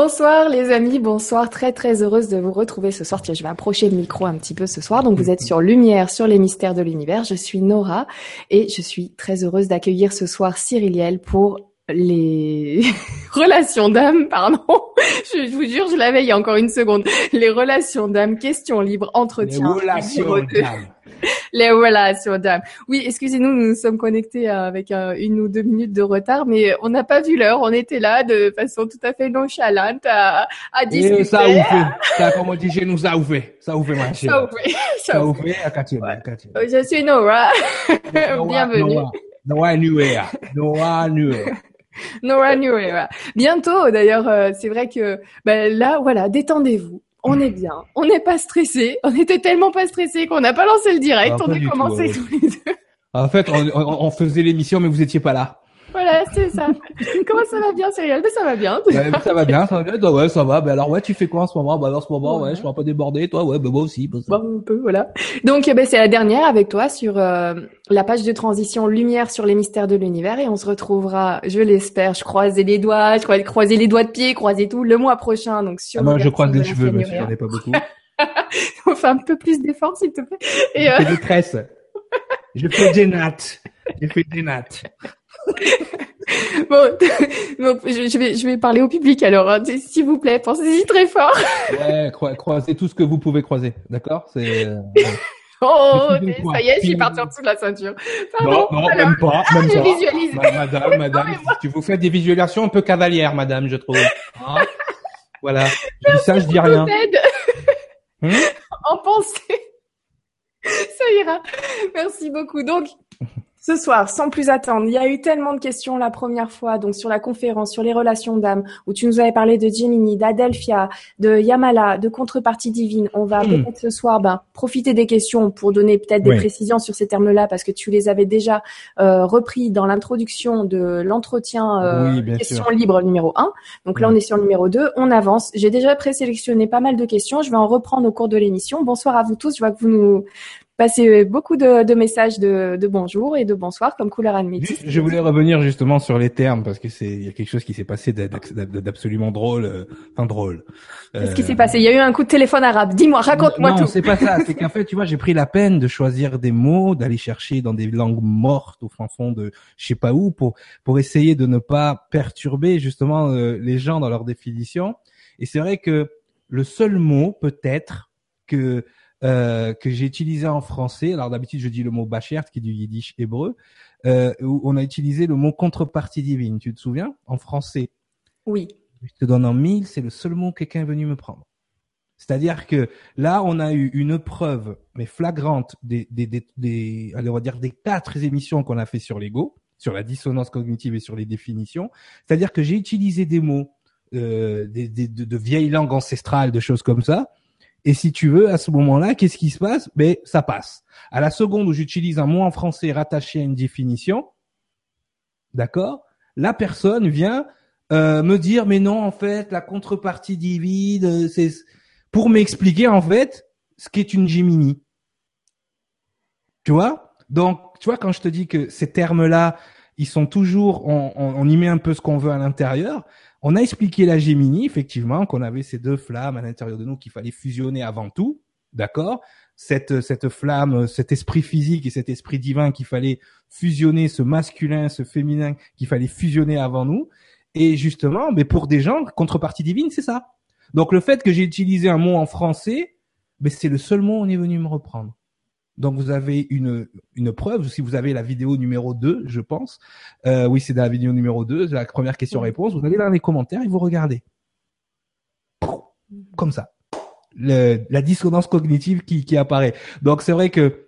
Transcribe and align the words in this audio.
Bonsoir 0.00 0.48
les 0.48 0.70
amis, 0.70 1.00
bonsoir, 1.00 1.50
très 1.50 1.72
très 1.72 2.04
heureuse 2.04 2.28
de 2.28 2.38
vous 2.38 2.52
retrouver 2.52 2.92
ce 2.92 3.02
soir. 3.02 3.20
Tiens, 3.20 3.34
je 3.34 3.42
vais 3.42 3.48
approcher 3.48 3.90
le 3.90 3.96
micro 3.96 4.26
un 4.26 4.38
petit 4.38 4.54
peu 4.54 4.68
ce 4.68 4.80
soir. 4.80 5.02
Donc 5.02 5.18
vous 5.18 5.28
êtes 5.28 5.40
sur 5.40 5.60
Lumière, 5.60 6.08
sur 6.08 6.28
les 6.28 6.38
mystères 6.38 6.72
de 6.72 6.82
l'univers. 6.82 7.24
Je 7.24 7.34
suis 7.34 7.60
Nora 7.60 8.06
et 8.48 8.68
je 8.68 8.80
suis 8.80 9.10
très 9.16 9.42
heureuse 9.42 9.66
d'accueillir 9.66 10.12
ce 10.12 10.28
soir 10.28 10.56
Cyriliel 10.56 11.18
pour 11.18 11.58
les 11.88 12.82
relations 13.32 13.88
d'âme, 13.88 14.28
pardon. 14.28 14.60
Je, 15.32 15.50
vous 15.50 15.64
jure, 15.64 15.88
je 15.90 15.96
l'avais 15.96 16.22
il 16.22 16.26
y 16.26 16.32
a 16.32 16.36
encore 16.38 16.56
une 16.56 16.68
seconde. 16.68 17.04
Les 17.32 17.50
relations 17.50 18.08
d'âme, 18.08 18.38
questions 18.38 18.80
libres, 18.80 19.10
entretien. 19.14 19.74
Les 19.74 19.80
relations 19.80 20.38
d'âme 20.38 20.86
les 21.52 21.70
relations 21.70 22.38
d'âme. 22.38 22.60
Oui, 22.88 23.02
excusez-nous, 23.04 23.52
nous 23.52 23.68
nous 23.68 23.74
sommes 23.74 23.98
connectés 23.98 24.48
euh, 24.48 24.66
avec 24.68 24.90
euh, 24.90 25.14
une 25.18 25.40
ou 25.40 25.48
deux 25.48 25.62
minutes 25.62 25.92
de 25.92 26.02
retard, 26.02 26.46
mais 26.46 26.74
on 26.82 26.88
n'a 26.88 27.04
pas 27.04 27.20
vu 27.20 27.36
l'heure. 27.36 27.60
On 27.62 27.72
était 27.72 27.98
là 27.98 28.22
de 28.22 28.52
façon 28.56 28.86
tout 28.86 28.98
à 29.02 29.12
fait 29.12 29.28
nonchalante 29.28 30.04
à, 30.06 30.46
à 30.72 30.86
discuter. 30.86 31.20
Et 31.20 31.24
ça 31.24 31.40
a 31.40 31.48
ouvert. 31.48 31.98
Ça, 32.16 32.32
comme 32.32 32.48
on 32.50 32.54
dit 32.54 32.70
chez 32.70 32.84
nous, 32.84 32.98
ça 32.98 33.12
a 33.12 33.16
ouvert. 33.16 33.42
Ça 33.60 33.72
a 33.72 33.76
ouvert, 33.76 33.96
ma 33.96 34.12
chère. 34.12 34.48
Ça 34.98 35.16
a 35.18 35.24
ouvert. 35.24 35.56
Ça 35.62 36.16
Katia. 36.16 36.50
Je 36.62 36.86
suis 36.86 37.02
Nora. 37.02 37.50
Bienvenue. 38.12 38.98
Nora 39.46 39.76
Nuea. 39.76 40.26
Nora 42.22 42.56
Nuea. 42.56 43.08
Bientôt, 43.36 43.90
d'ailleurs, 43.90 44.28
euh, 44.28 44.50
c'est 44.58 44.68
vrai 44.68 44.88
que 44.88 45.20
ben, 45.44 45.76
là, 45.76 45.98
voilà, 46.02 46.28
détendez-vous 46.28 47.02
on 47.24 47.40
est 47.40 47.50
bien, 47.50 47.72
on 47.94 48.04
n'est 48.04 48.20
pas 48.20 48.38
stressé, 48.38 48.96
on 49.02 49.14
était 49.14 49.40
tellement 49.40 49.70
pas 49.70 49.86
stressé 49.86 50.26
qu'on 50.26 50.40
n'a 50.40 50.52
pas 50.52 50.64
lancé 50.64 50.92
le 50.94 51.00
direct, 51.00 51.36
ah, 51.40 51.44
on 51.46 51.52
a 51.52 51.60
commencé 51.68 52.12
tous 52.12 52.28
les 52.30 52.48
deux. 52.48 52.74
En 53.12 53.28
fait, 53.28 53.48
on, 53.50 54.10
faisait 54.10 54.42
l'émission, 54.42 54.80
mais 54.80 54.88
vous 54.88 55.02
étiez 55.02 55.18
pas 55.18 55.32
là. 55.32 55.60
Voilà, 55.92 56.24
c'est 56.32 56.50
ça. 56.50 56.68
Comment 57.26 57.44
ça 57.50 57.60
va 57.60 57.72
bien, 57.72 57.90
Cyril? 57.90 58.20
Mais 58.22 58.30
ça 58.30 58.44
va 58.44 58.56
bien. 58.56 58.80
ça 59.22 59.34
va 59.34 59.44
bien, 59.44 59.66
ça 59.66 59.82
va 59.82 59.96
bien. 59.96 60.10
ouais, 60.10 60.28
ça 60.28 60.44
va. 60.44 60.60
Ben 60.60 60.72
alors, 60.72 60.90
ouais, 60.90 61.00
tu 61.00 61.14
fais 61.14 61.26
quoi 61.26 61.42
en 61.42 61.46
ce 61.46 61.56
moment? 61.56 61.78
Bah, 61.78 61.90
en 61.94 62.00
ce 62.00 62.12
moment, 62.12 62.42
ouais, 62.42 62.50
je 62.50 62.56
suis 62.56 62.66
un 62.66 62.72
peu 62.72 62.84
débordé. 62.84 63.28
Toi, 63.28 63.44
ouais, 63.44 63.58
ben 63.58 63.70
moi 63.70 63.82
aussi. 63.82 64.06
Bon, 64.08 64.22
un 64.30 64.60
peu, 64.64 64.80
voilà. 64.80 65.12
Donc, 65.44 65.66
eh 65.66 65.74
ben, 65.74 65.86
c'est 65.86 65.98
la 65.98 66.08
dernière 66.08 66.44
avec 66.44 66.68
toi 66.68 66.88
sur 66.88 67.18
euh, 67.18 67.54
la 67.90 68.04
page 68.04 68.22
de 68.22 68.32
transition 68.32 68.86
Lumière 68.86 69.30
sur 69.30 69.46
les 69.46 69.54
mystères 69.54 69.86
de 69.86 69.96
l'univers, 69.96 70.38
et 70.38 70.48
on 70.48 70.56
se 70.56 70.66
retrouvera, 70.66 71.40
je 71.44 71.60
l'espère, 71.60 72.14
je 72.14 72.24
croisais 72.24 72.62
les 72.62 72.78
doigts, 72.78 73.16
je 73.16 73.22
crois 73.22 73.38
croiser 73.40 73.76
les 73.76 73.88
doigts 73.88 74.04
de 74.04 74.10
pied, 74.10 74.34
croiser 74.34 74.68
tout 74.68 74.84
le 74.84 74.96
mois 74.98 75.16
prochain. 75.16 75.62
Donc 75.62 75.80
sur. 75.80 76.00
Ah, 76.00 76.04
moi, 76.04 76.18
je 76.18 76.28
croise 76.28 76.52
les 76.52 76.64
cheveux, 76.64 76.90
mais 76.90 77.04
j'en 77.04 77.28
ai 77.28 77.36
pas 77.36 77.46
beaucoup. 77.46 77.72
on 78.86 78.94
fait 78.94 79.06
un 79.06 79.16
peu 79.18 79.36
plus 79.36 79.60
d'efforts, 79.60 79.96
s'il 79.96 80.12
te 80.12 80.20
plaît. 80.20 80.38
Et, 80.74 80.88
euh... 80.88 80.96
Je 80.98 81.04
fais 81.04 81.10
des 81.10 81.20
tresses. 81.20 81.56
je 82.54 82.68
fais 82.68 82.92
des 82.92 83.06
nattes. 83.06 83.62
Je 84.00 84.08
fais 84.08 84.24
des 84.24 84.42
nattes. 84.42 84.82
Bon, 86.70 86.98
je, 87.84 88.18
vais, 88.18 88.34
je 88.34 88.46
vais 88.46 88.58
parler 88.58 88.82
au 88.82 88.88
public 88.88 89.22
alors, 89.22 89.48
hein. 89.48 89.62
s'il 89.64 90.04
vous 90.04 90.18
plaît, 90.18 90.38
pensez-y 90.38 90.84
très 90.84 91.06
fort. 91.06 91.36
ouais, 91.70 92.10
croisez 92.36 92.74
tout 92.74 92.88
ce 92.88 92.94
que 92.94 93.02
vous 93.02 93.18
pouvez 93.18 93.42
croiser, 93.42 93.74
d'accord? 93.88 94.26
C'est. 94.32 94.66
Euh, 94.66 94.76
oh, 95.60 96.08
ça 96.52 96.60
y 96.60 96.68
est, 96.68 96.80
je 96.82 96.86
suis 96.86 96.96
partie 96.96 97.20
en 97.20 97.26
dessous 97.26 97.40
de 97.40 97.46
la 97.46 97.56
ceinture. 97.56 97.94
Pardon, 98.36 98.68
non, 98.70 98.80
non, 98.80 98.88
même 98.88 99.16
pas, 99.16 99.44
ah, 99.46 99.54
même 99.54 99.68
pas. 99.68 99.82
Visualise. 99.82 100.34
madame, 100.34 100.98
madame, 100.98 101.36
tu 101.60 101.68
vous 101.68 101.82
faites 101.82 102.00
des 102.00 102.10
visualisations 102.10 102.64
un 102.64 102.68
peu 102.68 102.82
cavalières, 102.82 103.34
madame, 103.34 103.68
je 103.68 103.76
trouve. 103.76 103.98
Hein 104.46 104.64
voilà. 105.42 105.66
Je 105.66 106.12
dis 106.12 106.24
ça, 106.24 106.38
je 106.38 106.46
dis 106.46 106.58
rien. 106.58 106.86
Hmm? 108.20 108.30
En 108.84 108.98
pensée. 108.98 109.60
Ça 110.64 111.04
ira. 111.20 111.40
Merci 111.94 112.30
beaucoup. 112.30 112.62
Donc, 112.62 112.88
ce 113.68 113.76
soir, 113.76 114.08
sans 114.08 114.30
plus 114.30 114.48
attendre, 114.48 114.86
il 114.86 114.92
y 114.92 114.96
a 114.96 115.06
eu 115.06 115.20
tellement 115.20 115.52
de 115.52 115.60
questions 115.60 115.98
la 115.98 116.10
première 116.10 116.50
fois, 116.50 116.78
donc 116.78 116.94
sur 116.94 117.10
la 117.10 117.20
conférence, 117.20 117.70
sur 117.70 117.82
les 117.82 117.92
relations 117.92 118.38
d'âme, 118.38 118.64
où 118.86 118.94
tu 118.94 119.06
nous 119.06 119.20
avais 119.20 119.32
parlé 119.32 119.58
de 119.58 119.68
Gemini, 119.68 120.16
d'Adelphia, 120.16 120.88
de 121.18 121.38
Yamala, 121.38 121.98
de 121.98 122.08
contrepartie 122.08 122.70
divine. 122.70 123.10
On 123.12 123.26
va 123.26 123.42
hmm. 123.42 123.64
peut-être 123.64 123.78
ce 123.78 123.90
soir 123.90 124.20
ben, 124.20 124.40
profiter 124.54 124.94
des 124.94 125.04
questions 125.04 125.50
pour 125.50 125.72
donner 125.72 125.98
peut-être 125.98 126.22
des 126.22 126.36
précisions 126.36 126.78
sur 126.78 126.94
ces 126.94 127.06
termes-là, 127.06 127.46
parce 127.46 127.62
que 127.62 127.70
tu 127.70 127.90
les 127.90 128.08
avais 128.08 128.24
déjà 128.24 128.62
euh, 129.00 129.26
repris 129.26 129.70
dans 129.70 129.84
l'introduction 129.84 130.64
de 130.64 131.02
l'entretien 131.04 131.82
euh, 131.82 132.36
question 132.38 132.70
libre 132.70 133.02
numéro 133.02 133.34
1. 133.36 133.52
Donc 133.84 134.00
là, 134.00 134.08
on 134.08 134.14
est 134.14 134.20
sur 134.20 134.36
le 134.36 134.44
numéro 134.44 134.70
2. 134.70 134.92
On 134.96 135.10
avance. 135.10 135.50
J'ai 135.54 135.68
déjà 135.68 135.94
présélectionné 135.94 136.68
pas 136.68 136.80
mal 136.80 136.96
de 136.96 137.04
questions. 137.04 137.42
Je 137.42 137.50
vais 137.50 137.56
en 137.56 137.66
reprendre 137.66 138.08
au 138.08 138.12
cours 138.12 138.28
de 138.28 138.38
l'émission. 138.38 138.82
Bonsoir 138.82 139.14
à 139.14 139.24
vous 139.24 139.36
tous. 139.36 139.56
Je 139.56 139.58
vois 139.58 139.72
que 139.72 139.80
vous 139.80 139.88
nous 139.88 140.24
passer 140.78 141.24
beaucoup 141.24 141.56
de, 141.56 141.82
de 141.82 141.94
messages 141.94 142.38
de, 142.38 142.76
de, 142.76 142.86
bonjour 142.86 143.36
et 143.36 143.44
de 143.44 143.52
bonsoir 143.52 143.96
comme 143.96 144.10
couleur 144.10 144.36
admétiste. 144.36 144.84
Je 144.86 145.00
voulais 145.00 145.18
revenir 145.18 145.60
justement 145.60 145.98
sur 145.98 146.18
les 146.18 146.30
termes 146.30 146.62
parce 146.62 146.78
que 146.78 146.88
c'est 146.88 147.08
il 147.08 147.24
y 147.24 147.28
a 147.28 147.32
quelque 147.32 147.48
chose 147.48 147.64
qui 147.64 147.74
s'est 147.74 147.84
passé 147.84 148.12
d'absolument 148.12 149.32
drôle, 149.32 149.64
euh, 149.64 149.84
enfin 150.12 150.24
drôle. 150.24 150.64
Qu'est-ce 151.12 151.34
qui 151.34 151.42
s'est 151.42 151.56
passé? 151.56 151.78
Il 151.78 151.82
y 151.82 151.88
a 151.88 151.92
eu 151.92 151.98
un 151.98 152.12
coup 152.12 152.22
de 152.22 152.28
téléphone 152.28 152.62
arabe. 152.62 152.94
Dis-moi, 152.94 153.20
raconte-moi 153.20 153.72
tout. 153.72 153.80
Non, 153.80 153.86
c'est 153.86 154.02
pas 154.02 154.16
ça. 154.16 154.38
C'est 154.46 154.54
qu'en 154.54 154.68
fait, 154.68 154.84
tu 154.84 154.94
vois, 154.94 155.04
j'ai 155.04 155.16
pris 155.16 155.34
la 155.34 155.46
peine 155.46 155.80
de 155.80 155.88
choisir 155.88 156.38
des 156.38 156.52
mots, 156.52 156.94
d'aller 156.94 157.16
chercher 157.16 157.60
dans 157.60 157.74
des 157.74 157.90
langues 157.90 158.22
mortes 158.22 158.80
au 158.84 158.88
fin 158.88 159.08
fond 159.08 159.32
de 159.32 159.50
je 159.76 159.84
sais 159.84 159.96
pas 159.96 160.12
où 160.12 160.30
pour 160.30 160.54
pour 160.84 161.00
essayer 161.00 161.34
de 161.34 161.46
ne 161.46 161.58
pas 161.58 162.06
perturber 162.12 162.78
justement 162.78 163.30
euh, 163.30 163.58
les 163.60 163.78
gens 163.78 163.98
dans 163.98 164.08
leur 164.08 164.24
définition. 164.24 164.94
Et 165.40 165.46
c'est 165.46 165.58
vrai 165.58 165.78
que 165.78 166.08
le 166.48 166.62
seul 166.62 167.00
mot 167.00 167.32
peut-être 167.32 168.10
que 168.46 168.84
euh, 169.24 169.74
que 169.74 169.90
j'ai 169.90 170.06
utilisé 170.06 170.46
en 170.46 170.60
français. 170.60 171.12
Alors 171.12 171.30
d'habitude, 171.30 171.60
je 171.60 171.68
dis 171.68 171.82
le 171.82 171.90
mot 171.90 172.06
bachert, 172.06 172.44
qui 172.50 172.58
est 172.58 172.62
du 172.62 172.72
yiddish 172.72 173.14
hébreu, 173.18 173.56
euh, 174.06 174.32
où 174.40 174.60
on 174.64 174.76
a 174.76 174.82
utilisé 174.82 175.26
le 175.26 175.34
mot 175.34 175.52
contrepartie 175.52 176.22
divine. 176.22 176.58
Tu 176.58 176.74
te 176.74 176.80
souviens? 176.80 177.14
En 177.26 177.38
français. 177.38 177.90
Oui. 178.46 178.68
Je 179.02 179.12
te 179.18 179.24
donne 179.24 179.44
en 179.44 179.54
mille, 179.54 179.86
c'est 179.86 180.00
le 180.00 180.10
seul 180.10 180.34
mot 180.34 180.52
que 180.52 180.64
quelqu'un 180.64 180.80
est 180.80 180.84
venu 180.84 181.06
me 181.06 181.16
prendre. 181.16 181.46
C'est-à-dire 182.16 182.66
que 182.66 182.88
là, 183.16 183.44
on 183.44 183.60
a 183.60 183.72
eu 183.72 183.90
une 183.94 184.18
preuve, 184.18 184.76
mais 184.96 185.06
flagrante, 185.06 185.76
des, 185.84 186.08
des, 186.10 186.26
des, 186.26 186.48
des 186.56 187.12
allez, 187.14 187.28
on 187.28 187.34
va 187.34 187.40
dire 187.40 187.58
des 187.60 187.70
quatre 187.70 188.16
émissions 188.16 188.64
qu'on 188.64 188.76
a 188.76 188.86
fait 188.86 188.98
sur 188.98 189.20
l'ego, 189.20 189.54
sur 189.78 189.92
la 189.92 190.02
dissonance 190.02 190.50
cognitive 190.50 190.96
et 190.96 191.00
sur 191.00 191.14
les 191.14 191.26
définitions. 191.26 191.90
C'est-à-dire 192.26 192.52
que 192.52 192.64
j'ai 192.64 192.74
utilisé 192.74 193.24
des 193.24 193.38
mots 193.38 193.70
euh, 194.14 194.66
des, 194.66 194.88
des, 194.88 195.06
de, 195.06 195.24
de 195.24 195.36
vieilles 195.36 195.68
langues 195.68 195.92
ancestrales, 195.92 196.50
de 196.50 196.60
choses 196.60 196.82
comme 196.82 197.02
ça, 197.02 197.28
et 197.84 197.94
si 197.94 198.12
tu 198.12 198.28
veux, 198.28 198.50
à 198.50 198.58
ce 198.58 198.70
moment-là, 198.70 199.14
qu'est-ce 199.14 199.38
qui 199.38 199.50
se 199.50 199.58
passe? 199.58 199.88
Ben, 199.96 200.16
ça 200.24 200.42
passe. 200.42 200.84
À 201.10 201.20
la 201.20 201.30
seconde 201.30 201.68
où 201.68 201.72
j'utilise 201.72 202.18
un 202.18 202.26
mot 202.26 202.42
en 202.42 202.50
français 202.50 202.92
rattaché 202.92 203.40
à 203.40 203.42
une 203.42 203.54
définition, 203.54 204.26
d'accord? 205.54 206.02
La 206.36 206.54
personne 206.54 207.08
vient 207.08 207.46
euh, 207.92 208.22
me 208.22 208.38
dire, 208.38 208.66
mais 208.66 208.80
non, 208.80 209.02
en 209.02 209.12
fait, 209.12 209.50
la 209.52 209.60
contrepartie 209.60 210.36
divide, 210.36 211.04
euh, 211.04 211.28
c'est 211.28 211.50
pour 212.10 212.28
m'expliquer 212.28 212.88
en 212.88 213.00
fait 213.00 213.46
ce 213.76 213.88
qu'est 213.88 214.12
une 214.12 214.28
Gemini. 214.28 214.82
Tu 216.64 216.72
vois? 216.72 217.14
Donc, 217.30 217.60
tu 217.80 217.86
vois, 217.86 217.96
quand 217.96 218.12
je 218.12 218.20
te 218.20 218.28
dis 218.28 218.46
que 218.46 218.68
ces 218.68 218.92
termes-là, 218.92 219.56
ils 219.96 220.06
sont 220.06 220.26
toujours, 220.26 220.86
on, 220.86 221.12
on 221.16 221.48
y 221.48 221.56
met 221.56 221.68
un 221.68 221.78
peu 221.78 221.94
ce 221.94 222.00
qu'on 222.00 222.18
veut 222.18 222.30
à 222.30 222.38
l'intérieur. 222.38 223.04
On 223.42 223.54
a 223.54 223.60
expliqué 223.60 224.04
la 224.04 224.18
Gémini, 224.18 224.66
effectivement, 224.66 225.24
qu'on 225.24 225.42
avait 225.42 225.62
ces 225.62 225.78
deux 225.78 225.96
flammes 225.96 226.36
à 226.36 226.42
l'intérieur 226.42 226.76
de 226.76 226.84
nous 226.84 226.96
qu'il 226.96 227.12
fallait 227.12 227.30
fusionner 227.30 227.82
avant 227.82 228.10
tout, 228.10 228.40
d'accord? 228.72 229.20
Cette, 229.54 230.00
cette 230.00 230.28
flamme, 230.28 230.86
cet 230.88 231.12
esprit 231.12 231.42
physique 231.42 231.86
et 231.86 231.90
cet 231.90 232.08
esprit 232.08 232.38
divin 232.38 232.72
qu'il 232.72 232.86
fallait 232.86 233.20
fusionner, 233.48 234.08
ce 234.08 234.22
masculin, 234.22 234.88
ce 234.88 235.04
féminin 235.04 235.54
qu'il 235.76 235.86
fallait 235.86 236.08
fusionner 236.08 236.58
avant 236.58 236.84
nous. 236.84 237.08
Et 237.54 237.76
justement, 237.76 238.32
mais 238.32 238.44
pour 238.44 238.66
des 238.66 238.80
gens, 238.80 239.04
contrepartie 239.04 239.62
divine, 239.62 239.90
c'est 239.90 240.02
ça. 240.02 240.32
Donc 240.74 240.92
le 240.92 241.00
fait 241.00 241.22
que 241.22 241.32
j'ai 241.32 241.42
utilisé 241.42 241.88
un 241.88 241.98
mot 241.98 242.16
en 242.16 242.26
français, 242.26 242.96
mais 243.40 243.50
c'est 243.50 243.68
le 243.68 243.78
seul 243.78 244.02
mot 244.02 244.14
on 244.14 244.28
est 244.28 244.36
venu 244.36 244.58
me 244.58 244.66
reprendre. 244.68 245.16
Donc 245.78 245.94
vous 245.94 246.10
avez 246.10 246.46
une, 246.50 246.88
une 247.14 247.32
preuve, 247.32 247.68
si 247.68 247.80
vous 247.80 247.94
avez 247.94 248.12
la 248.12 248.22
vidéo 248.22 248.56
numéro 248.56 248.94
2, 248.94 249.22
je 249.26 249.40
pense. 249.40 249.78
Euh, 250.26 250.46
oui, 250.46 250.60
c'est 250.60 250.74
dans 250.74 250.82
la 250.82 250.88
vidéo 250.88 251.12
numéro 251.12 251.44
2, 251.44 251.68
la 251.68 251.84
première 251.86 252.16
question-réponse. 252.16 252.74
Vous 252.74 252.84
allez 252.84 252.96
dans 252.96 253.08
les 253.08 253.20
commentaires 253.20 253.62
et 253.62 253.68
vous 253.68 253.78
regardez. 253.78 254.22
Comme 256.36 256.52
ça. 256.52 256.72
Le, 257.36 257.84
la 257.90 258.02
dissonance 258.02 258.48
cognitive 258.48 259.02
qui, 259.04 259.24
qui 259.24 259.36
apparaît. 259.36 259.74
Donc 260.02 260.22
c'est 260.22 260.32
vrai 260.32 260.50
que 260.50 260.84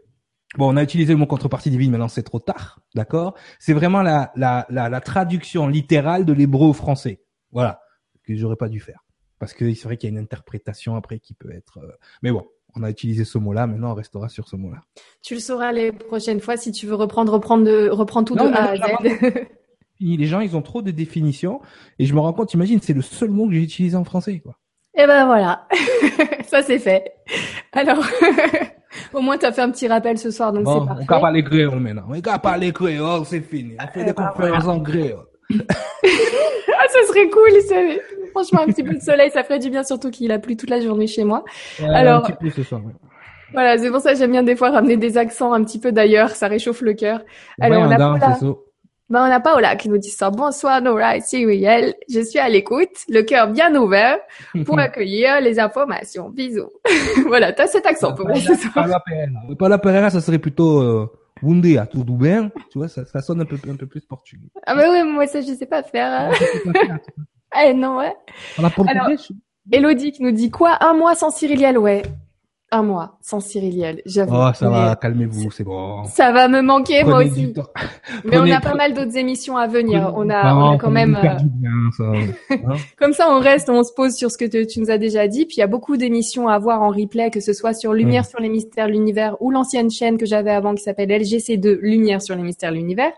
Bon, 0.59 0.75
on 0.75 0.77
a 0.77 0.83
utilisé 0.83 1.13
le 1.13 1.19
mot 1.21 1.27
contrepartie 1.27 1.71
divine, 1.71 1.93
maintenant 1.93 2.09
c'est 2.09 2.25
trop 2.25 2.41
tard, 2.41 2.81
d'accord? 2.97 3.37
C'est 3.61 3.73
vraiment 3.73 4.03
la, 4.03 4.33
la, 4.35 4.67
la, 4.69 4.89
la, 4.89 5.01
traduction 5.01 5.69
littérale 5.69 6.25
de 6.25 6.33
l'hébreu 6.33 6.67
au 6.67 6.73
français. 6.73 7.23
Voilà, 7.53 7.81
que 8.25 8.35
j'aurais 8.35 8.57
pas 8.57 8.69
dû 8.69 8.81
faire. 8.81 9.05
Parce 9.39 9.55
que 9.55 9.73
c'est 9.73 9.85
vrai 9.85 9.97
qu'il 9.97 10.11
y 10.11 10.13
a 10.13 10.17
une 10.17 10.23
interprétation 10.23 10.97
après 10.97 11.21
qui 11.21 11.35
peut 11.35 11.53
être... 11.53 11.79
Euh, 11.79 11.93
mais 12.23 12.33
bon, 12.33 12.49
on 12.77 12.83
a 12.83 12.91
utilisé 12.91 13.25
ce 13.25 13.39
mot-là, 13.39 13.67
maintenant 13.67 13.93
on 13.93 13.95
restera 13.95 14.29
sur 14.29 14.49
ce 14.49 14.57
mot-là. 14.57 14.79
Tu 15.23 15.35
le 15.35 15.41
sauras 15.41 15.73
les 15.73 15.93
prochaines 15.93 16.41
fois 16.41 16.57
si 16.57 16.73
tu 16.73 16.87
veux 16.87 16.95
reprendre, 16.95 17.33
reprendre, 17.33 17.65
de, 17.65 17.89
reprendre 17.89 18.27
tout 18.29 18.35
de 18.35 18.41
A 18.41 18.71
à 18.71 18.77
Z. 18.77 19.47
les 20.01 20.27
gens, 20.27 20.41
ils 20.41 20.57
ont 20.57 20.63
trop 20.63 20.83
de 20.83 20.91
définitions 20.91 21.61
et 21.99 22.07
je 22.07 22.15
me 22.15 22.21
rends 22.21 22.33
compte, 22.33 22.55
imagine, 22.55 22.81
c'est 22.83 22.93
le 22.93 23.03
seul 23.03 23.31
mot 23.31 23.47
que 23.47 23.55
j'ai 23.55 23.63
utilisé 23.63 23.97
en 23.97 24.05
français, 24.05 24.41
quoi. 24.41 24.57
Et 24.95 25.03
eh 25.05 25.07
ben 25.07 25.25
voilà, 25.25 25.69
ça 26.49 26.63
c'est 26.63 26.81
fait. 26.81 27.13
Alors, 27.73 28.05
au 29.15 29.21
moins 29.21 29.39
tu 29.39 29.47
as 29.47 29.53
fait 29.53 29.63
un 29.63 29.71
petit 29.71 29.87
rappel 29.87 30.19
ce 30.19 30.33
soir, 30.33 30.53
donc 30.53 30.67
c'est 30.67 30.87
parfait. 30.87 31.05
On 31.09 31.15
va 31.15 31.21
parler 31.21 31.45
créole 31.45 31.79
maintenant. 31.79 32.07
On 32.09 32.19
va 32.19 32.39
parler 32.41 32.73
créole, 32.73 33.25
c'est 33.25 33.41
fini. 33.41 33.77
On 33.81 33.87
fait 33.87 34.05
des 34.05 34.11
eh 34.11 34.13
ben 34.13 34.33
conférences 34.35 34.67
en 34.67 34.81
créole. 34.81 35.27
ah, 35.55 36.89
ça 36.89 37.07
serait 37.07 37.31
cool, 37.31 37.61
ça. 37.69 37.77
Franchement, 38.31 38.61
un 38.63 38.67
petit 38.67 38.83
peu 38.83 38.95
de 38.95 39.01
soleil, 39.01 39.31
ça 39.31 39.43
ferait 39.45 39.59
du 39.59 39.71
bien, 39.71 39.83
surtout 39.83 40.11
qu'il 40.11 40.31
a 40.33 40.39
plu 40.39 40.57
toute 40.57 40.71
la 40.71 40.81
journée 40.81 41.07
chez 41.07 41.25
moi. 41.25 41.45
Alors- 41.83 42.25
un 42.25 42.31
petit 42.31 42.37
peu 42.41 42.51
ce 42.51 42.63
soir. 42.63 42.81
ouais. 42.85 42.93
Voilà, 43.53 43.79
c'est 43.79 43.91
pour 43.91 44.01
ça 44.01 44.13
que 44.13 44.19
j'aime 44.19 44.31
bien 44.31 44.45
des 44.45 44.55
fois 44.55 44.71
ramener 44.71 44.97
des 44.97 45.19
accents 45.19 45.53
un 45.53 45.65
petit 45.65 45.81
peu 45.81 45.91
d'ailleurs, 45.91 46.31
ça 46.31 46.47
réchauffe 46.47 46.83
le 46.83 46.95
cœur. 46.95 47.21
Alors, 47.61 47.81
Ouais, 47.81 47.87
on 47.89 47.91
a 47.91 48.19
c'est 48.39 48.47
ça. 48.47 48.55
Ben, 49.11 49.27
on 49.27 49.33
a 49.33 49.41
Paola 49.41 49.75
qui 49.75 49.89
nous 49.89 49.99
dit 49.99 50.09
ça. 50.09 50.31
Bonsoir 50.31 50.81
Nora 50.81 51.17
et 51.17 51.21
Cyrielle. 51.21 51.95
Je 52.09 52.21
suis 52.21 52.39
à 52.39 52.49
l'écoute, 52.49 52.91
le 53.09 53.23
cœur 53.23 53.49
bien 53.49 53.75
ouvert 53.75 54.19
pour 54.65 54.79
accueillir 54.79 55.41
les 55.41 55.59
informations. 55.59 56.31
Bisous. 56.31 56.71
voilà, 57.27 57.53
t'as 57.53 57.67
cet 57.67 57.87
accent 57.87 58.15
pour 58.15 58.29
moi 58.29 58.37
ce 58.37 58.55
soir. 58.55 58.89
Paula 59.59 59.79
Pereira. 59.79 60.11
Ça 60.11 60.21
serait 60.21 60.39
plutôt 60.39 60.81
euh, 60.81 61.11
dia, 61.43 61.87
tudo 61.87 62.13
bem 62.15 62.51
Tu 62.71 62.79
vois, 62.79 62.87
ça, 62.87 63.05
ça 63.05 63.21
sonne 63.21 63.41
un 63.41 63.47
peu, 63.47 63.57
un 63.69 63.75
peu 63.75 63.87
plus 63.87 64.03
portugais. 64.07 64.47
Ah 64.65 64.77
bah 64.77 64.85
oui, 64.93 65.03
moi 65.03 65.27
ça 65.27 65.41
je 65.41 65.55
sais 65.55 65.67
pas 65.67 65.83
faire. 65.83 66.31
Eh 67.59 67.75
non, 67.75 67.99
ouais. 67.99 68.15
On 68.59 68.65
a 68.65 68.71
Alors- 68.89 69.09
Elodie 69.73 70.13
qui 70.13 70.23
nous 70.23 70.33
dit 70.33 70.51
quoi? 70.51 70.77
Un 70.81 70.95
mois 70.95 71.15
sans 71.15 71.31
Cyriliel, 71.31 71.79
ouais. 71.79 72.03
Un 72.73 72.83
mois 72.85 73.19
sans 73.21 73.41
Cyriliel, 73.41 74.01
j'avoue. 74.07 74.33
Oh, 74.33 74.51
ça 74.55 74.69
Mais 74.69 74.77
va, 74.77 74.95
calmez-vous, 74.97 75.51
c'est 75.51 75.65
bon. 75.65 76.05
Ça 76.05 76.31
va 76.31 76.47
me 76.47 76.63
manquer 76.63 77.03
moi 77.03 77.15
Prenez 77.15 77.31
aussi. 77.31 77.41
du 77.49 77.53
temps. 77.53 77.67
Mais 78.25 78.39
on 78.39 78.49
a 78.49 78.61
pas 78.61 78.75
mal 78.75 78.95
d'autres 78.95 79.17
émissions 79.17 79.57
à 79.57 79.67
venir. 79.67 80.13
On 80.17 80.31
a, 80.31 80.55
on 80.55 80.71
a 80.73 80.79
quand 80.79 80.91
même. 80.93 81.17
euh, 81.17 81.35
bien, 81.45 81.71
ça. 81.97 82.05
Hein 82.55 82.77
Comme 82.97 83.13
ça, 83.13 83.29
on 83.35 83.41
reste, 83.41 83.69
on 83.71 83.83
se 83.83 83.93
pose 83.93 84.15
sur 84.15 84.31
ce 84.31 84.39
que 84.39 84.45
te- 84.45 84.65
tu 84.65 84.79
nous 84.81 84.89
as 84.91 84.99
déjà 84.99 85.27
dit. 85.27 85.47
Puis 85.47 85.57
il 85.57 85.61
y 85.61 85.65
a 85.65 85.67
beaucoup 85.67 85.97
d'émissions 85.97 86.47
à 86.47 86.61
voir 86.61 86.81
en 86.83 86.91
replay, 86.91 87.31
que 87.31 87.41
ce 87.41 87.53
soit 87.53 87.75
sur 87.75 87.93
Lumière 87.93 88.25
sur 88.25 88.39
les 88.39 88.49
mystères 88.49 88.87
de 88.87 88.93
l'univers 88.93 89.37
ou 89.41 89.51
l'ancienne 89.51 89.91
chaîne 89.91 90.17
que 90.17 90.25
j'avais 90.27 90.53
avant 90.53 90.75
qui 90.77 90.85
s'appelle 90.85 91.11
LGC2 91.11 91.77
Lumière 91.81 92.23
sur 92.23 92.37
les 92.37 92.43
mystères 92.43 92.71
de 92.71 92.77
l'univers. 92.77 93.13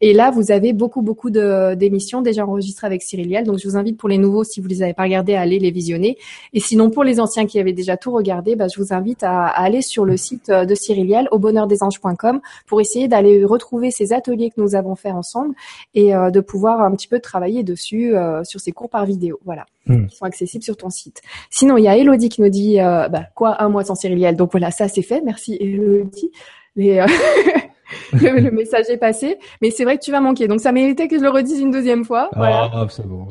Et 0.00 0.14
là, 0.14 0.32
vous 0.32 0.50
avez 0.50 0.72
beaucoup, 0.72 1.02
beaucoup 1.02 1.30
d'émissions 1.30 2.22
déjà 2.22 2.44
enregistrées 2.44 2.88
avec 2.88 3.02
Cyriliel. 3.02 3.44
Donc, 3.44 3.58
je 3.58 3.68
vous 3.68 3.76
invite 3.76 3.98
pour 3.98 4.08
les 4.08 4.18
nouveaux, 4.18 4.42
si 4.42 4.60
vous 4.60 4.66
les 4.66 4.82
avez 4.82 4.94
pas 4.94 5.04
regardés, 5.04 5.36
à 5.36 5.42
aller 5.42 5.60
les 5.60 5.70
visionner. 5.70 6.18
Et 6.52 6.58
sinon, 6.60 6.90
pour 6.90 7.04
les 7.04 7.20
anciens 7.20 7.46
qui 7.46 7.60
avaient 7.60 7.72
déjà 7.72 7.96
tout 7.96 8.10
regardé, 8.10 8.56
bah, 8.56 8.66
je 8.66 8.80
vous 8.80 8.92
invite 8.92 8.95
à, 9.22 9.46
à 9.46 9.62
aller 9.62 9.82
sur 9.82 10.04
le 10.04 10.16
site 10.16 10.48
euh, 10.48 10.64
de 10.64 10.74
Cyriliel, 10.74 11.28
au 11.30 11.38
bonheurdesanges.com, 11.38 12.40
pour 12.66 12.80
essayer 12.80 13.08
d'aller 13.08 13.44
retrouver 13.44 13.90
ces 13.90 14.12
ateliers 14.12 14.50
que 14.50 14.60
nous 14.60 14.74
avons 14.74 14.94
fait 14.94 15.10
ensemble 15.10 15.54
et 15.94 16.14
euh, 16.14 16.30
de 16.30 16.40
pouvoir 16.40 16.80
un 16.80 16.92
petit 16.92 17.08
peu 17.08 17.20
travailler 17.20 17.62
dessus 17.62 18.16
euh, 18.16 18.44
sur 18.44 18.60
ces 18.60 18.72
cours 18.72 18.90
par 18.90 19.06
vidéo. 19.06 19.38
Voilà 19.44 19.66
Hmm. 19.88 20.06
qui 20.06 20.16
sont 20.16 20.24
accessibles 20.24 20.64
sur 20.64 20.76
ton 20.76 20.90
site. 20.90 21.22
Sinon, 21.48 21.76
il 21.76 21.84
y 21.84 21.88
a 21.88 21.96
Elodie 21.96 22.28
qui 22.28 22.42
nous 22.42 22.48
dit 22.48 22.78
bah, 22.78 23.26
quoi 23.36 23.62
un 23.62 23.68
mois 23.68 23.84
sans 23.84 23.94
Cyriliel. 23.94 24.34
Donc 24.34 24.50
voilà, 24.50 24.72
ça 24.72 24.88
c'est 24.88 25.00
fait. 25.02 25.20
Merci 25.24 25.56
Elodie. 25.60 26.32
Les, 26.74 27.06
le, 28.12 28.40
le 28.40 28.50
message 28.50 28.86
est 28.88 28.96
passé, 28.96 29.38
mais 29.62 29.70
c'est 29.70 29.84
vrai 29.84 29.98
que 29.98 30.02
tu 30.02 30.10
vas 30.10 30.20
manquer. 30.20 30.48
Donc 30.48 30.60
ça 30.60 30.72
méritait 30.72 31.08
que 31.08 31.18
je 31.18 31.22
le 31.22 31.30
redise 31.30 31.60
une 31.60 31.70
deuxième 31.70 32.04
fois. 32.04 32.30
Voilà. 32.34 32.70
Oh, 32.74 32.86
c'est 32.88 33.06
bon, 33.06 33.28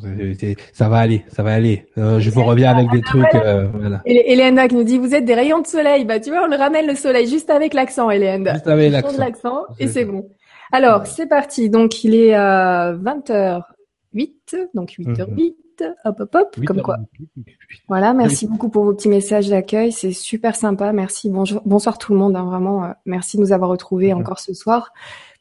ça 0.73 0.89
va 0.89 0.97
aller, 0.97 1.23
ça 1.27 1.43
va 1.43 1.53
aller. 1.53 1.85
Euh, 1.97 2.19
je 2.19 2.29
vous 2.29 2.43
reviens 2.43 2.75
avec 2.75 2.89
des 2.91 3.01
trucs, 3.01 3.35
euh, 3.35 3.67
voilà. 3.73 4.01
Et 4.05 4.31
Eleanda 4.31 4.67
qui 4.67 4.75
nous 4.75 4.83
dit 4.83 4.97
vous 4.97 5.13
êtes 5.13 5.25
des 5.25 5.35
rayons 5.35 5.59
de 5.59 5.67
soleil. 5.67 6.05
Bah 6.05 6.19
tu 6.19 6.29
vois, 6.29 6.43
on 6.43 6.47
le 6.47 6.57
ramène 6.57 6.87
le 6.87 6.95
soleil 6.95 7.27
juste 7.27 7.49
avec 7.49 7.73
l'accent, 7.73 8.09
Eleanda. 8.09 8.53
Juste 8.53 8.67
avec 8.67 8.91
l'accent. 8.91 9.17
l'accent 9.17 9.65
et 9.79 9.87
C'est 9.87 10.05
bon. 10.05 10.29
Alors, 10.71 11.05
c'est 11.05 11.27
parti. 11.27 11.69
Donc, 11.69 12.03
il 12.03 12.15
est 12.15 12.35
euh, 12.35 12.97
20h08, 12.97 14.69
donc 14.73 14.89
8h08. 14.99 15.55
Hop, 16.05 16.19
hop, 16.19 16.35
hop, 16.35 16.55
Oui, 16.57 16.65
comme 16.65 16.81
quoi. 16.81 16.97
Voilà, 17.87 18.13
merci 18.13 18.47
beaucoup 18.47 18.69
pour 18.69 18.83
vos 18.83 18.93
petits 18.93 19.09
messages 19.09 19.49
d'accueil. 19.49 19.91
C'est 19.91 20.11
super 20.11 20.55
sympa. 20.55 20.91
Merci. 20.93 21.29
Bonjour, 21.29 21.61
bonsoir 21.65 21.97
tout 21.97 22.13
le 22.13 22.19
monde. 22.19 22.35
hein, 22.35 22.45
vraiment, 22.45 22.83
euh, 22.85 22.89
merci 23.05 23.37
de 23.37 23.41
nous 23.41 23.51
avoir 23.51 23.69
retrouvés 23.69 24.13
encore 24.13 24.39
ce 24.39 24.53
soir. 24.53 24.93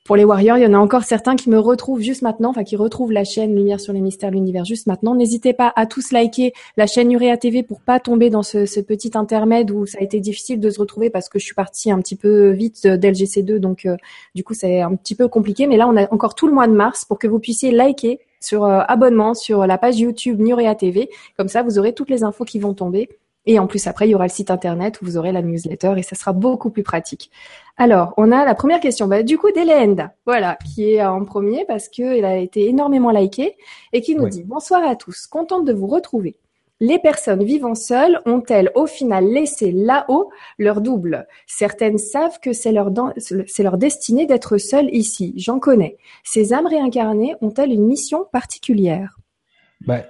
Pour 0.04 0.16
les 0.16 0.24
Warriors, 0.24 0.58
il 0.58 0.62
y 0.62 0.66
en 0.66 0.74
a 0.74 0.78
encore 0.78 1.04
certains 1.04 1.34
qui 1.34 1.48
me 1.48 1.58
retrouvent 1.58 2.02
juste 2.02 2.20
maintenant, 2.20 2.50
enfin 2.50 2.62
qui 2.62 2.76
retrouvent 2.76 3.10
la 3.10 3.24
chaîne 3.24 3.54
Lumière 3.56 3.80
sur 3.80 3.94
les 3.94 4.02
mystères 4.02 4.28
de 4.28 4.34
l'univers 4.34 4.66
juste 4.66 4.86
maintenant. 4.86 5.14
N'hésitez 5.14 5.54
pas 5.54 5.72
à 5.76 5.86
tous 5.86 6.12
liker 6.12 6.52
la 6.76 6.86
chaîne 6.86 7.10
Urea 7.10 7.38
TV 7.38 7.62
pour 7.62 7.80
pas 7.80 8.00
tomber 8.00 8.28
dans 8.28 8.42
ce, 8.42 8.66
ce 8.66 8.80
petit 8.80 9.12
intermède 9.14 9.70
où 9.70 9.86
ça 9.86 9.96
a 9.98 10.04
été 10.04 10.20
difficile 10.20 10.60
de 10.60 10.68
se 10.68 10.78
retrouver 10.78 11.08
parce 11.08 11.30
que 11.30 11.38
je 11.38 11.44
suis 11.46 11.54
partie 11.54 11.90
un 11.90 12.00
petit 12.02 12.16
peu 12.16 12.50
vite 12.50 12.86
d'LGC2, 12.86 13.56
donc 13.56 13.86
euh, 13.86 13.96
du 14.34 14.44
coup 14.44 14.52
c'est 14.52 14.82
un 14.82 14.94
petit 14.94 15.14
peu 15.14 15.26
compliqué. 15.26 15.66
Mais 15.66 15.78
là, 15.78 15.88
on 15.88 15.96
a 15.96 16.06
encore 16.12 16.34
tout 16.34 16.48
le 16.48 16.52
mois 16.52 16.66
de 16.66 16.74
mars 16.74 17.06
pour 17.06 17.18
que 17.18 17.26
vous 17.26 17.38
puissiez 17.38 17.70
liker 17.70 18.20
sur 18.44 18.64
euh, 18.64 18.80
abonnement 18.86 19.34
sur 19.34 19.66
la 19.66 19.78
page 19.78 19.98
YouTube 19.98 20.40
Nurea 20.40 20.74
TV. 20.74 21.10
Comme 21.36 21.48
ça, 21.48 21.62
vous 21.62 21.78
aurez 21.78 21.94
toutes 21.94 22.10
les 22.10 22.22
infos 22.22 22.44
qui 22.44 22.58
vont 22.58 22.74
tomber. 22.74 23.08
Et 23.46 23.58
en 23.58 23.66
plus, 23.66 23.86
après, 23.86 24.06
il 24.08 24.12
y 24.12 24.14
aura 24.14 24.24
le 24.24 24.30
site 24.30 24.50
internet 24.50 25.00
où 25.00 25.04
vous 25.04 25.16
aurez 25.18 25.30
la 25.30 25.42
newsletter 25.42 25.94
et 25.98 26.02
ça 26.02 26.16
sera 26.16 26.32
beaucoup 26.32 26.70
plus 26.70 26.82
pratique. 26.82 27.30
Alors, 27.76 28.14
on 28.16 28.32
a 28.32 28.44
la 28.44 28.54
première 28.54 28.80
question, 28.80 29.06
bah, 29.06 29.22
du 29.22 29.36
coup, 29.36 29.50
d'Elenda, 29.50 30.14
voilà, 30.24 30.56
qui 30.64 30.92
est 30.92 31.04
en 31.04 31.24
premier 31.24 31.64
parce 31.66 31.88
qu'elle 31.88 32.24
a 32.24 32.38
été 32.38 32.68
énormément 32.68 33.10
likée 33.10 33.56
et 33.92 34.00
qui 34.00 34.14
nous 34.14 34.28
dit 34.28 34.44
Bonsoir 34.44 34.82
à 34.88 34.96
tous, 34.96 35.26
contente 35.26 35.66
de 35.66 35.72
vous 35.72 35.86
retrouver. 35.86 36.36
Les 36.86 36.98
personnes 36.98 37.42
vivant 37.42 37.74
seules 37.74 38.20
ont-elles 38.26 38.70
au 38.74 38.84
final 38.84 39.24
laissé 39.24 39.72
là-haut 39.72 40.28
leur 40.58 40.82
double? 40.82 41.26
Certaines 41.46 41.96
savent 41.96 42.38
que 42.40 42.52
c'est 42.52 42.72
leur, 42.72 42.90
leur 43.58 43.78
destinée 43.78 44.26
d'être 44.26 44.58
seules 44.58 44.94
ici, 44.94 45.32
j'en 45.38 45.58
connais. 45.60 45.96
Ces 46.24 46.52
âmes 46.52 46.66
réincarnées 46.66 47.36
ont-elles 47.40 47.72
une 47.72 47.86
mission 47.86 48.26
particulière? 48.30 49.16
Bah, 49.80 50.04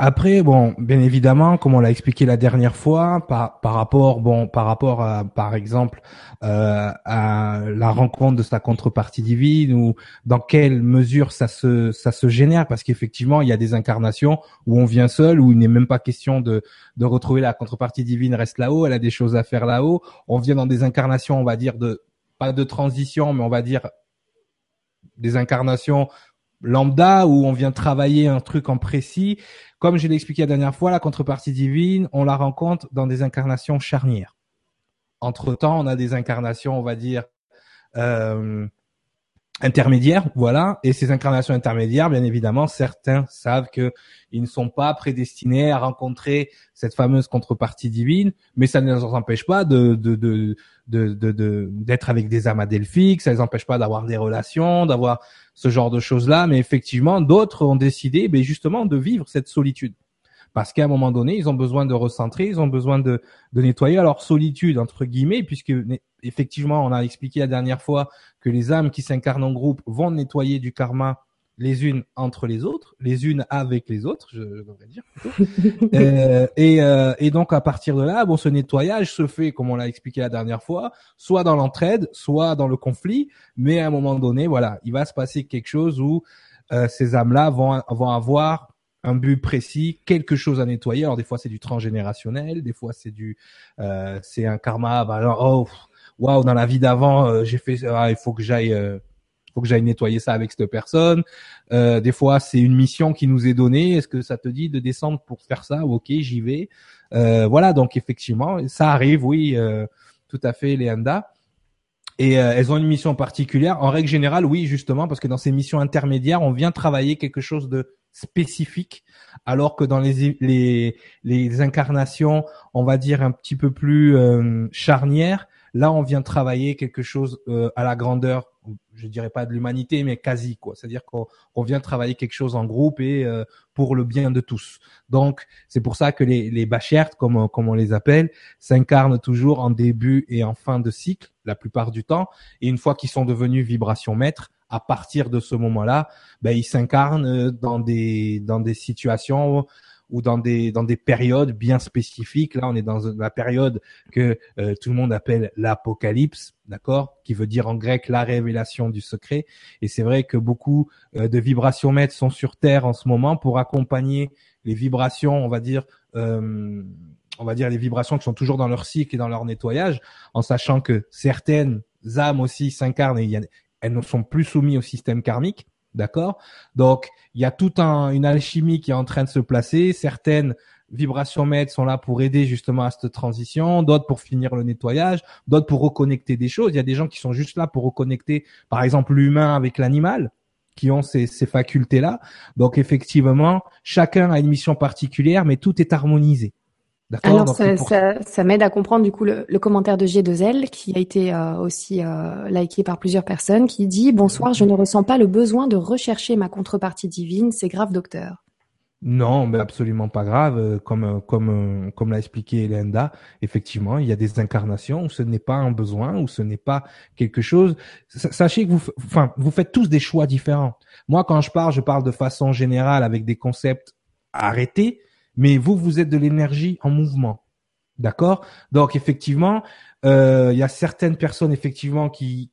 après, 0.00 0.42
bon, 0.44 0.76
bien 0.78 1.00
évidemment, 1.00 1.58
comme 1.58 1.74
on 1.74 1.80
l'a 1.80 1.90
expliqué 1.90 2.24
la 2.24 2.36
dernière 2.36 2.76
fois, 2.76 3.26
par, 3.26 3.58
par 3.60 3.74
rapport, 3.74 4.20
bon, 4.20 4.46
par 4.46 4.64
rapport 4.66 5.02
à, 5.02 5.24
par 5.24 5.56
exemple, 5.56 6.00
euh, 6.44 6.92
à 7.04 7.62
la 7.66 7.90
rencontre 7.90 8.36
de 8.36 8.44
sa 8.44 8.60
contrepartie 8.60 9.22
divine 9.22 9.72
ou 9.72 9.96
dans 10.24 10.38
quelle 10.38 10.82
mesure 10.82 11.32
ça 11.32 11.48
se, 11.48 11.90
ça 11.90 12.12
se 12.12 12.28
génère, 12.28 12.68
parce 12.68 12.84
qu'effectivement, 12.84 13.42
il 13.42 13.48
y 13.48 13.52
a 13.52 13.56
des 13.56 13.74
incarnations 13.74 14.38
où 14.66 14.78
on 14.78 14.84
vient 14.84 15.08
seul, 15.08 15.40
où 15.40 15.50
il 15.50 15.58
n'est 15.58 15.66
même 15.66 15.88
pas 15.88 15.98
question 15.98 16.40
de, 16.40 16.62
de 16.96 17.04
retrouver 17.04 17.40
la 17.40 17.52
contrepartie 17.52 18.04
divine 18.04 18.36
reste 18.36 18.58
là-haut, 18.58 18.86
elle 18.86 18.92
a 18.92 19.00
des 19.00 19.10
choses 19.10 19.34
à 19.34 19.42
faire 19.42 19.66
là-haut. 19.66 20.02
On 20.28 20.38
vient 20.38 20.54
dans 20.54 20.66
des 20.66 20.84
incarnations, 20.84 21.40
on 21.40 21.44
va 21.44 21.56
dire 21.56 21.74
de, 21.74 22.02
pas 22.38 22.52
de 22.52 22.62
transition, 22.62 23.32
mais 23.32 23.42
on 23.42 23.48
va 23.48 23.62
dire 23.62 23.88
des 25.16 25.36
incarnations 25.36 26.08
lambda 26.60 27.26
où 27.26 27.46
on 27.46 27.52
vient 27.52 27.72
travailler 27.72 28.28
un 28.28 28.40
truc 28.40 28.68
en 28.68 28.78
précis. 28.78 29.38
Comme 29.78 29.96
je 29.96 30.08
l'ai 30.08 30.14
expliqué 30.14 30.42
la 30.42 30.46
dernière 30.46 30.74
fois, 30.74 30.90
la 30.90 31.00
contrepartie 31.00 31.52
divine, 31.52 32.08
on 32.12 32.24
la 32.24 32.36
rencontre 32.36 32.88
dans 32.92 33.06
des 33.06 33.22
incarnations 33.22 33.78
charnières. 33.78 34.36
Entre 35.20 35.54
temps, 35.54 35.78
on 35.78 35.86
a 35.86 35.96
des 35.96 36.14
incarnations, 36.14 36.78
on 36.78 36.82
va 36.82 36.94
dire, 36.94 37.24
euh, 37.96 38.66
intermédiaires, 39.60 40.28
voilà. 40.34 40.78
Et 40.84 40.92
ces 40.92 41.10
incarnations 41.10 41.54
intermédiaires, 41.54 42.10
bien 42.10 42.22
évidemment, 42.24 42.66
certains 42.66 43.24
savent 43.28 43.68
que 43.72 43.92
ils 44.30 44.40
ne 44.42 44.46
sont 44.46 44.68
pas 44.68 44.92
prédestinés 44.94 45.70
à 45.72 45.78
rencontrer 45.78 46.50
cette 46.74 46.94
fameuse 46.94 47.26
contrepartie 47.28 47.90
divine, 47.90 48.32
mais 48.56 48.66
ça 48.66 48.80
ne 48.80 48.94
les 48.94 49.02
empêche 49.02 49.44
pas 49.46 49.64
de 49.64 49.94
de 49.94 50.14
de 50.16 50.56
de 50.86 51.14
de- 51.14 51.68
d'être 51.72 52.10
avec 52.10 52.28
des 52.28 52.46
âmes 52.46 52.60
adelphiques, 52.60 53.22
ça 53.22 53.32
les 53.32 53.40
empêche 53.40 53.66
pas 53.66 53.78
d'avoir 53.78 54.04
des 54.04 54.16
relations, 54.16 54.86
d'avoir 54.86 55.20
ce 55.54 55.68
genre 55.70 55.90
de 55.90 56.00
choses-là. 56.00 56.46
Mais 56.46 56.58
effectivement, 56.58 57.20
d'autres 57.20 57.64
ont 57.64 57.76
décidé, 57.76 58.28
ben 58.28 58.42
justement, 58.42 58.86
de 58.86 58.96
vivre 58.96 59.28
cette 59.28 59.48
solitude. 59.48 59.94
Parce 60.54 60.72
qu'à 60.72 60.84
un 60.84 60.88
moment 60.88 61.12
donné, 61.12 61.36
ils 61.36 61.48
ont 61.48 61.54
besoin 61.54 61.84
de 61.86 61.94
recentrer, 61.94 62.46
ils 62.46 62.58
ont 62.58 62.66
besoin 62.66 62.98
de, 62.98 63.22
de 63.52 63.62
nettoyer 63.62 63.96
leur 63.96 64.22
solitude, 64.22 64.78
entre 64.78 65.04
guillemets, 65.04 65.42
puisque 65.42 65.72
effectivement, 66.22 66.84
on 66.84 66.92
a 66.92 67.00
expliqué 67.00 67.40
la 67.40 67.46
dernière 67.46 67.82
fois 67.82 68.08
que 68.40 68.50
les 68.50 68.72
âmes 68.72 68.90
qui 68.90 69.02
s'incarnent 69.02 69.44
en 69.44 69.52
groupe 69.52 69.82
vont 69.86 70.10
nettoyer 70.10 70.58
du 70.58 70.72
karma 70.72 71.24
les 71.58 71.84
unes 71.84 72.04
entre 72.14 72.46
les 72.46 72.64
autres, 72.64 72.94
les 73.00 73.26
unes 73.26 73.44
avec 73.50 73.88
les 73.88 74.06
autres, 74.06 74.28
je, 74.32 74.42
je 74.42 74.62
devrais 74.62 74.86
dire 74.86 75.02
plutôt. 75.14 75.30
Euh, 75.94 76.46
et, 76.56 76.82
euh, 76.82 77.14
et 77.18 77.30
donc 77.30 77.52
à 77.52 77.60
partir 77.60 77.96
de 77.96 78.02
là, 78.02 78.24
bon, 78.24 78.36
ce 78.36 78.48
nettoyage 78.48 79.12
se 79.12 79.26
fait, 79.26 79.52
comme 79.52 79.70
on 79.70 79.76
l'a 79.76 79.88
expliqué 79.88 80.20
la 80.20 80.28
dernière 80.28 80.62
fois, 80.62 80.92
soit 81.16 81.42
dans 81.44 81.56
l'entraide, 81.56 82.08
soit 82.12 82.54
dans 82.54 82.68
le 82.68 82.76
conflit, 82.76 83.28
mais 83.56 83.80
à 83.80 83.86
un 83.86 83.90
moment 83.90 84.16
donné, 84.18 84.46
voilà, 84.46 84.78
il 84.84 84.92
va 84.92 85.04
se 85.04 85.12
passer 85.12 85.44
quelque 85.44 85.66
chose 85.66 86.00
où 86.00 86.22
euh, 86.72 86.86
ces 86.88 87.14
âmes-là 87.14 87.50
vont, 87.50 87.82
vont 87.88 88.10
avoir 88.10 88.68
un 89.02 89.14
but 89.14 89.38
précis, 89.38 90.00
quelque 90.04 90.36
chose 90.36 90.60
à 90.60 90.66
nettoyer. 90.66 91.04
Alors 91.04 91.16
des 91.16 91.24
fois 91.24 91.38
c'est 91.38 91.48
du 91.48 91.60
transgénérationnel, 91.60 92.62
des 92.62 92.72
fois 92.72 92.92
c'est 92.92 93.10
du, 93.10 93.36
euh, 93.80 94.18
c'est 94.22 94.46
un 94.46 94.58
karma, 94.58 95.04
bah, 95.04 95.22
genre, 95.22 95.38
oh, 95.40 95.68
waouh, 96.18 96.44
dans 96.44 96.54
la 96.54 96.66
vie 96.66 96.78
d'avant, 96.78 97.26
euh, 97.26 97.44
j'ai 97.44 97.58
fait, 97.58 97.84
ah, 97.84 98.10
il 98.10 98.16
faut 98.16 98.32
que 98.32 98.42
j'aille, 98.42 98.72
euh, 98.72 98.98
faut 99.54 99.60
que 99.60 99.68
j'aille 99.68 99.82
nettoyer 99.82 100.18
ça 100.20 100.32
avec 100.32 100.52
cette 100.52 100.66
personne. 100.66 101.22
Euh, 101.72 102.00
des 102.00 102.12
fois 102.12 102.40
c'est 102.40 102.60
une 102.60 102.76
mission 102.76 103.12
qui 103.12 103.26
nous 103.26 103.46
est 103.46 103.54
donnée. 103.54 103.94
Est-ce 103.94 104.08
que 104.08 104.22
ça 104.22 104.38
te 104.38 104.48
dit 104.48 104.68
de 104.68 104.78
descendre 104.78 105.20
pour 105.26 105.40
faire 105.42 105.64
ça? 105.64 105.84
Ok, 105.84 106.06
j'y 106.08 106.40
vais. 106.40 106.68
Euh, 107.14 107.46
voilà, 107.46 107.72
donc 107.72 107.96
effectivement, 107.96 108.66
ça 108.68 108.92
arrive, 108.92 109.24
oui, 109.24 109.56
euh, 109.56 109.86
tout 110.28 110.40
à 110.42 110.52
fait, 110.52 110.76
Léanda. 110.76 111.32
Et 112.18 112.38
euh, 112.38 112.52
elles 112.56 112.72
ont 112.72 112.76
une 112.76 112.86
mission 112.86 113.14
particulière. 113.14 113.82
En 113.82 113.90
règle 113.90 114.08
générale, 114.08 114.44
oui, 114.44 114.66
justement, 114.66 115.06
parce 115.06 115.20
que 115.20 115.28
dans 115.28 115.36
ces 115.36 115.52
missions 115.52 115.80
intermédiaires, 115.80 116.42
on 116.42 116.52
vient 116.52 116.72
travailler 116.72 117.16
quelque 117.16 117.40
chose 117.40 117.68
de 117.68 117.94
spécifique, 118.12 119.04
alors 119.46 119.76
que 119.76 119.84
dans 119.84 120.00
les 120.00 120.36
les, 120.40 120.96
les 121.22 121.60
incarnations, 121.60 122.44
on 122.74 122.82
va 122.82 122.96
dire 122.96 123.22
un 123.22 123.30
petit 123.30 123.54
peu 123.54 123.70
plus 123.70 124.16
euh, 124.16 124.66
charnières, 124.72 125.46
Là, 125.74 125.92
on 125.92 126.02
vient 126.02 126.22
travailler 126.22 126.76
quelque 126.76 127.02
chose 127.02 127.38
euh, 127.48 127.70
à 127.76 127.84
la 127.84 127.96
grandeur, 127.96 128.46
je 128.94 129.06
dirais 129.06 129.30
pas 129.30 129.46
de 129.46 129.52
l'humanité, 129.52 130.02
mais 130.04 130.16
quasi 130.16 130.56
quoi. 130.56 130.74
C'est-à-dire 130.74 131.04
qu'on 131.04 131.26
vient 131.62 131.80
travailler 131.80 132.14
quelque 132.14 132.32
chose 132.32 132.54
en 132.54 132.64
groupe 132.64 133.00
et 133.00 133.24
euh, 133.24 133.44
pour 133.74 133.94
le 133.94 134.04
bien 134.04 134.30
de 134.30 134.40
tous. 134.40 134.78
Donc, 135.08 135.46
c'est 135.68 135.80
pour 135.80 135.96
ça 135.96 136.12
que 136.12 136.24
les, 136.24 136.50
les 136.50 136.68
comme, 137.18 137.48
comme 137.48 137.68
on 137.68 137.74
les 137.74 137.92
appelle, 137.92 138.30
s'incarnent 138.58 139.18
toujours 139.18 139.60
en 139.60 139.70
début 139.70 140.26
et 140.28 140.44
en 140.44 140.54
fin 140.54 140.80
de 140.80 140.90
cycle, 140.90 141.30
la 141.44 141.54
plupart 141.54 141.90
du 141.90 142.04
temps. 142.04 142.28
Et 142.60 142.68
une 142.68 142.78
fois 142.78 142.94
qu'ils 142.94 143.10
sont 143.10 143.24
devenus 143.24 143.64
vibration 143.66 144.14
maître, 144.14 144.50
à 144.70 144.80
partir 144.80 145.30
de 145.30 145.40
ce 145.40 145.54
moment-là, 145.54 146.08
ben, 146.42 146.50
ils 146.50 146.64
s'incarnent 146.64 147.50
dans 147.50 147.78
des, 147.78 148.40
dans 148.40 148.60
des 148.60 148.74
situations 148.74 149.66
ou 150.10 150.22
dans 150.22 150.38
des 150.38 150.72
dans 150.72 150.84
des 150.84 150.96
périodes 150.96 151.52
bien 151.52 151.78
spécifiques. 151.78 152.54
Là, 152.54 152.68
on 152.68 152.74
est 152.74 152.82
dans 152.82 153.00
la 153.16 153.30
période 153.30 153.80
que 154.12 154.38
euh, 154.58 154.74
tout 154.80 154.90
le 154.90 154.96
monde 154.96 155.12
appelle 155.12 155.50
l'apocalypse, 155.56 156.54
d'accord, 156.66 157.16
qui 157.24 157.34
veut 157.34 157.46
dire 157.46 157.68
en 157.68 157.74
grec 157.74 158.08
la 158.08 158.24
révélation 158.24 158.90
du 158.90 159.00
secret. 159.00 159.46
Et 159.82 159.88
c'est 159.88 160.02
vrai 160.02 160.24
que 160.24 160.36
beaucoup 160.36 160.88
euh, 161.16 161.28
de 161.28 161.38
vibrations 161.38 161.92
maîtres 161.92 162.14
sont 162.14 162.30
sur 162.30 162.56
Terre 162.56 162.86
en 162.86 162.92
ce 162.92 163.08
moment 163.08 163.36
pour 163.36 163.58
accompagner 163.58 164.30
les 164.64 164.74
vibrations, 164.74 165.44
on 165.44 165.48
va 165.48 165.60
dire. 165.60 165.84
Euh, 166.14 166.82
on 167.40 167.44
va 167.44 167.54
dire 167.54 167.70
les 167.70 167.78
vibrations 167.78 168.18
qui 168.18 168.24
sont 168.24 168.34
toujours 168.34 168.56
dans 168.56 168.66
leur 168.66 168.84
cycle 168.84 169.14
et 169.14 169.18
dans 169.18 169.28
leur 169.28 169.44
nettoyage, 169.44 170.00
en 170.34 170.42
sachant 170.42 170.80
que 170.80 171.06
certaines 171.10 171.82
âmes 172.16 172.40
aussi 172.40 172.72
s'incarnent 172.72 173.18
et 173.20 173.40
elles 173.80 173.92
ne 173.92 174.00
sont 174.00 174.24
plus 174.24 174.42
soumises 174.42 174.78
au 174.78 174.82
système 174.82 175.22
karmique. 175.22 175.68
D'accord? 175.94 176.38
Donc, 176.76 177.08
il 177.34 177.40
y 177.40 177.44
a 177.44 177.50
toute 177.50 177.78
un, 177.78 178.10
une 178.10 178.24
alchimie 178.24 178.80
qui 178.80 178.90
est 178.90 178.94
en 178.94 179.04
train 179.04 179.24
de 179.24 179.28
se 179.28 179.40
placer. 179.40 179.92
Certaines 179.92 180.54
vibrations 180.90 181.44
maîtres 181.44 181.72
sont 181.72 181.84
là 181.84 181.98
pour 181.98 182.22
aider 182.22 182.44
justement 182.44 182.84
à 182.84 182.90
cette 182.90 183.12
transition, 183.12 183.82
d'autres 183.82 184.06
pour 184.06 184.20
finir 184.20 184.54
le 184.54 184.62
nettoyage, 184.62 185.20
d'autres 185.46 185.66
pour 185.66 185.80
reconnecter 185.80 186.36
des 186.36 186.48
choses. 186.48 186.72
Il 186.72 186.76
y 186.76 186.80
a 186.80 186.84
des 186.84 186.94
gens 186.94 187.08
qui 187.08 187.18
sont 187.18 187.32
juste 187.32 187.56
là 187.56 187.66
pour 187.66 187.84
reconnecter, 187.84 188.44
par 188.68 188.82
exemple, 188.82 189.14
l'humain 189.14 189.54
avec 189.54 189.78
l'animal 189.78 190.30
qui 190.76 190.92
ont 190.92 191.02
ces, 191.02 191.26
ces 191.26 191.46
facultés-là. 191.46 192.20
Donc 192.56 192.78
effectivement, 192.78 193.62
chacun 193.82 194.30
a 194.30 194.38
une 194.38 194.46
mission 194.46 194.76
particulière, 194.76 195.44
mais 195.44 195.56
tout 195.56 195.80
est 195.82 195.92
harmonisé. 195.92 196.52
Alors 197.22 197.48
ça, 197.48 197.76
ça, 197.78 198.20
ça 198.22 198.44
m'aide 198.44 198.62
à 198.62 198.68
comprendre 198.68 199.02
du 199.02 199.10
coup 199.10 199.24
le, 199.24 199.46
le, 199.48 199.58
commentaire 199.58 199.96
de 199.96 200.04
G2L 200.04 200.68
qui 200.68 200.92
a 200.94 200.98
été 200.98 201.32
euh, 201.32 201.56
aussi 201.56 202.04
euh, 202.04 202.48
liké 202.50 202.82
par 202.82 202.98
plusieurs 202.98 203.24
personnes 203.24 203.66
qui 203.66 203.86
dit 203.86 204.12
bonsoir 204.12 204.52
je 204.52 204.64
ne 204.64 204.74
ressens 204.74 205.04
pas 205.04 205.16
le 205.16 205.26
besoin 205.26 205.68
de 205.68 205.76
rechercher 205.76 206.36
ma 206.36 206.50
contrepartie 206.50 207.08
divine 207.08 207.50
c'est 207.50 207.68
grave 207.68 207.92
docteur. 207.92 208.44
Non, 209.00 209.46
mais 209.46 209.60
absolument 209.60 210.08
pas 210.08 210.24
grave. 210.24 210.58
Euh, 210.58 210.78
comme 210.80 211.04
euh, 211.04 211.20
comme 211.20 211.92
comme 211.94 212.10
l'a 212.10 212.18
expliqué 212.18 212.66
Linda, 212.66 213.12
effectivement, 213.42 213.98
il 213.98 214.06
y 214.06 214.12
a 214.12 214.16
des 214.16 214.40
incarnations 214.40 215.04
où 215.04 215.08
ce 215.08 215.22
n'est 215.22 215.38
pas 215.38 215.54
un 215.54 215.70
besoin, 215.70 216.18
où 216.18 216.26
ce 216.26 216.42
n'est 216.42 216.56
pas 216.56 216.82
quelque 217.14 217.40
chose. 217.40 217.76
Sachez 218.08 218.66
que 218.66 218.72
vous, 218.72 218.82
enfin, 218.98 219.32
vous 219.36 219.52
faites 219.52 219.70
tous 219.70 219.88
des 219.88 220.00
choix 220.00 220.26
différents. 220.26 220.74
Moi, 221.06 221.22
quand 221.22 221.40
je 221.40 221.50
parle, 221.52 221.72
je 221.72 221.80
parle 221.80 222.02
de 222.02 222.10
façon 222.10 222.52
générale 222.52 223.04
avec 223.04 223.24
des 223.24 223.36
concepts 223.36 223.94
arrêtés 224.32 225.00
mais 225.38 225.56
vous, 225.56 225.76
vous 225.76 226.00
êtes 226.00 226.10
de 226.10 226.18
l'énergie 226.18 226.78
en 226.82 226.90
mouvement. 226.90 227.44
D'accord? 227.98 228.44
Donc 228.70 228.94
effectivement, 228.94 229.64
euh, 230.04 230.50
il 230.52 230.58
y 230.58 230.62
a 230.62 230.68
certaines 230.68 231.16
personnes 231.16 231.52
effectivement 231.52 232.08
qui, 232.08 232.50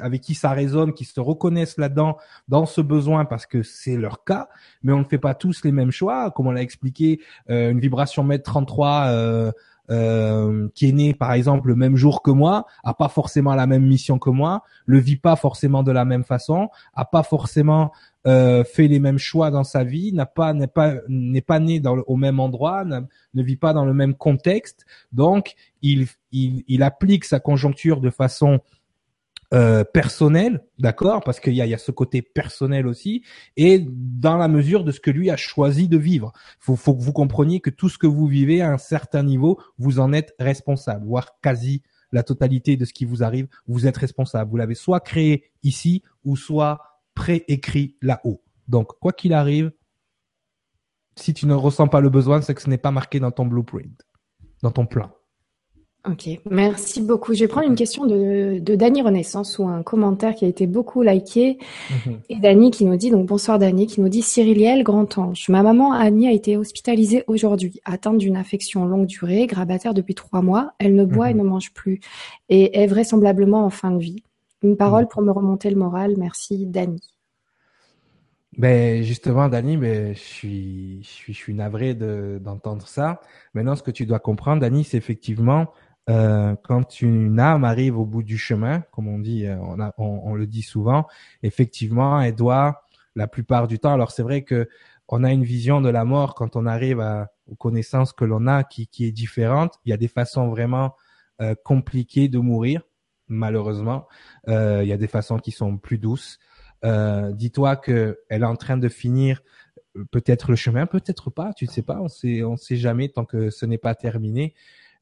avec 0.00 0.22
qui 0.22 0.34
ça 0.34 0.50
résonne, 0.50 0.94
qui 0.94 1.04
se 1.04 1.20
reconnaissent 1.20 1.76
là-dedans, 1.76 2.16
dans 2.48 2.64
ce 2.64 2.80
besoin 2.80 3.26
parce 3.26 3.44
que 3.44 3.62
c'est 3.62 3.96
leur 3.96 4.24
cas, 4.24 4.48
mais 4.82 4.92
on 4.92 5.00
ne 5.00 5.04
fait 5.04 5.18
pas 5.18 5.34
tous 5.34 5.62
les 5.64 5.72
mêmes 5.72 5.90
choix. 5.90 6.30
Comme 6.30 6.46
on 6.46 6.52
l'a 6.52 6.62
expliqué, 6.62 7.20
euh, 7.50 7.70
une 7.70 7.80
vibration 7.80 8.24
mètre 8.24 8.44
33 8.44 9.06
euh, 9.08 9.52
euh, 9.92 10.68
qui 10.74 10.88
est 10.88 10.92
né 10.92 11.12
par 11.12 11.34
exemple 11.34 11.68
le 11.68 11.76
même 11.76 11.96
jour 11.96 12.22
que 12.22 12.30
moi, 12.30 12.64
a 12.82 12.94
pas 12.94 13.08
forcément 13.08 13.54
la 13.54 13.66
même 13.66 13.86
mission 13.86 14.18
que 14.18 14.30
moi, 14.30 14.62
le 14.86 14.98
vit 14.98 15.16
pas 15.16 15.36
forcément 15.36 15.82
de 15.82 15.92
la 15.92 16.06
même 16.06 16.24
façon, 16.24 16.70
a 16.94 17.04
pas 17.04 17.22
forcément 17.22 17.92
euh, 18.26 18.64
fait 18.64 18.88
les 18.88 19.00
mêmes 19.00 19.18
choix 19.18 19.50
dans 19.50 19.64
sa 19.64 19.84
vie, 19.84 20.12
n'a 20.14 20.24
pas 20.24 20.54
n'est 20.54 20.66
pas 20.66 20.94
n'est 21.08 21.42
pas 21.42 21.58
né 21.58 21.78
dans 21.78 21.98
au 22.06 22.16
même 22.16 22.40
endroit, 22.40 22.84
ne 22.84 23.42
vit 23.42 23.56
pas 23.56 23.74
dans 23.74 23.84
le 23.84 23.92
même 23.92 24.14
contexte, 24.14 24.86
donc 25.12 25.54
il 25.82 26.06
il, 26.30 26.64
il 26.68 26.82
applique 26.82 27.26
sa 27.26 27.38
conjoncture 27.38 28.00
de 28.00 28.08
façon 28.08 28.60
euh, 29.52 29.84
personnel, 29.84 30.64
d'accord, 30.78 31.22
parce 31.22 31.38
qu'il 31.38 31.54
y 31.54 31.60
a, 31.60 31.66
y 31.66 31.74
a, 31.74 31.78
ce 31.78 31.90
côté 31.90 32.22
personnel 32.22 32.86
aussi, 32.86 33.22
et 33.56 33.84
dans 33.86 34.36
la 34.36 34.48
mesure 34.48 34.84
de 34.84 34.92
ce 34.92 35.00
que 35.00 35.10
lui 35.10 35.30
a 35.30 35.36
choisi 35.36 35.88
de 35.88 35.98
vivre. 35.98 36.32
Faut, 36.58 36.76
faut 36.76 36.94
que 36.94 37.02
vous 37.02 37.12
compreniez 37.12 37.60
que 37.60 37.70
tout 37.70 37.88
ce 37.88 37.98
que 37.98 38.06
vous 38.06 38.26
vivez 38.26 38.62
à 38.62 38.72
un 38.72 38.78
certain 38.78 39.22
niveau, 39.22 39.60
vous 39.78 40.00
en 40.00 40.12
êtes 40.12 40.34
responsable, 40.38 41.06
voire 41.06 41.38
quasi 41.42 41.82
la 42.12 42.22
totalité 42.22 42.76
de 42.76 42.84
ce 42.84 42.92
qui 42.92 43.04
vous 43.04 43.22
arrive, 43.22 43.48
vous 43.66 43.86
êtes 43.86 43.96
responsable. 43.96 44.50
Vous 44.50 44.56
l'avez 44.56 44.74
soit 44.74 45.00
créé 45.00 45.50
ici, 45.62 46.02
ou 46.24 46.36
soit 46.36 46.80
préécrit 47.14 47.96
là-haut. 48.00 48.42
Donc, 48.68 48.98
quoi 49.00 49.12
qu'il 49.12 49.32
arrive, 49.32 49.72
si 51.16 51.34
tu 51.34 51.46
ne 51.46 51.54
ressens 51.54 51.88
pas 51.88 52.00
le 52.00 52.10
besoin, 52.10 52.40
c'est 52.40 52.54
que 52.54 52.62
ce 52.62 52.70
n'est 52.70 52.78
pas 52.78 52.90
marqué 52.90 53.20
dans 53.20 53.30
ton 53.30 53.46
blueprint, 53.46 54.06
dans 54.62 54.70
ton 54.70 54.86
plan. 54.86 55.10
Ok, 56.08 56.28
merci 56.50 57.00
beaucoup. 57.00 57.32
Je 57.32 57.44
vais 57.44 57.48
prendre 57.48 57.68
une 57.68 57.76
question 57.76 58.06
de, 58.06 58.58
de 58.58 58.74
Dany 58.74 59.02
Renaissance 59.02 59.60
ou 59.60 59.68
un 59.68 59.84
commentaire 59.84 60.34
qui 60.34 60.44
a 60.44 60.48
été 60.48 60.66
beaucoup 60.66 61.00
liké. 61.00 61.58
Mhm. 61.90 62.18
Et 62.28 62.36
Dany 62.40 62.72
qui 62.72 62.84
nous 62.86 62.96
dit, 62.96 63.12
donc 63.12 63.26
bonsoir 63.26 63.60
Dany, 63.60 63.86
qui 63.86 64.00
nous 64.00 64.08
dit 64.08 64.22
Cyriliel, 64.22 64.82
grand 64.82 65.16
ange. 65.16 65.48
Ma 65.48 65.62
maman 65.62 65.92
Annie 65.92 66.26
a 66.26 66.32
été 66.32 66.56
hospitalisée 66.56 67.22
aujourd'hui, 67.28 67.80
atteinte 67.84 68.18
d'une 68.18 68.36
infection 68.36 68.84
longue 68.84 69.06
durée, 69.06 69.46
grabataire 69.46 69.94
depuis 69.94 70.16
trois 70.16 70.42
mois. 70.42 70.72
Elle 70.80 70.96
ne 70.96 71.04
boit 71.04 71.30
et 71.30 71.34
mhm. 71.34 71.42
ne 71.42 71.48
mange 71.48 71.72
plus 71.72 72.00
et 72.48 72.80
est 72.82 72.88
vraisemblablement 72.88 73.64
en 73.64 73.70
fin 73.70 73.92
de 73.92 74.00
vie. 74.00 74.24
Une 74.64 74.76
parole 74.76 75.04
mhm. 75.04 75.08
pour 75.08 75.22
me 75.22 75.30
remonter 75.30 75.70
le 75.70 75.76
moral. 75.76 76.14
Merci 76.18 76.66
Dany. 76.66 77.00
Ben 78.58 79.02
justement, 79.04 79.48
Dani, 79.48 79.76
ben 79.76 80.14
je 80.14 80.20
suis, 80.20 80.98
je 81.02 81.08
suis, 81.08 81.32
je 81.32 81.38
suis 81.38 81.54
navré 81.54 81.94
d'entendre 81.94 82.88
ça. 82.88 83.20
Maintenant, 83.54 83.76
ce 83.76 83.82
que 83.84 83.92
tu 83.92 84.04
dois 84.04 84.18
comprendre, 84.18 84.60
Dani, 84.60 84.82
c'est 84.84 84.98
effectivement 84.98 85.68
euh, 86.10 86.56
quand 86.64 87.00
une 87.00 87.38
âme 87.38 87.64
arrive 87.64 87.98
au 87.98 88.04
bout 88.04 88.22
du 88.22 88.38
chemin, 88.38 88.80
comme 88.92 89.08
on 89.08 89.18
dit, 89.18 89.46
euh, 89.46 89.56
on, 89.60 89.80
a, 89.80 89.92
on, 89.98 90.34
le 90.34 90.46
dit 90.46 90.62
souvent, 90.62 91.06
effectivement, 91.42 92.20
elle 92.20 92.34
doit, 92.34 92.84
la 93.14 93.28
plupart 93.28 93.68
du 93.68 93.78
temps, 93.78 93.92
alors 93.92 94.10
c'est 94.10 94.22
vrai 94.22 94.42
que 94.42 94.68
on 95.08 95.24
a 95.24 95.32
une 95.32 95.44
vision 95.44 95.80
de 95.82 95.90
la 95.90 96.04
mort 96.04 96.34
quand 96.34 96.56
on 96.56 96.64
arrive 96.64 97.00
à, 97.00 97.30
aux 97.46 97.54
connaissances 97.54 98.12
que 98.12 98.24
l'on 98.24 98.46
a 98.46 98.64
qui, 98.64 98.86
qui 98.86 99.04
est 99.04 99.12
différente. 99.12 99.78
Il 99.84 99.90
y 99.90 99.92
a 99.92 99.98
des 99.98 100.08
façons 100.08 100.48
vraiment 100.48 100.96
euh, 101.40 101.54
compliquées 101.64 102.28
de 102.28 102.38
mourir, 102.38 102.82
malheureusement. 103.28 104.06
Euh, 104.48 104.80
il 104.82 104.88
y 104.88 104.92
a 104.92 104.96
des 104.96 105.06
façons 105.08 105.38
qui 105.38 105.50
sont 105.50 105.76
plus 105.76 105.98
douces. 105.98 106.38
Euh, 106.84 107.32
dis-toi 107.32 107.76
que 107.76 108.20
elle 108.28 108.42
est 108.42 108.46
en 108.46 108.56
train 108.56 108.76
de 108.76 108.88
finir 108.88 109.42
peut-être 110.10 110.50
le 110.50 110.56
chemin, 110.56 110.86
peut-être 110.86 111.30
pas, 111.30 111.52
tu 111.52 111.66
ne 111.66 111.70
sais 111.70 111.82
pas, 111.82 112.00
on 112.00 112.08
sait, 112.08 112.42
on 112.42 112.56
sait 112.56 112.76
jamais 112.76 113.08
tant 113.10 113.24
que 113.24 113.50
ce 113.50 113.66
n'est 113.66 113.78
pas 113.78 113.94
terminé. 113.94 114.54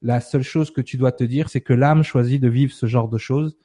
La 0.02 0.20
seule 0.20 0.42
chose 0.42 0.70
que 0.70 0.80
tu 0.80 0.96
dois 0.96 1.12
te 1.12 1.24
dire, 1.24 1.48
c'est 1.48 1.60
que 1.60 1.72
l'âme 1.72 2.02
choisit 2.02 2.40
de 2.40 2.48
vivre 2.48 2.72
ce 2.72 2.86
genre 2.86 3.08
de 3.08 3.18
choses. 3.18 3.56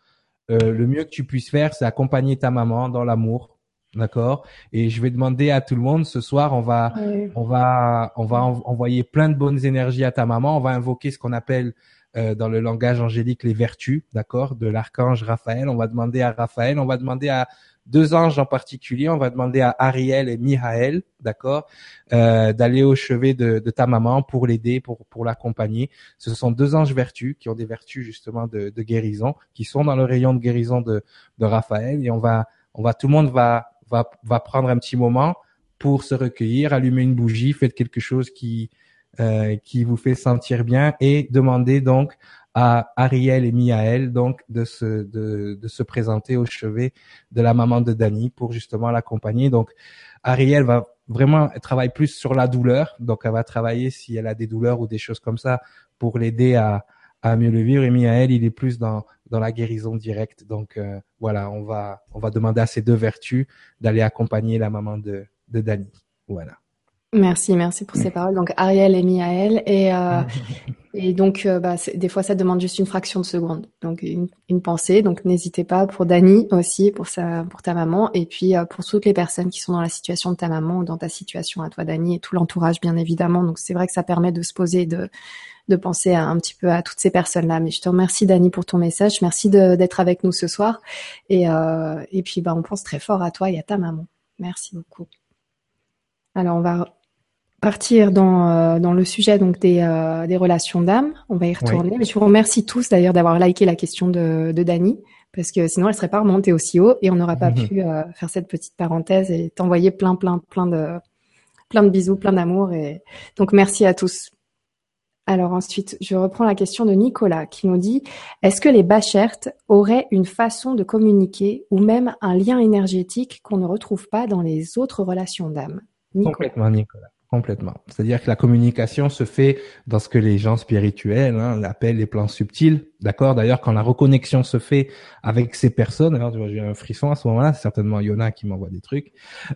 Euh, 0.51 0.71
le 0.71 0.85
mieux 0.85 1.03
que 1.03 1.09
tu 1.09 1.23
puisses 1.23 1.49
faire, 1.49 1.73
c'est 1.73 1.85
accompagner 1.85 2.37
ta 2.37 2.51
maman 2.51 2.89
dans 2.89 3.03
l'amour, 3.03 3.57
d'accord? 3.95 4.45
Et 4.73 4.89
je 4.89 5.01
vais 5.01 5.09
demander 5.09 5.49
à 5.49 5.61
tout 5.61 5.75
le 5.75 5.81
monde 5.81 6.05
ce 6.05 6.21
soir, 6.21 6.53
on 6.53 6.61
va, 6.61 6.93
on 7.35 7.43
va, 7.43 8.13
on 8.15 8.25
va 8.25 8.43
envoyer 8.43 9.03
plein 9.03 9.29
de 9.29 9.35
bonnes 9.35 9.65
énergies 9.65 10.03
à 10.03 10.11
ta 10.11 10.25
maman. 10.25 10.57
On 10.57 10.61
va 10.61 10.71
invoquer 10.71 11.09
ce 11.09 11.17
qu'on 11.17 11.33
appelle 11.33 11.73
euh, 12.17 12.35
dans 12.35 12.47
le 12.47 12.59
langage 12.59 13.01
angélique 13.01 13.43
les 13.43 13.53
vertus, 13.53 14.03
d'accord, 14.13 14.55
de 14.55 14.67
l'archange 14.67 15.23
Raphaël. 15.23 15.67
On 15.67 15.75
va 15.75 15.87
demander 15.87 16.21
à 16.21 16.31
Raphaël, 16.31 16.79
on 16.79 16.85
va 16.85 16.97
demander 16.97 17.29
à 17.29 17.47
deux 17.85 18.13
anges 18.13 18.39
en 18.39 18.45
particulier. 18.45 19.09
On 19.09 19.17
va 19.17 19.29
demander 19.29 19.61
à 19.61 19.75
Ariel 19.77 20.29
et 20.29 20.37
Mihaël, 20.37 21.03
d'accord, 21.19 21.67
euh, 22.13 22.53
d'aller 22.53 22.83
au 22.83 22.95
chevet 22.95 23.33
de, 23.33 23.59
ta 23.69 23.87
maman 23.87 24.23
pour 24.23 24.47
l'aider, 24.47 24.79
pour 24.79 25.05
pour 25.05 25.25
l'accompagner. 25.25 25.89
Ce 26.17 26.33
sont 26.33 26.51
deux 26.51 26.75
anges 26.75 26.93
vertus 26.93 27.35
qui 27.39 27.49
ont 27.49 27.55
des 27.55 27.65
vertus 27.65 28.05
justement 28.05 28.47
de, 28.47 28.69
guérison, 28.81 29.35
qui 29.53 29.63
sont 29.63 29.83
dans 29.83 29.95
le 29.95 30.03
rayon 30.03 30.33
de 30.33 30.39
guérison 30.39 30.81
de, 30.81 31.03
de 31.37 31.45
Raphaël. 31.45 32.03
Et 32.05 32.11
on 32.11 32.19
va, 32.19 32.47
on 32.73 32.83
va, 32.83 32.93
tout 32.93 33.07
le 33.07 33.13
monde 33.13 33.31
va 33.31 33.71
va 33.89 34.09
va 34.23 34.39
prendre 34.39 34.69
un 34.69 34.77
petit 34.77 34.97
moment 34.97 35.35
pour 35.77 36.03
se 36.03 36.15
recueillir, 36.15 36.73
allumer 36.73 37.03
une 37.03 37.15
bougie, 37.15 37.53
faites 37.53 37.73
quelque 37.73 37.99
chose 37.99 38.29
qui 38.31 38.69
euh, 39.19 39.55
qui 39.63 39.85
vous 39.85 39.95
fait 39.95 40.15
sentir 40.15 40.65
bien 40.65 40.93
et 40.99 41.29
demander 41.31 41.79
donc 41.79 42.17
à 42.55 42.93
Ariel 42.95 43.43
et 43.43 43.51
Miaël 43.51 44.13
donc 44.13 44.41
de 44.47 44.63
se 44.63 45.03
de, 45.03 45.59
de 45.61 45.67
se 45.67 45.83
présenter 45.83 46.37
au 46.37 46.45
chevet 46.45 46.93
de 47.31 47.41
la 47.41 47.53
maman 47.53 47.81
de 47.81 47.91
Dani 47.91 48.29
pour 48.29 48.53
justement 48.53 48.91
l'accompagner. 48.91 49.49
Donc 49.49 49.71
Ariel 50.23 50.63
va 50.63 50.87
vraiment 51.09 51.51
elle 51.53 51.59
travaille 51.59 51.89
plus 51.89 52.07
sur 52.07 52.33
la 52.33 52.47
douleur, 52.47 52.95
donc 52.99 53.21
elle 53.25 53.33
va 53.33 53.43
travailler 53.43 53.89
si 53.89 54.15
elle 54.15 54.25
a 54.25 54.35
des 54.35 54.47
douleurs 54.47 54.79
ou 54.79 54.87
des 54.87 54.97
choses 54.97 55.19
comme 55.19 55.37
ça 55.37 55.61
pour 55.99 56.17
l'aider 56.17 56.55
à 56.55 56.85
à 57.21 57.35
mieux 57.35 57.51
le 57.51 57.61
vivre. 57.61 57.83
Et 57.83 57.91
Miaël, 57.91 58.31
il 58.31 58.43
est 58.45 58.51
plus 58.51 58.79
dans 58.79 59.05
dans 59.29 59.39
la 59.39 59.51
guérison 59.51 59.95
directe. 59.95 60.45
Donc 60.45 60.77
euh, 60.77 60.99
voilà, 61.19 61.51
on 61.51 61.63
va 61.63 62.03
on 62.13 62.19
va 62.19 62.29
demander 62.31 62.61
à 62.61 62.67
ces 62.67 62.81
deux 62.81 62.93
vertus 62.95 63.47
d'aller 63.81 64.01
accompagner 64.01 64.57
la 64.59 64.69
maman 64.69 64.97
de 64.97 65.25
de 65.49 65.61
Dani. 65.61 65.91
Voilà. 66.27 66.57
Merci, 67.15 67.55
merci 67.55 67.85
pour 67.85 67.95
ces 67.95 68.11
paroles. 68.11 68.35
Donc 68.35 68.51
Ariel 68.57 68.93
et 68.93 69.01
Miaël 69.01 69.63
et 69.65 69.93
euh, 69.93 70.21
et 70.93 71.13
donc 71.13 71.45
euh, 71.45 71.59
bah, 71.59 71.75
des 71.93 72.09
fois 72.09 72.23
ça 72.23 72.35
demande 72.35 72.59
juste 72.59 72.77
une 72.77 72.85
fraction 72.85 73.21
de 73.21 73.25
seconde. 73.25 73.67
Donc 73.81 74.01
une, 74.01 74.27
une 74.49 74.61
pensée. 74.61 75.01
Donc 75.01 75.23
n'hésitez 75.23 75.63
pas 75.63 75.87
pour 75.87 76.05
Dani 76.05 76.47
aussi 76.51 76.91
pour 76.91 77.07
sa 77.07 77.45
pour 77.49 77.61
ta 77.61 77.73
maman 77.73 78.11
et 78.13 78.25
puis 78.25 78.57
euh, 78.57 78.65
pour 78.65 78.83
toutes 78.83 79.05
les 79.05 79.13
personnes 79.13 79.49
qui 79.49 79.61
sont 79.61 79.71
dans 79.71 79.81
la 79.81 79.87
situation 79.87 80.31
de 80.31 80.35
ta 80.35 80.49
maman 80.49 80.79
ou 80.79 80.83
dans 80.83 80.97
ta 80.97 81.07
situation 81.07 81.61
à 81.61 81.69
toi 81.69 81.85
Dani 81.85 82.15
et 82.15 82.19
tout 82.19 82.35
l'entourage 82.35 82.81
bien 82.81 82.97
évidemment. 82.97 83.43
Donc 83.43 83.59
c'est 83.59 83.73
vrai 83.73 83.87
que 83.87 83.93
ça 83.93 84.03
permet 84.03 84.33
de 84.33 84.41
se 84.41 84.53
poser 84.53 84.85
de 84.85 85.09
de 85.69 85.75
penser 85.77 86.13
un 86.13 86.37
petit 86.37 86.53
peu 86.53 86.69
à 86.69 86.83
toutes 86.83 86.99
ces 86.99 87.11
personnes-là. 87.11 87.61
Mais 87.61 87.71
je 87.71 87.79
te 87.79 87.87
remercie 87.87 88.25
Dani 88.25 88.49
pour 88.49 88.65
ton 88.65 88.77
message. 88.77 89.21
Merci 89.21 89.49
d'être 89.49 90.01
avec 90.01 90.25
nous 90.25 90.33
ce 90.33 90.47
soir 90.47 90.81
et 91.29 91.47
euh, 91.49 92.03
et 92.11 92.23
puis 92.23 92.41
bah 92.41 92.53
on 92.53 92.61
pense 92.61 92.83
très 92.83 92.99
fort 92.99 93.21
à 93.21 93.31
toi 93.31 93.49
et 93.49 93.57
à 93.57 93.63
ta 93.63 93.77
maman. 93.77 94.05
Merci 94.37 94.75
beaucoup. 94.75 95.07
Alors 96.35 96.57
on 96.57 96.61
va 96.61 96.93
partir 97.61 98.11
dans, 98.11 98.49
euh, 98.49 98.79
dans 98.79 98.93
le 98.93 99.03
sujet 99.05 99.39
donc 99.39 99.59
des, 99.59 99.79
euh, 99.79 100.27
des 100.27 100.37
relations 100.37 100.81
d'âme. 100.81 101.13
On 101.29 101.37
va 101.37 101.47
y 101.47 101.53
retourner. 101.53 101.97
Mais 101.97 102.05
je 102.05 102.13
vous 102.13 102.19
remercie 102.19 102.65
tous 102.65 102.89
d'ailleurs 102.89 103.13
d'avoir 103.13 103.39
liké 103.39 103.65
la 103.65 103.75
question 103.75 104.07
de, 104.07 104.51
de 104.51 104.63
Dani 104.63 104.99
parce 105.33 105.51
que 105.51 105.67
sinon 105.67 105.89
elle 105.89 105.95
serait 105.95 106.09
pas 106.09 106.21
remontée 106.21 106.53
aussi 106.53 106.79
haut 106.79 106.95
et 107.01 107.11
on 107.11 107.15
n'aurait 107.15 107.39
pas 107.39 107.51
pu 107.51 107.81
euh, 107.81 108.03
faire 108.13 108.29
cette 108.29 108.47
petite 108.47 108.75
parenthèse 108.77 109.31
et 109.31 109.49
t'envoyer 109.49 109.91
plein 109.91 110.15
plein 110.15 110.41
plein 110.49 110.67
de 110.67 110.87
plein 111.69 111.83
de 111.83 111.89
bisous, 111.89 112.15
plein 112.15 112.33
d'amour 112.33 112.71
et 112.71 113.01
donc 113.35 113.51
merci 113.51 113.85
à 113.85 113.93
tous. 113.93 114.29
Alors 115.27 115.53
ensuite, 115.53 115.97
je 116.01 116.15
reprends 116.15 116.45
la 116.45 116.53
question 116.53 116.85
de 116.85 116.93
Nicolas 116.93 117.47
qui 117.47 117.67
nous 117.67 117.77
dit 117.77 118.03
est-ce 118.43 118.61
que 118.61 118.69
les 118.69 118.83
Bachertes 118.83 119.49
auraient 119.67 120.07
une 120.11 120.25
façon 120.25 120.75
de 120.75 120.83
communiquer 120.83 121.65
ou 121.71 121.79
même 121.79 122.15
un 122.21 122.35
lien 122.37 122.59
énergétique 122.59 123.39
qu'on 123.41 123.57
ne 123.57 123.65
retrouve 123.65 124.07
pas 124.07 124.27
dans 124.27 124.41
les 124.41 124.77
autres 124.77 125.03
relations 125.03 125.49
d'âme? 125.49 125.81
Complètement, 126.13 126.69
Nicolas. 126.69 127.09
Complètement. 127.31 127.73
C'est-à-dire 127.87 128.21
que 128.21 128.27
la 128.27 128.35
communication 128.35 129.09
se 129.09 129.25
fait 129.25 129.57
dans 129.87 129.97
ce 129.97 130.07
que 130.09 130.19
les 130.19 130.37
gens 130.37 130.57
spirituels 130.57 131.35
hein, 131.35 131.63
appellent 131.63 131.97
les 131.97 132.05
plans 132.05 132.27
subtils. 132.27 132.85
D'accord? 133.01 133.33
D'ailleurs, 133.33 133.61
quand 133.61 133.71
la 133.71 133.81
reconnexion 133.81 134.43
se 134.43 134.59
fait 134.59 134.89
avec 135.23 135.55
ces 135.55 135.71
personnes, 135.71 136.15
alors 136.15 136.31
j'ai 136.47 136.59
un 136.59 136.75
frisson 136.75 137.09
à 137.11 137.15
ce 137.15 137.27
moment-là, 137.27 137.53
c'est 137.53 137.63
certainement 137.63 137.99
Yona 137.99 138.31
qui 138.31 138.45
m'envoie 138.45 138.69
des 138.69 138.79
trucs. 138.79 139.11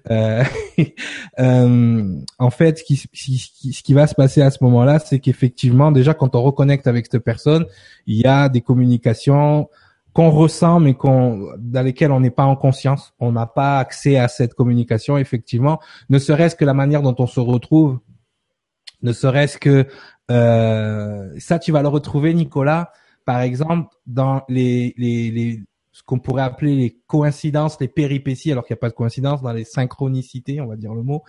Euh, 0.10 0.44
euh, 1.40 2.16
en 2.40 2.50
fait, 2.50 2.80
ce 2.80 2.84
qui, 2.84 2.98
ce 2.98 3.84
qui 3.84 3.94
va 3.94 4.08
se 4.08 4.16
passer 4.16 4.42
à 4.42 4.50
ce 4.50 4.64
moment-là, 4.64 4.98
c'est 4.98 5.20
qu'effectivement, 5.20 5.92
déjà, 5.92 6.16
quand 6.16 6.36
on 6.36 6.42
reconnecte 6.42 6.88
avec 6.88 7.08
cette 7.12 7.24
personne, 7.24 7.66
il 8.08 8.18
y 8.18 8.26
a 8.26 8.50
des 8.50 8.62
communications 8.62 9.70
qu'on 10.14 10.32
ressent 10.32 10.80
mais 10.80 10.94
qu'on 10.94 11.50
dans 11.58 11.82
lesquels 11.82 12.12
on 12.12 12.20
n'est 12.20 12.32
pas 12.32 12.46
en 12.46 12.56
conscience, 12.56 13.14
on 13.20 13.32
n'a 13.32 13.46
pas 13.46 13.80
accès 13.80 14.18
à 14.18 14.28
cette 14.28 14.54
communication 14.54 15.18
effectivement, 15.18 15.80
ne 16.10 16.20
serait-ce 16.20 16.56
que 16.56 16.66
la 16.66 16.74
manière 16.74 17.02
dont 17.02 17.16
on 17.20 17.28
se 17.28 17.40
retrouve, 17.40 18.00
ne 19.02 19.14
serait-ce 19.14 19.58
que 19.58 19.88
euh, 20.32 21.34
ça 21.38 21.60
tu 21.60 21.72
vas 21.72 21.82
le 21.82 21.88
retrouver 21.88 22.34
Nicolas 22.34 22.92
par 23.26 23.42
exemple 23.42 23.96
dans 24.08 24.44
les 24.50 24.94
les, 24.98 25.62
ce 26.00 26.04
qu'on 26.04 26.20
pourrait 26.20 26.44
appeler 26.44 26.78
les 26.78 26.98
coïncidences, 27.08 27.78
les 27.82 27.90
péripéties, 27.90 28.54
alors 28.54 28.66
qu'il 28.66 28.74
n'y 28.74 28.80
a 28.80 28.82
pas 28.82 28.90
de 28.90 28.96
coïncidence, 28.96 29.42
dans 29.42 29.52
les 29.52 29.66
synchronicités, 29.66 30.62
on 30.62 30.68
va 30.68 30.78
dire 30.78 30.94
le 30.94 31.04
mot, 31.04 31.24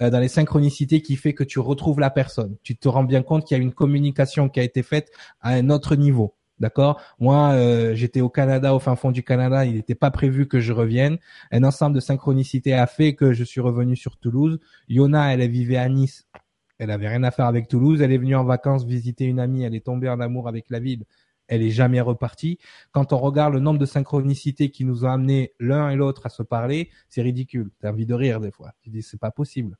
euh, 0.00 0.08
dans 0.08 0.18
les 0.18 0.28
synchronicités 0.28 1.02
qui 1.02 1.16
fait 1.16 1.34
que 1.34 1.44
tu 1.44 1.58
retrouves 1.58 2.00
la 2.00 2.08
personne. 2.08 2.56
Tu 2.62 2.74
te 2.74 2.88
rends 2.88 3.04
bien 3.04 3.22
compte 3.22 3.44
qu'il 3.44 3.54
y 3.54 3.60
a 3.60 3.62
une 3.62 3.74
communication 3.74 4.48
qui 4.48 4.60
a 4.60 4.62
été 4.62 4.82
faite 4.82 5.10
à 5.42 5.50
un 5.50 5.68
autre 5.68 5.94
niveau. 5.94 6.34
D'accord? 6.60 7.00
Moi, 7.18 7.52
euh, 7.52 7.94
j'étais 7.94 8.20
au 8.20 8.28
Canada, 8.28 8.74
au 8.74 8.78
fin 8.78 8.94
fond 8.96 9.10
du 9.10 9.22
Canada. 9.22 9.64
Il 9.64 9.74
n'était 9.74 9.94
pas 9.94 10.10
prévu 10.10 10.46
que 10.46 10.60
je 10.60 10.72
revienne. 10.72 11.18
Un 11.50 11.64
ensemble 11.64 11.96
de 11.96 12.00
synchronicité 12.00 12.74
a 12.74 12.86
fait 12.86 13.14
que 13.14 13.32
je 13.32 13.42
suis 13.42 13.60
revenu 13.60 13.96
sur 13.96 14.16
Toulouse. 14.16 14.60
Yona, 14.88 15.34
elle 15.34 15.48
vivait 15.50 15.76
à 15.76 15.88
Nice. 15.88 16.26
Elle 16.78 16.90
avait 16.90 17.08
rien 17.08 17.22
à 17.24 17.30
faire 17.30 17.46
avec 17.46 17.68
Toulouse. 17.68 18.00
Elle 18.02 18.12
est 18.12 18.18
venue 18.18 18.36
en 18.36 18.44
vacances 18.44 18.84
visiter 18.84 19.24
une 19.24 19.40
amie. 19.40 19.64
Elle 19.64 19.74
est 19.74 19.84
tombée 19.84 20.08
en 20.08 20.20
amour 20.20 20.48
avec 20.48 20.70
la 20.70 20.78
ville. 20.78 21.04
Elle 21.46 21.62
est 21.62 21.70
jamais 21.70 22.00
repartie. 22.00 22.58
Quand 22.92 23.12
on 23.12 23.18
regarde 23.18 23.52
le 23.52 23.60
nombre 23.60 23.78
de 23.78 23.86
synchronicités 23.86 24.70
qui 24.70 24.84
nous 24.84 25.04
ont 25.04 25.10
amené 25.10 25.52
l'un 25.60 25.90
et 25.90 25.96
l'autre 25.96 26.26
à 26.26 26.28
se 26.30 26.42
parler, 26.42 26.90
c'est 27.08 27.22
ridicule. 27.22 27.70
T'as 27.80 27.90
envie 27.90 28.06
de 28.06 28.14
rire 28.14 28.40
des 28.40 28.50
fois. 28.50 28.72
Tu 28.80 28.90
dis 28.90 29.02
c'est 29.02 29.20
pas 29.20 29.30
possible. 29.30 29.76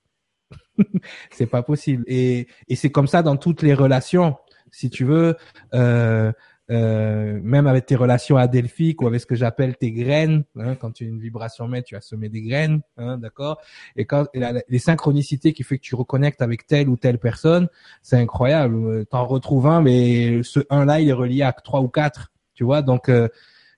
c'est 1.31 1.47
pas 1.47 1.63
possible. 1.63 2.05
Et, 2.07 2.49
et 2.69 2.77
c'est 2.77 2.91
comme 2.91 3.07
ça 3.07 3.23
dans 3.23 3.37
toutes 3.37 3.63
les 3.63 3.75
relations. 3.75 4.37
Si 4.71 4.91
tu 4.91 5.05
veux, 5.05 5.37
euh, 5.73 6.33
euh, 6.71 7.39
même 7.43 7.67
avec 7.67 7.87
tes 7.87 7.95
relations 7.95 8.37
adelphiques 8.37 9.03
ou 9.03 9.07
avec 9.07 9.21
ce 9.21 9.27
que 9.27 9.35
j'appelle 9.35 9.77
tes 9.77 9.93
graines, 9.93 10.45
hein, 10.59 10.75
quand 10.77 10.93
tu 10.93 11.05
as 11.05 11.09
une 11.09 11.19
vibration 11.19 11.69
mètre, 11.69 11.87
tu 11.87 11.97
as 11.97 12.01
semé 12.01 12.29
des 12.29 12.43
graines, 12.43 12.81
hein, 12.97 13.19
d'accord? 13.19 13.61
Et 13.97 14.07
quand 14.07 14.27
les 14.69 14.79
synchronicités 14.79 15.53
qui 15.53 15.63
fait 15.63 15.77
que 15.77 15.83
tu 15.83 15.95
reconnectes 15.95 16.41
avec 16.41 16.67
telle 16.67 16.89
ou 16.89 16.97
telle 16.97 17.19
personne, 17.19 17.69
c'est 18.03 18.17
incroyable. 18.17 18.77
Euh, 18.77 19.05
t'en 19.05 19.27
retrouves 19.27 19.67
un, 19.67 19.83
mais 19.83 20.43
ce 20.43 20.61
un 20.71 20.85
là, 20.87 21.01
il 21.01 21.09
est 21.09 21.13
relié 21.13 21.43
à 21.43 21.53
trois 21.53 21.81
ou 21.81 21.89
quatre, 21.89 22.33
tu 22.55 22.65
vois? 22.65 22.83
Donc 22.83 23.09
euh, 23.09 23.29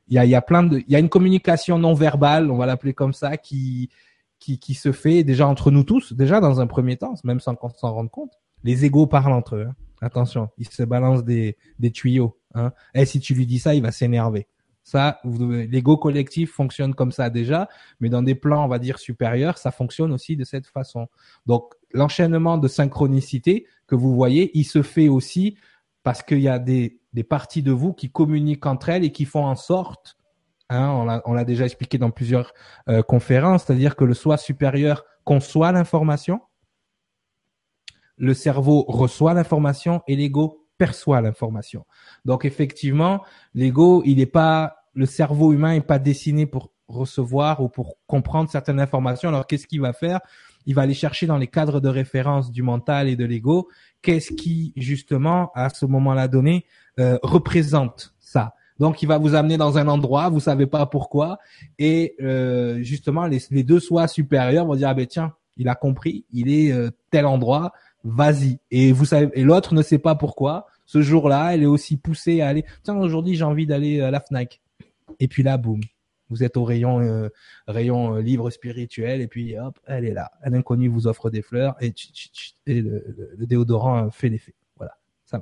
il 0.09 0.15
y 0.15 0.19
a, 0.19 0.25
y 0.25 0.37
a 0.37 0.43
plein 0.43 0.63
de, 0.63 0.79
il 0.79 0.93
y 0.93 0.95
a 0.95 1.01
une 1.01 1.09
communication 1.09 1.79
non 1.79 1.95
verbale, 1.95 2.51
on 2.51 2.57
va 2.57 2.67
l'appeler 2.67 2.95
comme 2.95 3.13
ça, 3.13 3.37
qui 3.37 3.91
qui, 4.39 4.59
qui 4.59 4.75
se 4.75 4.93
fait 4.93 5.25
déjà 5.25 5.49
entre 5.49 5.71
nous 5.71 5.83
tous, 5.83 6.13
déjà 6.13 6.41
dans 6.41 6.61
un 6.61 6.67
premier 6.67 6.97
temps, 6.97 7.15
même 7.25 7.41
sans 7.41 7.55
qu'on 7.57 7.71
s'en 7.71 7.93
rende 7.93 8.11
compte. 8.11 8.33
Les 8.65 8.85
égaux 8.85 9.07
parlent 9.07 9.33
entre 9.33 9.57
eux. 9.57 9.67
Hein. 9.69 9.75
Attention, 10.03 10.51
ils 10.59 10.69
se 10.69 10.83
balancent 10.83 11.25
des, 11.25 11.57
des 11.79 11.91
tuyaux. 11.91 12.37
Hein. 12.57 12.73
Et 12.95 13.03
eh, 13.03 13.07
si 13.07 13.21
tu 13.21 13.35
lui 13.35 13.47
dis 13.47 13.59
ça, 13.59 13.75
il 13.75 13.83
va 13.83 13.93
s'énerver. 13.93 14.49
Ça, 14.83 15.21
l'ego 15.25 15.97
collectif 15.97 16.53
fonctionne 16.53 16.95
comme 16.95 17.11
ça 17.11 17.29
déjà, 17.29 17.69
mais 17.99 18.09
dans 18.09 18.23
des 18.23 18.37
plans, 18.37 18.65
on 18.65 18.69
va 18.69 18.79
dire 18.79 19.01
supérieurs, 19.01 19.59
ça 19.59 19.73
fonctionne 19.73 20.13
aussi 20.13 20.37
de 20.37 20.45
cette 20.45 20.67
façon. 20.67 21.09
Donc, 21.45 21.75
l'enchaînement 21.93 22.57
de 22.57 22.69
synchronicité 22.69 23.67
que 23.89 23.97
vous 23.97 24.15
voyez, 24.15 24.57
il 24.57 24.65
se 24.65 24.83
fait 24.83 25.09
aussi 25.09 25.57
parce 26.05 26.23
qu'il 26.23 26.39
y 26.39 26.49
a 26.49 26.61
des, 26.61 27.01
des 27.13 27.25
parties 27.25 27.65
de 27.65 27.73
vous 27.73 27.93
qui 27.93 28.11
communiquent 28.11 28.67
entre 28.67 28.91
elles 28.91 29.05
et 29.05 29.11
qui 29.11 29.25
font 29.25 29.45
en 29.45 29.57
sorte, 29.57 30.17
hein, 30.71 31.21
on 31.25 31.33
l'a 31.33 31.45
déjà 31.45 31.65
expliqué 31.65 31.99
dans 31.99 32.13
plusieurs 32.13 32.55
euh, 32.89 33.03
conférences, 33.03 33.65
c'est-à-dire 33.65 33.97
que 33.97 34.05
le 34.05 34.15
soi 34.15 34.37
supérieur 34.37 35.05
conçoit 35.25 35.73
l'information, 35.73 36.41
le 38.19 38.35
cerveau 38.35 38.85
reçoit 38.87 39.35
l'information 39.35 40.03
et 40.07 40.15
l'ego 40.15 40.66
perçoit 40.79 41.21
l'information. 41.21 41.85
Donc 42.25 42.45
effectivement, 42.45 43.23
l'ego, 43.55 44.03
il 44.05 44.17
n'est 44.17 44.27
pas, 44.27 44.85
le 44.95 45.07
cerveau 45.07 45.53
humain 45.53 45.75
n'est 45.75 45.81
pas 45.81 45.99
dessiné 45.99 46.47
pour 46.47 46.73
recevoir 46.89 47.63
ou 47.63 47.69
pour 47.69 47.97
comprendre 48.07 48.51
certaines 48.51 48.81
informations. 48.81 49.29
Alors 49.29 49.47
qu'est-ce 49.47 49.67
qu'il 49.67 49.81
va 49.81 49.93
faire? 49.93 50.21
Il 50.67 50.75
va 50.75 50.83
aller 50.83 50.95
chercher 50.95 51.27
dans 51.27 51.39
les 51.39 51.47
cadres 51.47 51.81
de 51.81 51.89
référence 51.89 52.51
du 52.51 52.63
mental 52.63 53.09
et 53.09 53.17
de 53.17 53.25
l'ego, 53.25 53.69
qu'est-ce 54.03 54.33
qui 54.33 54.73
justement 54.77 55.51
à 55.55 55.69
ce 55.69 55.87
moment-là 55.87 56.29
donné 56.29 56.65
euh, 56.99 57.19
représente 57.23 58.15
ça? 58.19 58.55
Donc 58.79 59.03
il 59.03 59.07
va 59.07 59.19
vous 59.19 59.35
amener 59.35 59.57
dans 59.57 59.79
un 59.79 59.89
endroit, 59.89 60.29
vous 60.29 60.41
savez 60.41 60.67
pas 60.67 60.87
pourquoi, 60.87 61.39
et 61.79 62.15
euh, 62.21 62.83
justement 62.83 63.27
les, 63.27 63.41
deux 63.63 63.81
soi 63.81 64.07
supérieurs 64.07 64.67
vont 64.67 64.75
dire 64.75 64.89
ah 64.89 64.95
ben 64.95 65.07
tiens, 65.07 65.33
il 65.57 65.69
a 65.69 65.75
compris, 65.75 66.27
il 66.33 66.51
est 66.51 66.73
euh, 66.73 66.91
tel 67.11 67.27
endroit, 67.27 67.73
vas-y. 68.07 68.59
Et 68.71 68.93
vous 68.93 69.05
savez, 69.05 69.29
et 69.35 69.43
l'autre 69.43 69.75
ne 69.75 69.83
sait 69.83 69.99
pas 69.99 70.15
pourquoi. 70.15 70.67
Ce 70.85 71.03
jour-là, 71.03 71.55
elle 71.55 71.63
est 71.63 71.67
aussi 71.67 71.97
poussée 71.97 72.41
à 72.41 72.49
aller. 72.49 72.65
Tiens, 72.85 72.97
aujourd'hui, 72.97 73.35
j'ai 73.35 73.45
envie 73.45 73.67
d'aller 73.67 74.01
à 74.01 74.11
la 74.11 74.21
Fnac. 74.21 74.61
Et 75.19 75.29
puis 75.29 75.43
là, 75.43 75.57
boum, 75.57 75.81
vous 76.31 76.45
êtes 76.45 76.57
au 76.57 76.65
rayon 76.65 77.01
euh, 77.01 77.29
rayon 77.67 78.17
euh, 78.17 78.21
livre 78.21 78.51
spirituel 78.51 79.21
et 79.21 79.29
puis 79.29 79.59
hop, 79.59 79.79
elle 79.87 80.05
est 80.05 80.13
là. 80.13 80.31
Un 80.43 80.53
inconnu 80.55 80.89
vous 80.89 81.07
offre 81.07 81.31
des 81.31 81.43
fleurs 81.43 81.75
et, 81.81 81.93
le, 82.67 83.35
le, 83.37 83.47
déodorant 83.47 84.11
fait 84.11 84.29
l'effet. 84.29 84.55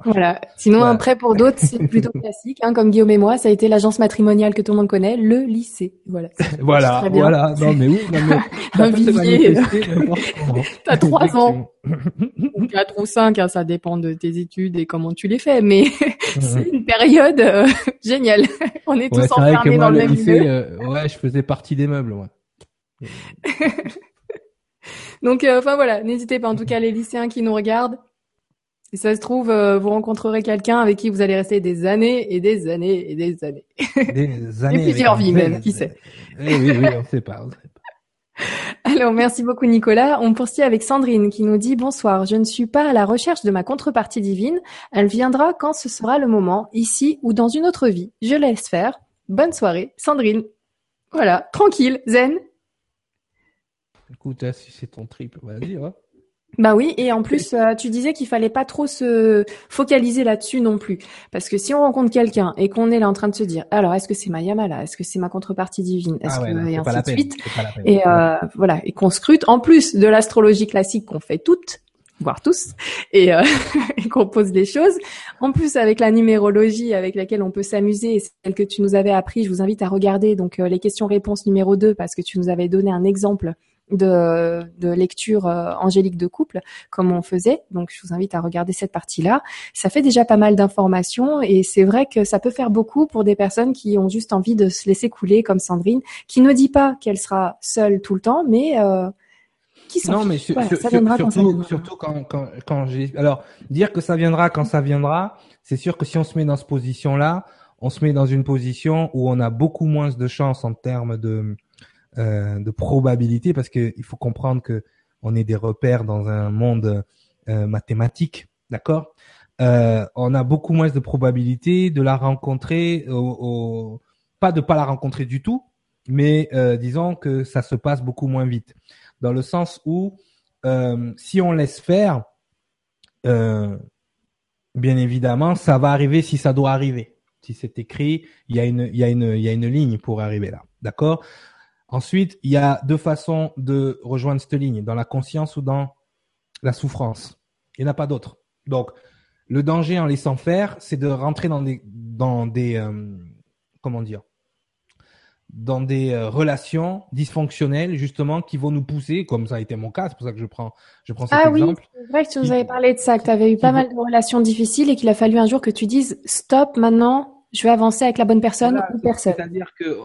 Voilà. 0.05 0.41
Sinon, 0.57 0.83
un 0.83 0.97
prêt 0.97 1.15
pour 1.15 1.35
d'autres, 1.37 1.59
c'est 1.59 1.79
plutôt 1.89 2.11
classique, 2.11 2.59
hein, 2.63 2.73
comme 2.73 2.91
Guillaume 2.91 3.11
et 3.11 3.19
moi, 3.19 3.37
ça 3.37 3.51
a 3.51 3.53
été 3.53 3.69
l'agence 3.69 3.99
matrimoniale 3.99 4.55
que 4.55 4.63
tout 4.63 4.73
le 4.73 4.79
monde 4.79 4.89
connaît, 4.89 5.17
le 5.17 5.41
lycée. 5.45 5.95
Voilà. 6.07 6.31
voilà, 6.61 7.05
voilà. 7.13 7.55
Non, 7.61 7.75
mais 7.75 7.89
non, 7.89 7.99
mais 8.11 8.21
un 8.83 8.91
vivier. 8.91 9.55
T'as 10.85 10.97
trois 10.97 11.37
ans. 11.37 11.71
ou 12.55 12.67
quatre 12.67 12.99
ou 12.99 13.05
cinq, 13.05 13.39
hein, 13.39 13.49
ça 13.49 13.65
dépend 13.65 13.99
de 13.99 14.15
tes 14.15 14.39
études 14.39 14.77
et 14.79 14.87
comment 14.87 15.13
tu 15.13 15.29
les 15.29 15.39
fais, 15.39 15.61
mais 15.61 15.85
c'est 16.41 16.69
une 16.73 16.85
période 16.85 17.41
euh, 17.41 17.67
géniale. 18.03 18.45
On 18.87 18.99
est 18.99 19.11
tous 19.11 19.31
enfermés 19.33 19.77
dans 19.77 19.91
le, 19.91 19.99
même 19.99 20.11
lycée. 20.11 20.41
Euh, 20.47 20.79
ouais, 20.79 21.09
je 21.09 21.19
faisais 21.19 21.43
partie 21.43 21.77
des 21.77 21.87
meubles, 21.87 22.15
ouais. 22.15 23.09
Donc, 25.23 25.45
euh, 25.45 25.59
enfin 25.59 25.77
voilà, 25.77 26.03
n'hésitez 26.03 26.39
pas. 26.39 26.49
En 26.49 26.55
tout 26.55 26.65
cas, 26.65 26.81
les 26.81 26.91
lycéens 26.91 27.29
qui 27.29 27.43
nous 27.43 27.55
regardent, 27.55 27.99
si 28.91 28.97
ça 28.97 29.15
se 29.15 29.21
trouve, 29.21 29.51
euh, 29.51 29.79
vous 29.79 29.91
rencontrerez 29.91 30.43
quelqu'un 30.43 30.79
avec 30.79 30.99
qui 30.99 31.11
vous 31.11 31.21
allez 31.21 31.35
rester 31.35 31.61
des 31.61 31.87
années 31.87 32.33
et 32.33 32.41
des 32.41 32.69
années 32.69 33.11
et 33.11 33.15
des 33.17 33.43
années. 33.45 33.65
Des 33.97 34.65
années. 34.65 34.81
et 34.81 34.85
plusieurs 34.85 35.17
vies 35.17 35.33
même, 35.33 35.61
qui 35.61 35.73
sait. 35.73 35.97
Oui, 36.39 36.55
oui, 36.61 36.79
oui, 36.79 36.89
on 36.97 37.05
sait 37.05 37.21
pas. 37.21 37.45
Alors, 38.85 39.13
merci 39.13 39.43
beaucoup 39.43 39.67
Nicolas. 39.67 40.21
On 40.21 40.35
poursuit 40.35 40.63
avec 40.63 40.83
Sandrine 40.83 41.31
qui 41.31 41.43
nous 41.43 41.59
dit 41.59 41.77
bonsoir. 41.77 42.27
Je 42.27 42.37
ne 42.37 42.45
suis 42.45 42.67
pas 42.67 42.89
à 42.89 42.93
la 42.93 43.05
recherche 43.05 43.43
de 43.43 43.51
ma 43.51 43.63
contrepartie 43.63 44.21
divine. 44.21 44.61
Elle 44.93 45.07
viendra 45.07 45.55
quand 45.55 45.73
ce 45.73 45.89
sera 45.89 46.19
le 46.19 46.27
moment, 46.27 46.69
ici 46.73 47.19
ou 47.23 47.33
dans 47.33 47.49
une 47.49 47.67
autre 47.67 47.89
vie. 47.89 48.13
Je 48.23 48.35
laisse 48.35 48.69
faire. 48.69 49.01
Bonne 49.29 49.53
soirée, 49.53 49.95
Sandrine. 49.97 50.45
Voilà, 51.13 51.49
tranquille, 51.53 52.03
zen. 52.07 52.39
Écoute, 54.13 54.43
hein, 54.43 54.53
si 54.53 54.71
c'est 54.71 54.89
ton 54.89 55.07
trip, 55.07 55.37
vas-y. 55.43 55.77
Hein. 55.77 55.95
Bah 56.59 56.75
oui, 56.75 56.95
et 56.97 57.13
en 57.13 57.23
plus, 57.23 57.53
euh, 57.53 57.75
tu 57.75 57.91
disais 57.91 58.13
qu'il 58.13 58.27
fallait 58.27 58.49
pas 58.49 58.65
trop 58.65 58.87
se 58.87 59.45
focaliser 59.69 60.25
là-dessus 60.25 60.61
non 60.61 60.79
plus, 60.79 60.99
parce 61.31 61.49
que 61.49 61.59
si 61.59 61.75
on 61.75 61.81
rencontre 61.81 62.11
quelqu'un 62.11 62.53
et 62.57 62.69
qu'on 62.69 62.91
est 62.91 62.99
là 62.99 63.09
en 63.09 63.13
train 63.13 63.29
de 63.29 63.35
se 63.35 63.45
dire, 63.45 63.65
alors 63.71 63.95
est-ce 63.95 64.09
que 64.09 64.15
c'est 64.15 64.31
ma 64.31 64.41
Yamala, 64.41 64.83
est-ce 64.83 64.97
que 64.97 65.05
c'est 65.05 65.19
ma 65.19 65.29
contrepartie 65.29 65.83
divine, 65.83 66.19
est-ce 66.21 66.35
Ah 66.37 66.43
ouais, 66.43 66.53
que 66.53 66.55
non, 66.55 66.67
et 66.67 66.77
ainsi 66.77 67.03
de 67.03 67.11
suite, 67.11 67.37
et 67.85 68.07
euh, 68.07 68.37
voilà, 68.55 68.81
et 68.85 68.93
qu'on 68.93 69.11
scrute 69.11 69.49
en 69.49 69.59
plus 69.59 69.97
de 69.97 70.07
l'astrologie 70.07 70.67
classique 70.67 71.07
qu'on 71.07 71.21
fait 71.21 71.39
toutes, 71.39 71.81
voire 72.21 72.41
tous, 72.41 72.71
et, 73.13 73.35
euh, 73.35 73.43
et 73.97 74.09
qu'on 74.09 74.27
pose 74.27 74.53
des 74.53 74.65
choses. 74.65 74.97
En 75.41 75.53
plus, 75.53 75.77
avec 75.77 76.01
la 76.01 76.11
numérologie 76.11 76.95
avec 76.95 77.15
laquelle 77.15 77.43
on 77.43 77.51
peut 77.51 77.63
s'amuser, 77.63 78.17
et 78.17 78.23
celle 78.45 78.55
que 78.55 78.63
tu 78.63 78.83
nous 78.83 78.95
avais 78.95 79.11
appris, 79.11 79.45
je 79.45 79.51
vous 79.51 79.63
invite 79.63 79.83
à 79.83 79.89
regarder 79.89 80.37
donc 80.37 80.59
euh, 80.59 80.69
les 80.69 80.79
questions-réponses 80.79 81.47
numéro 81.47 81.77
2 81.77 81.95
parce 81.95 82.15
que 82.15 82.23
tu 82.23 82.39
nous 82.39 82.49
avais 82.49 82.69
donné 82.69 82.91
un 82.91 83.05
exemple 83.05 83.55
de, 83.91 84.63
de 84.79 84.89
lecture 84.89 85.47
euh, 85.47 85.73
angélique 85.81 86.17
de 86.17 86.27
couple, 86.27 86.61
comme 86.91 87.13
on 87.13 87.23
faisait. 87.23 87.63
Donc, 87.71 87.91
je 87.93 88.07
vous 88.07 88.15
invite 88.15 88.35
à 88.35 88.41
regarder 88.41 88.73
cette 88.73 88.93
partie-là. 88.93 89.43
Ça 89.75 89.91
fait 89.91 90.03
déjà 90.03 90.25
pas 90.25 90.37
mal 90.37 90.57
d'informations 90.57 91.43
et 91.43 91.63
c'est 91.63 91.85
vrai 91.85 92.07
que 92.07 92.25
ça 92.25 92.39
peut 92.39 92.51
faire 92.51 92.71
beaucoup 92.71 93.07
pour 93.07 93.25
des 93.25 93.37
personnes 93.37 93.73
qui 93.73 93.99
ont 93.99 94.09
juste 94.09 94.33
envie 94.33 94.55
de 94.57 94.69
se 94.69 94.89
laisser 94.89 95.11
couler, 95.11 95.43
comme 95.43 95.59
Sandrine, 95.59 96.01
qui 96.29 96.41
ne 96.41 96.53
dit 96.53 96.69
pas 96.71 96.97
qu'elle 97.01 97.19
sera 97.19 97.59
seule 97.61 98.01
tout 98.01 98.15
le 98.15 98.21
temps, 98.21 98.43
mais 98.49 98.79
euh, 98.81 99.11
qui 99.89 100.01
s'en 100.01 100.13
Non, 100.13 100.25
mais 100.25 100.39
sur- 100.39 100.55
Voilà, 100.55 100.69
sur- 100.69 100.79
ça 100.79 100.83
sur- 100.89 100.91
viendra 100.91 101.19
quand 101.19 101.31
ça 101.31 101.41
viendra. 101.41 101.65
surtout 101.65 101.97
quand, 101.97 102.25
quand, 102.25 102.47
quand 102.67 102.87
j'ai. 102.87 103.13
Alors, 103.17 103.45
dire 103.71 103.93
que 103.93 104.01
ça 104.01 104.17
viendra 104.17 104.49
quand 104.51 104.65
ça 104.65 104.81
viendra, 104.81 105.37
c'est 105.63 105.77
sûr 105.77 105.97
que 105.99 106.05
si 106.07 106.17
on 106.17 106.25
se 106.25 106.39
met 106.39 106.45
dans 106.47 106.57
cette 106.57 106.69
position-là, 106.69 107.45
on 107.81 107.91
se 107.91 108.03
met 108.03 108.15
dans 108.15 108.25
une 108.27 108.45
position 108.45 109.11
où 109.13 109.29
on 109.29 109.39
a 109.41 109.51
beaucoup 109.51 109.85
moins 109.85 110.09
de 110.09 110.27
chances 110.27 110.65
en 110.65 110.73
termes 110.73 111.19
de, 111.19 111.55
euh, 112.19 112.59
de 112.61 112.71
probabilité, 112.71 113.53
parce 113.53 113.69
que 113.69 113.93
il 113.97 114.05
faut 114.05 114.17
comprendre 114.17 114.63
que 114.63 114.85
on 115.23 115.35
est 115.35 115.45
des 115.45 115.57
repères 115.57 116.05
dans 116.05 116.29
un 116.29 116.51
monde 116.51 117.05
euh, 117.49 117.67
mathématique, 117.67 118.49
d'accord? 118.71 119.15
Euh, 119.61 120.07
On 120.17 120.35
a 120.35 120.45
beaucoup 120.45 120.73
moins 120.73 120.89
de 120.91 120.99
probabilité 120.99 121.91
de 121.91 122.03
la 122.03 122.17
rencontrer, 122.17 123.07
au, 123.09 123.15
au- 123.41 124.03
pas 124.41 124.53
de 124.53 124.61
pas 124.61 124.75
la 124.77 124.85
rencontrer 124.85 125.25
du 125.27 125.43
tout, 125.43 125.63
mais 126.09 126.49
euh, 126.53 126.77
disons 126.77 127.15
que 127.15 127.45
ça 127.45 127.63
se 127.63 127.75
passe 127.75 128.03
beaucoup 128.03 128.27
moins 128.27 128.47
vite 128.47 128.75
dans 129.21 129.33
le 129.33 129.43
sens 129.43 129.81
où 129.87 130.17
euh, 130.67 131.13
si 131.17 131.41
on 131.41 131.53
laisse 131.53 131.81
faire, 131.81 132.25
bien 134.75 134.97
évidemment, 134.97 135.55
ça 135.55 135.79
va 135.79 135.91
arriver 135.93 136.23
si 136.23 136.37
ça 136.37 136.53
doit 136.53 136.73
arriver. 136.73 137.17
Si 137.43 137.55
c'est 137.55 137.79
écrit, 137.79 138.27
il 138.49 138.57
y 138.57 138.61
a 138.61 138.65
une, 138.65 138.89
il 138.93 138.97
y 138.97 139.05
a 139.05 139.09
une, 139.09 139.23
il 139.23 139.41
y 139.41 139.49
a 139.49 139.53
une 139.53 139.67
ligne 139.67 139.99
pour 139.99 140.21
arriver 140.21 140.51
là. 140.51 140.63
D'accord? 140.83 141.23
Ensuite, 141.95 142.41
il 142.43 142.51
y 142.51 142.57
a 142.57 142.81
deux 142.83 142.97
façons 142.97 143.53
de 143.57 144.01
rejoindre 144.03 144.41
cette 144.41 144.55
ligne, 144.55 144.83
dans 144.83 144.97
la 144.97 145.05
conscience 145.05 145.57
ou 145.57 145.63
dans 145.63 145.95
la 146.61 146.73
souffrance. 146.73 147.39
Il 147.79 147.85
n'y 147.85 147.89
en 147.89 147.93
a 147.93 147.95
pas 147.95 148.09
d'autre. 148.09 148.37
Donc, 148.67 148.91
le 149.47 149.63
danger 149.63 150.01
en 150.01 150.07
laissant 150.07 150.35
faire, 150.35 150.75
c'est 150.81 150.97
de 150.97 151.07
rentrer 151.07 151.47
dans 151.47 151.63
des, 151.63 151.83
dans 151.85 152.49
des, 152.49 152.75
euh, 152.75 153.17
comment 153.81 154.03
dire, 154.03 154.23
dans 155.51 155.81
des 155.81 156.11
euh, 156.11 156.29
relations 156.29 157.05
dysfonctionnelles 157.13 157.95
justement 157.95 158.43
qui 158.43 158.57
vont 158.57 158.73
nous 158.73 158.83
pousser, 158.83 159.25
comme 159.25 159.47
ça 159.47 159.55
a 159.55 159.61
été 159.61 159.77
mon 159.77 159.93
cas, 159.93 160.09
c'est 160.09 160.19
pour 160.19 160.27
ça 160.27 160.33
que 160.33 160.41
je 160.41 160.47
prends, 160.47 160.73
je 161.05 161.13
prends 161.13 161.29
cet 161.29 161.39
Ah 161.41 161.49
oui, 161.49 161.61
exemple. 161.61 161.87
c'est 161.95 162.11
vrai 162.11 162.25
que 162.25 162.31
tu 162.33 162.41
nous 162.41 162.51
avais 162.51 162.65
parlé 162.65 162.95
de 162.95 162.99
ça, 162.99 163.21
que 163.21 163.25
tu 163.25 163.31
avais 163.31 163.53
eu 163.53 163.57
pas 163.57 163.71
mal 163.71 163.89
de 163.89 163.95
relations 163.95 164.41
difficiles 164.41 164.91
et 164.91 164.97
qu'il 164.97 165.09
a 165.09 165.15
fallu 165.15 165.39
un 165.39 165.47
jour 165.47 165.61
que 165.61 165.71
tu 165.71 165.87
dises 165.87 166.21
stop, 166.25 166.77
maintenant, 166.77 167.45
je 167.53 167.63
vais 167.63 167.71
avancer 167.71 168.03
avec 168.03 168.19
la 168.19 168.25
bonne 168.25 168.41
personne 168.41 168.75
Voilà, 168.79 168.93
ou 168.93 168.99
personne. 168.99 169.35
C'est-à-dire 169.37 169.71
que, 169.79 169.97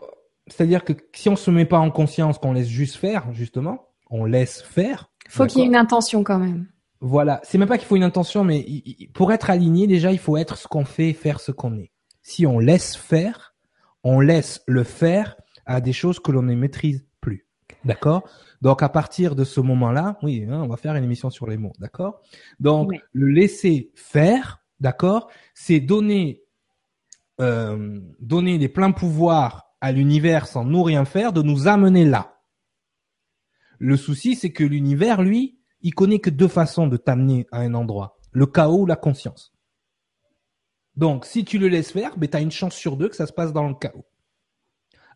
c'est-à-dire 0.49 0.83
que 0.83 0.93
si 1.13 1.29
on 1.29 1.35
se 1.35 1.51
met 1.51 1.65
pas 1.65 1.79
en 1.79 1.91
conscience, 1.91 2.37
qu'on 2.37 2.53
laisse 2.53 2.67
juste 2.67 2.95
faire, 2.95 3.31
justement, 3.33 3.87
on 4.09 4.25
laisse 4.25 4.61
faire. 4.61 5.09
Faut 5.27 5.45
qu'il 5.45 5.61
y 5.61 5.63
ait 5.63 5.67
une 5.67 5.75
intention 5.75 6.23
quand 6.23 6.39
même. 6.39 6.67
Voilà, 7.01 7.39
c'est 7.43 7.57
même 7.57 7.67
pas 7.67 7.77
qu'il 7.77 7.87
faut 7.87 7.95
une 7.95 8.03
intention, 8.03 8.43
mais 8.43 8.65
pour 9.13 9.31
être 9.31 9.49
aligné, 9.49 9.87
déjà, 9.87 10.11
il 10.11 10.19
faut 10.19 10.35
être 10.35 10.57
ce 10.57 10.67
qu'on 10.67 10.85
fait, 10.85 11.13
faire 11.13 11.39
ce 11.39 11.51
qu'on 11.51 11.77
est. 11.77 11.91
Si 12.21 12.45
on 12.45 12.59
laisse 12.59 12.95
faire, 12.97 13.55
on 14.03 14.19
laisse 14.19 14.61
le 14.67 14.83
faire 14.83 15.37
à 15.65 15.79
des 15.81 15.93
choses 15.93 16.19
que 16.19 16.31
l'on 16.31 16.41
ne 16.41 16.55
maîtrise 16.55 17.05
plus. 17.21 17.45
D'accord? 17.85 18.27
Donc, 18.61 18.83
à 18.83 18.89
partir 18.89 19.35
de 19.35 19.45
ce 19.45 19.61
moment-là, 19.61 20.17
oui, 20.23 20.45
hein, 20.49 20.61
on 20.61 20.67
va 20.67 20.75
faire 20.75 20.95
une 20.95 21.03
émission 21.03 21.29
sur 21.29 21.47
les 21.47 21.57
mots. 21.57 21.71
D'accord? 21.79 22.21
Donc, 22.59 22.89
Oui. 22.89 22.99
le 23.13 23.27
laisser 23.27 23.91
faire, 23.95 24.61
d'accord, 24.81 25.29
c'est 25.53 25.79
donner, 25.79 26.43
euh, 27.39 28.01
donner 28.19 28.57
les 28.57 28.67
pleins 28.67 28.91
pouvoirs 28.91 29.68
à 29.81 29.91
l'univers 29.91 30.47
sans 30.47 30.65
nous 30.65 30.83
rien 30.83 31.05
faire, 31.05 31.33
de 31.33 31.41
nous 31.41 31.67
amener 31.67 32.05
là. 32.05 32.41
Le 33.77 33.95
souci, 33.95 34.35
c'est 34.35 34.51
que 34.51 34.63
l'univers, 34.63 35.21
lui, 35.21 35.59
il 35.81 35.93
connaît 35.93 36.19
que 36.19 36.29
deux 36.29 36.47
façons 36.47 36.87
de 36.87 36.97
t'amener 36.97 37.47
à 37.51 37.59
un 37.59 37.73
endroit. 37.73 38.17
Le 38.31 38.45
chaos 38.45 38.81
ou 38.81 38.85
la 38.85 38.97
conscience. 38.97 39.53
Donc, 40.95 41.25
si 41.25 41.45
tu 41.45 41.57
le 41.57 41.69
laisses 41.69 41.91
faire, 41.91 42.17
ben, 42.17 42.29
tu 42.29 42.35
as 42.35 42.41
une 42.41 42.51
chance 42.51 42.75
sur 42.75 42.97
deux 42.97 43.07
que 43.07 43.15
ça 43.15 43.25
se 43.25 43.31
passe 43.31 43.53
dans 43.53 43.67
le 43.67 43.73
chaos. 43.73 44.05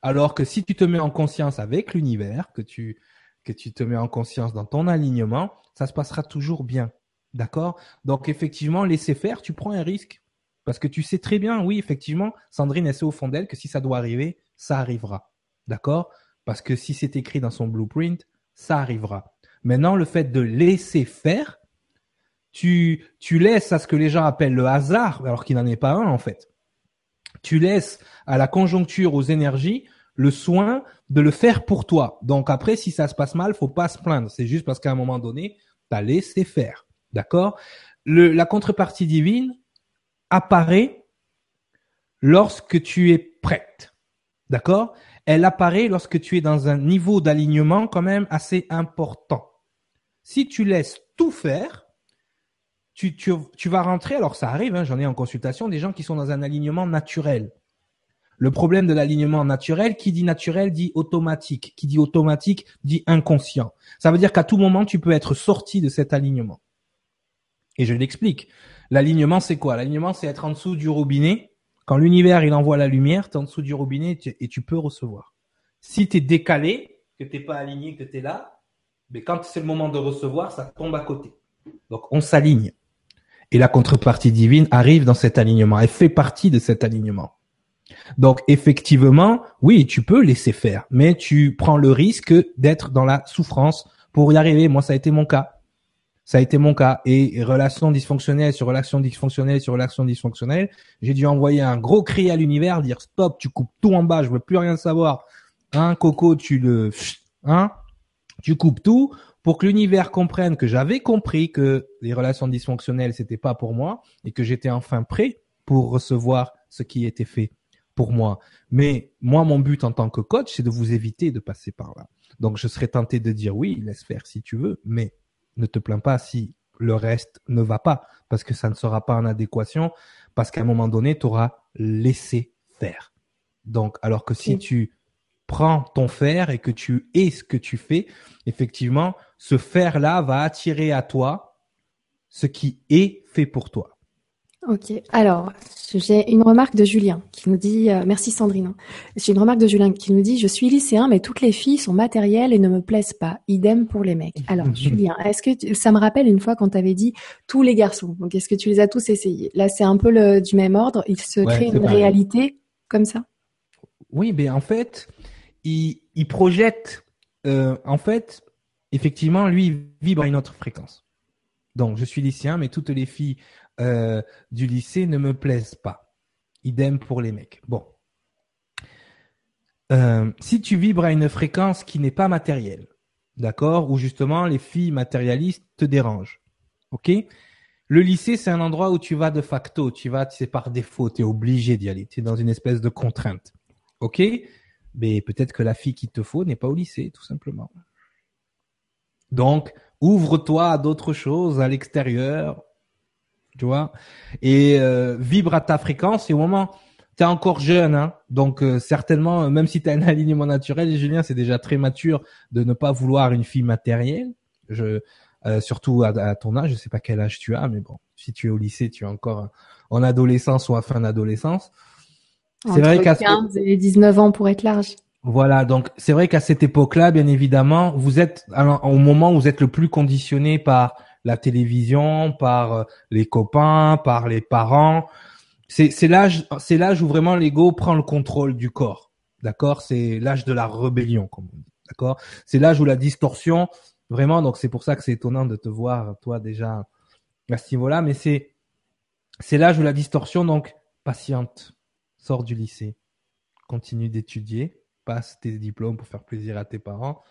Alors 0.02 0.34
que 0.34 0.46
si 0.46 0.64
tu 0.64 0.76
te 0.76 0.84
mets 0.86 1.00
en 1.00 1.10
conscience 1.10 1.60
avec 1.60 1.94
l'univers, 1.94 2.52
que 2.54 2.62
tu, 2.62 3.02
que 3.44 3.52
tu 3.52 3.74
te 3.74 3.84
mets 3.84 3.98
en 3.98 4.08
conscience 4.08 4.54
dans 4.54 4.66
ton 4.66 4.88
alignement, 4.88 5.54
ça 5.76 5.88
se 5.88 5.94
passera 5.94 6.24
toujours 6.24 6.64
bien. 6.64 6.92
D'accord? 7.34 7.80
Donc, 8.06 8.30
effectivement, 8.30 8.86
laisser 8.86 9.16
faire, 9.16 9.42
tu 9.42 9.54
prends 9.54 9.72
un 9.72 9.84
risque. 9.84 10.22
Parce 10.64 10.80
que 10.80 10.88
tu 10.88 11.04
sais 11.04 11.20
très 11.20 11.40
bien, 11.40 11.64
oui, 11.64 11.78
effectivement, 11.78 12.34
Sandrine, 12.50 12.88
elle 12.88 12.94
sait 12.94 13.04
au 13.04 13.12
fond 13.12 13.28
d'elle 13.28 13.48
que 13.48 13.58
si 13.58 13.68
ça 13.68 13.82
doit 13.82 13.98
arriver, 13.98 14.40
ça 14.56 14.80
arrivera. 14.80 15.32
D'accord? 15.68 16.12
Parce 16.46 16.62
que 16.62 16.76
si 16.76 16.94
c'est 16.94 17.16
écrit 17.16 17.40
dans 17.40 17.52
son 17.52 17.68
blueprint, 17.68 18.28
ça 18.54 18.80
arrivera. 18.80 19.34
Maintenant, 19.64 19.96
le 19.96 20.06
fait 20.06 20.32
de 20.32 20.42
laisser 20.42 21.06
faire, 21.06 21.60
tu, 22.52 23.06
tu 23.20 23.40
laisses 23.40 23.72
à 23.72 23.80
ce 23.80 23.88
que 23.88 23.96
les 23.96 24.10
gens 24.10 24.26
appellent 24.26 24.54
le 24.54 24.68
hasard, 24.68 25.26
alors 25.26 25.46
qu'il 25.46 25.56
n'en 25.56 25.66
est 25.66 25.78
pas 25.78 25.92
un 25.92 26.08
en 26.08 26.18
fait. 26.18 26.50
Tu 27.42 27.60
laisses 27.60 28.00
à 28.28 28.38
la 28.38 28.48
conjoncture, 28.48 29.14
aux 29.14 29.24
énergies, 29.24 29.86
le 30.16 30.32
soin 30.32 30.84
de 31.10 31.22
le 31.22 31.32
faire 31.32 31.66
pour 31.66 31.86
toi. 31.86 32.20
Donc 32.22 32.50
après, 32.50 32.76
si 32.76 32.92
ça 32.92 33.08
se 33.08 33.16
passe 33.16 33.36
mal, 33.36 33.54
faut 33.54 33.68
pas 33.68 33.88
se 33.88 33.98
plaindre. 33.98 34.30
C'est 34.30 34.48
juste 34.48 34.66
parce 34.66 34.80
qu'à 34.80 34.92
un 34.92 34.96
moment 34.96 35.20
donné, 35.20 35.58
tu 35.90 35.98
as 35.98 36.02
laissé 36.02 36.44
faire. 36.44 36.86
D'accord? 37.12 37.60
La 38.06 38.46
contrepartie 38.46 39.08
divine 39.08 39.54
apparaît 40.30 41.06
lorsque 42.22 42.82
tu 42.82 43.12
es 43.12 43.18
prête. 43.18 43.93
D'accord? 44.54 44.94
Elle 45.26 45.46
apparaît 45.46 45.88
lorsque 45.88 46.22
tu 46.22 46.38
es 46.38 46.42
dans 46.42 46.68
un 46.68 46.78
niveau 46.78 47.22
d'alignement 47.22 47.88
quand 47.88 48.04
même 48.04 48.28
assez 48.30 48.68
important. 48.70 49.50
Si 50.22 50.48
tu 50.48 50.64
laisses 50.64 51.02
tout 51.18 51.32
faire, 51.32 51.88
tu, 52.94 53.16
tu, 53.16 53.34
tu 53.58 53.68
vas 53.68 53.82
rentrer, 53.82 54.14
alors 54.14 54.36
ça 54.36 54.52
arrive, 54.52 54.76
hein, 54.76 54.84
j'en 54.84 55.00
ai 55.00 55.08
en 55.08 55.16
consultation, 55.16 55.70
des 55.70 55.80
gens 55.80 55.92
qui 55.92 56.04
sont 56.04 56.16
dans 56.16 56.30
un 56.30 56.44
alignement 56.44 56.86
naturel. 56.86 57.52
Le 58.38 58.52
problème 58.52 58.86
de 58.86 58.94
l'alignement 58.94 59.44
naturel, 59.44 59.98
qui 59.98 60.12
dit 60.12 60.24
naturel 60.24 60.72
dit 60.72 60.92
automatique, 60.94 61.74
qui 61.76 61.88
dit 61.88 61.98
automatique 61.98 62.68
dit 62.84 63.04
inconscient. 63.08 63.74
Ça 63.98 64.12
veut 64.12 64.20
dire 64.20 64.32
qu'à 64.32 64.44
tout 64.44 64.58
moment, 64.58 64.86
tu 64.86 65.00
peux 65.00 65.14
être 65.14 65.34
sorti 65.34 65.82
de 65.82 65.90
cet 65.90 66.14
alignement. 66.14 66.62
Et 67.80 67.86
je 67.86 67.96
l'explique. 67.96 68.50
L'alignement, 68.92 69.40
c'est 69.40 69.58
quoi? 69.58 69.78
L'alignement, 69.78 70.14
c'est 70.14 70.28
être 70.28 70.46
en 70.46 70.52
dessous 70.52 70.76
du 70.76 70.90
robinet. 70.90 71.53
Quand 71.86 71.98
l'univers, 71.98 72.44
il 72.44 72.54
envoie 72.54 72.78
la 72.78 72.88
lumière, 72.88 73.30
tu 73.30 73.34
es 73.34 73.38
en 73.38 73.44
dessous 73.44 73.62
du 73.62 73.74
robinet 73.74 74.18
et 74.40 74.48
tu, 74.48 74.62
peux 74.62 74.78
recevoir. 74.78 75.34
Si 75.82 76.08
tu 76.08 76.18
es 76.18 76.22
décalé, 76.22 77.00
que 77.20 77.26
tu 77.26 77.44
pas 77.44 77.56
aligné, 77.56 77.96
que 77.96 78.04
tu 78.04 78.18
es 78.18 78.22
là, 78.22 78.60
mais 79.12 79.22
quand 79.22 79.44
c'est 79.44 79.60
le 79.60 79.66
moment 79.66 79.90
de 79.90 79.98
recevoir, 79.98 80.52
ça 80.52 80.66
tombe 80.66 80.96
à 80.96 81.02
côté. 81.02 81.34
Donc, 81.90 82.04
on 82.12 82.22
s'aligne. 82.22 82.72
Et 83.52 83.58
la 83.58 83.68
contrepartie 83.68 84.32
divine 84.32 84.68
arrive 84.72 85.06
dans 85.06 85.14
cet 85.14 85.38
alignement. 85.38 85.80
Elle 85.80 85.88
fait 85.88 86.10
partie 86.10 86.50
de 86.50 86.60
cet 86.60 86.84
alignement. 86.84 87.36
Donc, 88.18 88.42
effectivement, 88.48 89.44
oui, 89.62 89.86
tu 89.86 90.02
peux 90.02 90.24
laisser 90.24 90.52
faire, 90.52 90.86
mais 90.90 91.16
tu 91.16 91.56
prends 91.56 91.78
le 91.78 91.92
risque 91.92 92.34
d'être 92.58 92.90
dans 92.90 93.06
la 93.06 93.24
souffrance 93.26 93.88
pour 94.12 94.32
y 94.34 94.38
arriver. 94.38 94.68
Moi, 94.68 94.82
ça 94.82 94.94
a 94.94 94.96
été 94.96 95.12
mon 95.12 95.26
cas. 95.26 95.53
Ça 96.26 96.38
a 96.38 96.42
été 96.42 96.58
mon 96.58 96.74
cas. 96.74 97.02
Et 97.06 97.44
relation 97.44 97.92
dysfonctionnelle 97.92 98.54
sur 98.54 98.68
relation 98.68 99.00
dysfonctionnelle 99.00 99.62
sur 99.62 99.74
relation 99.74 100.06
dysfonctionnelle, 100.06 100.70
j'ai 101.02 101.14
dû 101.14 101.26
envoyer 101.26 101.62
un 101.62 101.78
gros 101.78 102.04
cri 102.04 102.32
à 102.32 102.36
l'univers, 102.36 102.82
dire 102.82 103.02
stop, 103.02 103.38
tu 103.40 103.50
coupes 103.50 103.72
tout 103.82 103.94
en 103.94 104.04
bas, 104.04 104.24
je 104.24 104.30
veux 104.30 104.40
plus 104.40 104.58
rien 104.58 104.78
savoir. 104.78 105.26
Hein, 105.74 105.96
Coco, 105.96 106.36
tu 106.36 106.60
le, 106.60 106.92
hein, 107.44 107.72
tu 108.42 108.56
coupes 108.56 108.82
tout 108.82 109.14
pour 109.42 109.58
que 109.58 109.66
l'univers 109.66 110.12
comprenne 110.12 110.56
que 110.56 110.68
j'avais 110.68 111.02
compris 111.02 111.52
que 111.52 111.88
les 112.02 112.14
relations 112.14 112.48
dysfonctionnelles 112.48 113.14
c'était 113.14 113.38
pas 113.38 113.56
pour 113.56 113.74
moi 113.74 114.02
et 114.24 114.32
que 114.32 114.44
j'étais 114.44 114.70
enfin 114.70 115.04
prêt 115.04 115.42
pour 115.66 115.90
recevoir 115.92 116.54
ce 116.70 116.84
qui 116.84 117.06
était 117.06 117.26
fait 117.26 117.52
pour 117.96 118.12
moi. 118.12 118.40
Mais 118.72 119.12
moi, 119.22 119.44
mon 119.44 119.60
but 119.60 119.84
en 119.84 119.92
tant 119.92 120.10
que 120.10 120.22
coach, 120.22 120.54
c'est 120.56 120.64
de 120.64 120.70
vous 120.70 120.94
éviter 120.94 121.32
de 121.32 121.40
passer 121.40 121.72
par 121.72 121.94
là. 121.96 122.08
Donc, 122.40 122.58
je 122.58 122.68
serais 122.68 122.88
tenté 122.88 123.20
de 123.20 123.32
dire 123.32 123.56
oui, 123.56 123.80
laisse 123.84 124.04
faire 124.04 124.26
si 124.26 124.42
tu 124.42 124.58
veux, 124.58 124.82
mais 124.86 125.14
ne 125.58 125.66
te 125.66 125.80
plains 125.80 126.00
pas 126.00 126.18
si 126.18 126.54
le 126.80 126.96
reste 126.96 127.42
ne 127.48 127.62
va 127.62 127.80
pas, 127.80 128.08
parce 128.30 128.44
que 128.44 128.54
ça 128.54 128.70
ne 128.70 128.74
sera 128.76 129.06
pas 129.06 129.16
en 129.16 129.26
adéquation, 129.26 129.92
parce 130.36 130.52
qu'à 130.52 130.62
un 130.62 130.66
moment 130.66 130.88
donné, 130.88 131.18
tu 131.18 131.26
auras 131.28 131.52
laissé 131.76 132.54
faire. 132.80 133.14
Donc, 133.66 133.98
alors 134.02 134.26
que 134.26 134.34
si 134.34 134.54
Oui. 134.54 134.58
tu 134.60 134.98
prends 135.48 135.84
ton 135.96 136.08
fer 136.08 136.50
et 136.50 136.60
que 136.60 136.72
tu 136.72 137.10
es 137.14 137.30
ce 137.30 137.44
que 137.44 137.58
tu 137.58 137.78
fais, 137.78 138.08
effectivement, 138.46 139.16
ce 139.38 139.58
fer-là 139.58 140.22
va 140.22 140.42
attirer 140.42 140.92
à 140.92 141.02
toi 141.02 141.60
ce 142.30 142.48
qui 142.48 142.82
est 142.90 143.24
fait 143.28 143.46
pour 143.46 143.70
toi. 143.70 143.98
Ok. 144.68 144.94
Alors, 145.12 145.52
j'ai 145.94 146.32
une 146.32 146.42
remarque 146.42 146.76
de 146.76 146.86
Julien 146.86 147.22
qui 147.32 147.50
nous 147.50 147.58
dit, 147.58 147.90
euh, 147.90 148.04
merci 148.06 148.32
Sandrine. 148.32 148.74
J'ai 149.18 149.34
une 149.34 149.40
remarque 149.40 149.60
de 149.60 149.68
Julien 149.68 149.92
qui 149.92 150.14
nous 150.14 150.22
dit, 150.22 150.38
je 150.38 150.48
suis 150.48 150.70
lycéen, 150.70 151.08
mais 151.08 151.20
toutes 151.20 151.42
les 151.42 151.52
filles 151.52 151.78
sont 151.78 151.94
matérielles 151.94 152.54
et 152.54 152.60
ne 152.60 152.70
me 152.70 152.82
plaisent 152.82 153.14
pas. 153.14 153.40
Idem 153.48 153.88
pour 153.88 154.04
les 154.04 154.16
mecs. 154.16 154.38
Alors, 154.48 154.68
Julien, 154.76 155.16
est-ce 155.26 155.42
que 155.42 155.74
ça 155.74 155.92
me 155.92 156.00
rappelle 156.00 156.28
une 156.28 156.40
fois 156.40 156.56
quand 156.56 156.70
tu 156.70 156.78
avais 156.78 156.94
dit 156.94 157.14
tous 157.48 157.62
les 157.62 157.76
garçons. 157.76 158.16
Donc, 158.20 158.36
est-ce 158.36 158.48
que 158.48 158.56
tu 158.56 158.70
les 158.70 158.80
as 158.80 158.88
tous 158.88 159.10
essayés? 159.10 159.52
Là, 159.54 159.68
c'est 159.70 159.84
un 159.84 159.98
peu 159.98 160.10
le, 160.10 160.40
du 160.40 160.56
même 160.56 160.76
ordre. 160.76 161.04
Il 161.08 161.20
se 161.20 161.42
crée 161.42 161.68
une 161.68 161.86
réalité 161.86 162.58
comme 162.88 163.06
ça? 163.06 163.26
Oui, 164.12 164.32
mais 164.32 164.50
en 164.50 164.62
fait, 164.62 165.08
il, 165.64 166.02
il 166.16 166.28
projette. 166.28 167.04
Euh, 167.46 167.76
en 167.84 167.98
fait, 167.98 168.42
effectivement, 168.92 169.48
lui, 169.48 169.66
il 169.68 169.88
vibre 170.02 170.22
à 170.22 170.28
une 170.28 170.36
autre 170.36 170.54
fréquence. 170.54 171.06
Donc, 171.76 171.98
je 171.98 172.06
suis 172.06 172.22
lycéen, 172.22 172.58
mais 172.58 172.70
toutes 172.70 172.90
les 172.90 173.06
filles 173.06 173.38
euh, 173.80 174.22
du 174.52 174.68
lycée 174.68 175.06
ne 175.08 175.18
me 175.18 175.34
plaisent 175.34 175.76
pas. 175.76 176.16
Idem 176.64 177.00
pour 177.00 177.22
les 177.22 177.32
mecs. 177.32 177.62
Bon. 177.68 177.86
Euh, 179.92 180.32
si 180.40 180.62
tu 180.62 180.78
vibres 180.78 181.04
à 181.04 181.12
une 181.12 181.30
fréquence 181.30 181.84
qui 181.84 182.00
n'est 182.00 182.12
pas 182.12 182.28
matérielle, 182.28 182.88
d'accord, 183.38 183.92
où 183.92 183.98
justement 183.98 184.46
les 184.46 184.60
filles 184.60 184.92
matérialistes 184.92 185.66
te 185.78 185.86
dérangent, 185.86 186.42
ok 186.92 187.12
Le 187.88 188.02
lycée, 188.02 188.38
c'est 188.38 188.50
un 188.50 188.62
endroit 188.62 188.92
où 188.92 188.98
tu 188.98 189.16
vas 189.16 189.30
de 189.30 189.42
facto, 189.42 189.92
tu 189.92 190.10
vas, 190.10 190.30
c'est 190.30 190.48
par 190.48 190.72
défaut, 190.72 191.10
tu 191.10 191.22
es 191.22 191.26
obligé 191.26 191.78
d'y 191.78 191.90
aller, 191.90 192.06
tu 192.08 192.22
es 192.22 192.24
dans 192.24 192.36
une 192.36 192.50
espèce 192.50 192.82
de 192.82 192.90
contrainte, 192.90 193.54
ok 194.00 194.22
Mais 194.96 195.22
peut-être 195.22 195.52
que 195.52 195.64
la 195.64 195.74
fille 195.74 195.96
qu'il 195.96 196.12
te 196.12 196.24
faut 196.24 196.46
n'est 196.46 196.56
pas 196.56 196.68
au 196.68 196.76
lycée, 196.76 197.12
tout 197.12 197.24
simplement. 197.24 197.72
Donc, 199.32 199.74
ouvre-toi 200.00 200.72
à 200.72 200.78
d'autres 200.78 201.14
choses, 201.14 201.60
à 201.60 201.68
l'extérieur, 201.68 202.64
tu 203.58 203.66
vois, 203.66 203.92
et 204.42 204.80
euh, 204.80 205.16
vibre 205.20 205.54
à 205.54 205.62
ta 205.62 205.78
fréquence. 205.78 206.30
Et 206.30 206.34
au 206.34 206.38
moment, 206.38 206.72
tu 207.18 207.24
es 207.24 207.26
encore 207.26 207.60
jeune, 207.60 207.96
hein, 207.96 208.14
donc 208.30 208.64
euh, 208.64 208.80
certainement, 208.80 209.50
même 209.50 209.68
si 209.68 209.82
tu 209.82 209.90
as 209.90 209.94
un 209.94 210.02
alignement 210.08 210.46
naturel, 210.46 210.96
Julien, 210.96 211.24
c'est 211.24 211.36
déjà 211.36 211.60
très 211.60 211.78
mature 211.78 212.22
de 212.52 212.64
ne 212.64 212.74
pas 212.74 212.92
vouloir 212.92 213.32
une 213.32 213.44
fille 213.44 213.64
matérielle. 213.64 214.34
Je, 214.70 215.02
euh, 215.46 215.60
surtout 215.60 216.04
à, 216.04 216.36
ton 216.36 216.56
âge, 216.56 216.72
je 216.72 216.76
sais 216.76 216.90
pas 216.90 217.00
quel 217.00 217.20
âge 217.20 217.38
tu 217.38 217.56
as, 217.56 217.68
mais 217.68 217.82
bon, 217.82 217.98
si 218.16 218.32
tu 218.32 218.48
es 218.48 218.50
au 218.50 218.58
lycée, 218.58 218.90
tu 218.90 219.04
es 219.04 219.08
encore 219.08 219.50
en 219.90 220.02
adolescence 220.02 220.70
ou 220.70 220.76
à 220.76 220.82
fin 220.82 221.02
d'adolescence. 221.02 221.72
C'est 222.74 222.80
vrai 222.80 223.02
qu'à 223.02 223.16
15 223.16 223.58
et 223.58 223.76
19 223.76 224.20
ans 224.20 224.32
pour 224.32 224.48
être 224.48 224.64
large. 224.64 224.96
Voilà, 225.24 225.66
donc 225.66 225.90
c'est 225.98 226.14
vrai 226.14 226.28
qu'à 226.28 226.40
cette 226.40 226.64
époque-là, 226.64 227.12
bien 227.12 227.28
évidemment, 227.28 227.94
vous 227.96 228.20
êtes 228.20 228.46
au 228.84 228.98
moment 228.98 229.32
où 229.32 229.36
vous 229.36 229.48
êtes 229.48 229.62
le 229.62 229.68
plus 229.68 229.90
conditionné 229.90 230.60
par 230.60 230.96
la 231.24 231.38
télévision, 231.38 232.34
par 232.34 232.74
euh, 232.74 232.84
les 233.12 233.26
copains, 233.26 234.00
par 234.04 234.28
les 234.28 234.42
parents. 234.42 235.08
C'est 235.68 236.08
l'âge 236.08 236.46
c'est 236.60 236.78
l'âge 236.78 237.02
où 237.02 237.08
vraiment 237.08 237.36
l'ego 237.36 237.72
prend 237.72 237.96
le 237.96 238.04
contrôle 238.04 238.56
du 238.56 238.70
corps. 238.70 239.12
D'accord? 239.42 239.82
C'est 239.82 240.20
l'âge 240.20 240.46
de 240.46 240.54
la 240.54 240.68
rébellion 240.68 241.28
comme 241.28 241.50
on 241.52 241.58
dit. 241.58 241.74
D'accord? 241.90 242.20
C'est 242.46 242.60
l'âge 242.60 242.80
où 242.80 242.86
la 242.86 242.96
distorsion 242.96 243.68
vraiment 244.10 244.42
donc 244.44 244.58
c'est 244.58 244.70
pour 244.70 244.84
ça 244.84 244.96
que 244.96 245.04
c'est 245.04 245.14
étonnant 245.14 245.46
de 245.46 245.56
te 245.56 245.70
voir 245.70 246.16
toi 246.22 246.40
déjà 246.40 246.84
à 247.50 247.58
ce 247.58 247.74
niveau-là 247.74 248.02
mais 248.02 248.14
c'est 248.14 248.52
c'est 249.40 249.58
l'âge 249.58 249.80
où 249.80 249.82
la 249.82 249.94
distorsion 249.94 250.46
donc 250.46 250.76
patiente, 251.04 251.74
sors 252.18 252.44
du 252.44 252.54
lycée, 252.54 252.96
continue 253.68 254.10
d'étudier, 254.10 254.80
passe 255.06 255.40
tes 255.40 255.58
diplômes 255.58 255.98
pour 255.98 256.08
faire 256.08 256.24
plaisir 256.24 256.58
à 256.58 256.66
tes 256.66 256.80
parents 256.80 257.24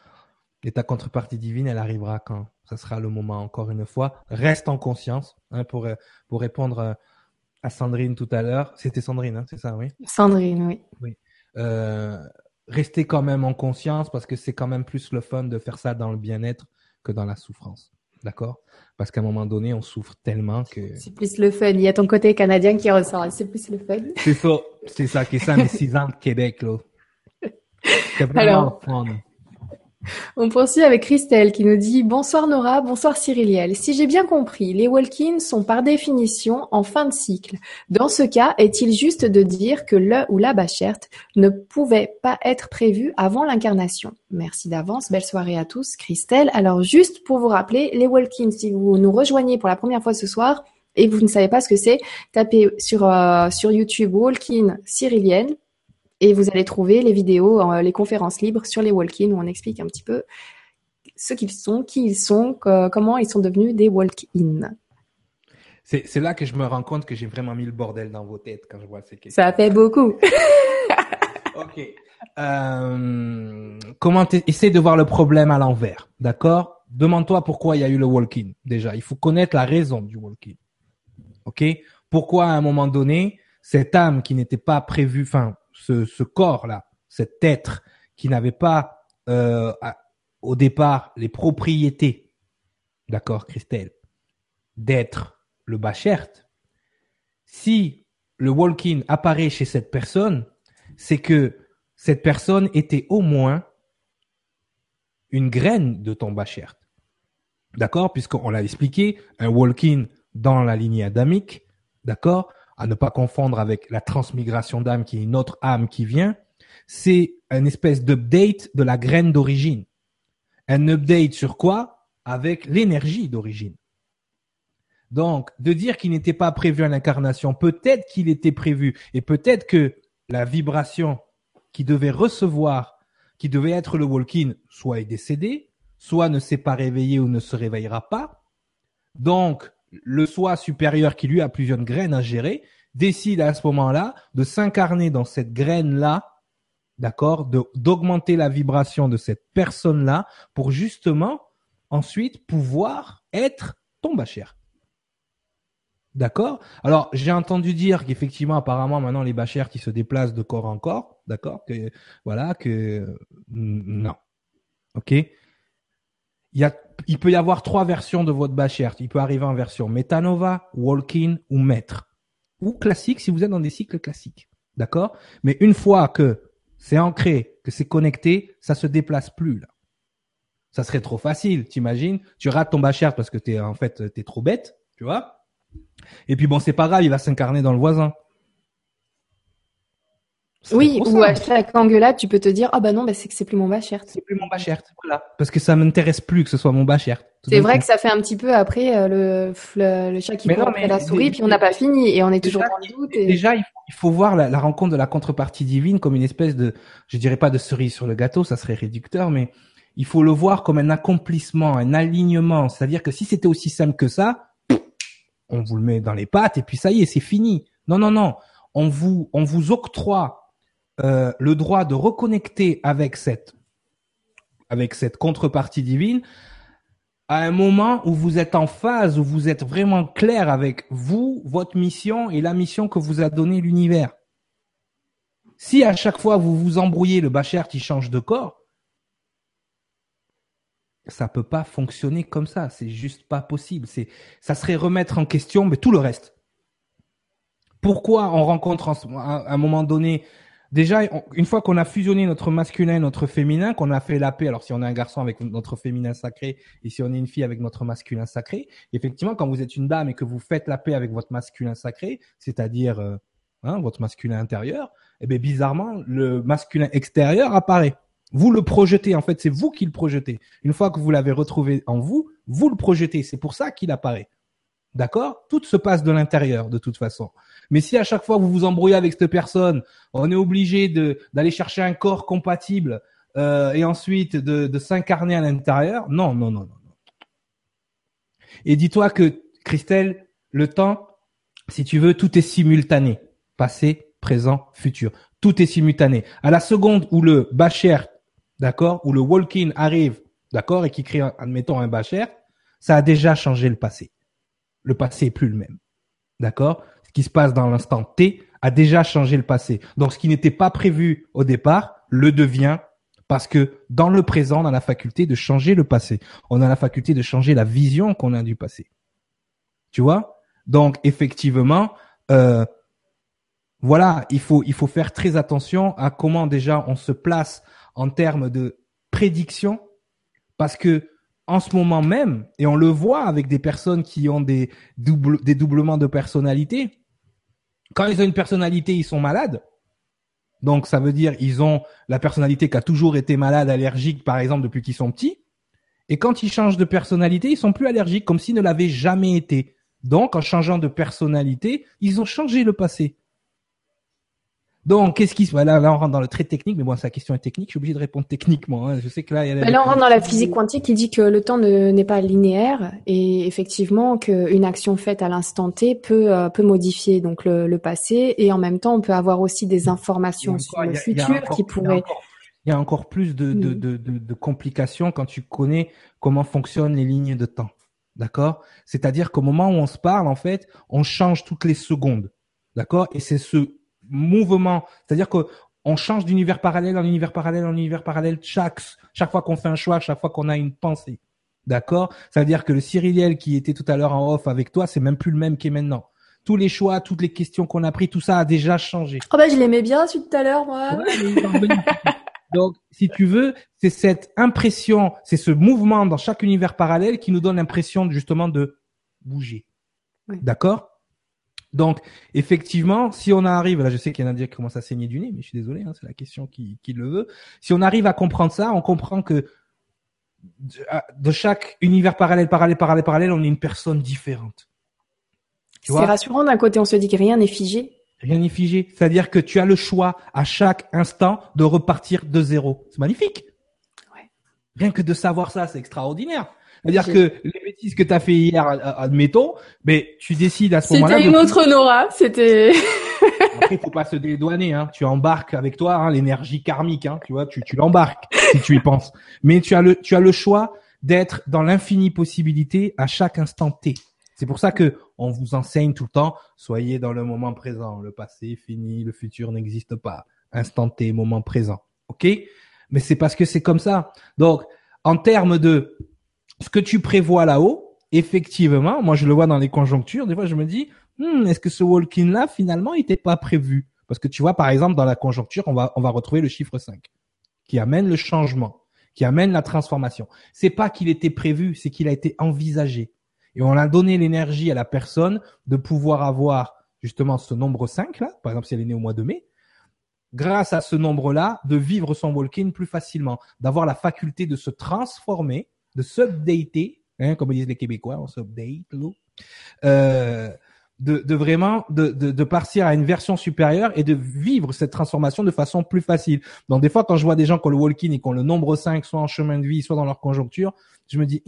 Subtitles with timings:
[0.64, 2.46] et ta contrepartie divine elle arrivera quand?
[2.64, 4.22] Ça sera le moment encore une fois.
[4.28, 5.94] Reste en conscience hein, pour, euh,
[6.28, 6.94] pour répondre euh,
[7.62, 8.72] à Sandrine tout à l'heure.
[8.76, 9.88] C'était Sandrine, hein, c'est ça, oui?
[10.06, 10.80] Sandrine, oui.
[11.00, 11.16] Oui.
[11.56, 12.18] Euh,
[12.68, 15.78] restez quand même en conscience parce que c'est quand même plus le fun de faire
[15.78, 16.66] ça dans le bien-être
[17.02, 17.92] que dans la souffrance.
[18.22, 18.60] D'accord?
[18.96, 20.94] Parce qu'à un moment donné, on souffre tellement que...
[20.94, 21.70] C'est plus le fun.
[21.70, 23.26] Il y a ton côté canadien qui ressort.
[23.32, 23.98] C'est plus le fun.
[24.16, 24.58] C'est ça.
[24.86, 26.78] C'est ça qui est ça, mes six ans de Québec, là.
[28.16, 29.06] C'est vraiment fun.
[30.36, 33.76] On poursuit avec Christelle qui nous dit Bonsoir Nora, bonsoir Cyriliel.
[33.76, 37.56] Si j'ai bien compris, les walk-ins sont par définition en fin de cycle.
[37.88, 42.38] Dans ce cas, est-il juste de dire que le ou la bacherte ne pouvait pas
[42.44, 44.12] être prévu avant l'incarnation?
[44.30, 45.96] Merci d'avance, belle soirée à tous.
[45.96, 50.02] Christelle, alors juste pour vous rappeler, les walk-ins, si vous nous rejoignez pour la première
[50.02, 50.64] fois ce soir,
[50.96, 52.00] et vous ne savez pas ce que c'est,
[52.32, 55.56] tapez sur, euh, YouTube Walk-in Cyrilienne
[56.22, 59.46] et vous allez trouver les vidéos, euh, les conférences libres sur les walk-in où on
[59.46, 60.22] explique un petit peu
[61.16, 62.56] ce qu'ils sont, qui ils sont,
[62.92, 64.70] comment ils sont devenus des walk-in.
[65.84, 68.38] C'est là que je me rends compte que j'ai vraiment mis le bordel dans vos
[68.38, 69.42] têtes quand je vois ces questions.
[69.42, 70.14] Ça fait beaucoup.
[71.54, 71.80] ok.
[72.38, 76.84] Euh, comment essaie de voir le problème à l'envers, d'accord?
[76.88, 78.52] Demande-toi pourquoi il y a eu le walk-in.
[78.64, 80.54] Déjà, il faut connaître la raison du walk-in.
[81.44, 81.64] Ok?
[82.10, 87.42] Pourquoi à un moment donné, cette âme qui n'était pas prévue, enfin, ce, corps-là, cet
[87.42, 87.82] être
[88.16, 89.72] qui n'avait pas euh,
[90.40, 92.32] au départ les propriétés,
[93.08, 93.92] d'accord, Christelle,
[94.76, 96.28] d'être le Bachert,
[97.44, 98.06] si
[98.38, 100.46] le walk-in apparaît chez cette personne,
[100.96, 101.58] c'est que
[101.96, 103.64] cette personne était au moins
[105.30, 106.74] une graine de ton Bachert.
[107.76, 111.62] D'accord Puisqu'on l'a expliqué, un walk-in dans la lignée adamique,
[112.04, 116.04] d'accord à ne pas confondre avec la transmigration d'âme qui est une autre âme qui
[116.04, 116.36] vient,
[116.88, 119.84] c'est une espèce d'update de la graine d'origine.
[120.66, 122.08] Un update sur quoi?
[122.24, 123.76] Avec l'énergie d'origine.
[125.12, 129.66] Donc, de dire qu'il n'était pas prévu à l'incarnation, peut-être qu'il était prévu, et peut-être
[129.68, 129.94] que
[130.28, 131.20] la vibration
[131.72, 132.98] qui devait recevoir,
[133.38, 137.38] qui devait être le walk-in, soit est décédé, soit ne s'est pas réveillé ou ne
[137.38, 138.42] se réveillera pas.
[139.14, 142.62] Donc, le soi supérieur qui lui a plusieurs graines à gérer
[142.94, 146.28] décide à ce moment-là de s'incarner dans cette graine-là,
[146.98, 151.42] d'accord, d'augmenter la vibration de cette personne-là pour justement
[151.90, 154.56] ensuite pouvoir être ton bachère.
[156.14, 156.60] D'accord?
[156.82, 160.78] Alors, j'ai entendu dire qu'effectivement, apparemment, maintenant, les bachères qui se déplacent de corps en
[160.78, 161.90] corps, d'accord Que
[162.26, 163.16] voilà, que
[163.48, 164.14] non.
[164.94, 165.14] Ok?
[166.52, 168.94] Il, peut y avoir trois versions de votre bachère.
[168.98, 172.08] Il peut arriver en version Metanova, Walk-in ou Maître.
[172.60, 174.48] Ou classique si vous êtes dans des cycles classiques.
[174.76, 175.16] D'accord?
[175.42, 176.42] Mais une fois que
[176.78, 179.68] c'est ancré que c'est connecté, ça se déplace plus là.
[180.70, 182.20] Ça serait trop facile, t'imagines?
[182.38, 185.44] Tu rates ton bachert parce que t'es en fait t'es trop bête, tu vois?
[186.28, 188.12] Et puis bon, c'est pas grave, il va s'incarner dans le voisin.
[190.70, 193.34] Oui, ou à chaque engueulade, tu peux te dire, ah bah non, bah c'est que
[193.34, 194.02] c'est plus mon bachert.
[194.06, 195.22] C'est plus mon bachert, voilà.
[195.36, 197.22] Parce que ça m'intéresse plus que ce soit mon bachert.
[197.48, 200.70] C'est vrai que ça fait un petit peu après euh, le, le, chat qui prend
[200.70, 203.10] la souris, puis on n'a pas fini et on est toujours dans le doute.
[203.10, 206.74] Déjà, il faut, voir la, rencontre de la contrepartie divine comme une espèce de,
[207.08, 209.50] je dirais pas de cerise sur le gâteau, ça serait réducteur, mais
[209.96, 212.68] il faut le voir comme un accomplissement, un alignement.
[212.68, 214.50] C'est-à-dire que si c'était aussi simple que ça,
[215.48, 217.64] on vous le met dans les pattes et puis ça y est, c'est fini.
[217.88, 218.34] Non, non, non.
[218.74, 220.41] On vous, on vous octroie
[221.04, 223.54] euh, le droit de reconnecter avec cette
[224.68, 226.22] avec cette contrepartie divine
[227.28, 231.42] à un moment où vous êtes en phase, où vous êtes vraiment clair avec vous,
[231.44, 234.12] votre mission et la mission que vous a donnée l'univers.
[235.56, 238.58] Si à chaque fois vous vous embrouillez, le bachert qui change de corps,
[241.06, 242.68] ça peut pas fonctionner comme ça.
[242.68, 243.86] C'est juste pas possible.
[243.86, 244.08] C'est,
[244.40, 246.34] ça serait remettre en question, mais tout le reste.
[247.80, 250.24] Pourquoi on rencontre à un moment donné
[250.72, 251.02] déjà,
[251.34, 254.48] une fois qu'on a fusionné notre masculin et notre féminin, qu'on a fait la paix,
[254.48, 257.26] alors si on est un garçon avec notre féminin sacré et si on est une
[257.26, 260.66] fille avec notre masculin sacré, effectivement, quand vous êtes une dame et que vous faites
[260.66, 263.16] la paix avec votre masculin sacré, c'est-à-dire euh,
[263.62, 267.94] hein, votre masculin intérieur, eh bien bizarrement, le masculin extérieur apparaît.
[268.32, 270.40] Vous le projetez, en fait, c'est vous qui le projetez.
[270.62, 273.22] Une fois que vous l'avez retrouvé en vous, vous le projetez.
[273.22, 274.28] C'est pour ça qu'il apparaît.
[274.94, 275.46] D'accord?
[275.48, 277.30] Tout se passe de l'intérieur, de toute façon.
[277.70, 280.88] Mais si à chaque fois vous vous embrouillez avec cette personne, on est obligé
[281.32, 283.00] d'aller chercher un corps compatible
[283.36, 286.74] euh, et ensuite de, de s'incarner à l'intérieur, non, non, non, non.
[288.66, 291.08] Et dis-toi que Christelle, le temps,
[291.68, 293.18] si tu veux, tout est simultané,
[293.56, 295.10] passé, présent, futur.
[295.40, 296.24] Tout est simultané.
[296.42, 297.98] À la seconde où le bacher,
[298.60, 300.20] d'accord, où le walk-in arrive,
[300.52, 302.26] d'accord, et qui crée, admettons, un bacher,
[302.78, 304.12] ça a déjà changé le passé.
[304.82, 305.78] Le passé est plus le même.
[306.40, 306.82] D'accord?
[307.04, 309.80] Ce qui se passe dans l'instant T a déjà changé le passé.
[309.96, 312.78] Donc ce qui n'était pas prévu au départ le devient
[313.28, 316.20] parce que dans le présent, on a la faculté de changer le passé.
[316.50, 318.90] On a la faculté de changer la vision qu'on a du passé.
[319.90, 320.38] Tu vois?
[320.66, 321.94] Donc effectivement,
[322.30, 322.64] euh,
[323.80, 327.62] voilà, il faut il faut faire très attention à comment déjà on se place
[327.94, 328.78] en termes de
[329.10, 329.80] prédiction,
[330.56, 331.08] parce que
[331.52, 335.38] en ce moment même, et on le voit avec des personnes qui ont des double,
[335.44, 337.04] des doublements de personnalité,
[337.94, 339.62] quand ils ont une personnalité, ils sont malades.
[340.62, 344.38] Donc ça veut dire ils ont la personnalité qui a toujours été malade, allergique par
[344.38, 345.44] exemple depuis qu'ils sont petits.
[346.08, 349.36] Et quand ils changent de personnalité, ils sont plus allergiques comme s'ils ne l'avaient jamais
[349.36, 349.76] été.
[350.04, 353.18] Donc en changeant de personnalité, ils ont changé le passé.
[354.84, 355.64] Donc, qu'est-ce qui se passe?
[355.64, 357.68] Là, là, on rentre dans le très technique, mais bon, sa question est technique.
[357.68, 358.88] Je suis obligé de répondre techniquement.
[358.88, 358.98] Hein.
[359.00, 359.70] Je sais que là, il y a.
[359.70, 362.92] là, on rentre dans la physique quantique qui dit que le temps n'est pas linéaire
[363.06, 367.78] et effectivement qu'une action faite à l'instant T peut euh, peut modifier donc le, le,
[367.78, 371.62] passé et en même temps, on peut avoir aussi des informations sur le futur qui
[371.62, 372.02] pourraient.
[372.64, 375.90] Il y a encore plus de, de, de, de, complications quand tu connais
[376.20, 377.70] comment fonctionnent les lignes de temps.
[378.14, 378.62] D'accord?
[378.84, 382.30] C'est-à-dire qu'au moment où on se parle, en fait, on change toutes les secondes.
[382.76, 383.08] D'accord?
[383.12, 383.81] Et c'est ce
[384.12, 384.84] mouvement.
[385.06, 385.46] C'est-à-dire que
[385.84, 388.80] on change d'univers parallèle en univers parallèle en univers parallèle chaque
[389.12, 391.18] chaque fois qu'on fait un choix, chaque fois qu'on a une pensée.
[391.66, 392.12] D'accord?
[392.30, 394.86] Ça veut dire que le Cyriliel qui était tout à l'heure en off avec toi,
[394.86, 396.06] c'est même plus le même qu'est maintenant.
[396.44, 399.18] Tous les choix, toutes les questions qu'on a pris, tout ça a déjà changé.
[399.32, 400.98] Oh bah je l'aimais bien celui tout à l'heure moi.
[402.54, 407.32] Donc si tu veux, c'est cette impression, c'est ce mouvement dans chaque univers parallèle qui
[407.32, 408.78] nous donne l'impression justement de
[409.24, 409.64] bouger.
[410.28, 410.91] D'accord?
[411.72, 412.00] Donc,
[412.34, 414.82] effectivement, si on arrive, là je sais qu'il y en a déjà qui commencent à
[414.82, 417.28] saigner du nez, mais je suis désolé, hein, c'est la question qui, qui le veut.
[417.60, 419.46] Si on arrive à comprendre ça, on comprend que
[421.16, 424.68] de chaque univers parallèle, parallèle, parallèle, parallèle, on est une personne différente.
[425.82, 427.98] C'est rassurant d'un côté, on se dit que rien n'est figé.
[428.20, 428.88] Rien n'est figé.
[428.94, 432.86] C'est-à-dire que tu as le choix à chaque instant de repartir de zéro.
[432.90, 433.44] C'est magnifique.
[434.14, 434.30] Ouais.
[434.76, 436.54] Rien que de savoir ça, c'est extraordinaire.
[436.82, 437.32] C'est-à-dire que
[437.82, 438.66] les bêtises que tu as fait hier,
[438.98, 439.54] admettons,
[439.84, 441.16] mais tu décides à ce moment-là.
[441.16, 442.72] C'était une autre Nora, c'était.
[443.56, 444.88] Après, faut pas se dédouaner, hein.
[444.92, 447.18] Tu embarques avec toi hein, l'énergie karmique, hein.
[447.24, 449.12] Tu vois, tu, tu l'embarques si tu y penses.
[449.42, 450.72] Mais tu as le, tu as le choix
[451.02, 453.94] d'être dans l'infinie possibilité à chaque instant T.
[454.36, 458.00] C'est pour ça que on vous enseigne tout le temps, soyez dans le moment présent.
[458.00, 460.26] Le passé est fini, le futur n'existe pas.
[460.52, 461.82] Instant T, moment présent.
[462.08, 462.26] OK?
[462.90, 464.12] Mais c'est parce que c'est comme ça.
[464.38, 464.62] Donc,
[465.04, 465.96] en termes de
[466.62, 470.46] ce que tu prévois là-haut, effectivement, moi je le vois dans les conjonctures, des fois
[470.46, 470.88] je me dis,
[471.18, 473.88] hmm, est-ce que ce walk-in là finalement n'était pas prévu?
[474.06, 476.48] Parce que tu vois, par exemple, dans la conjoncture, on va, on va retrouver le
[476.48, 477.10] chiffre 5.
[477.64, 478.82] qui amène le changement,
[479.14, 480.26] qui amène la transformation.
[480.52, 483.12] C'est pas qu'il était prévu, c'est qu'il a été envisagé.
[483.54, 488.20] Et on a donné l'énergie à la personne de pouvoir avoir justement ce nombre 5
[488.20, 489.46] là, par exemple si elle est née au mois de mai,
[490.34, 494.70] grâce à ce nombre-là, de vivre son walk-in plus facilement, d'avoir la faculté de se
[494.70, 498.84] transformer, de s'updater, hein, comme disent les Québécois, on s'update,
[499.84, 500.50] euh,
[500.98, 504.92] de, de vraiment de, de, de, partir à une version supérieure et de vivre cette
[504.92, 506.40] transformation de façon plus facile.
[506.68, 508.32] Donc des fois, quand je vois des gens qui ont le walk-in et qui ont
[508.32, 510.74] le nombre 5, soit en chemin de vie, soit dans leur conjoncture,
[511.08, 511.42] je me dis,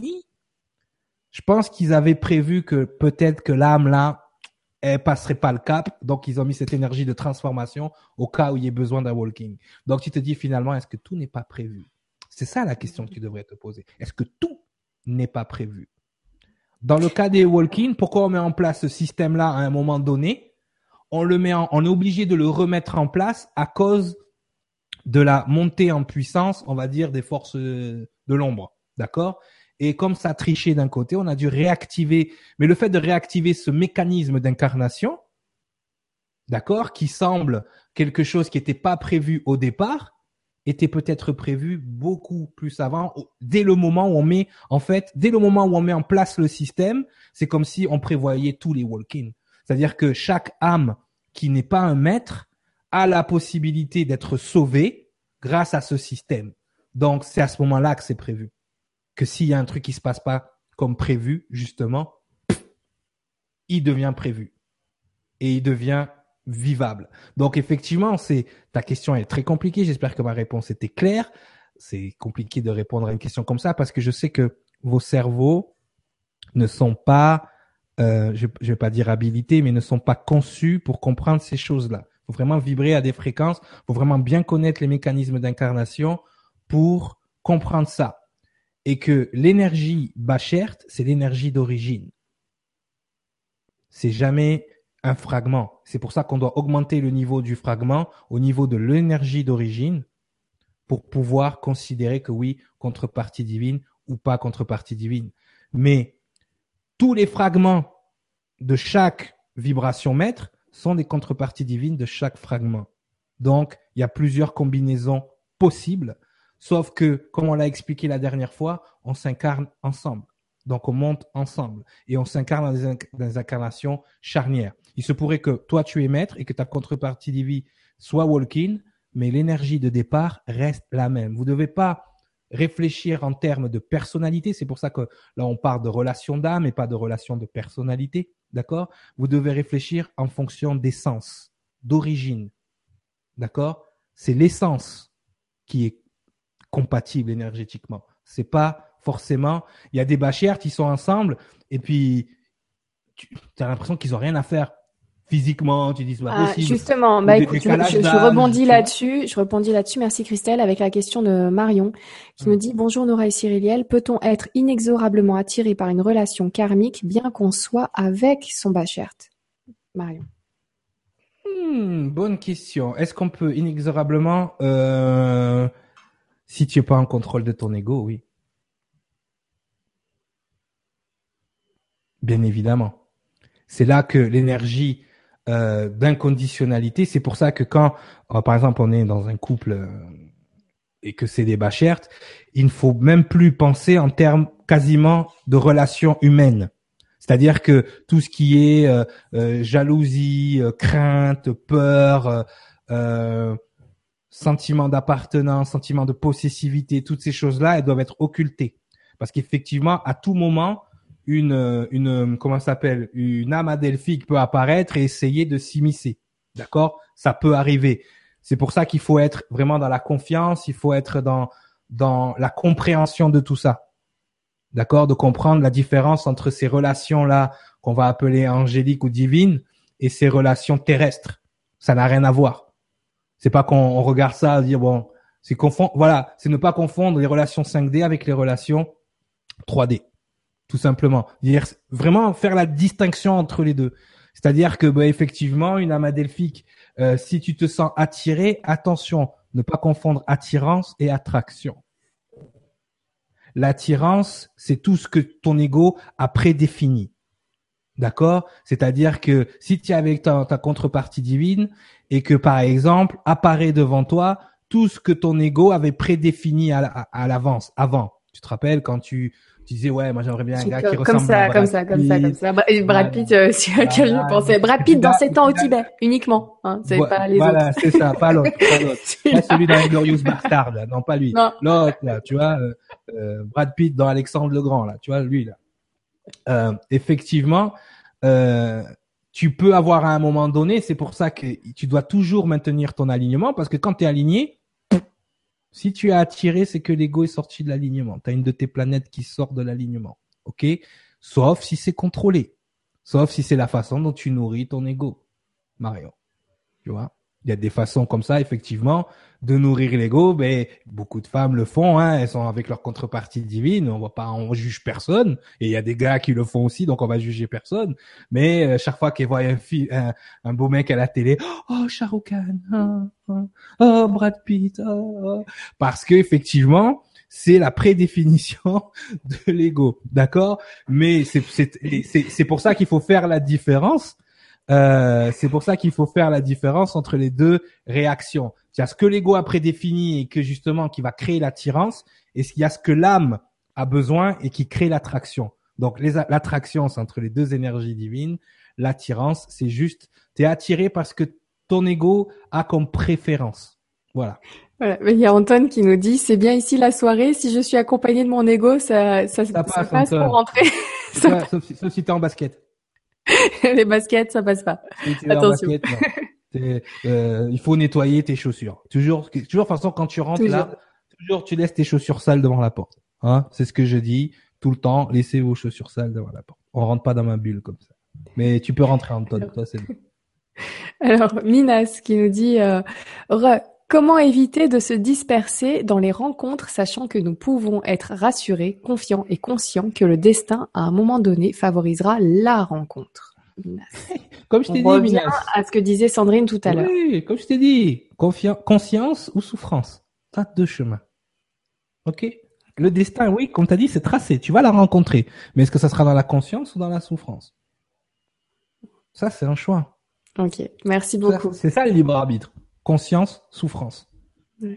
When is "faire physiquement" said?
154.43-155.93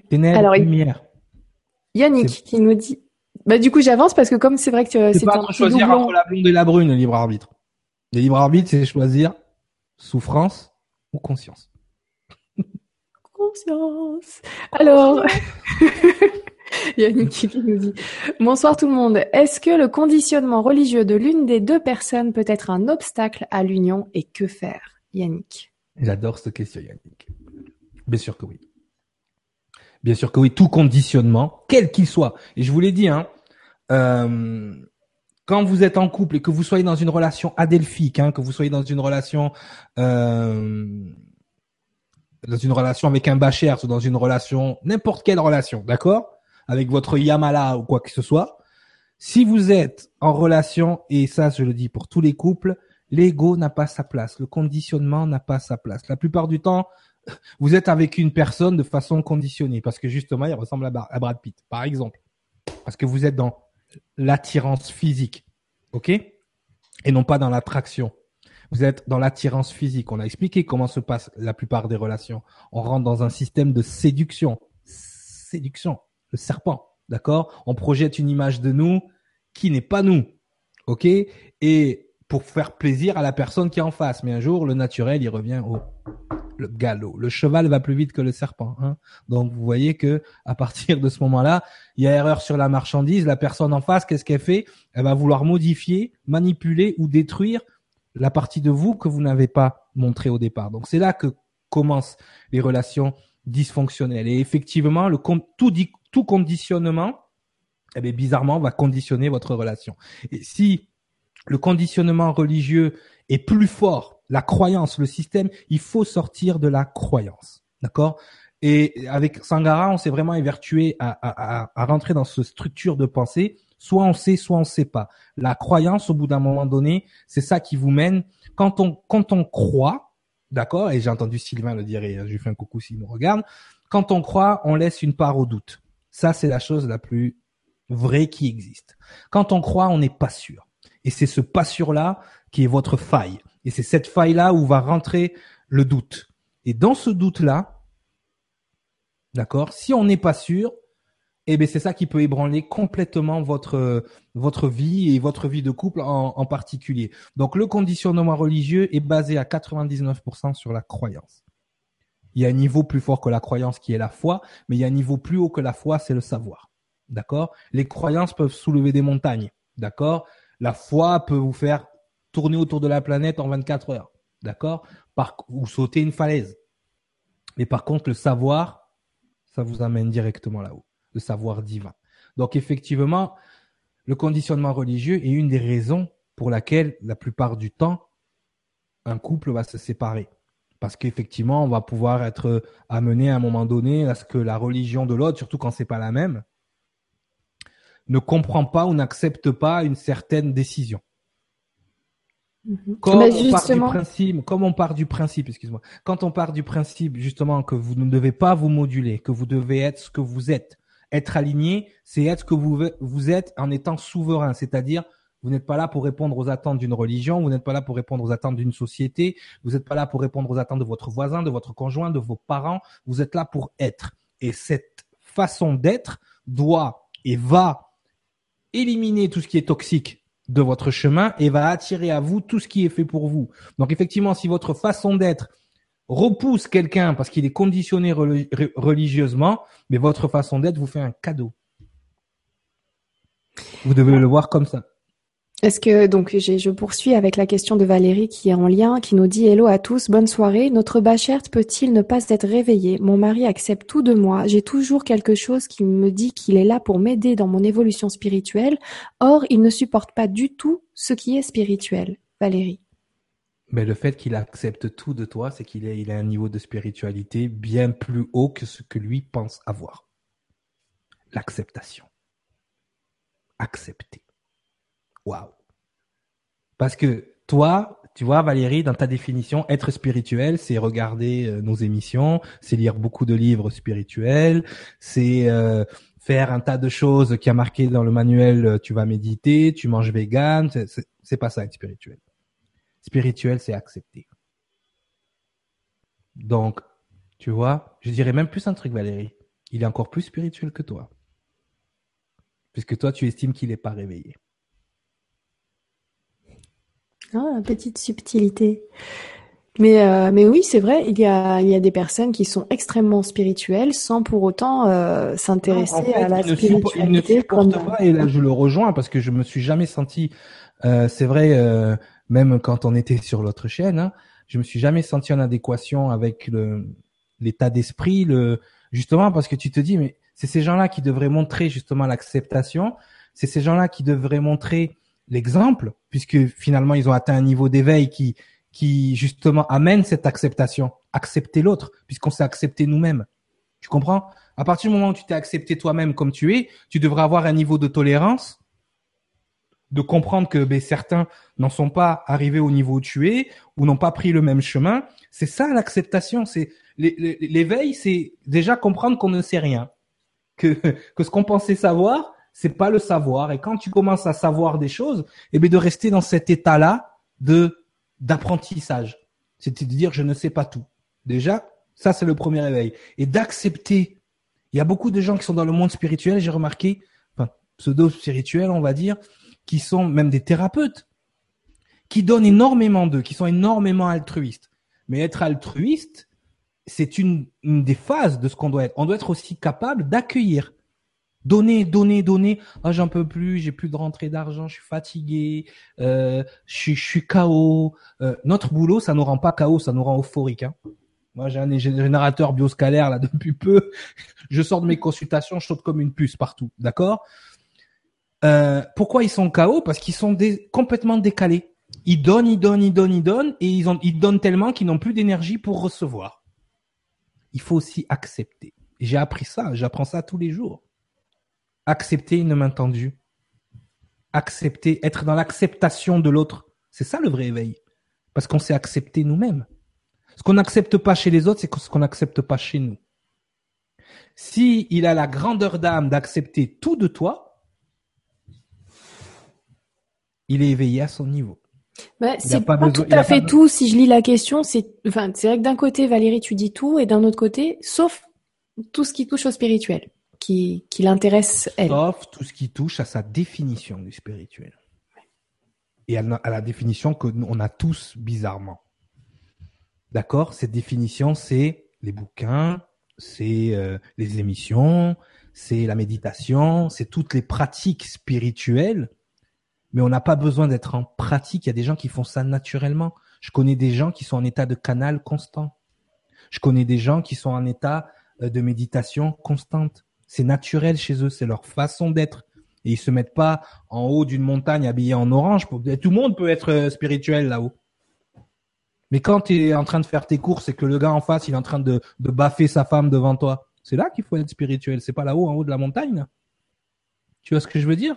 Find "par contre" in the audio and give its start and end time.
177.66-178.08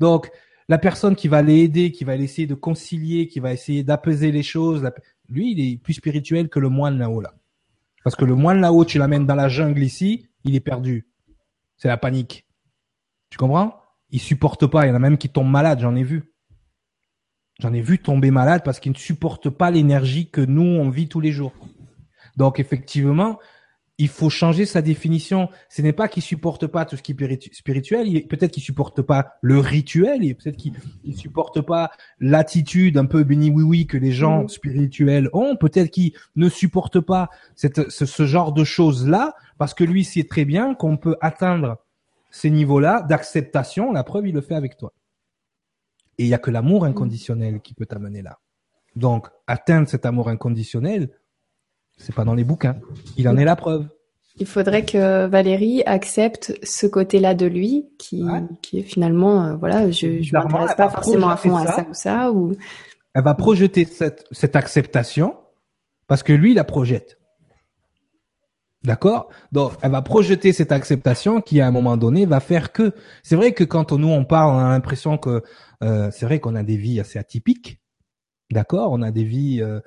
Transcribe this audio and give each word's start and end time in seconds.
Donc, 0.00 0.30
la 0.68 0.78
personne 0.78 1.14
qui 1.14 1.28
va 1.28 1.42
l'aider, 1.42 1.92
qui 1.92 2.02
va 2.02 2.16
essayer 2.16 2.48
de 2.48 2.54
concilier, 2.54 3.28
qui 3.28 3.38
va 3.38 3.52
essayer 3.52 3.84
d'apaiser 3.84 4.32
les 4.32 4.42
choses, 4.42 4.90
lui, 5.28 5.52
il 5.52 5.60
est 5.60 5.76
plus 5.76 5.94
spirituel 5.94 6.48
que 6.48 6.58
le 6.58 6.68
moine 6.68 6.98
là-haut 6.98 7.20
là. 7.20 7.34
Parce 8.02 8.16
que 8.16 8.24
le 8.24 8.34
moine 8.34 8.60
là-haut, 8.60 8.84
tu 8.84 8.98
l'amènes 8.98 9.26
dans 9.26 9.36
la 9.36 9.48
jungle 9.48 9.82
ici, 9.82 10.28
il 10.44 10.56
est 10.56 10.60
perdu. 10.60 11.06
C'est 11.82 11.88
la 11.88 11.96
panique. 11.96 12.46
Tu 13.28 13.38
comprends? 13.38 13.74
Il 14.10 14.20
supporte 14.20 14.68
pas. 14.68 14.86
Il 14.86 14.90
y 14.90 14.92
en 14.92 14.94
a 14.94 15.00
même 15.00 15.18
qui 15.18 15.28
tombent 15.28 15.50
malades, 15.50 15.80
j'en 15.80 15.96
ai 15.96 16.04
vu. 16.04 16.32
J'en 17.58 17.72
ai 17.72 17.80
vu 17.80 17.98
tomber 17.98 18.30
malade 18.30 18.62
parce 18.64 18.78
qu'ils 18.78 18.92
ne 18.92 18.96
supportent 18.96 19.50
pas 19.50 19.72
l'énergie 19.72 20.30
que 20.30 20.40
nous, 20.40 20.62
on 20.62 20.90
vit 20.90 21.08
tous 21.08 21.18
les 21.18 21.32
jours. 21.32 21.52
Donc, 22.36 22.60
effectivement, 22.60 23.40
il 24.02 24.08
faut 24.08 24.30
changer 24.30 24.66
sa 24.66 24.82
définition. 24.82 25.48
Ce 25.68 25.80
n'est 25.80 25.92
pas 25.92 26.08
qu'il 26.08 26.24
supporte 26.24 26.66
pas 26.66 26.84
tout 26.84 26.96
ce 26.96 27.02
qui 27.02 27.12
est 27.12 27.54
spirituel, 27.54 28.26
peut-être 28.26 28.50
qu'il 28.50 28.62
supporte 28.62 29.00
pas 29.00 29.34
le 29.42 29.60
rituel, 29.60 30.22
peut-être 30.34 30.56
qu'il 30.56 30.72
ne 31.04 31.14
supporte 31.14 31.60
pas 31.60 31.92
l'attitude 32.18 32.98
un 32.98 33.04
peu 33.04 33.22
béni 33.22 33.50
oui 33.50 33.62
oui 33.62 33.86
que 33.86 33.96
les 33.96 34.10
gens 34.10 34.42
mmh. 34.42 34.48
spirituels 34.48 35.30
ont, 35.32 35.54
peut-être 35.54 35.88
qu'il 35.92 36.14
ne 36.34 36.48
supporte 36.48 36.98
pas 36.98 37.30
cette, 37.54 37.90
ce, 37.90 38.26
genre 38.26 38.52
de 38.52 38.64
choses 38.64 39.08
là 39.08 39.36
parce 39.56 39.72
que 39.72 39.84
lui 39.84 40.02
sait 40.02 40.24
très 40.24 40.44
bien 40.44 40.74
qu'on 40.74 40.96
peut 40.96 41.16
atteindre 41.20 41.76
ces 42.32 42.50
niveaux-là 42.50 43.02
d'acceptation. 43.02 43.92
La 43.92 44.02
preuve, 44.02 44.26
il 44.26 44.34
le 44.34 44.40
fait 44.40 44.56
avec 44.56 44.76
toi. 44.78 44.92
Et 46.18 46.24
il 46.24 46.28
y 46.28 46.34
a 46.34 46.38
que 46.38 46.50
l'amour 46.50 46.84
inconditionnel 46.84 47.60
qui 47.60 47.72
peut 47.72 47.86
t'amener 47.86 48.22
là. 48.22 48.40
Donc, 48.96 49.28
atteindre 49.46 49.88
cet 49.88 50.06
amour 50.06 50.28
inconditionnel, 50.28 51.10
c'est 52.02 52.14
pas 52.14 52.24
dans 52.24 52.34
les 52.34 52.44
bouquins. 52.44 52.76
Il 53.16 53.28
en 53.28 53.36
est 53.36 53.44
la 53.44 53.56
preuve. 53.56 53.86
Il 54.38 54.46
faudrait 54.46 54.84
que 54.84 55.26
Valérie 55.26 55.82
accepte 55.84 56.58
ce 56.62 56.86
côté-là 56.86 57.34
de 57.34 57.46
lui, 57.46 57.90
qui, 57.98 58.24
qui 58.62 58.78
est 58.78 58.82
finalement, 58.82 59.44
euh, 59.44 59.56
voilà, 59.56 59.90
je, 59.90 60.22
je 60.22 60.32
m'intéresse 60.32 60.74
pas 60.74 60.88
forcément 60.88 61.28
à 61.28 61.36
fond 61.36 61.56
à 61.56 61.66
ça 61.66 61.86
ou 61.88 61.94
ça, 61.94 62.32
ou. 62.32 62.52
Elle 63.14 63.24
va 63.24 63.34
projeter 63.34 63.84
cette, 63.84 64.24
cette 64.30 64.56
acceptation 64.56 65.36
parce 66.06 66.22
que 66.22 66.32
lui, 66.32 66.52
il 66.52 66.56
la 66.56 66.64
projette. 66.64 67.18
D'accord? 68.84 69.28
Donc, 69.52 69.74
elle 69.82 69.92
va 69.92 70.02
projeter 70.02 70.52
cette 70.52 70.72
acceptation 70.72 71.40
qui, 71.40 71.60
à 71.60 71.66
un 71.66 71.70
moment 71.70 71.96
donné, 71.96 72.26
va 72.26 72.40
faire 72.40 72.72
que. 72.72 72.92
C'est 73.22 73.36
vrai 73.36 73.52
que 73.52 73.64
quand 73.64 73.92
nous 73.92 74.08
on 74.08 74.24
parle, 74.24 74.54
on 74.54 74.58
a 74.58 74.70
l'impression 74.70 75.18
que 75.18 75.42
euh, 75.84 76.10
c'est 76.10 76.24
vrai 76.24 76.40
qu'on 76.40 76.56
a 76.56 76.62
des 76.62 76.76
vies 76.76 77.00
assez 77.00 77.18
atypiques. 77.18 77.80
D'accord? 78.50 78.92
On 78.92 79.02
a 79.02 79.10
des 79.10 79.24
vies 79.24 79.62
euh, 79.62 79.80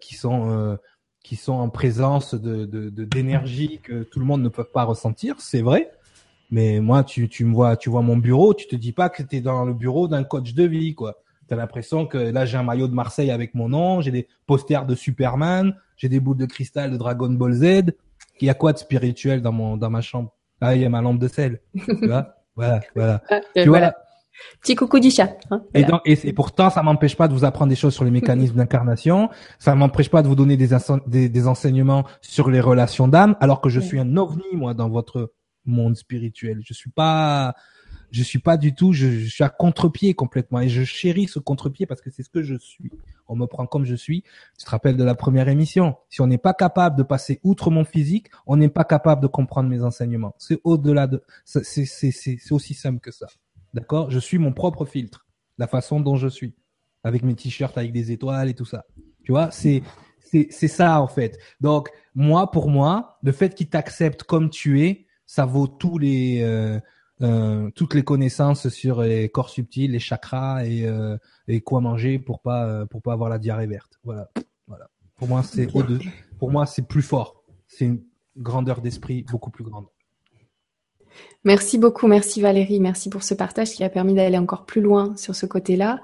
qui 0.00 0.16
sont 0.16 0.76
qui 1.22 1.36
sont 1.36 1.52
en 1.52 1.68
présence 1.68 2.34
de 2.34 2.66
d'énergie 3.04 3.80
que 3.82 4.02
tout 4.02 4.18
le 4.18 4.24
monde 4.24 4.42
ne 4.42 4.48
peut 4.48 4.64
pas 4.64 4.84
ressentir. 4.84 5.36
C'est 5.38 5.62
vrai. 5.62 5.92
Mais 6.50 6.80
moi, 6.80 7.02
tu, 7.02 7.28
tu 7.30 7.46
me 7.46 7.54
vois, 7.54 7.76
tu 7.76 7.88
vois 7.88 8.02
mon 8.02 8.18
bureau, 8.18 8.52
tu 8.52 8.66
te 8.66 8.76
dis 8.76 8.92
pas 8.92 9.08
que 9.08 9.22
tu 9.22 9.36
es 9.36 9.40
dans 9.40 9.64
le 9.64 9.72
bureau 9.72 10.06
d'un 10.06 10.22
coach 10.22 10.52
de 10.52 10.64
vie, 10.64 10.94
quoi. 10.94 11.22
T'as 11.48 11.56
l'impression 11.56 12.06
que 12.06 12.18
là 12.18 12.44
j'ai 12.44 12.56
un 12.56 12.62
maillot 12.62 12.88
de 12.88 12.94
Marseille 12.94 13.30
avec 13.30 13.54
mon 13.54 13.68
nom, 13.68 14.00
j'ai 14.00 14.10
des 14.10 14.28
posters 14.46 14.86
de 14.86 14.94
Superman, 14.94 15.74
j'ai 15.96 16.08
des 16.08 16.20
boules 16.20 16.36
de 16.36 16.46
cristal 16.46 16.90
de 16.90 16.96
Dragon 16.96 17.30
Ball 17.30 17.52
Z. 17.52 17.64
Il 18.40 18.46
y 18.46 18.50
a 18.50 18.54
quoi 18.54 18.72
de 18.72 18.78
spirituel 18.78 19.42
dans 19.42 19.52
mon 19.52 19.76
dans 19.76 19.90
ma 19.90 20.00
chambre? 20.00 20.32
Ah, 20.60 20.74
il 20.76 20.82
y 20.82 20.84
a 20.84 20.88
ma 20.88 21.00
lampe 21.00 21.18
de 21.18 21.28
sel. 21.28 21.60
tu 21.74 22.06
vois? 22.06 22.36
Voilà, 22.54 22.80
voilà. 22.94 23.22
Ah, 23.30 23.40
tu 23.54 23.68
vois 23.68 23.92
Petit 24.60 24.74
coucou 24.74 24.98
du 25.00 25.10
chat. 25.10 25.36
Hein, 25.50 25.62
et, 25.74 25.84
donc, 25.84 26.00
et, 26.04 26.32
pourtant, 26.32 26.70
ça 26.70 26.82
m'empêche 26.82 27.16
pas 27.16 27.28
de 27.28 27.34
vous 27.34 27.44
apprendre 27.44 27.70
des 27.70 27.76
choses 27.76 27.94
sur 27.94 28.04
les 28.04 28.10
mécanismes 28.10 28.56
d'incarnation. 28.56 29.30
Ça 29.58 29.74
m'empêche 29.74 30.08
pas 30.08 30.22
de 30.22 30.28
vous 30.28 30.34
donner 30.34 30.56
des, 30.56 30.70
des, 31.06 31.28
des 31.28 31.46
enseignements 31.46 32.04
sur 32.20 32.50
les 32.50 32.60
relations 32.60 33.08
d'âme, 33.08 33.36
alors 33.40 33.60
que 33.60 33.68
je 33.68 33.80
suis 33.80 33.98
un 33.98 34.16
ovni 34.16 34.42
moi 34.54 34.74
dans 34.74 34.88
votre 34.88 35.32
monde 35.64 35.96
spirituel. 35.96 36.60
Je 36.64 36.74
suis 36.74 36.90
pas, 36.90 37.54
je 38.10 38.22
suis 38.22 38.38
pas 38.38 38.56
du 38.56 38.74
tout, 38.74 38.92
je, 38.92 39.26
suis 39.26 39.44
à 39.44 39.48
contre-pied 39.48 40.14
complètement 40.14 40.60
et 40.60 40.68
je 40.68 40.84
chéris 40.84 41.28
ce 41.28 41.38
contre-pied 41.38 41.86
parce 41.86 42.00
que 42.00 42.10
c'est 42.10 42.22
ce 42.22 42.30
que 42.30 42.42
je 42.42 42.56
suis. 42.56 42.90
On 43.28 43.36
me 43.36 43.46
prend 43.46 43.66
comme 43.66 43.84
je 43.84 43.94
suis. 43.94 44.22
Tu 44.58 44.64
te 44.64 44.70
rappelles 44.70 44.96
de 44.96 45.04
la 45.04 45.14
première 45.14 45.48
émission? 45.48 45.96
Si 46.10 46.20
on 46.20 46.26
n'est 46.26 46.38
pas 46.38 46.54
capable 46.54 46.96
de 46.96 47.02
passer 47.02 47.40
outre 47.42 47.70
mon 47.70 47.84
physique, 47.84 48.28
on 48.46 48.56
n'est 48.56 48.68
pas 48.68 48.84
capable 48.84 49.22
de 49.22 49.28
comprendre 49.28 49.68
mes 49.68 49.82
enseignements. 49.82 50.34
C'est 50.38 50.60
au-delà 50.64 51.06
de, 51.06 51.22
c'est 51.44 52.52
aussi 52.52 52.74
simple 52.74 53.00
que 53.00 53.10
ça. 53.10 53.26
D'accord? 53.74 54.10
Je 54.10 54.18
suis 54.18 54.38
mon 54.38 54.52
propre 54.52 54.84
filtre. 54.84 55.26
La 55.58 55.66
façon 55.66 56.00
dont 56.00 56.16
je 56.16 56.28
suis. 56.28 56.54
Avec 57.04 57.22
mes 57.22 57.34
t-shirts 57.34 57.76
avec 57.76 57.92
des 57.92 58.12
étoiles 58.12 58.48
et 58.48 58.54
tout 58.54 58.64
ça. 58.64 58.84
Tu 59.24 59.32
vois? 59.32 59.50
C'est, 59.50 59.82
c'est, 60.20 60.48
c'est 60.50 60.68
ça, 60.68 61.00
en 61.00 61.08
fait. 61.08 61.38
Donc, 61.60 61.90
moi, 62.14 62.50
pour 62.50 62.68
moi, 62.68 63.18
le 63.22 63.32
fait 63.32 63.54
qu'il 63.54 63.68
t'accepte 63.68 64.22
comme 64.22 64.50
tu 64.50 64.82
es, 64.82 65.06
ça 65.26 65.46
vaut 65.46 65.66
tous 65.66 65.98
les, 65.98 66.42
euh, 66.42 66.78
euh, 67.22 67.70
toutes 67.76 67.94
les 67.94 68.02
connaissances 68.02 68.68
sur 68.68 69.02
les 69.02 69.28
corps 69.28 69.48
subtils, 69.48 69.92
les 69.92 70.00
chakras 70.00 70.64
et, 70.64 70.86
euh, 70.86 71.16
et 71.46 71.60
quoi 71.60 71.80
manger 71.80 72.18
pour 72.18 72.40
pas 72.40 72.66
euh, 72.66 72.86
pour 72.86 73.00
pas 73.00 73.12
avoir 73.12 73.30
la 73.30 73.38
diarrhée 73.38 73.66
verte. 73.66 73.98
Voilà, 74.02 74.28
voilà. 74.66 74.88
Pour 75.16 75.28
moi, 75.28 75.42
c'est 75.42 75.68
Pour 76.38 76.50
moi, 76.50 76.66
c'est 76.66 76.86
plus 76.86 77.02
fort. 77.02 77.44
C'est 77.68 77.84
une 77.84 78.02
grandeur 78.36 78.80
d'esprit 78.80 79.24
beaucoup 79.30 79.50
plus 79.50 79.62
grande. 79.62 79.86
Merci 81.44 81.76
beaucoup, 81.76 82.06
merci 82.06 82.40
Valérie, 82.40 82.78
merci 82.78 83.10
pour 83.10 83.24
ce 83.24 83.34
partage 83.34 83.70
qui 83.70 83.82
a 83.82 83.88
permis 83.88 84.14
d'aller 84.14 84.38
encore 84.38 84.64
plus 84.64 84.80
loin 84.80 85.12
sur 85.16 85.34
ce 85.34 85.44
côté-là. 85.44 86.00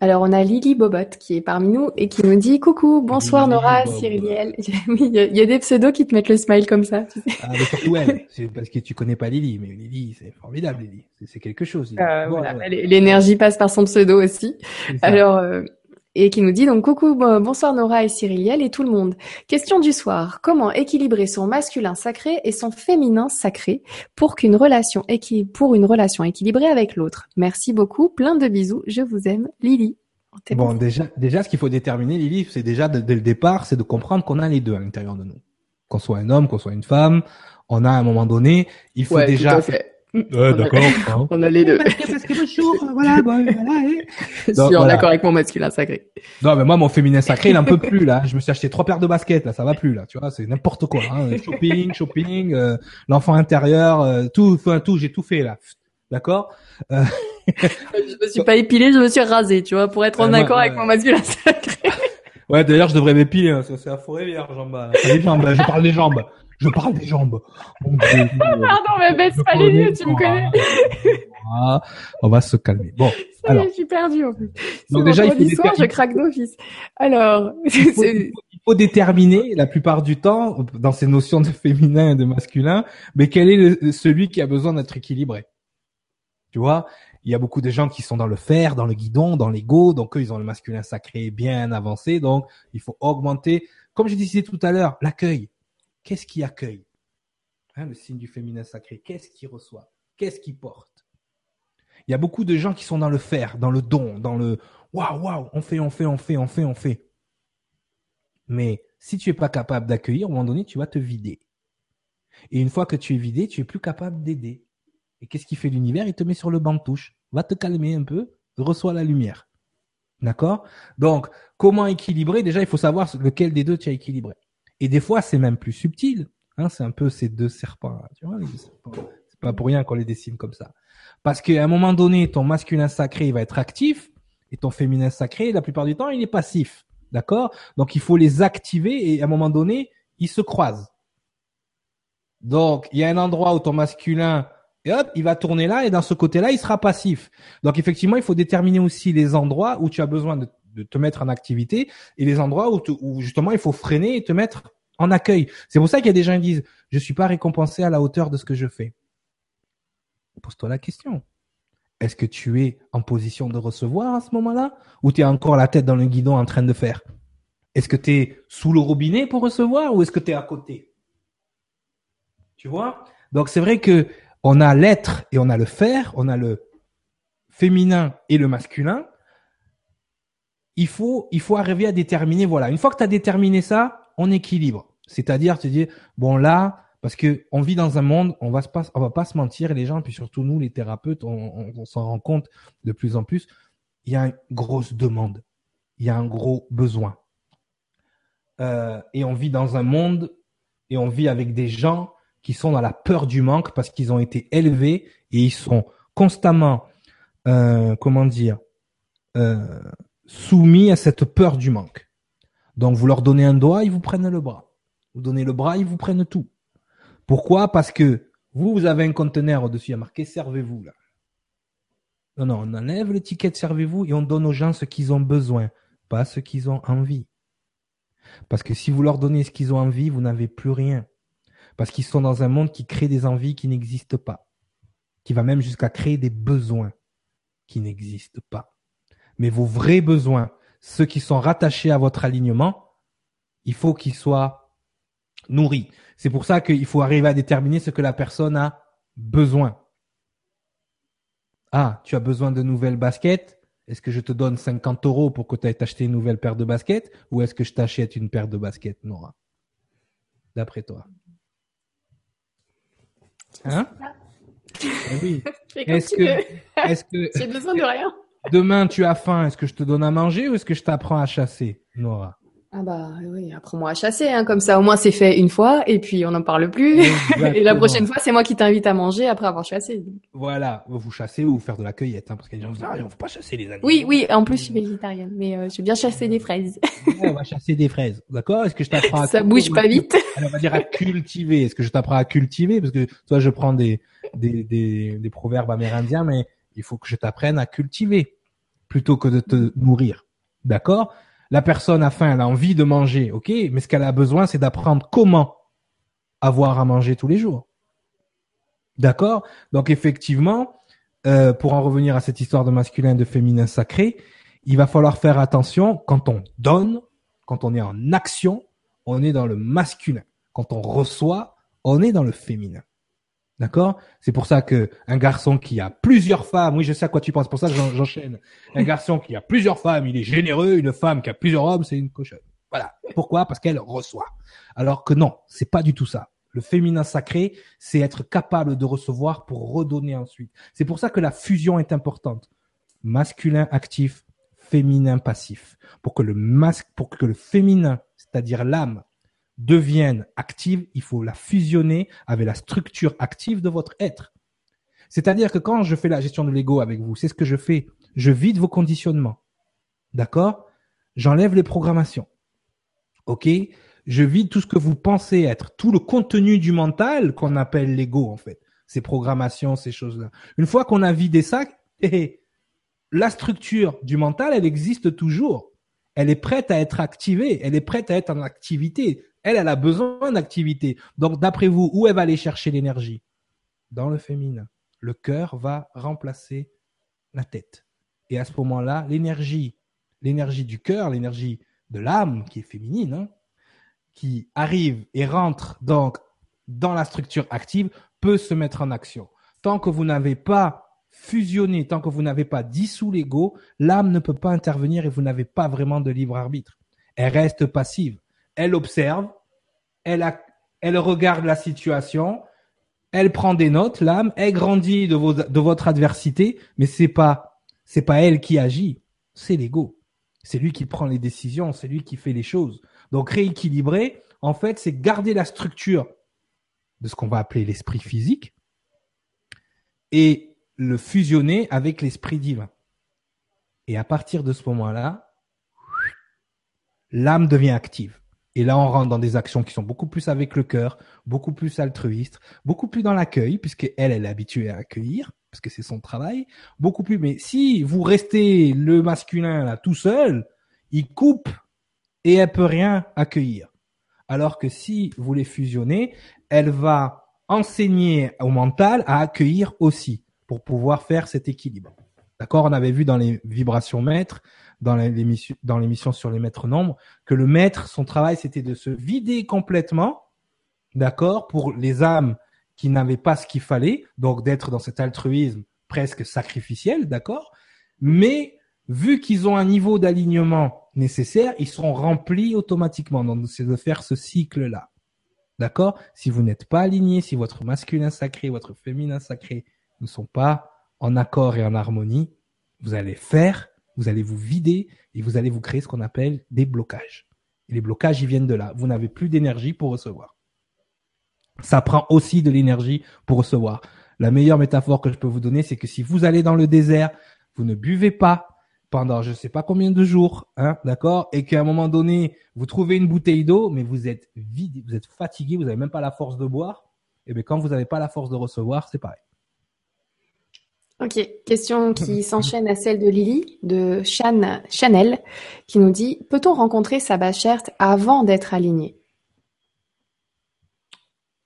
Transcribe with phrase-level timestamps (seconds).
[0.00, 3.48] Alors on a Lily Bobot qui est parmi nous et qui nous dit coucou, bonsoir
[3.48, 4.54] Nora, Cyriliel.
[4.58, 7.06] il y, a des pseudos qui te mettent le smile comme ça.
[7.42, 10.82] Ah, mais surtout elle, c'est parce que tu connais pas Lily, mais Lily c'est formidable
[10.82, 11.94] Lily, c'est quelque chose.
[11.98, 12.68] Euh, voilà.
[12.68, 14.56] L'énergie passe par son pseudo aussi.
[15.00, 15.62] Alors euh,
[16.14, 19.14] et qui nous dit donc coucou, bonsoir Nora et Cyriliel et tout le monde.
[19.46, 20.40] Question du soir.
[20.42, 23.82] Comment équilibrer son masculin sacré et son féminin sacré
[24.14, 25.04] pour qu'une relation
[25.52, 27.28] pour une relation équilibrée avec l'autre?
[27.36, 28.08] Merci beaucoup.
[28.08, 28.82] Plein de bisous.
[28.86, 29.48] Je vous aime.
[29.60, 29.96] Lily.
[30.52, 33.82] Bon, déjà, déjà, ce qu'il faut déterminer, Lily, c'est déjà dès le départ, c'est de
[33.82, 35.36] comprendre qu'on a les deux à l'intérieur de nous.
[35.88, 37.22] Qu'on soit un homme, qu'on soit une femme,
[37.68, 39.60] on a à un moment donné, il faut déjà
[40.14, 40.80] Ouais, d'accord.
[40.82, 41.26] Hein.
[41.30, 41.78] On a les deux.
[41.78, 43.88] Parce que bonjour, voilà, bon, voilà.
[44.46, 46.10] Je suis en accord avec mon masculin sacré.
[46.42, 48.22] Non, mais moi, mon féminin sacré, il en peut plus, là.
[48.26, 49.54] Je me suis acheté trois paires de baskets, là.
[49.54, 50.04] Ça va plus, là.
[50.06, 51.00] Tu vois, c'est n'importe quoi.
[51.10, 51.36] Hein.
[51.44, 52.76] Shopping, shopping, euh,
[53.08, 55.56] l'enfant intérieur, euh, tout, enfin, tout, j'ai tout fait, là.
[56.10, 56.54] D'accord?
[56.90, 57.04] Euh...
[57.48, 60.58] Je me suis pas épilé, je me suis rasé, tu vois, pour être en accord
[60.58, 61.90] avec mon masculin sacré.
[62.50, 63.50] ouais, d'ailleurs, je devrais m'épiler.
[63.50, 63.62] Hein.
[63.62, 64.90] C'est la forêt vierge, jambes.
[65.04, 66.22] Les jambes, je parle des jambes.
[66.62, 67.40] Je parle des jambes.
[67.84, 70.48] Pardon, mais baisse pas les yeux, tu me connais.
[72.22, 72.92] on va se calmer.
[72.96, 73.10] Bon.
[73.44, 74.50] Ça y est, je suis perdue en plus.
[74.90, 76.56] Donc déjà, il faut vendredi soir, je craque d'office.
[76.96, 81.08] Alors, il faut, c'est- il faut- il faut déterminer la plupart du temps dans ces
[81.08, 82.84] notions de féminin et de masculin,
[83.16, 85.46] mais quel est le- celui qui a besoin d'être équilibré?
[86.52, 86.86] Tu vois,
[87.24, 89.50] il y a beaucoup de gens qui sont dans le fer, dans le guidon, dans
[89.50, 93.66] l'ego, donc eux ils ont le masculin sacré bien avancé, donc il faut augmenter.
[93.94, 95.48] Comme je disais tout à l'heure, l'accueil.
[96.02, 96.86] Qu'est-ce qui accueille?
[97.76, 98.98] Hein, Le signe du féminin sacré.
[98.98, 99.92] Qu'est-ce qui reçoit?
[100.16, 101.06] Qu'est-ce qui porte?
[102.06, 104.36] Il y a beaucoup de gens qui sont dans le faire, dans le don, dans
[104.36, 104.58] le
[104.92, 107.06] waouh waouh, on fait, on fait, on fait, on fait, on fait.
[108.48, 111.40] Mais si tu es pas capable d'accueillir, à un moment donné, tu vas te vider.
[112.50, 114.64] Et une fois que tu es vidé, tu es plus capable d'aider.
[115.20, 116.06] Et qu'est-ce qui fait l'univers?
[116.06, 117.16] Il te met sur le banc de touche.
[117.30, 119.48] Va te calmer un peu, reçois la lumière.
[120.20, 120.64] D'accord?
[120.98, 122.42] Donc, comment équilibrer?
[122.42, 124.34] Déjà, il faut savoir lequel des deux tu as équilibré.
[124.82, 126.28] Et des fois, c'est même plus subtil.
[126.58, 128.02] Hein, c'est un peu ces deux serpents.
[128.16, 128.38] Tu vois.
[129.28, 130.72] C'est pas pour rien qu'on les dessine comme ça.
[131.22, 134.10] Parce qu'à un moment donné, ton masculin sacré va être actif
[134.50, 136.84] et ton féminin sacré, la plupart du temps, il est passif.
[137.12, 137.54] D'accord?
[137.76, 140.88] Donc, il faut les activer et à un moment donné, ils se croisent.
[142.40, 144.48] Donc, il y a un endroit où ton masculin,
[144.88, 147.30] hop, il va tourner là et dans ce côté-là, il sera passif.
[147.62, 150.98] Donc, effectivement, il faut déterminer aussi les endroits où tu as besoin de, de te
[150.98, 154.64] mettre en activité et les endroits où, où justement il faut freiner et te mettre
[154.98, 155.48] en accueil.
[155.68, 157.90] C'est pour ça qu'il y a des gens qui disent, je suis pas récompensé à
[157.90, 158.94] la hauteur de ce que je fais.
[160.40, 161.22] Pose-toi la question.
[162.00, 165.56] Est-ce que tu es en position de recevoir à ce moment-là ou tu es encore
[165.56, 167.02] la tête dans le guidon en train de faire?
[167.74, 170.42] Est-ce que tu es sous le robinet pour recevoir ou est-ce que tu es à
[170.42, 170.92] côté?
[172.56, 173.04] Tu vois?
[173.30, 174.08] Donc c'est vrai que
[174.42, 176.68] on a l'être et on a le faire, on a le
[177.50, 179.06] féminin et le masculin.
[180.76, 184.10] Il faut il faut arriver à déterminer voilà, une fois que tu as déterminé ça,
[184.18, 184.88] on équilibre.
[185.06, 188.68] C'est-à-dire te dire bon là parce que on vit dans un monde, on va se
[188.68, 192.04] pas, on va pas se mentir, les gens, puis surtout nous, les thérapeutes, on s'en
[192.06, 192.48] rend compte
[192.84, 193.48] de plus en plus.
[194.04, 195.42] Il y a une grosse demande,
[195.98, 197.16] il y a un gros besoin,
[198.60, 200.32] Euh, et on vit dans un monde
[200.90, 202.12] et on vit avec des gens
[202.42, 205.84] qui sont dans la peur du manque parce qu'ils ont été élevés et ils sont
[206.14, 206.84] constamment,
[207.48, 208.58] euh, comment dire,
[209.36, 209.80] euh,
[210.26, 212.08] soumis à cette peur du manque.
[212.76, 214.72] Donc vous leur donnez un doigt, ils vous prennent le bras.
[215.14, 216.48] Vous donnez le bras, ils vous prennent tout.
[217.26, 217.70] Pourquoi?
[217.70, 220.92] Parce que vous, vous avez un conteneur au-dessus, il y a marqué servez-vous là.
[222.38, 225.70] Non, non, on enlève l'étiquette servez-vous et on donne aux gens ce qu'ils ont besoin,
[226.08, 227.26] pas ce qu'ils ont envie.
[228.48, 231.06] Parce que si vous leur donnez ce qu'ils ont envie, vous n'avez plus rien.
[231.76, 234.46] Parce qu'ils sont dans un monde qui crée des envies qui n'existent pas.
[235.24, 236.92] Qui va même jusqu'à créer des besoins
[237.66, 238.74] qui n'existent pas.
[239.38, 242.90] Mais vos vrais besoins, ceux qui sont rattachés à votre alignement,
[243.64, 244.76] il faut qu'ils soient
[245.48, 245.90] nourris.
[246.16, 248.82] C'est pour ça qu'il faut arriver à déterminer ce que la personne a
[249.16, 249.78] besoin.
[251.72, 253.58] Ah, tu as besoin de nouvelles baskets?
[253.88, 256.56] Est-ce que je te donne 50 euros pour que tu ailles t'acheter une nouvelle paire
[256.56, 257.10] de baskets?
[257.30, 259.34] Ou est-ce que je t'achète une paire de baskets, Nora?
[260.54, 261.06] D'après toi.
[263.64, 263.86] Hein?
[264.82, 265.44] Eh Oui.
[265.76, 268.12] Est-ce que, est-ce que J'ai besoin de rien.
[268.50, 270.82] Demain tu as faim Est-ce que je te donne à manger ou est-ce que je
[270.82, 272.38] t'apprends à chasser, Nora?
[272.74, 275.82] Ah bah oui, apprends-moi à chasser, hein, comme ça au moins c'est fait une fois
[275.86, 277.02] et puis on n'en parle plus.
[277.54, 280.02] et la prochaine fois, c'est moi qui t'invite à manger après avoir chassé.
[280.32, 282.68] Voilà, vous chassez ou vous faire de la cueillette, hein, parce qu'il y a des
[282.68, 283.86] gens qui disent ah, on ne faut pas chasser les animaux.
[283.86, 286.80] Oui, oui, en plus je suis végétarienne, mais euh, j'ai bien chassé des fraises.
[287.06, 288.64] Ouais, on va chasser des fraises, d'accord?
[288.64, 290.16] Est-ce que je t'apprends à Ça bouge pas vite.
[290.36, 291.64] Alors, on va dire à cultiver.
[291.64, 292.80] Est-ce que je t'apprends à cultiver?
[292.80, 294.00] Parce que toi, je prends des,
[294.34, 296.46] des, des, des proverbes amérindiens, mais
[296.76, 298.36] il faut que je t'apprenne à cultiver
[298.88, 300.26] plutôt que de te nourrir.
[300.64, 301.14] D'accord?
[301.50, 303.50] La personne a faim, elle a envie de manger, ok?
[303.70, 305.56] Mais ce qu'elle a besoin, c'est d'apprendre comment
[306.40, 307.66] avoir à manger tous les jours.
[308.98, 309.46] D'accord?
[309.72, 310.82] Donc effectivement,
[311.26, 314.16] euh, pour en revenir à cette histoire de masculin et de féminin sacré,
[314.64, 317.00] il va falloir faire attention quand on donne,
[317.46, 318.64] quand on est en action,
[319.06, 320.22] on est dans le masculin.
[320.52, 322.82] Quand on reçoit, on est dans le féminin.
[323.62, 324.00] D'accord?
[324.20, 327.20] C'est pour ça que un garçon qui a plusieurs femmes, oui, je sais à quoi
[327.20, 328.40] tu penses, pour ça que j'en- j'enchaîne.
[328.74, 330.78] Un garçon qui a plusieurs femmes, il est généreux.
[330.78, 332.40] Une femme qui a plusieurs hommes, c'est une cochonne.
[332.72, 332.92] Voilà.
[333.14, 333.46] Pourquoi?
[333.46, 334.26] Parce qu'elle reçoit.
[334.74, 336.30] Alors que non, c'est pas du tout ça.
[336.50, 340.50] Le féminin sacré, c'est être capable de recevoir pour redonner ensuite.
[340.74, 342.50] C'est pour ça que la fusion est importante.
[343.04, 344.24] Masculin actif,
[344.58, 345.76] féminin passif.
[346.02, 349.04] Pour que le masque, pour que le féminin, c'est-à-dire l'âme,
[349.58, 354.32] devienne active, il faut la fusionner avec la structure active de votre être.
[355.08, 357.56] C'est-à-dire que quand je fais la gestion de l'ego avec vous, c'est ce que je
[357.56, 357.86] fais.
[358.16, 359.42] Je vide vos conditionnements.
[360.14, 360.66] D'accord?
[361.16, 362.26] J'enlève les programmations.
[363.26, 363.48] OK?
[364.06, 367.94] Je vide tout ce que vous pensez être, tout le contenu du mental qu'on appelle
[367.94, 368.58] l'ego en fait.
[368.86, 370.30] Ces programmations, ces choses-là.
[370.58, 371.64] Une fois qu'on a vidé ça,
[372.00, 372.40] hé,
[373.12, 375.70] la structure du mental, elle existe toujours.
[376.14, 377.60] Elle est prête à être activée.
[377.62, 379.24] Elle est prête à être en activité.
[379.42, 380.98] Elle, elle a besoin d'activité.
[381.18, 383.22] Donc, d'après vous, où elle va aller chercher l'énergie?
[383.90, 384.68] Dans le féminin.
[385.00, 386.70] Le cœur va remplacer
[387.34, 387.84] la tête.
[388.30, 389.76] Et à ce moment-là, l'énergie,
[390.22, 393.28] l'énergie du cœur, l'énergie de l'âme, qui est féminine, hein,
[394.14, 396.18] qui arrive et rentre donc
[396.68, 397.90] dans la structure active,
[398.20, 399.28] peut se mettre en action.
[399.60, 404.18] Tant que vous n'avez pas fusionné, tant que vous n'avez pas dissous l'ego, l'âme ne
[404.18, 406.78] peut pas intervenir et vous n'avez pas vraiment de libre arbitre.
[407.16, 408.18] Elle reste passive.
[408.54, 409.28] Elle observe,
[410.04, 412.42] elle, regarde la situation,
[413.12, 418.20] elle prend des notes, l'âme, elle grandit de votre adversité, mais c'est pas, c'est pas
[418.20, 419.02] elle qui agit,
[419.34, 419.98] c'est l'ego.
[420.42, 422.82] C'est lui qui prend les décisions, c'est lui qui fait les choses.
[423.12, 426.08] Donc rééquilibrer, en fait, c'est garder la structure
[427.00, 428.54] de ce qu'on va appeler l'esprit physique
[430.10, 432.70] et le fusionner avec l'esprit divin.
[433.86, 435.32] Et à partir de ce moment-là,
[437.10, 438.21] l'âme devient active.
[438.54, 441.52] Et là, on rentre dans des actions qui sont beaucoup plus avec le cœur, beaucoup
[441.52, 445.70] plus altruistes, beaucoup plus dans l'accueil, puisque elle, elle est habituée à accueillir, parce que
[445.70, 446.46] c'est son travail,
[446.78, 447.18] beaucoup plus.
[447.18, 450.46] Mais si vous restez le masculin là tout seul,
[450.90, 451.48] il coupe
[452.24, 453.68] et elle peut rien accueillir.
[454.28, 456.14] Alors que si vous les fusionnez,
[456.50, 461.94] elle va enseigner au mental à accueillir aussi pour pouvoir faire cet équilibre.
[462.38, 462.64] D'accord?
[462.64, 464.42] On avait vu dans les vibrations maîtres,
[464.82, 468.74] dans l'émission, dans l'émission sur les maîtres nombres, que le maître, son travail, c'était de
[468.74, 470.24] se vider complètement,
[470.94, 472.36] d'accord, pour les âmes
[472.76, 477.52] qui n'avaient pas ce qu'il fallait, donc d'être dans cet altruisme presque sacrificiel, d'accord,
[478.00, 478.58] mais
[478.88, 483.24] vu qu'ils ont un niveau d'alignement nécessaire, ils seront remplis automatiquement.
[483.24, 484.90] Donc, c'est de faire ce cycle-là.
[485.58, 489.64] D'accord Si vous n'êtes pas aligné, si votre masculin sacré, votre féminin sacré
[490.00, 492.32] ne sont pas en accord et en harmonie,
[492.80, 496.44] vous allez faire, vous allez vous vider et vous allez vous créer ce qu'on appelle
[496.50, 497.26] des blocages.
[497.68, 498.72] Et les blocages, ils viennent de là.
[498.76, 500.36] Vous n'avez plus d'énergie pour recevoir.
[501.60, 503.82] Ça prend aussi de l'énergie pour recevoir.
[504.18, 506.66] La meilleure métaphore que je peux vous donner, c'est que si vous allez dans le
[506.66, 507.10] désert,
[507.54, 508.46] vous ne buvez pas,
[508.90, 512.36] pendant je ne sais pas combien de jours, hein, d'accord, et qu'à un moment donné,
[512.54, 515.90] vous trouvez une bouteille d'eau, mais vous êtes vide, vous êtes fatigué, vous n'avez même
[515.90, 516.84] pas la force de boire,
[517.26, 519.20] et eh bien quand vous n'avez pas la force de recevoir, c'est pareil.
[521.02, 525.18] Ok, question qui s'enchaîne à celle de Lily, de Chanel,
[525.66, 528.96] qui nous dit Peut-on rencontrer sa bacherte avant d'être aligné?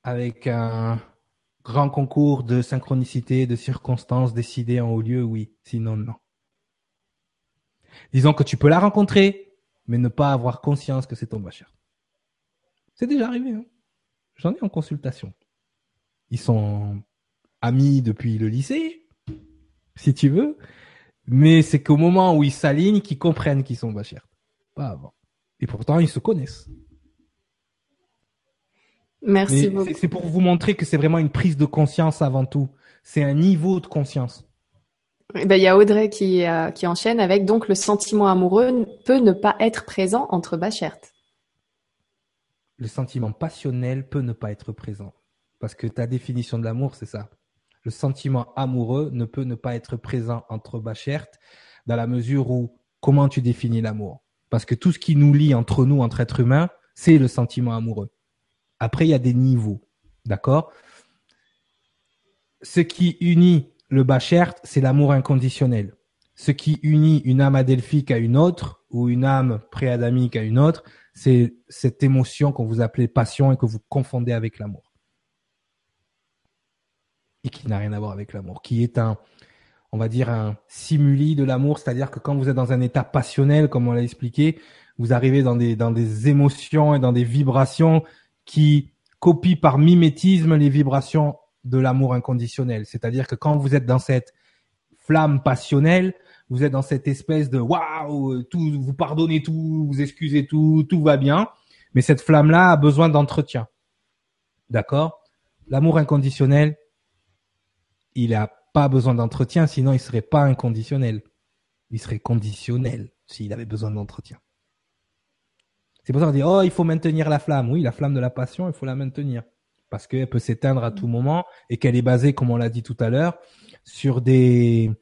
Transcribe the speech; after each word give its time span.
Avec 0.02 0.46
un 0.46 1.00
grand 1.64 1.88
concours 1.88 2.44
de 2.44 2.60
synchronicité, 2.60 3.46
de 3.46 3.56
circonstances 3.56 4.34
décidées 4.34 4.80
en 4.80 4.90
haut 4.90 5.00
lieu, 5.00 5.22
oui. 5.22 5.50
Sinon, 5.64 5.96
non. 5.96 6.14
Disons 8.12 8.34
que 8.34 8.42
tu 8.42 8.58
peux 8.58 8.68
la 8.68 8.78
rencontrer, 8.78 9.54
mais 9.86 9.96
ne 9.96 10.08
pas 10.08 10.32
avoir 10.32 10.60
conscience 10.60 11.06
que 11.06 11.16
c'est 11.16 11.28
ton 11.28 11.40
bachar. 11.40 11.72
C'est 12.94 13.06
déjà 13.06 13.28
arrivé. 13.28 13.52
Hein. 13.52 13.64
J'en 14.34 14.52
ai 14.52 14.62
en 14.62 14.68
consultation. 14.68 15.32
Ils 16.30 16.38
sont 16.38 17.02
amis 17.62 18.02
depuis 18.02 18.36
le 18.36 18.48
lycée, 18.48 19.05
si 19.96 20.14
tu 20.14 20.28
veux, 20.28 20.56
mais 21.26 21.62
c'est 21.62 21.82
qu'au 21.82 21.96
moment 21.96 22.36
où 22.36 22.44
ils 22.44 22.52
s'alignent 22.52 23.00
qu'ils 23.00 23.18
comprennent 23.18 23.64
qu'ils 23.64 23.76
sont 23.76 23.92
bachar. 23.92 24.28
Pas 24.74 24.88
avant. 24.88 25.14
Et 25.60 25.66
pourtant, 25.66 25.98
ils 25.98 26.08
se 26.08 26.18
connaissent. 26.18 26.68
Merci 29.22 29.70
beaucoup. 29.70 29.92
C'est 29.94 30.08
pour 30.08 30.26
vous 30.26 30.40
montrer 30.40 30.74
que 30.74 30.84
c'est 30.84 30.96
vraiment 30.96 31.18
une 31.18 31.30
prise 31.30 31.56
de 31.56 31.64
conscience 31.64 32.22
avant 32.22 32.44
tout. 32.44 32.68
C'est 33.02 33.24
un 33.24 33.34
niveau 33.34 33.80
de 33.80 33.86
conscience. 33.86 34.46
Eh 35.34 35.44
ben, 35.44 35.56
il 35.56 35.62
y 35.62 35.66
a 35.66 35.76
Audrey 35.76 36.08
qui, 36.08 36.44
euh, 36.44 36.70
qui 36.70 36.86
enchaîne 36.86 37.18
avec 37.18 37.44
donc 37.44 37.66
le 37.66 37.74
sentiment 37.74 38.28
amoureux 38.28 38.86
peut 39.04 39.18
ne 39.18 39.32
pas 39.32 39.56
être 39.58 39.84
présent 39.84 40.28
entre 40.30 40.56
Bachert. 40.56 40.98
Le 42.78 42.86
sentiment 42.86 43.32
passionnel 43.32 44.08
peut 44.08 44.20
ne 44.20 44.32
pas 44.32 44.52
être 44.52 44.72
présent. 44.72 45.14
Parce 45.58 45.74
que 45.74 45.86
ta 45.86 46.06
définition 46.06 46.58
de 46.58 46.64
l'amour, 46.64 46.94
c'est 46.94 47.06
ça. 47.06 47.30
Le 47.86 47.92
sentiment 47.92 48.52
amoureux 48.56 49.10
ne 49.12 49.24
peut 49.24 49.44
ne 49.44 49.54
pas 49.54 49.76
être 49.76 49.96
présent 49.96 50.44
entre 50.48 50.80
Bachert 50.80 51.28
dans 51.86 51.94
la 51.94 52.08
mesure 52.08 52.50
où 52.50 52.80
comment 52.98 53.28
tu 53.28 53.40
définis 53.40 53.80
l'amour? 53.80 54.24
Parce 54.50 54.64
que 54.64 54.74
tout 54.74 54.90
ce 54.90 54.98
qui 54.98 55.14
nous 55.14 55.32
lie 55.32 55.54
entre 55.54 55.84
nous, 55.84 56.00
entre 56.00 56.18
êtres 56.18 56.40
humains, 56.40 56.68
c'est 56.96 57.16
le 57.16 57.28
sentiment 57.28 57.76
amoureux. 57.76 58.10
Après, 58.80 59.06
il 59.06 59.10
y 59.10 59.14
a 59.14 59.20
des 59.20 59.34
niveaux. 59.34 59.86
D'accord? 60.24 60.72
Ce 62.60 62.80
qui 62.80 63.18
unit 63.20 63.72
le 63.88 64.02
Bachert, 64.02 64.54
c'est 64.64 64.80
l'amour 64.80 65.12
inconditionnel. 65.12 65.94
Ce 66.34 66.50
qui 66.50 66.80
unit 66.82 67.18
une 67.18 67.40
âme 67.40 67.54
adelphique 67.54 68.10
à 68.10 68.18
une 68.18 68.36
autre 68.36 68.84
ou 68.90 69.08
une 69.08 69.24
âme 69.24 69.60
préadamique 69.70 70.34
à 70.34 70.42
une 70.42 70.58
autre, 70.58 70.82
c'est 71.14 71.54
cette 71.68 72.02
émotion 72.02 72.50
qu'on 72.50 72.66
vous 72.66 72.80
appelez 72.80 73.06
passion 73.06 73.52
et 73.52 73.56
que 73.56 73.64
vous 73.64 73.78
confondez 73.88 74.32
avec 74.32 74.58
l'amour. 74.58 74.85
Qui 77.50 77.68
n'a 77.68 77.78
rien 77.78 77.92
à 77.92 77.98
voir 77.98 78.12
avec 78.12 78.32
l'amour, 78.32 78.62
qui 78.62 78.82
est 78.82 78.98
un, 78.98 79.16
on 79.92 79.98
va 79.98 80.08
dire, 80.08 80.30
un 80.30 80.56
simuli 80.66 81.36
de 81.36 81.44
l'amour, 81.44 81.78
c'est-à-dire 81.78 82.10
que 82.10 82.18
quand 82.18 82.34
vous 82.34 82.48
êtes 82.48 82.56
dans 82.56 82.72
un 82.72 82.80
état 82.80 83.04
passionnel, 83.04 83.68
comme 83.68 83.86
on 83.88 83.92
l'a 83.92 84.02
expliqué, 84.02 84.58
vous 84.98 85.12
arrivez 85.12 85.42
dans 85.42 85.56
des, 85.56 85.76
dans 85.76 85.90
des 85.90 86.28
émotions 86.28 86.94
et 86.94 86.98
dans 86.98 87.12
des 87.12 87.24
vibrations 87.24 88.02
qui 88.44 88.90
copient 89.20 89.56
par 89.56 89.78
mimétisme 89.78 90.56
les 90.56 90.68
vibrations 90.68 91.36
de 91.64 91.78
l'amour 91.78 92.14
inconditionnel. 92.14 92.86
C'est-à-dire 92.86 93.26
que 93.26 93.34
quand 93.34 93.56
vous 93.56 93.74
êtes 93.74 93.86
dans 93.86 93.98
cette 93.98 94.32
flamme 94.96 95.42
passionnelle, 95.42 96.14
vous 96.48 96.64
êtes 96.64 96.72
dans 96.72 96.82
cette 96.82 97.08
espèce 97.08 97.50
de 97.50 97.58
waouh, 97.58 98.42
tout, 98.44 98.80
vous 98.80 98.94
pardonnez 98.94 99.42
tout, 99.42 99.86
vous 99.88 100.00
excusez 100.00 100.46
tout, 100.46 100.86
tout 100.88 101.02
va 101.02 101.16
bien. 101.16 101.48
Mais 101.94 102.02
cette 102.02 102.20
flamme-là 102.20 102.72
a 102.72 102.76
besoin 102.76 103.08
d'entretien. 103.08 103.68
D'accord? 104.70 105.20
L'amour 105.68 105.98
inconditionnel, 105.98 106.76
il 108.16 108.30
n'a 108.30 108.50
pas 108.72 108.88
besoin 108.88 109.14
d'entretien, 109.14 109.66
sinon 109.66 109.92
il 109.92 110.00
serait 110.00 110.22
pas 110.22 110.42
inconditionnel. 110.42 111.22
Il 111.90 112.00
serait 112.00 112.18
conditionnel 112.18 113.12
s'il 113.26 113.52
avait 113.52 113.64
besoin 113.64 113.92
d'entretien. 113.92 114.38
C'est 116.02 116.12
pour 116.12 116.20
ça 116.20 116.26
qu'on 116.26 116.32
dit, 116.32 116.42
oh, 116.42 116.62
il 116.62 116.70
faut 116.70 116.84
maintenir 116.84 117.28
la 117.28 117.38
flamme. 117.38 117.70
Oui, 117.70 117.82
la 117.82 117.92
flamme 117.92 118.14
de 118.14 118.20
la 118.20 118.30
passion, 118.30 118.68
il 118.68 118.72
faut 118.72 118.86
la 118.86 118.94
maintenir 118.94 119.42
parce 119.90 120.06
qu'elle 120.06 120.28
peut 120.28 120.38
s'éteindre 120.38 120.82
à 120.82 120.90
tout 120.90 121.06
moment 121.06 121.44
et 121.70 121.76
qu'elle 121.76 121.96
est 121.96 122.02
basée, 122.02 122.32
comme 122.32 122.50
on 122.50 122.56
l'a 122.56 122.68
dit 122.68 122.82
tout 122.82 122.96
à 123.00 123.08
l'heure, 123.08 123.38
sur 123.84 124.20
des, 124.20 124.92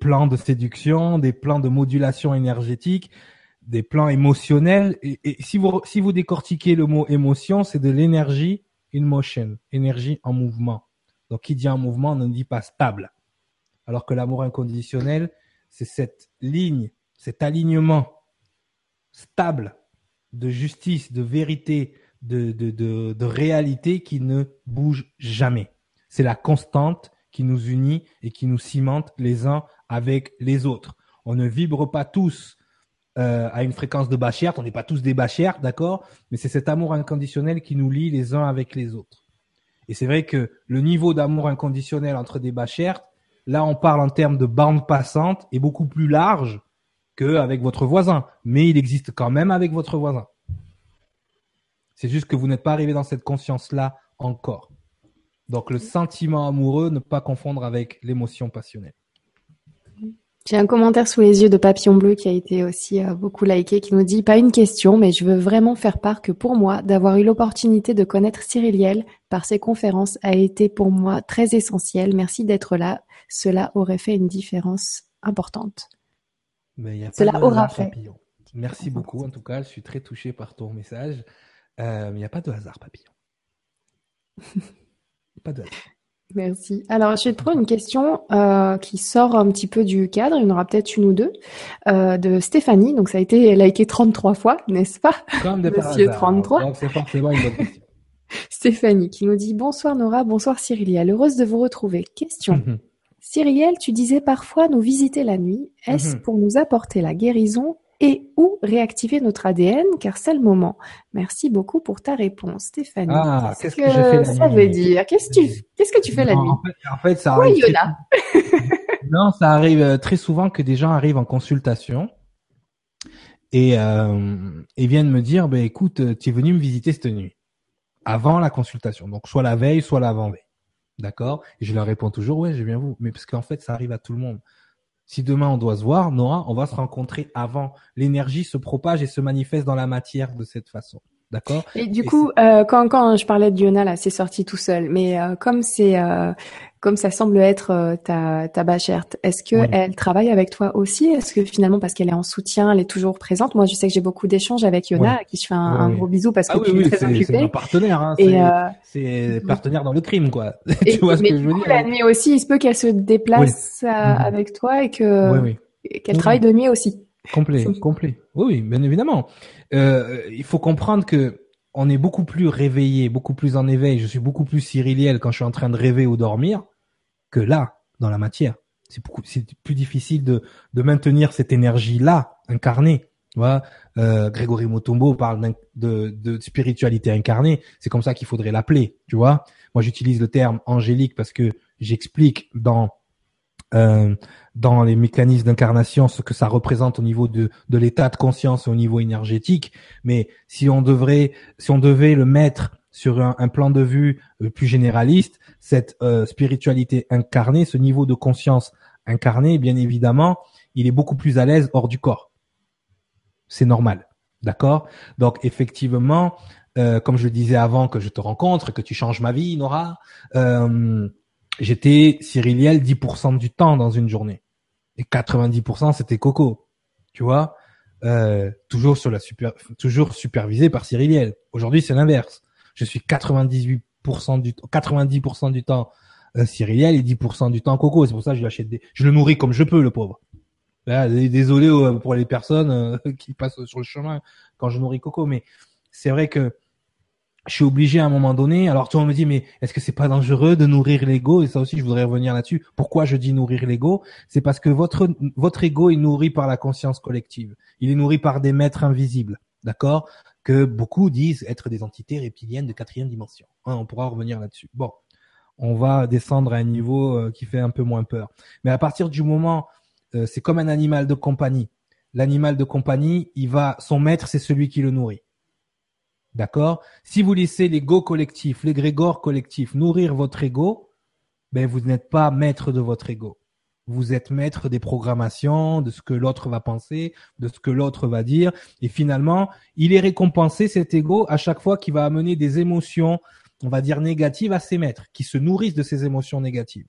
plans 0.00 0.26
de 0.26 0.36
séduction, 0.36 1.18
des 1.18 1.32
plans 1.32 1.60
de 1.60 1.68
modulation 1.68 2.34
énergétique, 2.34 3.10
des 3.62 3.82
plans 3.82 4.08
émotionnels. 4.08 4.98
Et, 5.02 5.36
si, 5.40 5.58
vous, 5.58 5.80
si 5.84 6.00
vous 6.00 6.12
décortiquez 6.12 6.74
le 6.74 6.86
mot 6.86 7.06
émotion, 7.08 7.62
c'est 7.62 7.78
de 7.78 7.90
l'énergie 7.90 8.64
in 8.94 9.02
motion, 9.02 9.56
énergie 9.72 10.18
en 10.22 10.32
mouvement. 10.32 10.89
Donc, 11.30 11.42
qui 11.42 11.54
dit 11.54 11.68
en 11.68 11.78
mouvement 11.78 12.16
ne 12.16 12.26
dit 12.26 12.44
pas 12.44 12.60
stable. 12.60 13.12
Alors 13.86 14.04
que 14.04 14.14
l'amour 14.14 14.42
inconditionnel, 14.42 15.30
c'est 15.68 15.84
cette 15.84 16.28
ligne, 16.40 16.90
cet 17.14 17.42
alignement 17.42 18.12
stable 19.12 19.76
de 20.32 20.48
justice, 20.48 21.12
de 21.12 21.22
vérité, 21.22 21.94
de, 22.22 22.52
de, 22.52 22.70
de, 22.70 23.24
réalité 23.24 24.02
qui 24.02 24.20
ne 24.20 24.44
bouge 24.66 25.12
jamais. 25.18 25.72
C'est 26.08 26.22
la 26.22 26.34
constante 26.34 27.10
qui 27.30 27.44
nous 27.44 27.68
unit 27.68 28.04
et 28.22 28.30
qui 28.30 28.46
nous 28.46 28.58
cimente 28.58 29.12
les 29.18 29.46
uns 29.46 29.64
avec 29.88 30.32
les 30.40 30.66
autres. 30.66 30.96
On 31.24 31.34
ne 31.34 31.46
vibre 31.46 31.90
pas 31.90 32.04
tous 32.04 32.56
euh, 33.18 33.48
à 33.52 33.62
une 33.62 33.72
fréquence 33.72 34.08
de 34.08 34.16
bacherte, 34.16 34.58
on 34.58 34.62
n'est 34.62 34.70
pas 34.70 34.82
tous 34.82 35.02
des 35.02 35.14
bachères, 35.14 35.60
d'accord? 35.60 36.06
Mais 36.30 36.36
c'est 36.36 36.48
cet 36.48 36.68
amour 36.68 36.94
inconditionnel 36.94 37.60
qui 37.60 37.76
nous 37.76 37.90
lie 37.90 38.10
les 38.10 38.34
uns 38.34 38.46
avec 38.46 38.74
les 38.74 38.94
autres. 38.94 39.19
Et 39.88 39.94
c'est 39.94 40.06
vrai 40.06 40.24
que 40.24 40.50
le 40.66 40.80
niveau 40.80 41.14
d'amour 41.14 41.48
inconditionnel 41.48 42.16
entre 42.16 42.38
des 42.38 42.52
bachères, 42.52 43.02
là 43.46 43.64
on 43.64 43.74
parle 43.74 44.00
en 44.00 44.08
termes 44.08 44.38
de 44.38 44.46
bande 44.46 44.86
passante, 44.86 45.46
est 45.52 45.58
beaucoup 45.58 45.86
plus 45.86 46.06
large 46.06 46.60
qu'avec 47.16 47.60
votre 47.60 47.86
voisin. 47.86 48.26
Mais 48.44 48.68
il 48.68 48.78
existe 48.78 49.12
quand 49.12 49.30
même 49.30 49.50
avec 49.50 49.72
votre 49.72 49.98
voisin. 49.98 50.26
C'est 51.94 52.08
juste 52.08 52.26
que 52.26 52.36
vous 52.36 52.46
n'êtes 52.46 52.62
pas 52.62 52.72
arrivé 52.72 52.92
dans 52.92 53.02
cette 53.02 53.24
conscience-là 53.24 53.96
encore. 54.18 54.70
Donc 55.48 55.70
le 55.70 55.78
sentiment 55.78 56.46
amoureux, 56.46 56.90
ne 56.90 57.00
pas 57.00 57.20
confondre 57.20 57.64
avec 57.64 57.98
l'émotion 58.02 58.48
passionnelle. 58.48 58.94
J'ai 60.50 60.56
un 60.56 60.66
commentaire 60.66 61.06
sous 61.06 61.20
les 61.20 61.42
yeux 61.42 61.48
de 61.48 61.56
Papillon 61.56 61.94
Bleu 61.94 62.16
qui 62.16 62.28
a 62.28 62.32
été 62.32 62.64
aussi 62.64 63.00
euh, 63.04 63.14
beaucoup 63.14 63.44
liké, 63.44 63.80
qui 63.80 63.94
nous 63.94 64.02
dit 64.02 64.24
pas 64.24 64.36
une 64.36 64.50
question, 64.50 64.98
mais 64.98 65.12
je 65.12 65.24
veux 65.24 65.38
vraiment 65.38 65.76
faire 65.76 66.00
part 66.00 66.22
que 66.22 66.32
pour 66.32 66.56
moi, 66.56 66.82
d'avoir 66.82 67.18
eu 67.18 67.22
l'opportunité 67.22 67.94
de 67.94 68.02
connaître 68.02 68.42
Cyril 68.42 69.04
par 69.28 69.44
ses 69.44 69.60
conférences 69.60 70.18
a 70.22 70.34
été 70.34 70.68
pour 70.68 70.90
moi 70.90 71.22
très 71.22 71.54
essentiel. 71.54 72.16
Merci 72.16 72.44
d'être 72.44 72.76
là. 72.76 73.04
Cela 73.28 73.70
aurait 73.76 73.96
fait 73.96 74.16
une 74.16 74.26
différence 74.26 75.04
importante. 75.22 75.88
Cela 77.12 77.44
aura 77.44 77.68
fait. 77.68 77.92
Merci 78.52 78.90
beaucoup. 78.90 79.22
En 79.24 79.30
tout 79.30 79.42
cas, 79.42 79.62
je 79.62 79.68
suis 79.68 79.84
très 79.84 80.00
touché 80.00 80.32
par 80.32 80.56
ton 80.56 80.72
message. 80.72 81.22
Euh, 81.78 82.10
il 82.10 82.16
n'y 82.16 82.24
a 82.24 82.28
pas 82.28 82.40
de 82.40 82.50
hasard, 82.50 82.80
papillon. 82.80 83.12
pas 85.44 85.52
de 85.52 85.62
hasard. 85.62 85.99
Merci. 86.34 86.84
Alors, 86.88 87.16
je 87.16 87.28
vais 87.28 87.34
te 87.34 87.42
prendre 87.42 87.58
une 87.58 87.66
question 87.66 88.20
euh, 88.30 88.78
qui 88.78 88.98
sort 88.98 89.36
un 89.36 89.50
petit 89.50 89.66
peu 89.66 89.84
du 89.84 90.08
cadre. 90.08 90.36
Il 90.36 90.42
y 90.42 90.46
en 90.46 90.50
aura 90.50 90.64
peut-être 90.64 90.96
une 90.96 91.04
ou 91.06 91.12
deux 91.12 91.32
euh, 91.88 92.16
de 92.16 92.40
Stéphanie. 92.40 92.94
Donc, 92.94 93.08
ça 93.08 93.18
a 93.18 93.20
été 93.20 93.54
liké 93.56 93.86
33 93.86 94.34
fois, 94.34 94.56
n'est-ce 94.68 95.00
pas? 95.00 95.14
Comme 95.42 95.62
de 95.62 95.70
Monsieur 95.70 96.08
33. 96.10 96.62
Donc, 96.62 96.76
c'est 96.76 96.88
forcément 96.88 97.30
une 97.32 97.42
bonne 97.42 97.56
question. 97.56 97.82
Stéphanie 98.50 99.10
qui 99.10 99.26
nous 99.26 99.34
dit 99.34 99.54
bonsoir 99.54 99.96
Nora, 99.96 100.22
bonsoir 100.22 100.58
Cyrilia, 100.60 101.04
heureuse 101.04 101.36
de 101.36 101.44
vous 101.44 101.58
retrouver. 101.58 102.04
Question. 102.14 102.62
Cyrielle, 103.18 103.76
tu 103.78 103.92
disais 103.92 104.20
parfois 104.20 104.68
nous 104.68 104.80
visiter 104.80 105.24
la 105.24 105.36
nuit. 105.36 105.70
Est-ce 105.86 106.16
mhm. 106.16 106.22
pour 106.22 106.38
nous 106.38 106.56
apporter 106.56 107.00
la 107.00 107.14
guérison 107.14 107.76
et 108.00 108.30
ou 108.36 108.58
réactiver 108.62 109.20
notre 109.20 109.46
ADN, 109.46 109.84
car 110.00 110.16
c'est 110.16 110.32
le 110.32 110.40
moment. 110.40 110.78
Merci 111.12 111.50
beaucoup 111.50 111.80
pour 111.80 112.00
ta 112.00 112.14
réponse, 112.14 112.64
Stéphanie. 112.64 113.12
Ah, 113.14 113.54
qu'est-ce 113.60 113.76
que, 113.76 114.24
ça 114.24 114.48
veut 114.48 114.68
dire? 114.68 115.04
Qu'est-ce 115.06 115.28
que 115.28 115.46
tu, 115.46 115.62
qu'est-ce 115.76 115.92
que 115.92 116.00
tu 116.00 116.12
fais 116.12 116.24
la 116.24 116.34
nuit? 116.34 116.50
en 116.90 116.96
fait, 116.98 117.16
ça 117.16 117.34
arrive. 117.34 117.62
non, 119.10 119.32
ça 119.32 119.50
arrive 119.52 119.82
euh, 119.82 119.98
très 119.98 120.16
souvent 120.16 120.48
que 120.48 120.62
des 120.62 120.76
gens 120.76 120.90
arrivent 120.90 121.18
en 121.18 121.26
consultation 121.26 122.08
et, 123.52 123.78
euh, 123.78 124.62
et 124.76 124.86
viennent 124.86 125.10
me 125.10 125.20
dire, 125.20 125.48
ben 125.48 125.62
écoute, 125.62 126.18
tu 126.18 126.28
es 126.28 126.32
venu 126.32 126.54
me 126.54 126.58
visiter 126.58 126.92
cette 126.92 127.06
nuit, 127.06 127.36
avant 128.06 128.38
la 128.38 128.48
consultation, 128.48 129.08
donc 129.08 129.28
soit 129.28 129.42
la 129.42 129.56
veille, 129.56 129.82
soit 129.82 130.00
l'avant-veille. 130.00 130.40
D'accord? 130.98 131.42
Et 131.60 131.64
je 131.64 131.74
leur 131.74 131.86
réponds 131.86 132.10
toujours, 132.10 132.38
ouais, 132.38 132.54
je 132.54 132.62
viens 132.62 132.78
vous. 132.78 132.96
Mais 133.00 133.10
parce 133.10 133.26
qu'en 133.26 133.42
fait, 133.42 133.62
ça 133.62 133.72
arrive 133.72 133.92
à 133.92 133.98
tout 133.98 134.12
le 134.12 134.18
monde. 134.18 134.40
Si 135.12 135.24
demain 135.24 135.48
on 135.48 135.58
doit 135.58 135.76
se 135.76 135.82
voir, 135.82 136.12
Nora, 136.12 136.44
on 136.46 136.54
va 136.54 136.66
se 136.66 136.74
rencontrer 136.76 137.32
avant. 137.34 137.74
L'énergie 137.96 138.44
se 138.44 138.56
propage 138.56 139.02
et 139.02 139.08
se 139.08 139.20
manifeste 139.20 139.66
dans 139.66 139.74
la 139.74 139.88
matière 139.88 140.36
de 140.36 140.44
cette 140.44 140.68
façon. 140.68 141.02
D'accord. 141.32 141.62
Et 141.76 141.86
du 141.86 142.04
coup, 142.04 142.30
euh, 142.38 142.64
quand, 142.64 142.88
quand 142.88 143.16
je 143.16 143.24
parlais 143.24 143.52
de 143.52 143.60
Yona, 143.60 143.84
là, 143.84 143.96
c'est 143.96 144.10
sorti 144.10 144.44
tout 144.44 144.56
seul. 144.56 144.88
Mais 144.90 145.20
euh, 145.20 145.36
comme 145.36 145.62
c'est 145.62 145.96
euh, 145.96 146.32
comme 146.80 146.96
ça 146.96 147.12
semble 147.12 147.38
être 147.38 147.70
euh, 147.70 147.94
ta, 147.94 148.48
ta 148.48 148.64
bacherte, 148.64 149.16
est-ce 149.22 149.44
que 149.44 149.68
elle 149.70 149.94
travaille 149.94 150.30
avec 150.30 150.50
toi 150.50 150.74
aussi? 150.74 151.06
Est-ce 151.06 151.32
que 151.32 151.44
finalement, 151.44 151.78
parce 151.78 151.94
qu'elle 151.94 152.08
est 152.08 152.14
en 152.14 152.24
soutien, 152.24 152.72
elle 152.72 152.80
est 152.80 152.90
toujours 152.90 153.16
présente? 153.16 153.54
Moi, 153.54 153.66
je 153.66 153.74
sais 153.74 153.86
que 153.86 153.92
j'ai 153.92 154.00
beaucoup 154.00 154.26
d'échanges 154.26 154.64
avec 154.64 154.90
Yona, 154.90 155.18
à 155.20 155.24
qui 155.24 155.36
je 155.36 155.46
fais 155.46 155.54
un, 155.54 155.90
gros 155.90 156.08
bisou 156.08 156.32
parce 156.32 156.48
ah 156.50 156.58
que 156.58 156.68
tu 156.68 156.80
es 156.80 156.90
très 156.90 157.04
occupée. 157.04 157.38
C'est 157.38 157.48
partenaire, 157.48 158.02
hein, 158.02 158.14
c'est 158.82 159.40
partenaire 159.46 159.84
dans 159.84 159.92
le 159.92 160.00
crime, 160.00 160.30
quoi. 160.30 160.54
tu 160.84 160.98
vois 160.98 161.16
ce 161.16 161.22
que 161.22 161.28
je 161.28 161.42
veux 161.42 161.54
dire 161.54 161.64
La 161.68 161.84
nuit 161.84 162.02
aussi, 162.02 162.34
il 162.34 162.40
se 162.40 162.46
peut 162.46 162.58
qu'elle 162.58 162.76
se 162.76 162.88
déplace 162.88 163.82
mhm. 163.82 163.90
avec 163.90 164.52
toi 164.52 164.82
et 164.82 164.90
que 164.90 165.54
qu'elle 166.02 166.18
travaille 166.18 166.40
de 166.40 166.50
nuit 166.50 166.68
aussi. 166.68 167.04
Complet, 167.32 167.64
complet. 167.80 168.18
Oui, 168.34 168.46
oui, 168.46 168.60
bien 168.62 168.82
évidemment. 168.82 169.28
Euh, 169.74 170.22
il 170.30 170.44
faut 170.44 170.58
comprendre 170.58 171.04
que 171.04 171.46
on 171.74 171.88
est 171.88 171.98
beaucoup 171.98 172.24
plus 172.24 172.48
réveillé, 172.48 173.08
beaucoup 173.08 173.34
plus 173.34 173.56
en 173.56 173.68
éveil. 173.68 173.98
Je 173.98 174.06
suis 174.06 174.18
beaucoup 174.18 174.44
plus 174.44 174.60
cyriliel 174.60 175.20
quand 175.20 175.30
je 175.30 175.36
suis 175.36 175.44
en 175.44 175.50
train 175.50 175.70
de 175.70 175.76
rêver 175.76 176.06
ou 176.06 176.16
dormir 176.16 176.64
que 177.30 177.40
là, 177.40 177.76
dans 178.00 178.10
la 178.10 178.18
matière. 178.18 178.54
C'est 178.88 179.04
beaucoup, 179.04 179.22
c'est 179.24 179.46
plus 179.62 179.74
difficile 179.76 180.24
de, 180.24 180.42
de 180.74 180.82
maintenir 180.82 181.32
cette 181.32 181.52
énergie-là 181.52 182.38
incarnée. 182.48 183.06
Voilà. 183.36 183.62
Euh, 183.98 184.30
Grégory 184.30 184.66
Motombo 184.66 185.14
parle 185.14 185.54
de, 185.76 186.08
de 186.10 186.40
spiritualité 186.40 187.12
incarnée. 187.12 187.62
C'est 187.78 187.90
comme 187.90 188.02
ça 188.02 188.14
qu'il 188.14 188.26
faudrait 188.26 188.50
l'appeler. 188.50 188.96
Tu 189.06 189.14
vois. 189.14 189.44
Moi, 189.74 189.82
j'utilise 189.82 190.20
le 190.20 190.26
terme 190.26 190.60
angélique 190.66 191.14
parce 191.14 191.32
que 191.32 191.52
j'explique 191.78 192.50
dans 192.54 192.90
euh, 193.74 194.16
dans 194.54 194.82
les 194.82 194.96
mécanismes 194.96 195.46
d'incarnation 195.46 196.08
ce 196.08 196.22
que 196.22 196.34
ça 196.34 196.48
représente 196.48 196.98
au 196.98 197.02
niveau 197.02 197.28
de, 197.28 197.50
de 197.68 197.78
l'état 197.78 198.08
de 198.08 198.16
conscience 198.16 198.66
au 198.68 198.74
niveau 198.74 199.00
énergétique. 199.00 199.72
Mais 200.02 200.28
si 200.48 200.68
on 200.68 200.82
devrait, 200.82 201.32
si 201.58 201.70
on 201.70 201.78
devait 201.78 202.14
le 202.14 202.24
mettre 202.24 202.72
sur 202.90 203.20
un, 203.20 203.48
plan 203.48 203.70
de 203.70 203.80
vue 203.80 204.20
euh, 204.42 204.50
plus 204.50 204.66
généraliste, 204.66 205.38
cette 205.60 205.96
euh, 206.02 206.26
spiritualité 206.26 207.06
incarnée, 207.10 207.64
ce 207.64 207.76
niveau 207.76 208.06
de 208.06 208.14
conscience 208.14 208.72
incarné, 209.06 209.58
bien 209.58 209.76
évidemment, 209.76 210.38
il 210.74 210.86
est 210.86 210.92
beaucoup 210.92 211.14
plus 211.14 211.38
à 211.38 211.46
l'aise 211.46 211.70
hors 211.72 211.88
du 211.88 211.98
corps. 211.98 212.32
C'est 213.46 213.64
normal, 213.64 214.08
d'accord? 214.42 214.88
Donc 215.18 215.38
effectivement, 215.44 216.36
euh, 216.78 217.00
comme 217.00 217.16
je 217.16 217.24
le 217.24 217.30
disais 217.30 217.56
avant 217.56 217.88
que 217.88 218.00
je 218.00 218.08
te 218.08 218.20
rencontre, 218.20 218.72
que 218.72 218.82
tu 218.82 218.94
changes 218.94 219.20
ma 219.20 219.32
vie, 219.32 219.56
Nora, 219.56 219.98
j'étais 221.58 222.18
Cyriliel 222.20 222.82
10% 222.82 223.38
du 223.38 223.50
temps 223.50 223.76
dans 223.76 223.90
une 223.90 224.08
journée 224.08 224.42
et 224.96 225.02
90% 225.04 225.92
c'était 225.92 226.18
Coco, 226.18 226.68
tu 227.12 227.22
vois? 227.22 227.56
Toujours 228.68 228.96
sur 228.96 229.10
la 229.10 229.18
super, 229.18 229.52
toujours 229.78 230.14
supervisé 230.14 230.70
par 230.70 230.84
Cyriliel. 230.84 231.34
Aujourd'hui, 231.52 231.82
c'est 231.82 231.94
l'inverse 231.94 232.42
je 232.80 232.84
suis 232.84 233.00
98% 233.00 234.40
du 234.40 234.52
90% 234.52 235.52
du 235.52 235.62
temps 235.62 235.90
euh, 236.36 236.46
Cyriel 236.46 236.94
et 236.94 237.02
10% 237.02 237.50
du 237.50 237.60
temps 237.60 237.76
Coco. 237.76 238.06
C'est 238.06 238.12
pour 238.12 238.22
ça 238.22 238.30
que 238.32 238.36
je 238.36 238.40
lui 238.40 238.46
achète 238.46 238.68
des, 238.68 238.80
je 238.94 239.04
le 239.04 239.10
nourris 239.10 239.36
comme 239.36 239.52
je 239.52 239.64
peux, 239.64 239.82
le 239.82 239.90
pauvre. 239.90 240.20
désolé 240.86 241.68
euh, 241.68 241.98
pour 241.98 242.14
les 242.14 242.24
personnes 242.24 242.70
euh, 242.70 243.12
qui 243.18 243.34
passent 243.34 243.62
sur 243.64 243.78
le 243.78 243.84
chemin 243.84 244.20
quand 244.56 244.70
je 244.70 244.78
nourris 244.78 245.00
Coco, 245.00 245.26
mais 245.26 245.44
c'est 245.90 246.10
vrai 246.10 246.28
que 246.28 246.56
je 247.46 247.54
suis 247.54 247.64
obligé 247.64 248.00
à 248.00 248.04
un 248.04 248.08
moment 248.08 248.34
donné. 248.34 248.68
Alors 248.68 248.88
tout 248.88 248.98
le 248.98 249.02
monde 249.02 249.10
me 249.10 249.14
dit, 249.14 249.26
mais 249.26 249.44
est-ce 249.62 249.72
que 249.72 249.80
c'est 249.80 249.92
pas 249.92 250.08
dangereux 250.08 250.56
de 250.56 250.66
nourrir 250.66 251.04
l'ego? 251.06 251.42
Et 251.42 251.46
ça 251.46 251.60
aussi, 251.60 251.78
je 251.78 251.82
voudrais 251.82 252.04
revenir 252.04 252.34
là-dessus. 252.34 252.64
Pourquoi 252.76 253.04
je 253.04 253.16
dis 253.16 253.32
nourrir 253.32 253.66
l'ego? 253.66 254.02
C'est 254.28 254.40
parce 254.40 254.60
que 254.60 254.68
votre 254.68 255.08
votre 255.36 255.64
ego 255.64 255.90
est 255.90 255.96
nourri 255.96 256.30
par 256.30 256.46
la 256.46 256.56
conscience 256.56 257.00
collective. 257.00 257.54
Il 257.80 257.90
est 257.90 257.94
nourri 257.94 258.18
par 258.18 258.40
des 258.40 258.52
maîtres 258.52 258.84
invisibles, 258.84 259.38
d'accord? 259.64 260.08
Que 260.44 260.64
beaucoup 260.64 261.10
disent 261.10 261.44
être 261.48 261.68
des 261.68 261.82
entités 261.82 262.18
reptiliennes 262.18 262.66
de 262.66 262.72
quatrième 262.72 263.08
dimension. 263.08 263.46
Hein, 263.66 263.74
on 263.74 263.86
pourra 263.86 264.06
revenir 264.06 264.40
là-dessus. 264.40 264.68
Bon, 264.74 264.92
on 265.58 265.74
va 265.74 266.06
descendre 266.06 266.52
à 266.52 266.56
un 266.56 266.64
niveau 266.64 267.16
euh, 267.16 267.30
qui 267.30 267.44
fait 267.44 267.58
un 267.58 267.70
peu 267.70 267.82
moins 267.82 268.04
peur. 268.04 268.28
Mais 268.64 268.70
à 268.70 268.78
partir 268.78 269.10
du 269.10 269.22
moment, 269.22 269.66
euh, 270.14 270.26
c'est 270.26 270.40
comme 270.40 270.58
un 270.58 270.68
animal 270.68 271.06
de 271.06 271.14
compagnie. 271.14 271.68
L'animal 272.14 272.56
de 272.56 272.64
compagnie, 272.64 273.30
il 273.36 273.48
va, 273.48 273.76
son 273.78 274.00
maître, 274.00 274.26
c'est 274.26 274.38
celui 274.38 274.68
qui 274.68 274.82
le 274.82 274.90
nourrit. 274.90 275.20
D'accord? 276.34 276.82
Si 277.04 277.22
vous 277.22 277.34
laissez 277.34 277.68
l'ego 277.68 278.02
collectif, 278.02 278.64
l'égrégore 278.64 279.20
collectif 279.20 279.74
nourrir 279.74 280.14
votre 280.14 280.42
ego, 280.42 280.90
ben 281.52 281.66
vous 281.66 281.80
n'êtes 281.80 282.08
pas 282.08 282.30
maître 282.30 282.70
de 282.72 282.80
votre 282.80 283.10
ego 283.10 283.40
vous 283.90 284.12
êtes 284.12 284.30
maître 284.30 284.68
des 284.68 284.78
programmations, 284.78 285.82
de 285.82 285.90
ce 285.90 286.00
que 286.00 286.14
l'autre 286.14 286.48
va 286.48 286.60
penser, 286.60 287.12
de 287.38 287.48
ce 287.48 287.58
que 287.58 287.70
l'autre 287.70 288.06
va 288.06 288.22
dire. 288.22 288.52
Et 288.80 288.88
finalement, 288.88 289.50
il 289.76 289.92
est 289.92 290.00
récompensé, 290.00 290.68
cet 290.68 290.94
ego, 290.94 291.26
à 291.28 291.36
chaque 291.36 291.60
fois 291.60 291.76
qu'il 291.76 291.94
va 291.94 292.04
amener 292.04 292.36
des 292.36 292.60
émotions, 292.60 293.18
on 293.62 293.68
va 293.68 293.80
dire 293.80 294.00
négatives 294.00 294.52
à 294.52 294.60
ses 294.60 294.78
maîtres, 294.78 295.06
qui 295.12 295.24
se 295.24 295.38
nourrissent 295.38 295.74
de 295.74 295.82
ces 295.82 296.04
émotions 296.04 296.40
négatives. 296.40 296.86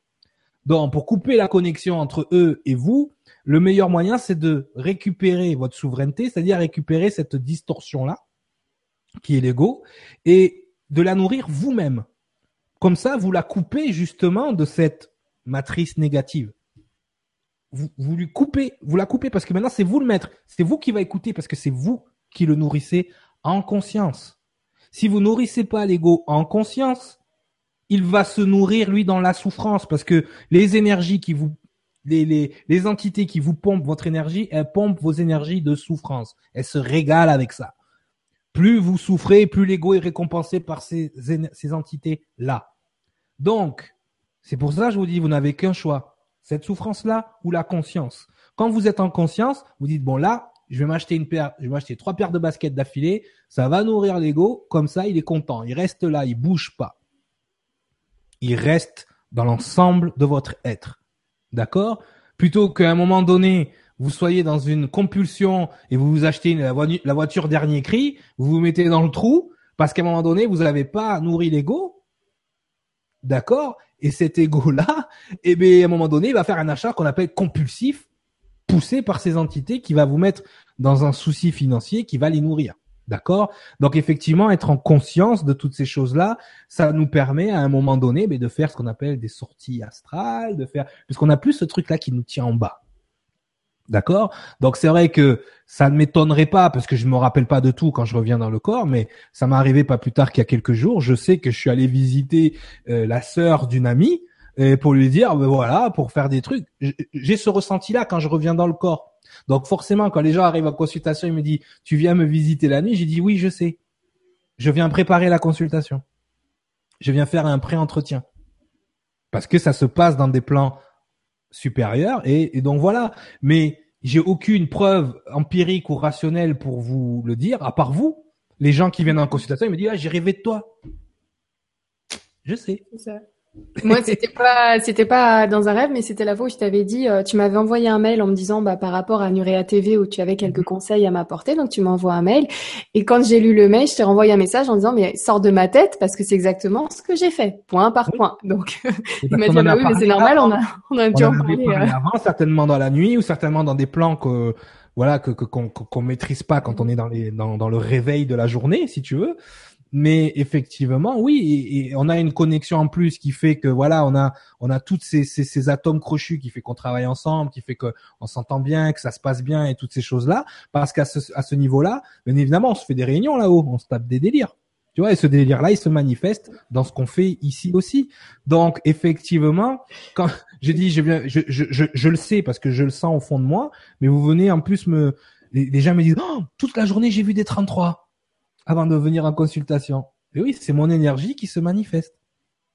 Donc, 0.66 0.94
pour 0.94 1.08
couper 1.08 1.36
la 1.36 1.48
connexion 1.48 2.00
entre 2.00 2.28
eux 2.32 2.62
et 2.66 2.76
vous, 2.76 3.14
le 3.44 3.60
meilleur 3.60 3.90
moyen, 3.90 4.20
c'est 4.20 4.38
de 4.38 4.70
récupérer 4.76 5.56
votre 5.56 5.76
souveraineté, 5.76 6.30
c'est-à-dire 6.30 6.60
récupérer 6.60 7.10
cette 7.10 7.36
distorsion-là, 7.36 8.20
qui 9.24 9.38
est 9.38 9.42
l'ego, 9.42 9.84
et 10.26 10.70
de 10.90 11.02
la 11.02 11.16
nourrir 11.16 11.46
vous-même. 11.50 12.04
Comme 12.80 12.96
ça, 12.96 13.18
vous 13.18 13.32
la 13.32 13.44
coupez 13.44 13.94
justement 13.94 14.54
de 14.54 14.66
cette 14.66 15.14
matrice 15.46 15.98
négative. 15.98 16.52
vous, 17.72 17.90
vous 17.98 18.16
lui 18.16 18.32
coupez, 18.32 18.74
vous 18.82 18.98
la 18.98 19.06
coupez 19.06 19.30
parce 19.30 19.46
que 19.46 19.54
maintenant 19.54 19.70
c'est 19.70 19.84
vous 19.84 20.00
le 20.00 20.06
maître. 20.06 20.30
C'est 20.48 20.64
vous 20.64 20.78
qui 20.78 20.92
va 20.92 21.02
écouter 21.02 21.34
parce 21.34 21.48
que 21.48 21.56
c'est 21.56 21.70
vous 21.70 22.04
qui 22.30 22.46
le 22.46 22.56
nourrissez 22.56 23.10
en 23.44 23.62
conscience. 23.62 24.40
Si 24.92 25.08
vous 25.08 25.20
nourrissez 25.22 25.64
pas 25.64 25.86
l'ego 25.86 26.24
en 26.28 26.44
conscience, 26.44 27.20
il 27.90 28.04
va 28.04 28.24
se 28.24 28.42
nourrir 28.42 28.90
lui 28.90 29.06
dans 29.06 29.20
la 29.20 29.34
souffrance 29.34 29.86
parce 29.86 30.04
que 30.04 30.26
les 30.50 30.76
énergies 30.76 31.20
qui 31.20 31.34
vous 31.34 31.56
les, 32.04 32.26
les, 32.26 32.56
les 32.68 32.88
entités 32.88 33.28
qui 33.28 33.40
vous 33.40 33.54
pompent 33.54 33.86
votre 33.86 34.08
énergie, 34.08 34.48
elles 34.50 34.72
pompent 34.72 35.00
vos 35.00 35.12
énergies 35.12 35.62
de 35.62 35.76
souffrance. 35.76 36.36
Elles 36.54 36.66
se 36.66 36.80
régalent 36.80 37.32
avec 37.32 37.52
ça. 37.52 37.76
Plus 38.54 38.80
vous 38.80 38.98
souffrez, 38.98 39.48
plus 39.48 39.66
l'ego 39.66 39.94
est 39.94 40.00
récompensé 40.00 40.60
par 40.60 40.82
ces, 40.82 41.14
ces 41.54 41.74
entités-là. 41.74 42.74
Donc, 43.40 43.96
c'est 44.42 44.58
pour 44.58 44.74
ça 44.74 44.88
que 44.88 44.92
je 44.92 45.00
vous 45.00 45.06
dis, 45.06 45.20
vous 45.20 45.28
n'avez 45.28 45.56
qu'un 45.56 45.74
choix. 45.74 46.18
Cette 46.42 46.64
souffrance-là 46.64 47.38
ou 47.44 47.52
la 47.52 47.64
conscience. 47.64 48.28
Quand 48.56 48.70
vous 48.70 48.88
êtes 48.88 49.00
en 49.00 49.10
conscience, 49.10 49.64
vous 49.80 49.88
dites, 49.88 50.04
bon 50.04 50.18
là, 50.18 50.52
je 50.70 50.80
vais 50.80 50.86
m'acheter 50.86 51.16
une 51.16 51.28
paire, 51.28 51.52
je 51.60 51.64
vais 51.64 51.70
m'acheter 51.70 51.96
trois 51.96 52.16
paires 52.16 52.32
de 52.32 52.40
baskets 52.40 52.74
d'affilée, 52.74 53.26
ça 53.50 53.68
va 53.70 53.84
nourrir 53.84 54.20
l'ego, 54.20 54.66
comme 54.70 54.88
ça 54.88 55.06
il 55.06 55.18
est 55.18 55.24
content, 55.24 55.64
il 55.64 55.74
reste 55.74 56.04
là, 56.04 56.26
il 56.26 56.36
bouge 56.36 56.76
pas. 56.78 57.00
Il 58.40 58.56
reste 58.56 59.08
dans 59.32 59.44
l'ensemble 59.44 60.14
de 60.18 60.26
votre 60.26 60.56
être. 60.64 61.04
D'accord? 61.52 62.02
Plutôt 62.38 62.70
qu'à 62.70 62.90
un 62.90 62.96
moment 62.96 63.22
donné, 63.22 63.74
vous 64.02 64.10
soyez 64.10 64.42
dans 64.42 64.58
une 64.58 64.88
compulsion 64.88 65.70
et 65.92 65.96
vous 65.96 66.10
vous 66.10 66.26
achetez 66.26 66.56
la, 66.56 66.74
voiture 67.14 67.48
dernier 67.48 67.84
cri, 67.84 68.18
vous 68.40 68.50
vous 68.50 68.60
mettez 68.60 68.90
dans 68.90 69.04
le 69.04 69.12
trou 69.12 69.54
parce 69.78 69.94
qu'à 69.94 70.02
un 70.02 70.06
moment 70.06 70.24
donné, 70.24 70.48
vous 70.48 70.58
n'avez 70.58 70.86
pas 70.86 71.22
nourri 71.22 71.52
l'ego. 71.52 72.02
D'accord? 73.22 73.78
Et 74.00 74.10
cet 74.10 74.40
ego-là, 74.40 75.08
eh 75.44 75.56
bien, 75.56 75.84
à 75.84 75.86
un 75.86 75.88
moment 75.88 76.08
donné, 76.08 76.30
il 76.30 76.34
va 76.34 76.44
faire 76.44 76.58
un 76.58 76.68
achat 76.68 76.94
qu'on 76.94 77.06
appelle 77.06 77.32
compulsif, 77.32 78.10
poussé 78.66 79.04
par 79.04 79.20
ces 79.20 79.38
entités 79.38 79.82
qui 79.82 79.94
va 79.94 80.06
vous 80.06 80.18
mettre 80.18 80.42
dans 80.80 81.06
un 81.06 81.12
souci 81.12 81.52
financier 81.52 82.04
qui 82.06 82.18
va 82.18 82.32
les 82.32 82.42
nourrir. 82.42 82.74
D'accord? 83.08 83.52
Donc 83.80 83.96
effectivement, 83.96 84.50
être 84.50 84.72
en 84.72 84.78
conscience 84.78 85.46
de 85.46 85.54
toutes 85.54 85.76
ces 85.76 85.86
choses-là, 85.86 86.40
ça 86.70 86.92
nous 86.92 87.08
permet 87.08 87.52
à 87.52 87.60
un 87.60 87.70
moment 87.70 87.98
donné 87.98 88.26
mais 88.26 88.40
de 88.40 88.48
faire 88.48 88.72
ce 88.72 88.78
qu'on 88.78 88.88
appelle 88.88 89.20
des 89.20 89.28
sorties 89.28 89.84
astrales, 89.84 90.58
de 90.58 90.66
faire 90.66 90.88
puisqu'on 91.06 91.30
a 91.30 91.38
plus 91.38 91.54
ce 91.54 91.66
truc-là 91.66 92.00
qui 92.00 92.12
nous 92.12 92.24
tient 92.24 92.46
en 92.46 92.56
bas. 92.56 92.82
D'accord? 93.92 94.34
Donc 94.62 94.78
c'est 94.78 94.88
vrai 94.88 95.10
que 95.10 95.44
ça 95.68 95.90
ne 95.90 95.98
m'étonnerait 95.98 96.46
pas 96.46 96.70
parce 96.70 96.88
que 96.88 96.96
je 96.96 97.06
me 97.08 97.18
rappelle 97.18 97.46
pas 97.46 97.62
de 97.62 97.72
tout 97.72 97.92
quand 97.92 98.06
je 98.06 98.16
reviens 98.16 98.40
dans 98.40 98.50
le 98.50 98.58
corps, 98.58 98.88
mais 98.88 99.10
ça 99.34 99.48
m'est 99.48 99.56
arrivé 99.56 99.84
pas 99.84 99.98
plus 99.98 100.14
tard 100.14 100.32
qu'il 100.32 100.42
y 100.42 100.44
a 100.44 100.46
quelques 100.46 100.72
jours. 100.72 101.02
Je 101.02 101.14
sais 101.14 101.40
que 101.40 101.52
je 101.52 101.58
suis 101.60 101.70
allé 101.70 101.88
visiter 101.88 102.58
euh, 102.90 103.06
la 103.06 103.22
sœur 103.22 103.68
d'une 103.68 103.86
amie 103.86 104.22
et 104.58 104.78
pour 104.78 104.94
lui 104.94 105.10
dire, 105.10 105.36
ben 105.36 105.48
voilà, 105.48 105.92
pour 105.92 106.12
faire 106.12 106.30
des 106.30 106.42
trucs. 106.42 106.66
J'ai 107.14 107.38
ce 107.38 107.50
ressenti-là 107.50 108.06
quand 108.06 108.20
je 108.20 108.30
reviens 108.30 108.56
dans 108.56 108.68
le 108.68 108.74
corps. 108.74 109.12
Donc 109.48 109.68
forcément, 109.68 110.10
quand 110.10 110.22
les 110.22 110.32
gens 110.32 110.44
arrivent 110.44 110.68
en 110.68 110.74
consultation, 110.74 111.28
ils 111.28 111.34
me 111.34 111.42
disent, 111.42 111.60
tu 111.84 111.98
viens 111.98 112.16
me 112.16 112.26
visiter 112.26 112.68
la 112.70 112.82
nuit, 112.82 112.96
j'ai 112.96 113.06
dit 113.06 113.22
oui, 113.22 113.38
je 113.38 113.50
sais. 113.50 113.78
Je 114.58 114.72
viens 114.72 114.88
préparer 114.90 115.28
la 115.28 115.40
consultation. 115.40 116.02
Je 117.02 117.12
viens 117.12 117.26
faire 117.26 117.46
un 117.46 117.60
pré-entretien. 117.60 118.24
Parce 119.32 119.48
que 119.48 119.58
ça 119.58 119.74
se 119.74 119.86
passe 119.86 120.18
dans 120.18 120.28
des 120.28 120.42
plans 120.42 120.78
supérieurs 121.52 122.22
et, 122.26 122.62
donc 122.62 122.80
voilà. 122.80 123.12
Mais 123.42 123.81
j'ai 124.04 124.20
aucune 124.20 124.68
preuve 124.68 125.22
empirique 125.32 125.90
ou 125.90 125.96
rationnelle 125.96 126.58
pour 126.58 126.82
vous 126.82 127.24
le 127.26 127.36
dire, 127.36 127.62
à 127.64 127.76
part 127.76 127.92
vous. 127.92 128.26
Les 128.60 128.72
gens 128.72 128.92
qui 128.92 129.04
viennent 129.04 129.20
en 129.20 129.28
consultation, 129.28 129.66
ils 129.66 129.72
me 129.72 129.78
disent, 129.78 129.90
ah, 129.92 129.96
j'ai 129.96 130.10
rêvé 130.10 130.34
de 130.34 130.42
toi. 130.42 130.78
Je 132.44 132.56
sais. 132.56 132.84
Moi, 133.84 133.98
c'était 134.04 134.30
pas, 134.30 134.80
c'était 134.80 135.06
pas 135.06 135.46
dans 135.46 135.68
un 135.68 135.74
rêve, 135.74 135.90
mais 135.92 136.02
c'était 136.02 136.24
la 136.24 136.38
fois 136.38 136.46
où 136.46 136.50
je 136.50 136.56
t'avais 136.56 136.86
dit, 136.86 137.10
euh, 137.10 137.22
tu 137.22 137.36
m'avais 137.36 137.58
envoyé 137.58 137.90
un 137.90 138.00
mail 138.00 138.22
en 138.22 138.28
me 138.28 138.34
disant, 138.34 138.62
bah, 138.62 138.78
par 138.78 138.92
rapport 138.92 139.22
à 139.22 139.30
Nurea 139.30 139.66
TV 139.66 139.98
où 139.98 140.06
tu 140.06 140.22
avais 140.22 140.38
quelques 140.38 140.60
mhm. 140.60 140.64
conseils 140.64 141.06
à 141.06 141.12
m'apporter, 141.12 141.56
donc 141.56 141.70
tu 141.70 141.82
m'envoies 141.82 142.14
un 142.14 142.22
mail. 142.22 142.48
Et 142.94 143.04
quand 143.04 143.26
j'ai 143.26 143.42
lu 143.42 143.54
le 143.54 143.68
mail, 143.68 143.88
je 143.88 143.96
t'ai 143.96 144.04
renvoyé 144.04 144.32
un 144.32 144.38
message 144.38 144.70
en 144.70 144.76
disant, 144.76 144.94
mais 144.94 145.16
sors 145.18 145.42
de 145.42 145.52
ma 145.52 145.68
tête 145.68 145.98
parce 146.00 146.16
que 146.16 146.24
c'est 146.24 146.36
exactement 146.36 146.90
ce 146.90 147.02
que 147.02 147.16
j'ai 147.16 147.30
fait, 147.30 147.60
point 147.68 147.92
par 147.92 148.12
point. 148.14 148.38
Donc, 148.44 148.80
il 149.24 149.36
m'a 149.36 149.50
dit, 149.50 149.56
bah 149.56 149.76
oui, 149.76 149.84
mais 149.86 150.00
c'est 150.00 150.08
normal, 150.08 150.40
on 150.40 150.52
a, 150.52 150.60
on 150.90 150.98
a 150.98 151.10
dû 151.10 151.24
en 151.26 151.38
parler. 151.38 151.66
Euh. 151.68 151.74
avant, 151.74 152.18
certainement 152.24 152.68
dans 152.68 152.78
la 152.78 152.90
nuit 152.90 153.18
ou 153.18 153.22
certainement 153.22 153.66
dans 153.66 153.76
des 153.76 153.86
plans 153.86 154.16
que, 154.16 154.56
voilà, 154.96 155.20
que, 155.20 155.32
qu'on, 155.32 155.68
qu'on 155.68 156.02
maîtrise 156.02 156.44
pas 156.44 156.62
quand 156.62 156.80
on 156.80 156.88
est 156.88 156.96
dans 156.96 157.08
les, 157.10 157.32
dans, 157.32 157.58
dans 157.58 157.70
le 157.70 157.78
réveil 157.78 158.26
de 158.26 158.36
la 158.36 158.48
journée, 158.48 158.88
si 158.88 159.02
tu 159.02 159.16
veux. 159.16 159.36
Mais 159.92 160.32
effectivement, 160.36 161.20
oui, 161.20 161.88
et, 161.90 161.96
on 161.96 162.08
a 162.08 162.18
une 162.18 162.32
connexion 162.32 162.78
en 162.78 162.88
plus 162.88 163.18
qui 163.18 163.32
fait 163.32 163.58
que 163.58 163.68
voilà, 163.68 164.06
on 164.06 164.16
a 164.16 164.34
on 164.60 164.70
a 164.70 164.80
toutes 164.80 165.04
ces, 165.04 165.24
ces, 165.26 165.44
ces 165.44 165.70
atomes 165.70 166.00
crochus 166.00 166.40
qui 166.40 166.50
fait 166.50 166.62
qu'on 166.62 166.76
travaille 166.76 167.06
ensemble, 167.06 167.52
qui 167.52 167.62
fait 167.62 167.76
que 167.76 167.94
on 168.22 168.28
s'entend 168.28 168.60
bien, 168.60 168.94
que 168.94 169.02
ça 169.02 169.12
se 169.12 169.20
passe 169.20 169.44
bien 169.44 169.66
et 169.66 169.76
toutes 169.76 169.94
ces 169.94 170.02
choses 170.02 170.28
là. 170.28 170.46
Parce 170.72 170.94
qu'à 170.94 171.06
ce, 171.06 171.20
à 171.36 171.42
ce 171.42 171.56
niveau-là, 171.56 172.02
bien 172.26 172.36
évidemment, 172.36 172.72
on 172.72 172.76
se 172.76 172.86
fait 172.86 172.96
des 172.96 173.06
réunions 173.06 173.36
là-haut, 173.36 173.66
on 173.68 173.78
se 173.78 173.88
tape 173.88 174.08
des 174.08 174.20
délires. 174.20 174.56
Tu 174.94 175.00
vois, 175.00 175.14
et 175.14 175.16
ce 175.16 175.28
délire-là, 175.28 175.72
il 175.72 175.78
se 175.78 175.88
manifeste 175.88 176.52
dans 176.70 176.84
ce 176.84 176.92
qu'on 176.92 177.06
fait 177.06 177.38
ici 177.42 177.72
aussi. 177.74 178.10
Donc, 178.46 178.82
effectivement, 178.84 179.86
quand 180.16 180.28
je 180.62 180.72
dis, 180.74 180.90
je, 180.90 181.02
viens, 181.02 181.22
je, 181.26 181.40
je, 181.48 181.64
je, 181.70 181.86
je, 181.94 182.10
le 182.10 182.18
sais 182.18 182.42
parce 182.42 182.60
que 182.60 182.72
je 182.72 182.84
le 182.84 182.90
sens 182.90 183.16
au 183.16 183.26
fond 183.26 183.40
de 183.40 183.46
moi, 183.46 183.72
mais 184.02 184.10
vous 184.10 184.22
venez 184.22 184.52
en 184.52 184.60
plus 184.60 184.88
me, 184.88 185.16
les, 185.54 185.82
gens 185.82 185.96
me 185.96 186.04
disent, 186.04 186.18
oh, 186.22 186.44
toute 186.58 186.76
la 186.76 186.86
journée 186.86 187.10
j'ai 187.10 187.24
vu 187.24 187.34
des 187.34 187.46
33 187.46 188.11
avant 188.66 188.86
de 188.86 188.96
venir 188.96 189.26
en 189.26 189.34
consultation. 189.34 190.06
Et 190.34 190.42
oui, 190.42 190.56
c'est 190.60 190.74
mon 190.74 190.90
énergie 190.90 191.36
qui 191.36 191.48
se 191.48 191.60
manifeste. 191.60 192.16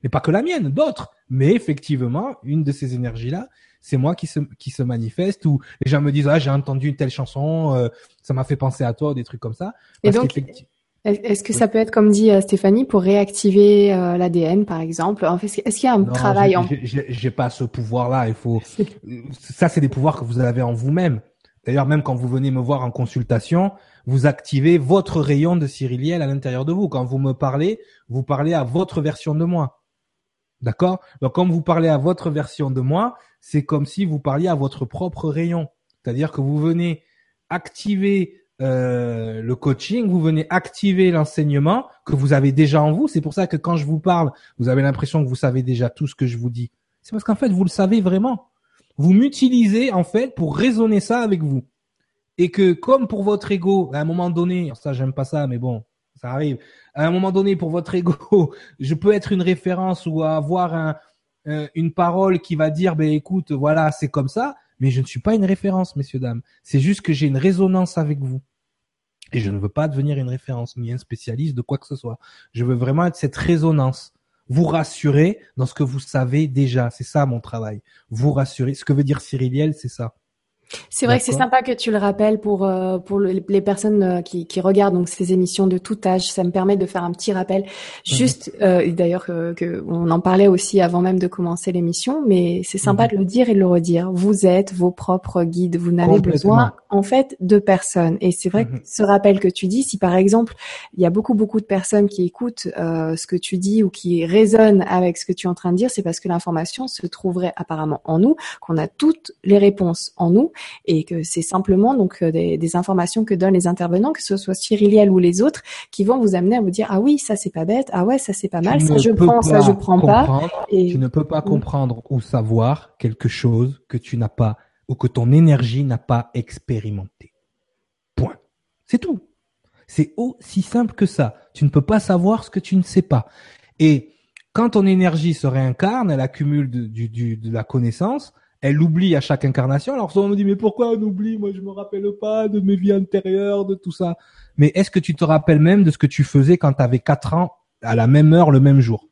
Mais 0.02 0.08
pas 0.08 0.20
que 0.20 0.30
la 0.30 0.42
mienne, 0.42 0.68
d'autres. 0.68 1.10
Mais 1.30 1.54
effectivement, 1.54 2.36
une 2.42 2.64
de 2.64 2.72
ces 2.72 2.94
énergies-là, 2.94 3.48
c'est 3.80 3.96
moi 3.96 4.14
qui 4.14 4.26
se, 4.26 4.40
qui 4.58 4.70
se 4.70 4.82
manifeste 4.82 5.46
ou 5.46 5.60
les 5.84 5.90
gens 5.90 6.00
me 6.00 6.12
disent, 6.12 6.28
ah, 6.28 6.38
j'ai 6.38 6.50
entendu 6.50 6.88
une 6.88 6.96
telle 6.96 7.10
chanson, 7.10 7.74
euh, 7.74 7.88
ça 8.22 8.34
m'a 8.34 8.44
fait 8.44 8.56
penser 8.56 8.84
à 8.84 8.92
toi, 8.92 9.14
des 9.14 9.24
trucs 9.24 9.40
comme 9.40 9.54
ça. 9.54 9.74
Et 10.02 10.10
donc, 10.10 10.34
est-ce 11.06 11.44
que 11.44 11.52
ça 11.52 11.68
peut 11.68 11.78
être 11.78 11.92
comme 11.92 12.10
dit 12.10 12.32
euh, 12.32 12.40
Stéphanie 12.40 12.84
pour 12.84 13.00
réactiver 13.00 13.94
euh, 13.94 14.16
l'ADN 14.16 14.64
par 14.64 14.80
exemple? 14.80 15.24
En 15.24 15.38
fait, 15.38 15.46
Est-ce 15.64 15.78
qu'il 15.78 15.86
y 15.86 15.90
a 15.90 15.94
un 15.94 16.02
travail 16.02 16.56
en 16.56 16.66
J'ai 16.82 17.30
pas 17.30 17.48
ce 17.48 17.62
pouvoir-là. 17.62 18.26
Il 18.26 18.34
faut. 18.34 18.60
ça, 19.40 19.68
c'est 19.68 19.80
des 19.80 19.88
pouvoirs 19.88 20.18
que 20.18 20.24
vous 20.24 20.40
avez 20.40 20.62
en 20.62 20.72
vous-même. 20.72 21.20
D'ailleurs, 21.64 21.86
même 21.86 22.02
quand 22.02 22.16
vous 22.16 22.28
venez 22.28 22.50
me 22.50 22.60
voir 22.60 22.82
en 22.82 22.90
consultation, 22.90 23.72
vous 24.06 24.26
activez 24.26 24.78
votre 24.78 25.20
rayon 25.20 25.56
de 25.56 25.66
Cyriliel 25.66 26.22
à 26.22 26.26
l'intérieur 26.26 26.64
de 26.64 26.72
vous. 26.72 26.88
Quand 26.88 27.04
vous 27.04 27.18
me 27.18 27.32
parlez, 27.32 27.80
vous 28.08 28.22
parlez 28.22 28.54
à 28.54 28.62
votre 28.62 29.00
version 29.00 29.34
de 29.34 29.44
moi. 29.44 29.82
D'accord? 30.62 31.00
Donc, 31.20 31.34
quand 31.34 31.46
vous 31.46 31.60
parlez 31.60 31.88
à 31.88 31.98
votre 31.98 32.30
version 32.30 32.70
de 32.70 32.80
moi, 32.80 33.16
c'est 33.40 33.64
comme 33.64 33.84
si 33.84 34.04
vous 34.04 34.20
parliez 34.20 34.48
à 34.48 34.54
votre 34.54 34.84
propre 34.84 35.28
rayon. 35.28 35.68
C'est-à-dire 36.02 36.30
que 36.30 36.40
vous 36.40 36.58
venez 36.58 37.02
activer 37.50 38.40
euh, 38.62 39.42
le 39.42 39.56
coaching, 39.56 40.08
vous 40.08 40.20
venez 40.20 40.46
activer 40.50 41.10
l'enseignement 41.10 41.88
que 42.06 42.14
vous 42.14 42.32
avez 42.32 42.52
déjà 42.52 42.82
en 42.82 42.92
vous. 42.92 43.08
C'est 43.08 43.20
pour 43.20 43.34
ça 43.34 43.46
que 43.46 43.56
quand 43.56 43.76
je 43.76 43.84
vous 43.84 43.98
parle, 43.98 44.30
vous 44.58 44.68
avez 44.68 44.82
l'impression 44.82 45.22
que 45.22 45.28
vous 45.28 45.34
savez 45.34 45.62
déjà 45.62 45.90
tout 45.90 46.06
ce 46.06 46.14
que 46.14 46.26
je 46.26 46.38
vous 46.38 46.48
dis. 46.48 46.70
C'est 47.02 47.10
parce 47.10 47.24
qu'en 47.24 47.34
fait, 47.34 47.50
vous 47.50 47.64
le 47.64 47.70
savez 47.70 48.00
vraiment. 48.00 48.50
Vous 48.96 49.12
m'utilisez 49.12 49.92
en 49.92 50.04
fait 50.04 50.34
pour 50.34 50.56
raisonner 50.56 51.00
ça 51.00 51.20
avec 51.20 51.42
vous 51.42 51.64
et 52.38 52.50
que 52.50 52.72
comme 52.72 53.08
pour 53.08 53.22
votre 53.22 53.50
ego, 53.52 53.90
à 53.94 54.00
un 54.00 54.04
moment 54.04 54.30
donné, 54.30 54.72
ça 54.74 54.92
j'aime 54.92 55.12
pas 55.12 55.24
ça, 55.24 55.46
mais 55.46 55.58
bon, 55.58 55.84
ça 56.14 56.30
arrive. 56.30 56.58
À 56.94 57.06
un 57.06 57.10
moment 57.10 57.32
donné, 57.32 57.56
pour 57.56 57.70
votre 57.70 57.94
ego, 57.94 58.54
je 58.80 58.94
peux 58.94 59.12
être 59.12 59.32
une 59.32 59.42
référence 59.42 60.06
ou 60.06 60.22
avoir 60.22 60.74
un, 60.74 60.96
une 61.74 61.92
parole 61.92 62.40
qui 62.40 62.56
va 62.56 62.70
dire, 62.70 62.96
ben 62.96 63.08
écoute, 63.10 63.52
voilà, 63.52 63.92
c'est 63.92 64.08
comme 64.08 64.28
ça, 64.28 64.56
mais 64.80 64.90
je 64.90 65.00
ne 65.00 65.06
suis 65.06 65.20
pas 65.20 65.34
une 65.34 65.44
référence, 65.44 65.96
messieurs 65.96 66.18
dames. 66.18 66.42
C'est 66.62 66.80
juste 66.80 67.02
que 67.02 67.12
j'ai 67.12 67.26
une 67.26 67.36
résonance 67.36 67.98
avec 67.98 68.18
vous. 68.20 68.42
Et 69.32 69.40
je 69.40 69.50
ne 69.50 69.58
veux 69.58 69.68
pas 69.68 69.88
devenir 69.88 70.18
une 70.18 70.28
référence 70.28 70.76
ni 70.76 70.92
un 70.92 70.98
spécialiste 70.98 71.54
de 71.56 71.62
quoi 71.62 71.78
que 71.78 71.86
ce 71.86 71.96
soit. 71.96 72.18
Je 72.52 72.64
veux 72.64 72.74
vraiment 72.74 73.06
être 73.06 73.16
cette 73.16 73.36
résonance. 73.36 74.12
Vous 74.48 74.64
rassurer 74.64 75.40
dans 75.56 75.66
ce 75.66 75.74
que 75.74 75.82
vous 75.82 75.98
savez 75.98 76.46
déjà. 76.46 76.90
C'est 76.90 77.04
ça 77.04 77.26
mon 77.26 77.40
travail. 77.40 77.82
Vous 78.10 78.32
rassurer. 78.32 78.74
Ce 78.74 78.84
que 78.84 78.92
veut 78.92 79.02
dire 79.02 79.20
Cyriliel, 79.20 79.74
c'est 79.74 79.88
ça. 79.88 80.14
C'est 80.90 81.06
vrai 81.06 81.18
que 81.18 81.24
c'est 81.24 81.32
sympa 81.32 81.62
que 81.62 81.72
tu 81.72 81.90
le 81.90 81.98
rappelles 81.98 82.40
pour 82.40 82.64
euh, 82.64 82.98
pour 82.98 83.20
les 83.20 83.60
personnes 83.60 84.02
euh, 84.02 84.22
qui, 84.22 84.46
qui 84.46 84.60
regardent 84.60 84.94
donc 84.94 85.08
ces 85.08 85.32
émissions 85.32 85.66
de 85.66 85.78
tout 85.78 85.98
âge. 86.04 86.30
Ça 86.30 86.42
me 86.42 86.50
permet 86.50 86.76
de 86.76 86.86
faire 86.86 87.04
un 87.04 87.12
petit 87.12 87.32
rappel. 87.32 87.62
Mhm. 87.62 87.68
Juste, 88.04 88.52
euh, 88.60 88.90
d'ailleurs, 88.90 89.26
que, 89.26 89.84
on 89.86 90.10
en 90.10 90.20
parlait 90.20 90.48
aussi 90.48 90.80
avant 90.80 91.00
même 91.00 91.18
de 91.18 91.26
commencer 91.26 91.70
l'émission, 91.70 92.22
mais 92.26 92.62
c'est 92.64 92.78
sympa 92.78 93.04
mhm. 93.04 93.10
de 93.10 93.16
le 93.18 93.24
dire 93.24 93.48
et 93.48 93.54
de 93.54 93.58
le 93.58 93.66
redire. 93.66 94.10
Vous 94.12 94.46
êtes 94.46 94.72
vos 94.72 94.90
propres 94.90 95.44
guides. 95.44 95.76
Vous 95.76 95.92
n'avez 95.92 96.20
besoin 96.20 96.72
en 96.90 97.02
fait 97.02 97.36
de 97.40 97.58
personne. 97.58 98.16
Et 98.20 98.32
c'est 98.32 98.48
vrai 98.48 98.64
que 98.64 98.72
mhm. 98.72 98.80
ce 98.84 99.02
rappel 99.02 99.38
que 99.38 99.48
tu 99.48 99.68
dis, 99.68 99.82
si 99.82 99.98
par 99.98 100.14
exemple 100.16 100.54
il 100.96 101.02
y 101.02 101.06
a 101.06 101.10
beaucoup 101.10 101.34
beaucoup 101.34 101.60
de 101.60 101.66
personnes 101.66 102.08
qui 102.08 102.24
écoutent 102.24 102.68
ce 102.76 103.26
que 103.26 103.36
tu 103.36 103.58
dis 103.58 103.82
ou 103.82 103.90
qui 103.90 104.24
résonnent 104.24 104.84
avec 104.88 105.16
ce 105.18 105.26
que 105.26 105.32
tu 105.32 105.46
es 105.46 105.50
en 105.50 105.54
train 105.54 105.72
de 105.72 105.76
dire, 105.76 105.90
c'est 105.90 106.02
parce 106.02 106.20
que 106.20 106.28
l'information 106.28 106.88
se 106.88 107.06
trouverait 107.06 107.52
apparemment 107.56 108.00
en 108.04 108.18
nous, 108.18 108.36
qu'on 108.60 108.76
a 108.78 108.88
toutes 108.88 109.32
les 109.44 109.58
réponses 109.58 110.12
en 110.16 110.30
nous 110.30 110.52
et 110.84 111.04
que 111.04 111.22
c'est 111.22 111.42
simplement 111.42 111.94
donc 111.94 112.22
euh, 112.22 112.30
des, 112.30 112.76
informations 112.76 113.24
que 113.24 113.34
donnent 113.34 113.54
les 113.54 113.66
intervenants, 113.66 114.12
que 114.12 114.22
ce 114.22 114.36
soit 114.36 114.54
Cyriliel 114.54 115.10
ou 115.10 115.18
les 115.18 115.42
autres, 115.42 115.62
qui 115.90 116.04
vont 116.04 116.18
vous 116.18 116.34
amener 116.34 116.56
à 116.56 116.60
vous 116.60 116.70
dire 116.70 116.86
ah 116.90 117.00
oui 117.00 117.18
ça 117.18 117.36
c'est 117.36 117.52
pas 117.52 117.64
bête, 117.64 117.88
ah 117.92 118.04
ouais 118.04 118.18
ça 118.18 118.32
c'est 118.32 118.48
pas 118.48 118.60
mal, 118.60 118.80
ça 118.80 118.98
je 118.98 119.10
prends, 119.10 119.42
ça 119.42 119.60
je 119.60 119.72
prends 119.72 120.00
pas. 120.00 120.48
Et... 120.68 120.88
Tu 120.88 120.98
ne 120.98 121.08
peux 121.08 121.24
pas 121.24 121.42
comprendre 121.42 122.02
ou 122.10 122.20
savoir 122.20 122.96
quelque 122.98 123.28
chose 123.28 123.82
que 123.88 123.96
tu 123.96 124.16
n'as 124.16 124.28
pas 124.28 124.56
ou 124.88 124.94
que 124.94 125.06
ton 125.06 125.32
énergie 125.32 125.84
n'a 125.84 125.98
pas 125.98 126.30
expérimenté. 126.34 127.32
Point. 128.14 128.36
C'est 128.86 128.98
tout. 128.98 129.20
C'est 129.86 130.14
aussi 130.16 130.62
simple 130.62 130.94
que 130.94 131.06
ça. 131.06 131.36
Tu 131.54 131.64
ne 131.64 131.70
peux 131.70 131.80
pas 131.80 132.00
savoir 132.00 132.44
ce 132.44 132.50
que 132.50 132.60
tu 132.60 132.76
ne 132.76 132.82
sais 132.82 133.02
pas. 133.02 133.26
Et 133.78 134.12
quand 134.52 134.70
ton 134.70 134.86
énergie 134.86 135.34
se 135.34 135.46
réincarne, 135.46 136.10
elle 136.10 136.20
accumule 136.20 136.70
de, 136.70 136.86
de 136.86 137.52
la 137.52 137.62
connaissance, 137.64 138.32
elle 138.60 138.80
oublie 138.80 139.16
à 139.16 139.20
chaque 139.20 139.44
incarnation. 139.44 139.94
Alors 139.94 140.10
souvent 140.10 140.26
on 140.26 140.30
me 140.30 140.36
dit 140.36 140.44
mais 140.44 140.56
pourquoi 140.56 140.90
on 140.90 141.02
oublie? 141.02 141.38
Moi 141.38 141.52
je 141.54 141.60
me 141.60 141.70
rappelle 141.70 142.06
pas 142.20 142.48
de 142.48 142.60
mes 142.60 142.76
vies 142.76 142.92
antérieures, 142.92 143.64
de 143.64 143.74
tout 143.74 143.92
ça. 143.92 144.16
Mais 144.56 144.72
est-ce 144.74 144.90
que 144.90 144.98
tu 144.98 145.14
te 145.14 145.24
rappelles 145.24 145.60
même 145.60 145.84
de 145.84 145.90
ce 145.90 145.98
que 145.98 146.06
tu 146.06 146.24
faisais 146.24 146.58
quand 146.58 146.72
tu 146.72 146.82
avais 146.82 146.98
4 146.98 147.34
ans 147.34 147.52
à 147.82 147.94
la 147.94 148.06
même 148.06 148.32
heure 148.32 148.50
le 148.50 148.60
même 148.60 148.80
jour? 148.80 149.08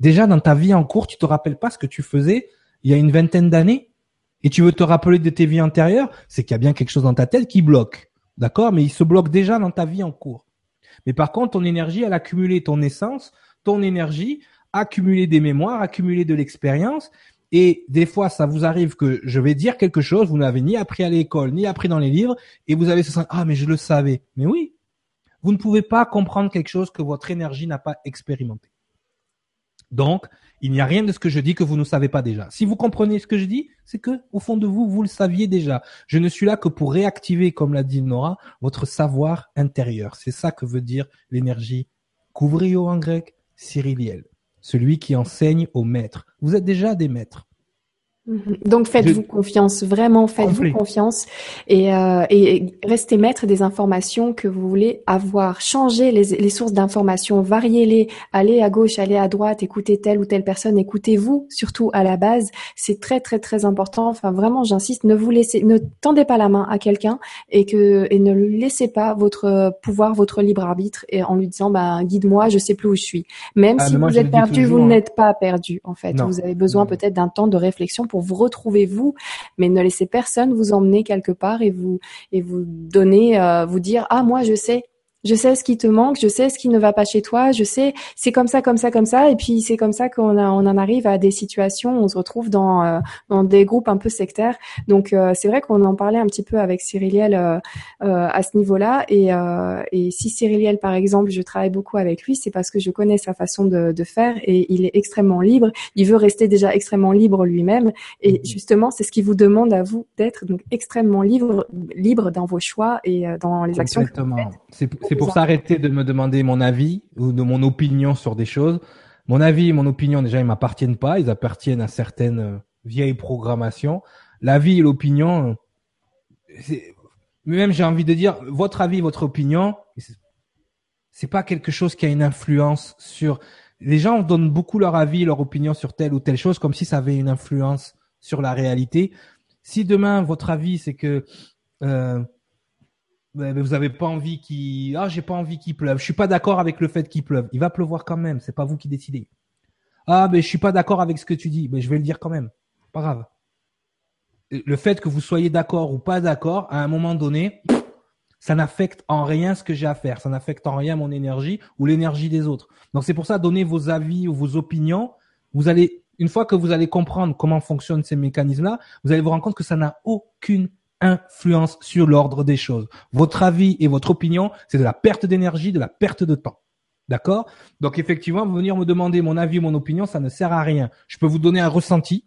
Déjà 0.00 0.26
dans 0.26 0.40
ta 0.40 0.54
vie 0.54 0.74
en 0.74 0.84
cours, 0.84 1.06
tu 1.06 1.16
te 1.16 1.26
rappelles 1.26 1.58
pas 1.58 1.70
ce 1.70 1.78
que 1.78 1.86
tu 1.86 2.02
faisais 2.02 2.48
il 2.84 2.90
y 2.90 2.94
a 2.94 2.96
une 2.98 3.10
vingtaine 3.10 3.50
d'années? 3.50 3.90
Et 4.42 4.50
tu 4.50 4.60
veux 4.60 4.72
te 4.72 4.82
rappeler 4.82 5.18
de 5.18 5.30
tes 5.30 5.46
vies 5.46 5.62
antérieures, 5.62 6.10
c'est 6.28 6.44
qu'il 6.44 6.52
y 6.52 6.54
a 6.54 6.58
bien 6.58 6.74
quelque 6.74 6.90
chose 6.90 7.04
dans 7.04 7.14
ta 7.14 7.26
tête 7.26 7.48
qui 7.48 7.62
bloque. 7.62 8.10
D'accord? 8.36 8.72
Mais 8.72 8.84
il 8.84 8.90
se 8.90 9.02
bloque 9.02 9.30
déjà 9.30 9.58
dans 9.58 9.70
ta 9.70 9.86
vie 9.86 10.02
en 10.02 10.12
cours. 10.12 10.44
Mais 11.06 11.14
par 11.14 11.32
contre, 11.32 11.52
ton 11.52 11.64
énergie, 11.64 12.02
elle 12.02 12.12
a 12.12 12.16
accumulé 12.16 12.62
ton 12.62 12.82
essence, 12.82 13.32
ton 13.64 13.82
énergie, 13.82 14.42
accumulé 14.74 15.26
des 15.26 15.40
mémoires, 15.40 15.80
accumulé 15.80 16.26
de 16.26 16.34
l'expérience. 16.34 17.10
Et 17.56 17.84
des 17.86 18.04
fois, 18.04 18.30
ça 18.30 18.46
vous 18.46 18.64
arrive 18.64 18.96
que 18.96 19.20
je 19.22 19.38
vais 19.38 19.54
dire 19.54 19.76
quelque 19.76 20.00
chose, 20.00 20.28
vous 20.28 20.38
n'avez 20.38 20.60
ni 20.60 20.76
appris 20.76 21.04
à 21.04 21.08
l'école, 21.08 21.52
ni 21.52 21.66
appris 21.66 21.86
dans 21.86 22.00
les 22.00 22.10
livres, 22.10 22.34
et 22.66 22.74
vous 22.74 22.88
avez 22.88 23.04
ce 23.04 23.12
sens, 23.12 23.26
ah, 23.28 23.44
mais 23.44 23.54
je 23.54 23.64
le 23.64 23.76
savais. 23.76 24.22
Mais 24.34 24.44
oui, 24.44 24.74
vous 25.40 25.52
ne 25.52 25.56
pouvez 25.56 25.80
pas 25.80 26.04
comprendre 26.04 26.50
quelque 26.50 26.66
chose 26.66 26.90
que 26.90 27.00
votre 27.00 27.30
énergie 27.30 27.68
n'a 27.68 27.78
pas 27.78 27.98
expérimenté. 28.04 28.70
Donc, 29.92 30.26
il 30.62 30.72
n'y 30.72 30.80
a 30.80 30.84
rien 30.84 31.04
de 31.04 31.12
ce 31.12 31.20
que 31.20 31.28
je 31.28 31.38
dis 31.38 31.54
que 31.54 31.62
vous 31.62 31.76
ne 31.76 31.84
savez 31.84 32.08
pas 32.08 32.22
déjà. 32.22 32.48
Si 32.50 32.64
vous 32.64 32.74
comprenez 32.74 33.20
ce 33.20 33.28
que 33.28 33.38
je 33.38 33.44
dis, 33.44 33.70
c'est 33.84 34.00
que 34.00 34.20
au 34.32 34.40
fond 34.40 34.56
de 34.56 34.66
vous, 34.66 34.90
vous 34.90 35.02
le 35.02 35.08
saviez 35.08 35.46
déjà. 35.46 35.80
Je 36.08 36.18
ne 36.18 36.28
suis 36.28 36.46
là 36.46 36.56
que 36.56 36.68
pour 36.68 36.92
réactiver, 36.92 37.52
comme 37.52 37.72
l'a 37.72 37.84
dit 37.84 38.02
Nora, 38.02 38.36
votre 38.62 38.84
savoir 38.84 39.52
intérieur. 39.54 40.16
C'est 40.16 40.32
ça 40.32 40.50
que 40.50 40.66
veut 40.66 40.80
dire 40.80 41.06
l'énergie 41.30 41.86
couvrio 42.32 42.88
en 42.88 42.98
grec, 42.98 43.36
cyriliel. 43.54 44.24
Celui 44.66 44.98
qui 44.98 45.14
enseigne 45.14 45.68
aux 45.74 45.84
maîtres. 45.84 46.24
Vous 46.40 46.56
êtes 46.56 46.64
déjà 46.64 46.94
des 46.94 47.06
maîtres. 47.06 47.46
Mhm. 48.26 48.56
Donc 48.64 48.86
faites-vous 48.86 49.22
confiance, 49.22 49.82
vraiment 49.82 50.26
faites-vous 50.26 50.72
confiance 50.72 51.26
et, 51.68 51.94
euh, 51.94 52.24
et, 52.30 52.72
restez 52.82 53.18
maître 53.18 53.44
des 53.44 53.60
informations 53.60 54.32
que 54.32 54.48
vous 54.48 54.66
voulez 54.66 55.02
avoir. 55.06 55.60
Changez 55.60 56.10
les, 56.10 56.24
les 56.24 56.48
sources 56.48 56.72
d'informations, 56.72 57.42
variez-les, 57.42 58.08
allez 58.32 58.62
à 58.62 58.70
gauche, 58.70 58.98
allez 58.98 59.18
à 59.18 59.28
droite, 59.28 59.62
écoutez 59.62 60.00
telle 60.00 60.18
ou 60.18 60.24
telle 60.24 60.42
personne, 60.42 60.78
écoutez-vous 60.78 61.46
surtout 61.50 61.90
à 61.92 62.02
la 62.02 62.16
base. 62.16 62.50
C'est 62.76 62.98
très 62.98 63.20
très 63.20 63.38
très 63.40 63.66
important. 63.66 64.08
Enfin 64.08 64.32
vraiment, 64.32 64.64
j'insiste, 64.64 65.04
ne 65.04 65.14
vous 65.14 65.30
laissez, 65.30 65.62
ne 65.62 65.76
tendez 66.00 66.24
pas 66.24 66.38
la 66.38 66.48
main 66.48 66.66
à 66.70 66.78
quelqu'un 66.78 67.18
et 67.50 67.66
que 67.66 68.06
et 68.10 68.18
ne 68.18 68.32
laissez 68.32 68.88
pas 68.88 69.12
votre 69.12 69.74
pouvoir, 69.82 70.14
votre 70.14 70.40
libre 70.40 70.64
arbitre 70.64 71.04
et 71.10 71.22
en 71.22 71.34
lui 71.34 71.48
disant 71.48 71.68
bah 71.68 71.98
guide-moi, 72.02 72.48
je 72.48 72.56
sais 72.56 72.74
plus 72.74 72.88
où 72.88 72.94
je 72.94 73.02
suis. 73.02 73.26
Même 73.54 73.76
ah, 73.80 73.86
si 73.86 73.96
vous 73.96 74.18
êtes 74.18 74.30
perdu, 74.30 74.64
vous 74.64 74.80
n'êtes 74.80 75.14
pas 75.14 75.34
perdu 75.34 75.82
en 75.84 75.94
fait. 75.94 76.18
Vous 76.22 76.40
avez 76.40 76.54
besoin 76.54 76.86
peut-être 76.86 77.12
d'un 77.12 77.28
temps 77.28 77.48
de 77.48 77.58
réflexion 77.58 78.06
pour 78.13 78.13
vous 78.20 78.34
retrouver 78.34 78.86
vous, 78.86 79.14
mais 79.58 79.68
ne 79.68 79.82
laissez 79.82 80.06
personne 80.06 80.52
vous 80.54 80.72
emmener 80.72 81.04
quelque 81.04 81.32
part 81.32 81.62
et 81.62 81.70
vous 81.70 81.98
et 82.32 82.42
vous 82.42 82.64
donner, 82.66 83.40
euh, 83.40 83.66
vous 83.66 83.80
dire 83.80 84.06
ah 84.10 84.22
moi 84.22 84.42
je 84.42 84.54
sais, 84.54 84.84
je 85.24 85.34
sais 85.34 85.54
ce 85.54 85.64
qui 85.64 85.78
te 85.78 85.86
manque, 85.86 86.18
je 86.20 86.28
sais 86.28 86.48
ce 86.48 86.58
qui 86.58 86.68
ne 86.68 86.78
va 86.78 86.92
pas 86.92 87.04
chez 87.04 87.22
toi, 87.22 87.52
je 87.52 87.64
sais, 87.64 87.94
c'est 88.14 88.32
comme 88.32 88.46
ça, 88.46 88.62
comme 88.62 88.76
ça, 88.76 88.90
comme 88.90 89.06
ça, 89.06 89.30
et 89.30 89.36
puis 89.36 89.62
c'est 89.62 89.76
comme 89.76 89.92
ça 89.92 90.08
qu'on 90.08 90.38
on 90.38 90.66
en 90.66 90.76
arrive 90.76 91.06
à 91.06 91.18
des 91.18 91.30
situations 91.30 91.98
où 91.98 92.02
on 92.04 92.08
se 92.08 92.16
retrouve 92.16 92.50
dans, 92.50 92.84
euh, 92.84 93.00
dans 93.28 93.44
des 93.44 93.64
groupes 93.64 93.88
un 93.88 93.96
peu 93.96 94.08
sectaires. 94.08 94.56
Donc 94.88 95.12
euh, 95.12 95.32
c'est 95.34 95.48
vrai 95.48 95.60
qu'on 95.60 95.84
en 95.84 95.94
parlait 95.94 96.18
un 96.18 96.26
petit 96.26 96.42
peu 96.42 96.58
avec 96.58 96.80
Cyriliel 96.80 97.34
euh, 97.34 97.60
à 98.00 98.42
ce 98.42 98.56
niveau-là, 98.56 99.04
et, 99.08 99.30
et 99.92 100.10
si 100.10 100.28
Cyriliel, 100.28 100.78
par 100.78 100.94
exemple, 100.94 101.30
je 101.30 101.42
travaille 101.42 101.70
beaucoup 101.70 101.96
avec 101.96 102.22
lui, 102.22 102.36
c'est 102.36 102.50
parce 102.50 102.70
que 102.70 102.78
je 102.78 102.90
connais 102.90 103.18
sa 103.18 103.34
façon 103.34 103.64
de, 103.64 103.92
de 103.92 104.04
faire 104.04 104.36
et 104.42 104.72
il 104.72 104.84
est 104.84 104.90
extrêmement 104.94 105.40
libre. 105.40 105.70
Il 105.94 106.06
veut 106.06 106.16
rester 106.16 106.48
déjà 106.48 106.74
extrêmement 106.74 107.12
libre 107.12 107.44
lui-même, 107.46 107.92
et 108.20 108.32
mhm. 108.32 108.44
justement, 108.44 108.90
c'est 108.90 109.04
ce 109.04 109.12
qui 109.12 109.22
vous 109.22 109.34
demande 109.34 109.72
à 109.72 109.82
vous 109.82 110.06
d'être 110.18 110.44
donc 110.44 110.60
extrêmement 110.70 111.22
libre, 111.22 111.66
libre 111.94 112.30
dans 112.30 112.44
vos 112.44 112.60
choix 112.60 113.00
et 113.04 113.24
dans 113.40 113.64
les 113.64 113.80
actions. 113.80 114.02
Exactement. 114.02 114.50
C'est 114.70 114.88
c'est 115.14 115.18
pour 115.18 115.32
s'arrêter 115.32 115.78
de 115.78 115.88
me 115.88 116.04
demander 116.04 116.42
mon 116.42 116.60
avis 116.60 117.02
ou 117.16 117.32
de 117.32 117.42
mon 117.42 117.62
opinion 117.62 118.14
sur 118.14 118.34
des 118.34 118.44
choses. 118.44 118.80
Mon 119.26 119.40
avis 119.40 119.68
et 119.68 119.72
mon 119.72 119.86
opinion, 119.86 120.22
déjà, 120.22 120.40
ils 120.40 120.44
m'appartiennent 120.44 120.96
pas. 120.96 121.18
Ils 121.18 121.30
appartiennent 121.30 121.80
à 121.80 121.88
certaines 121.88 122.38
euh, 122.40 122.58
vieilles 122.84 123.14
programmations. 123.14 124.02
L'avis 124.40 124.80
et 124.80 124.82
l'opinion, 124.82 125.56
c'est, 126.60 126.94
même 127.44 127.72
j'ai 127.72 127.84
envie 127.84 128.04
de 128.04 128.12
dire, 128.12 128.36
votre 128.48 128.80
avis, 128.80 129.00
votre 129.00 129.22
opinion, 129.22 129.76
c'est 131.10 131.28
pas 131.28 131.42
quelque 131.42 131.70
chose 131.70 131.94
qui 131.94 132.06
a 132.06 132.08
une 132.08 132.22
influence 132.22 132.96
sur. 132.98 133.38
Les 133.80 133.98
gens 133.98 134.22
donnent 134.22 134.50
beaucoup 134.50 134.78
leur 134.78 134.96
avis, 134.96 135.24
leur 135.24 135.40
opinion 135.40 135.74
sur 135.74 135.94
telle 135.94 136.12
ou 136.12 136.20
telle 136.20 136.36
chose, 136.36 136.58
comme 136.58 136.74
si 136.74 136.84
ça 136.84 136.98
avait 136.98 137.16
une 137.16 137.28
influence 137.28 137.94
sur 138.20 138.42
la 138.42 138.52
réalité. 138.52 139.12
Si 139.62 139.84
demain 139.84 140.22
votre 140.22 140.50
avis 140.50 140.78
c'est 140.78 140.94
que 140.94 141.24
euh, 141.82 142.22
vous 143.34 143.74
avez 143.74 143.90
pas 143.90 144.06
envie 144.06 144.40
qu'il 144.40 144.96
ah 144.96 145.08
j'ai 145.08 145.22
pas 145.22 145.34
envie 145.34 145.58
qu'il 145.58 145.76
pleuve. 145.76 145.98
Je 145.98 146.04
suis 146.04 146.12
pas 146.12 146.26
d'accord 146.26 146.60
avec 146.60 146.80
le 146.80 146.88
fait 146.88 147.08
qu'il 147.08 147.24
pleuve. 147.24 147.48
Il 147.52 147.60
va 147.60 147.70
pleuvoir 147.70 148.04
quand 148.04 148.16
même. 148.16 148.40
C'est 148.40 148.54
pas 148.54 148.64
vous 148.64 148.76
qui 148.76 148.88
décidez. 148.88 149.28
Ah 150.06 150.28
mais 150.30 150.42
je 150.42 150.46
suis 150.46 150.58
pas 150.58 150.72
d'accord 150.72 151.00
avec 151.00 151.18
ce 151.18 151.26
que 151.26 151.34
tu 151.34 151.48
dis. 151.48 151.68
Mais 151.72 151.80
je 151.80 151.90
vais 151.90 151.96
le 151.96 152.02
dire 152.02 152.18
quand 152.18 152.30
même. 152.30 152.50
Pas 152.92 153.00
grave. 153.02 153.24
Le 154.50 154.76
fait 154.76 155.00
que 155.00 155.08
vous 155.08 155.20
soyez 155.20 155.50
d'accord 155.50 155.92
ou 155.92 155.98
pas 155.98 156.20
d'accord, 156.20 156.68
à 156.70 156.84
un 156.84 156.86
moment 156.86 157.14
donné, 157.14 157.62
ça 158.38 158.54
n'affecte 158.54 159.02
en 159.08 159.24
rien 159.24 159.54
ce 159.54 159.64
que 159.64 159.74
j'ai 159.74 159.86
à 159.86 159.94
faire. 159.94 160.20
Ça 160.20 160.28
n'affecte 160.28 160.66
en 160.66 160.76
rien 160.76 160.94
mon 160.94 161.10
énergie 161.10 161.60
ou 161.78 161.86
l'énergie 161.86 162.28
des 162.28 162.46
autres. 162.46 162.68
Donc 162.92 163.02
c'est 163.02 163.14
pour 163.14 163.26
ça, 163.26 163.38
donner 163.38 163.64
vos 163.64 163.88
avis 163.88 164.28
ou 164.28 164.34
vos 164.34 164.56
opinions. 164.56 165.12
Vous 165.54 165.68
allez, 165.68 166.04
une 166.18 166.28
fois 166.28 166.44
que 166.44 166.54
vous 166.54 166.70
allez 166.70 166.86
comprendre 166.86 167.36
comment 167.36 167.60
fonctionnent 167.60 168.04
ces 168.04 168.16
mécanismes-là, 168.16 168.78
vous 169.02 169.12
allez 169.12 169.22
vous 169.22 169.30
rendre 169.30 169.42
compte 169.42 169.56
que 169.56 169.64
ça 169.64 169.76
n'a 169.76 169.96
aucune 170.04 170.68
influence 171.04 171.78
sur 171.80 172.06
l'ordre 172.06 172.42
des 172.42 172.56
choses. 172.56 172.88
Votre 173.12 173.42
avis 173.42 173.76
et 173.78 173.86
votre 173.86 174.10
opinion, 174.10 174.50
c'est 174.68 174.78
de 174.78 174.84
la 174.84 174.92
perte 174.92 175.26
d'énergie, 175.26 175.70
de 175.70 175.78
la 175.78 175.88
perte 175.88 176.24
de 176.24 176.34
temps. 176.34 176.60
D'accord? 177.08 177.46
Donc 177.80 177.98
effectivement, 177.98 178.46
venir 178.46 178.76
me 178.76 178.86
demander 178.86 179.20
mon 179.20 179.36
avis 179.36 179.60
mon 179.60 179.74
opinion, 179.74 180.06
ça 180.06 180.20
ne 180.20 180.30
sert 180.30 180.52
à 180.52 180.62
rien. 180.62 180.90
Je 181.06 181.18
peux 181.18 181.26
vous 181.26 181.38
donner 181.38 181.60
un 181.60 181.68
ressenti, 181.68 182.26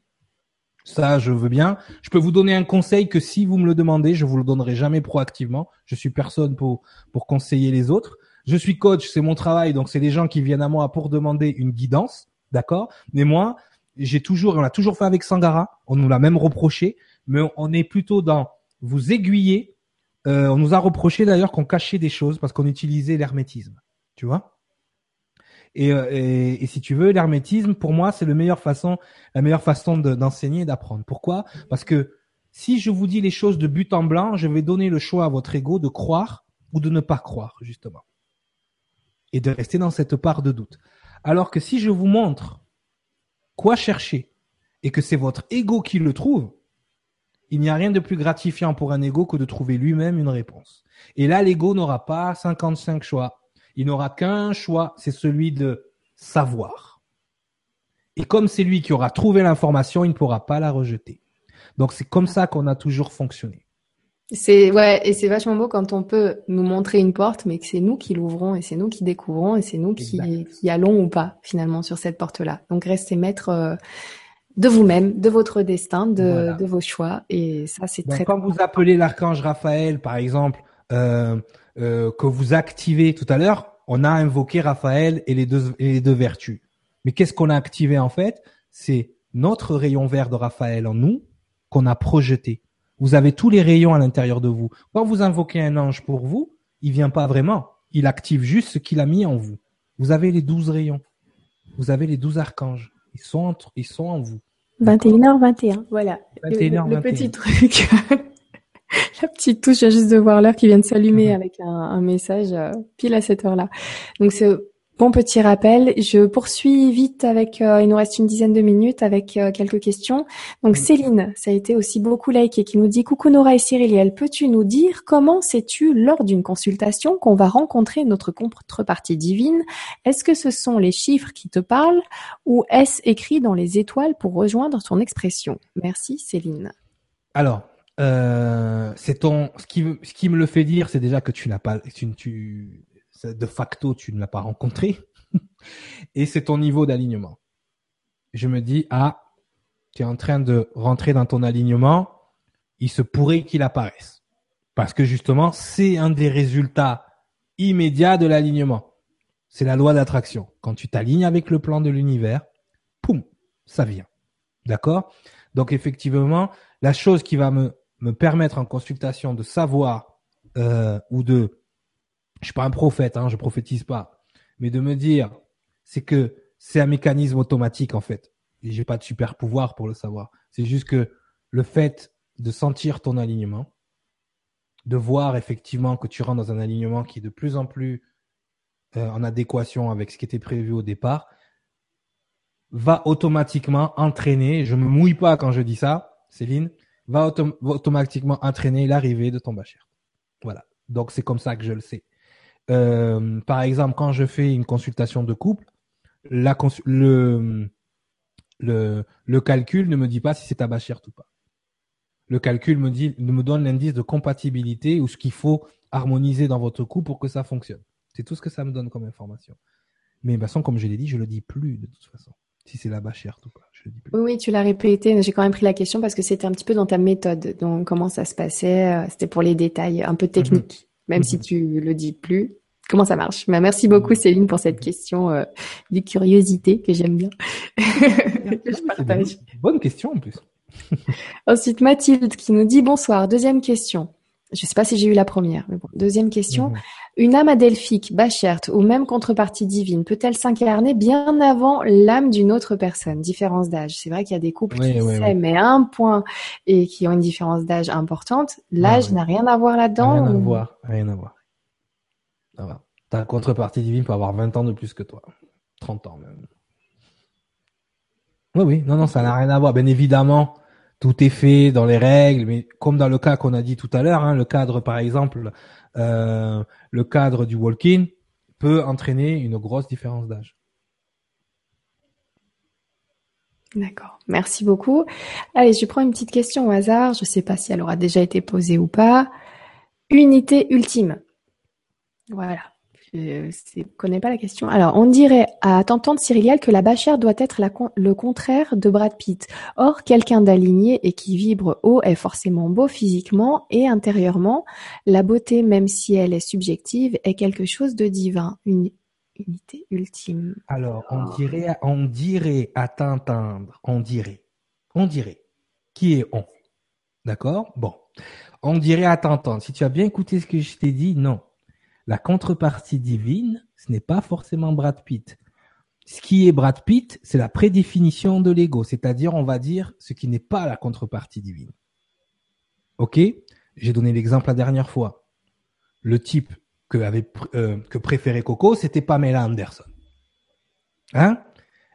ça 0.84 1.18
je 1.18 1.32
veux 1.32 1.50
bien. 1.50 1.78
Je 2.04 2.12
peux 2.12 2.20
vous 2.20 2.32
donner 2.32 2.54
un 2.54 2.64
conseil 2.64 3.10
que 3.10 3.20
si 3.20 3.48
vous 3.48 3.58
me 3.58 3.66
le 3.66 3.74
demandez, 3.74 4.14
je 4.14 4.26
vous 4.26 4.38
le 4.38 4.44
donnerai 4.44 4.76
jamais 4.76 5.02
proactivement. 5.02 5.68
Je 5.86 5.96
suis 5.96 6.12
personne 6.12 6.56
pour 6.56 6.84
pour 7.12 7.26
conseiller 7.26 7.72
les 7.72 7.90
autres. 7.90 8.18
Je 8.46 8.56
suis 8.56 8.78
coach, 8.78 9.10
c'est 9.10 9.22
mon 9.22 9.36
travail, 9.36 9.74
donc 9.74 9.90
c'est 9.90 10.00
des 10.00 10.12
gens 10.12 10.28
qui 10.28 10.42
viennent 10.42 10.62
à 10.62 10.70
moi 10.70 10.92
pour 10.92 11.10
demander 11.10 11.50
une 11.50 11.72
guidance, 11.72 12.30
d'accord? 12.54 12.88
Mais 13.12 13.26
moi, 13.26 13.58
j'ai 13.98 14.22
toujours, 14.22 14.56
on 14.56 14.62
l'a 14.62 14.70
toujours 14.70 14.98
fait 14.98 15.06
avec 15.06 15.24
Sangara, 15.24 15.82
on 15.86 15.96
nous 15.96 16.08
l'a 16.08 16.20
même 16.20 16.38
reproché, 16.38 16.96
mais 17.26 17.42
on 17.58 17.74
est 17.74 17.84
plutôt 17.84 18.22
dans 18.22 18.50
vous 18.82 19.12
aiguiller. 19.12 19.76
Euh, 20.26 20.48
on 20.50 20.58
nous 20.58 20.74
a 20.74 20.80
reproché 20.80 21.26
d'ailleurs 21.26 21.52
qu'on 21.52 21.66
cachait 21.66 22.00
des 22.00 22.10
choses 22.10 22.38
parce 22.40 22.54
qu'on 22.54 22.66
utilisait 22.66 23.18
l'hermétisme. 23.18 23.80
Tu 24.16 24.26
vois 24.26 24.58
euh, 25.78 26.08
et, 26.10 26.64
et, 26.64 26.68
si 26.68 26.82
tu 26.82 26.96
veux, 26.96 27.12
l'hermétisme, 27.12 27.76
pour 27.76 27.94
moi, 27.94 28.12
c'est 28.12 28.26
la 28.26 28.34
meilleure 28.34 28.60
façon, 28.60 28.98
la 29.36 29.42
meilleure 29.42 29.62
façon 29.62 29.98
d'enseigner 29.98 30.62
et 30.62 30.66
d'apprendre. 30.66 31.04
Pourquoi? 31.06 31.46
Parce 31.70 31.84
que 31.84 32.16
si 32.52 32.80
je 32.80 32.90
vous 32.90 33.06
dis 33.06 33.22
les 33.22 33.30
choses 33.30 33.58
de 33.58 33.68
but 33.68 33.94
en 33.94 34.04
blanc, 34.04 34.36
je 34.36 34.48
vais 34.48 34.62
donner 34.62 34.90
le 34.90 35.00
choix 35.00 35.26
à 35.26 35.30
votre 35.30 35.54
ego 35.56 35.80
de 35.80 35.88
croire 35.88 36.46
ou 36.74 36.80
de 36.80 36.90
ne 36.90 37.00
pas 37.00 37.20
croire, 37.20 37.56
justement. 37.62 38.06
Et 39.34 39.40
de 39.40 39.52
rester 39.52 39.78
dans 39.78 39.92
cette 39.92 40.16
part 40.16 40.42
de 40.42 40.52
doute. 40.52 40.80
Alors 41.24 41.52
que 41.52 41.60
si 41.60 41.80
je 41.80 41.90
vous 41.90 42.08
montre 42.08 42.62
quoi 43.56 43.76
chercher 43.76 44.32
et 44.84 44.92
que 44.92 45.02
c'est 45.02 45.16
votre 45.16 45.46
ego 45.52 45.82
qui 45.82 46.00
le 46.00 46.14
trouve, 46.14 46.52
il 47.50 47.60
n'y 47.60 47.70
a 47.70 47.76
rien 47.76 47.92
de 47.92 48.00
plus 48.00 48.18
gratifiant 48.18 48.74
pour 48.74 48.92
un 48.92 49.02
ego 49.02 49.26
que 49.26 49.38
de 49.38 49.46
trouver 49.46 49.78
lui-même 49.78 50.20
une 50.20 50.28
réponse. 50.28 50.84
Et 51.16 51.28
là, 51.28 51.42
l'ego 51.42 51.74
n'aura 51.74 52.06
pas 52.06 52.36
55 52.36 53.04
choix. 53.04 53.40
Il 53.76 53.88
n'aura 53.88 54.10
qu'un 54.10 54.54
choix, 54.54 54.94
c'est 54.98 55.12
celui 55.12 55.52
de 55.52 55.92
savoir. 56.16 57.02
Et 58.16 58.24
comme 58.24 58.48
c'est 58.48 58.64
lui 58.64 58.82
qui 58.82 58.94
aura 58.94 59.12
trouvé 59.12 59.44
l'information, 59.44 60.04
il 60.04 60.10
ne 60.10 60.14
pourra 60.14 60.46
pas 60.46 60.60
la 60.60 60.72
rejeter. 60.72 61.22
Donc 61.78 61.94
c'est 61.94 62.06
comme 62.10 62.28
ça 62.28 62.48
qu'on 62.48 62.66
a 62.68 62.76
toujours 62.76 63.12
fonctionné. 63.12 63.68
C'est 64.32 64.72
ouais, 64.72 65.00
et 65.08 65.14
c'est 65.14 65.30
vachement 65.30 65.56
beau 65.56 65.70
quand 65.70 65.94
on 65.94 66.04
peut 66.04 66.42
nous 66.50 66.64
montrer 66.64 67.00
une 67.00 67.14
porte, 67.14 67.46
mais 67.46 67.60
que 67.60 67.66
c'est 67.66 67.80
nous 67.80 67.96
qui 67.96 68.14
l'ouvrons 68.14 68.56
et 68.56 68.62
c'est 68.62 68.76
nous 68.76 68.90
qui 68.90 69.06
découvrons 69.06 69.56
et 69.56 69.62
c'est 69.62 69.78
nous 69.78 69.94
qui, 69.94 70.20
qui, 70.60 70.70
allons 70.70 71.02
ou 71.02 71.08
pas 71.08 71.38
finalement 71.44 71.82
sur 71.82 71.98
cette 71.98 72.18
porte-là. 72.18 72.60
Donc 72.70 72.84
restez 72.84 73.16
maître 73.16 73.50
euh, 73.50 73.76
de 74.58 74.68
vous-même, 74.68 75.20
de 75.20 75.30
votre 75.30 75.62
destin, 75.62 76.08
de, 76.08 76.58
de, 76.58 76.66
vos 76.66 76.82
choix. 76.82 77.24
Et 77.30 77.68
ça, 77.68 77.88
c'est 77.88 78.08
très. 78.08 78.26
Quand 78.26 78.40
vous 78.40 78.56
appelez 78.60 78.98
l'archange 78.98 79.42
Raphaël, 79.42 80.00
par 80.00 80.16
exemple, 80.16 80.62
euh, 80.92 81.40
euh, 81.80 82.12
que 82.18 82.26
vous 82.26 82.54
activez 82.54 83.14
tout 83.14 83.26
à 83.30 83.38
l'heure, 83.38 83.72
on 83.88 84.04
a 84.04 84.10
invoqué 84.10 84.60
Raphaël 84.62 85.24
et 85.28 85.36
les 85.36 85.46
deux, 85.46 85.74
et 85.78 85.94
les 85.94 86.02
deux 86.02 86.14
vertus. 86.14 86.60
Mais 87.06 87.12
qu'est-ce 87.12 87.34
qu'on 87.34 87.50
a 87.50 87.56
activé 87.56 88.00
en 88.00 88.10
fait? 88.10 88.42
C'est 88.72 89.12
notre 89.34 89.76
rayon 89.76 90.08
vert 90.08 90.30
de 90.30 90.36
Raphaël 90.36 90.88
en 90.88 90.96
nous 90.96 91.24
qu'on 91.70 91.86
a 91.86 91.96
projeté. 91.96 92.62
Vous 93.00 93.14
avez 93.14 93.32
tous 93.32 93.52
les 93.52 93.62
rayons 93.62 93.94
à 93.94 94.00
l'intérieur 94.00 94.42
de 94.42 94.48
vous. 94.48 94.70
Quand 94.94 95.06
vous 95.06 95.22
invoquez 95.22 95.62
un 95.62 95.78
ange 95.78 96.04
pour 96.04 96.26
vous, 96.26 96.58
il 96.82 96.92
vient 96.92 97.12
pas 97.12 97.28
vraiment. 97.28 97.70
Il 97.92 98.08
active 98.08 98.42
juste 98.42 98.70
ce 98.70 98.80
qu'il 98.80 99.00
a 99.00 99.06
mis 99.06 99.26
en 99.26 99.36
vous. 99.36 99.58
Vous 100.00 100.12
avez 100.12 100.32
les 100.32 100.42
douze 100.42 100.70
rayons. 100.70 101.02
Vous 101.78 101.92
avez 101.92 102.08
les 102.08 102.18
douze 102.18 102.40
archanges. 102.40 102.92
Ils 103.14 103.22
sont 103.22 103.40
entre, 103.40 103.72
ils 103.76 103.86
sont 103.86 104.06
en 104.06 104.22
vous. 104.22 104.40
21h21, 104.82 105.86
voilà. 105.90 106.20
21h21. 106.44 106.90
Le, 106.90 107.02
petit 107.02 107.32
truc. 107.32 107.90
La 109.22 109.28
petite 109.28 109.62
touche, 109.62 109.80
j'ai 109.80 109.92
juste 109.92 110.10
de 110.10 110.18
voir 110.18 110.42
l'heure 110.42 110.56
qui 110.56 110.68
vient 110.68 110.80
de 110.80 110.86
s'allumer 110.86 111.34
avec 111.34 111.60
un, 111.60 111.68
un 111.68 112.02
message 112.02 112.54
euh, 112.54 112.72
pile 112.96 113.14
à 113.16 113.22
cette 113.22 113.44
heure-là. 113.44 113.70
Donc 114.20 114.32
c'est 114.32 114.56
Bon 115.00 115.12
petit 115.12 115.40
rappel, 115.42 115.94
je 115.98 116.26
poursuis 116.26 116.92
vite 116.92 117.24
avec, 117.24 117.62
euh, 117.62 117.84
il 117.84 117.88
nous 117.88 117.96
reste 117.96 118.18
une 118.18 118.26
dizaine 118.26 118.52
de 118.52 118.62
minutes 118.62 119.04
avec 119.04 119.38
euh, 119.38 119.52
quelques 119.52 119.80
questions. 119.80 120.26
Donc 120.64 120.76
Céline, 120.76 121.34
ça 121.36 121.52
a 121.52 121.54
été 121.54 121.76
aussi 121.76 122.00
beaucoup 122.00 122.32
liké, 122.32 122.64
qui 122.64 122.80
nous 122.80 122.88
dit 122.88 123.04
Coucou 123.04 123.30
Nora 123.30 123.54
et 123.54 123.60
Cyriliel, 123.60 124.16
peux-tu 124.16 124.48
nous 124.48 124.64
dire 124.64 125.04
comment 125.06 125.40
sais-tu 125.40 125.94
lors 125.94 126.24
d'une 126.24 126.42
consultation 126.42 127.20
qu'on 127.20 127.36
va 127.36 127.48
rencontrer 127.48 128.06
notre 128.06 128.32
contrepartie 128.32 129.18
divine? 129.18 129.62
Est-ce 130.04 130.24
que 130.24 130.34
ce 130.34 130.50
sont 130.50 130.80
les 130.80 130.92
chiffres 130.92 131.32
qui 131.32 131.48
te 131.48 131.60
parlent 131.60 132.02
ou 132.48 132.64
est-ce 132.72 133.00
écrit 133.04 133.40
dans 133.40 133.54
les 133.54 133.78
étoiles 133.78 134.16
pour 134.20 134.34
rejoindre 134.34 134.82
ton 134.82 135.00
expression? 135.00 135.60
Merci 135.76 136.18
Céline. 136.18 136.72
Alors, 137.36 137.62
euh, 138.00 138.94
c'est 138.96 139.20
ton, 139.20 139.50
ce 139.58 139.66
qui, 139.66 139.84
ce 140.02 140.14
qui 140.14 140.30
me 140.30 140.38
le 140.38 140.46
fait 140.46 140.64
dire, 140.64 140.90
c'est 140.90 141.00
déjà 141.00 141.20
que 141.22 141.32
tu 141.32 141.50
n'as 141.50 141.60
pas, 141.60 141.80
tu, 141.80 142.08
tu 142.16 142.86
de 143.34 143.46
facto, 143.46 143.94
tu 143.96 144.14
ne 144.14 144.20
l'as 144.20 144.28
pas 144.28 144.42
rencontré. 144.42 145.00
et 146.16 146.26
c'est 146.26 146.46
ton 146.46 146.58
niveau 146.58 146.86
d'alignement. 146.86 147.40
Je 148.34 148.48
me 148.48 148.62
dis, 148.62 148.88
ah, 148.90 149.24
tu 149.94 150.04
es 150.04 150.06
en 150.06 150.16
train 150.16 150.40
de 150.40 150.70
rentrer 150.76 151.14
dans 151.14 151.26
ton 151.26 151.44
alignement, 151.44 152.10
il 152.80 152.90
se 152.90 153.02
pourrait 153.02 153.44
qu'il 153.44 153.64
apparaisse. 153.64 154.24
Parce 154.76 154.94
que 154.94 155.06
justement, 155.06 155.52
c'est 155.52 155.98
un 155.98 156.12
des 156.12 156.30
résultats 156.30 157.06
immédiats 157.58 158.18
de 158.18 158.28
l'alignement. 158.28 158.94
C'est 159.50 159.66
la 159.66 159.76
loi 159.76 159.94
d'attraction. 159.94 160.48
Quand 160.62 160.76
tu 160.76 160.88
t'alignes 160.88 161.26
avec 161.26 161.50
le 161.50 161.60
plan 161.60 161.82
de 161.82 161.90
l'univers, 161.90 162.42
poum, 163.02 163.24
ça 163.66 163.86
vient. 163.86 164.06
D'accord? 164.66 165.12
Donc 165.56 165.72
effectivement, 165.72 166.52
la 166.82 166.94
chose 166.94 167.24
qui 167.24 167.38
va 167.38 167.50
me, 167.50 167.76
me 168.00 168.12
permettre 168.12 168.60
en 168.60 168.66
consultation 168.66 169.34
de 169.34 169.42
savoir 169.42 170.20
euh, 170.58 171.00
ou 171.10 171.24
de 171.24 171.60
je 172.42 172.48
suis 172.48 172.54
pas 172.54 172.64
un 172.64 172.72
prophète, 172.72 173.18
hein, 173.18 173.30
je 173.30 173.36
prophétise 173.36 173.84
pas, 173.84 174.24
mais 174.60 174.70
de 174.70 174.80
me 174.80 174.96
dire, 174.96 175.32
c'est 175.84 176.02
que 176.02 176.36
c'est 176.58 176.80
un 176.80 176.86
mécanisme 176.86 177.38
automatique 177.38 177.94
en 177.94 178.02
fait. 178.02 178.34
Et 178.64 178.72
j'ai 178.72 178.84
pas 178.84 178.98
de 178.98 179.04
super 179.04 179.36
pouvoir 179.36 179.76
pour 179.76 179.88
le 179.88 179.94
savoir. 179.94 180.32
C'est 180.52 180.66
juste 180.66 180.86
que 180.86 181.12
le 181.52 181.64
fait 181.64 182.14
de 182.40 182.52
sentir 182.52 183.02
ton 183.02 183.18
alignement, 183.18 183.74
de 184.86 184.98
voir 184.98 185.36
effectivement 185.36 185.98
que 185.98 186.08
tu 186.08 186.24
rentres 186.24 186.38
dans 186.38 186.52
un 186.52 186.60
alignement 186.60 187.04
qui 187.04 187.20
est 187.20 187.22
de 187.22 187.30
plus 187.30 187.56
en 187.56 187.66
plus 187.66 188.04
euh, 188.96 189.10
en 189.10 189.24
adéquation 189.24 189.92
avec 189.92 190.12
ce 190.12 190.18
qui 190.18 190.26
était 190.26 190.40
prévu 190.40 190.72
au 190.72 190.82
départ, 190.82 191.28
va 192.72 193.02
automatiquement 193.06 193.94
entraîner, 193.98 194.66
je 194.66 194.76
me 194.76 194.86
mouille 194.86 195.14
pas 195.14 195.38
quand 195.38 195.52
je 195.52 195.62
dis 195.62 195.76
ça, 195.76 196.18
Céline, 196.30 196.72
va, 197.08 197.34
automatiquement 197.62 198.40
entraîner 198.42 198.88
l'arrivée 198.88 199.32
de 199.32 199.40
ton 199.40 199.54
bachir. 199.54 199.88
Voilà. 200.44 200.66
Donc 200.90 201.12
c'est 201.12 201.22
comme 201.22 201.40
ça 201.40 201.56
que 201.56 201.64
je 201.64 201.74
le 201.74 201.82
sais. 201.82 202.04
Euh, 202.70 203.40
par 203.42 203.62
exemple, 203.62 203.96
quand 203.96 204.12
je 204.12 204.26
fais 204.26 204.54
une 204.54 204.66
consultation 204.66 205.24
de 205.24 205.34
couple, 205.34 205.66
la 206.30 206.58
le, 206.86 207.70
le, 208.60 209.04
le 209.26 209.42
calcul 209.42 209.88
ne 209.88 209.96
me 209.96 210.08
dit 210.08 210.20
pas 210.20 210.34
si 210.34 210.48
c'est 210.48 210.56
ta 210.56 210.66
ou 210.66 211.12
pas. 211.12 211.26
Le 212.30 212.40
calcul 212.40 212.78
me 212.78 212.90
dit, 212.90 213.16
me 213.18 213.42
donne 213.42 213.64
l'indice 213.64 213.94
de 213.94 214.02
compatibilité 214.02 215.00
ou 215.00 215.08
ce 215.08 215.16
qu'il 215.16 215.32
faut 215.32 215.66
harmoniser 215.92 216.50
dans 216.50 216.60
votre 216.60 216.84
couple 216.84 217.06
pour 217.06 217.20
que 217.20 217.30
ça 217.30 217.44
fonctionne. 217.46 217.82
C'est 218.14 218.24
tout 218.24 218.36
ce 218.36 218.42
que 218.42 218.50
ça 218.50 218.66
me 218.66 218.72
donne 218.72 218.90
comme 218.90 219.06
information. 219.06 219.56
Mais 220.24 220.34
de 220.34 220.38
toute 220.38 220.50
façon, 220.50 220.62
comme 220.62 220.78
je 220.78 220.88
l'ai 220.88 220.98
dit, 220.98 221.08
je 221.08 221.18
le 221.18 221.26
dis 221.26 221.40
plus 221.40 221.78
de 221.78 221.86
toute 221.86 222.06
façon. 222.12 222.32
Si 222.66 222.78
c'est 222.78 222.90
la 222.90 223.00
bachère 223.00 223.40
ou 223.46 223.50
pas, 223.50 223.70
je 223.72 223.84
le 223.86 223.92
dis 223.92 224.02
plus. 224.02 224.20
Oui, 224.20 224.38
tu 224.38 224.52
l'as 224.52 224.62
répété. 224.62 225.22
J'ai 225.22 225.32
quand 225.32 225.44
même 225.44 225.54
pris 225.54 225.64
la 225.64 225.74
question 225.74 226.02
parce 226.02 226.16
que 226.16 226.22
c'était 226.22 226.46
un 226.46 226.52
petit 226.52 226.66
peu 226.66 226.74
dans 226.74 226.86
ta 226.86 226.98
méthode. 226.98 227.56
Donc, 227.62 227.88
comment 227.88 228.10
ça 228.10 228.26
se 228.26 228.36
passait 228.36 228.94
euh, 228.94 229.06
C'était 229.10 229.28
pour 229.28 229.42
les 229.42 229.56
détails 229.56 230.04
un 230.04 230.16
peu 230.16 230.28
techniques 230.28 230.87
même 231.08 231.24
si 231.24 231.38
mhm. 231.38 231.42
tu 231.42 231.80
le 231.80 231.94
dis 231.94 232.14
plus. 232.14 232.56
Comment 232.90 233.06
ça 233.06 233.16
marche? 233.16 233.46
Bah, 233.48 233.60
Merci 233.60 233.88
beaucoup 233.88 234.16
Céline 234.16 234.48
pour 234.48 234.60
cette 234.60 234.80
question 234.80 235.30
euh, 235.30 235.44
de 235.92 236.00
curiosité 236.00 236.82
que 236.82 236.94
j'aime 236.94 237.18
bien. 237.18 237.30
je 237.78 238.86
partage. 238.86 239.38
Bonne 239.62 239.80
question 239.80 240.14
en 240.14 240.20
plus. 240.20 240.36
Ensuite 241.48 241.82
Mathilde 241.82 242.36
qui 242.36 242.52
nous 242.52 242.66
dit 242.66 242.82
bonsoir. 242.82 243.28
Deuxième 243.28 243.62
question. 243.62 244.10
Je 244.54 244.66
ne 244.66 244.68
sais 244.68 244.76
pas 244.76 244.86
si 244.86 244.98
j'ai 244.98 245.08
eu 245.08 245.14
la 245.14 245.26
première, 245.26 245.66
mais 245.68 245.76
bon. 245.76 245.90
Deuxième 245.94 246.30
question. 246.30 246.70
Mhm. 246.70 246.78
Une 247.18 247.36
âme 247.36 247.50
adelphique, 247.50 248.16
bachert 248.16 248.62
ou 248.72 248.82
même 248.82 249.06
contrepartie 249.06 249.66
divine 249.66 250.04
peut-elle 250.04 250.38
s'incarner 250.38 250.94
bien 250.94 251.42
avant 251.42 251.82
l'âme 251.84 252.30
d'une 252.30 252.52
autre 252.52 252.76
personne? 252.76 253.22
Différence 253.22 253.70
d'âge. 253.70 253.98
C'est 253.98 254.10
vrai 254.10 254.24
qu'il 254.24 254.36
y 254.36 254.38
a 254.38 254.40
des 254.40 254.54
couples 254.54 254.78
qui 254.78 254.94
s'aiment 254.94 255.40
mais 255.40 255.58
un 255.58 255.84
point 255.84 256.24
et 256.66 256.88
qui 256.88 257.08
ont 257.08 257.12
une 257.12 257.20
différence 257.20 257.66
d'âge 257.66 257.90
importante. 257.90 258.60
L'âge 258.72 259.12
n'a 259.12 259.24
rien 259.24 259.48
à 259.48 259.58
voir 259.58 259.76
là-dedans. 259.76 260.12
Rien 260.14 260.26
à 260.26 260.34
voir. 260.34 260.78
Rien 260.84 261.08
à 261.10 261.16
voir. 261.16 261.36
Ta 263.10 263.24
contrepartie 263.24 263.82
divine 263.82 264.04
peut 264.04 264.14
avoir 264.14 264.34
20 264.34 264.56
ans 264.58 264.64
de 264.64 264.74
plus 264.74 264.94
que 264.94 265.04
toi. 265.04 265.22
30 265.82 266.08
ans 266.08 266.18
même. 266.18 266.46
Oui, 268.56 268.64
oui. 268.64 268.84
Non, 268.86 268.96
non, 268.96 269.08
ça 269.08 269.22
n'a 269.22 269.36
rien 269.36 269.50
à 269.50 269.60
voir. 269.60 269.74
Bien 269.74 269.86
évidemment, 269.86 270.56
tout 271.00 271.24
est 271.24 271.30
fait 271.30 271.72
dans 271.72 271.86
les 271.86 271.98
règles, 271.98 272.46
mais 272.46 272.68
comme 272.80 272.98
dans 272.98 273.10
le 273.10 273.18
cas 273.18 273.38
qu'on 273.38 273.54
a 273.54 273.62
dit 273.62 273.76
tout 273.76 273.90
à 273.94 274.02
l'heure, 274.02 274.24
hein, 274.24 274.36
le 274.36 274.46
cadre 274.46 274.80
par 274.80 274.98
exemple, 274.98 275.52
euh, 275.96 276.64
le 276.92 277.04
cadre 277.04 277.46
du 277.46 277.56
walk-in 277.56 278.06
peut 278.60 278.84
entraîner 278.84 279.38
une 279.40 279.58
grosse 279.58 279.88
différence 279.88 280.28
d'âge. 280.28 280.56
D'accord, 283.76 284.18
merci 284.28 284.64
beaucoup. 284.64 285.06
Allez, 285.54 285.74
je 285.74 285.86
prends 285.86 286.02
une 286.02 286.12
petite 286.12 286.32
question 286.32 286.68
au 286.68 286.72
hasard. 286.72 287.14
Je 287.14 287.22
ne 287.24 287.26
sais 287.26 287.42
pas 287.42 287.58
si 287.58 287.74
elle 287.74 287.82
aura 287.82 287.96
déjà 287.96 288.22
été 288.22 288.42
posée 288.42 288.78
ou 288.78 288.88
pas. 288.88 289.30
Unité 290.10 290.74
ultime. 290.74 291.20
Voilà. 292.30 292.62
Je 293.14 293.80
ne 293.80 293.84
connais 293.96 294.20
pas 294.20 294.30
la 294.30 294.38
question. 294.38 294.68
Alors, 294.68 294.98
on 294.98 295.06
dirait 295.06 295.48
à 295.62 295.84
t'entendre 295.84 296.20
Cyriliel 296.20 296.60
que 296.60 296.72
la 296.72 296.82
bachère 296.82 297.18
doit 297.18 297.34
être 297.38 297.62
le 297.96 298.14
contraire 298.14 298.76
de 298.76 298.90
Brad 298.90 299.16
Pitt. 299.18 299.48
Or, 299.78 300.04
quelqu'un 300.04 300.42
d'aligné 300.42 301.00
et 301.08 301.14
qui 301.14 301.38
vibre 301.38 301.80
haut 301.84 302.02
est 302.04 302.16
forcément 302.16 302.70
beau 302.70 302.88
physiquement 302.88 303.66
et 303.70 303.88
intérieurement. 303.88 304.66
La 305.06 305.24
beauté, 305.24 305.64
même 305.64 305.88
si 305.88 306.16
elle 306.16 306.34
est 306.34 306.46
subjective, 306.46 307.18
est 307.24 307.36
quelque 307.36 307.66
chose 307.66 307.96
de 307.96 308.08
divin, 308.08 308.58
une 308.66 308.90
unité 309.38 309.86
ultime. 309.90 310.56
Alors, 310.68 311.04
on 311.10 311.30
dirait, 311.38 311.78
on 311.82 312.06
dirait 312.06 312.72
à 312.76 312.88
t'entendre, 312.88 313.80
on 313.84 314.02
dirait, 314.02 314.42
on 314.96 315.06
dirait. 315.06 315.42
Qui 315.94 316.20
est 316.20 316.26
on? 316.32 316.44
D'accord? 317.26 317.72
Bon. 317.76 317.94
On 318.62 318.78
dirait 318.78 319.06
à 319.06 319.18
t'entendre. 319.18 319.62
Si 319.62 319.74
tu 319.74 319.84
as 319.84 319.90
bien 319.90 320.06
écouté 320.06 320.40
ce 320.40 320.48
que 320.48 320.60
je 320.60 320.78
t'ai 320.78 320.92
dit, 320.92 321.16
non 321.16 321.40
la 322.08 322.18
contrepartie 322.18 323.00
divine, 323.00 323.66
ce 323.76 323.92
n'est 323.92 324.00
pas 324.00 324.22
forcément 324.22 324.72
Brad 324.72 325.04
Pitt. 325.04 325.38
Ce 326.06 326.22
qui 326.22 326.48
est 326.48 326.54
Brad 326.54 326.84
Pitt, 326.86 327.20
c'est 327.22 327.38
la 327.38 327.50
prédéfinition 327.50 328.40
de 328.40 328.50
l'ego, 328.50 328.86
c'est-à-dire, 328.86 329.34
on 329.36 329.44
va 329.44 329.60
dire, 329.60 329.92
ce 330.00 330.14
qui 330.14 330.30
n'est 330.30 330.40
pas 330.40 330.66
la 330.66 330.78
contrepartie 330.78 331.42
divine. 331.42 331.72
Ok? 332.98 333.20
J'ai 333.76 333.94
donné 333.94 334.14
l'exemple 334.14 334.48
la 334.48 334.54
dernière 334.54 334.90
fois. 334.90 335.26
Le 336.02 336.18
type 336.20 336.54
que, 336.88 336.98
euh, 337.56 337.78
préférait 338.02 338.42
Coco, 338.42 338.74
c'était 338.74 339.02
Pamela 339.02 339.44
Anderson. 339.44 339.84
Hein? 341.14 341.44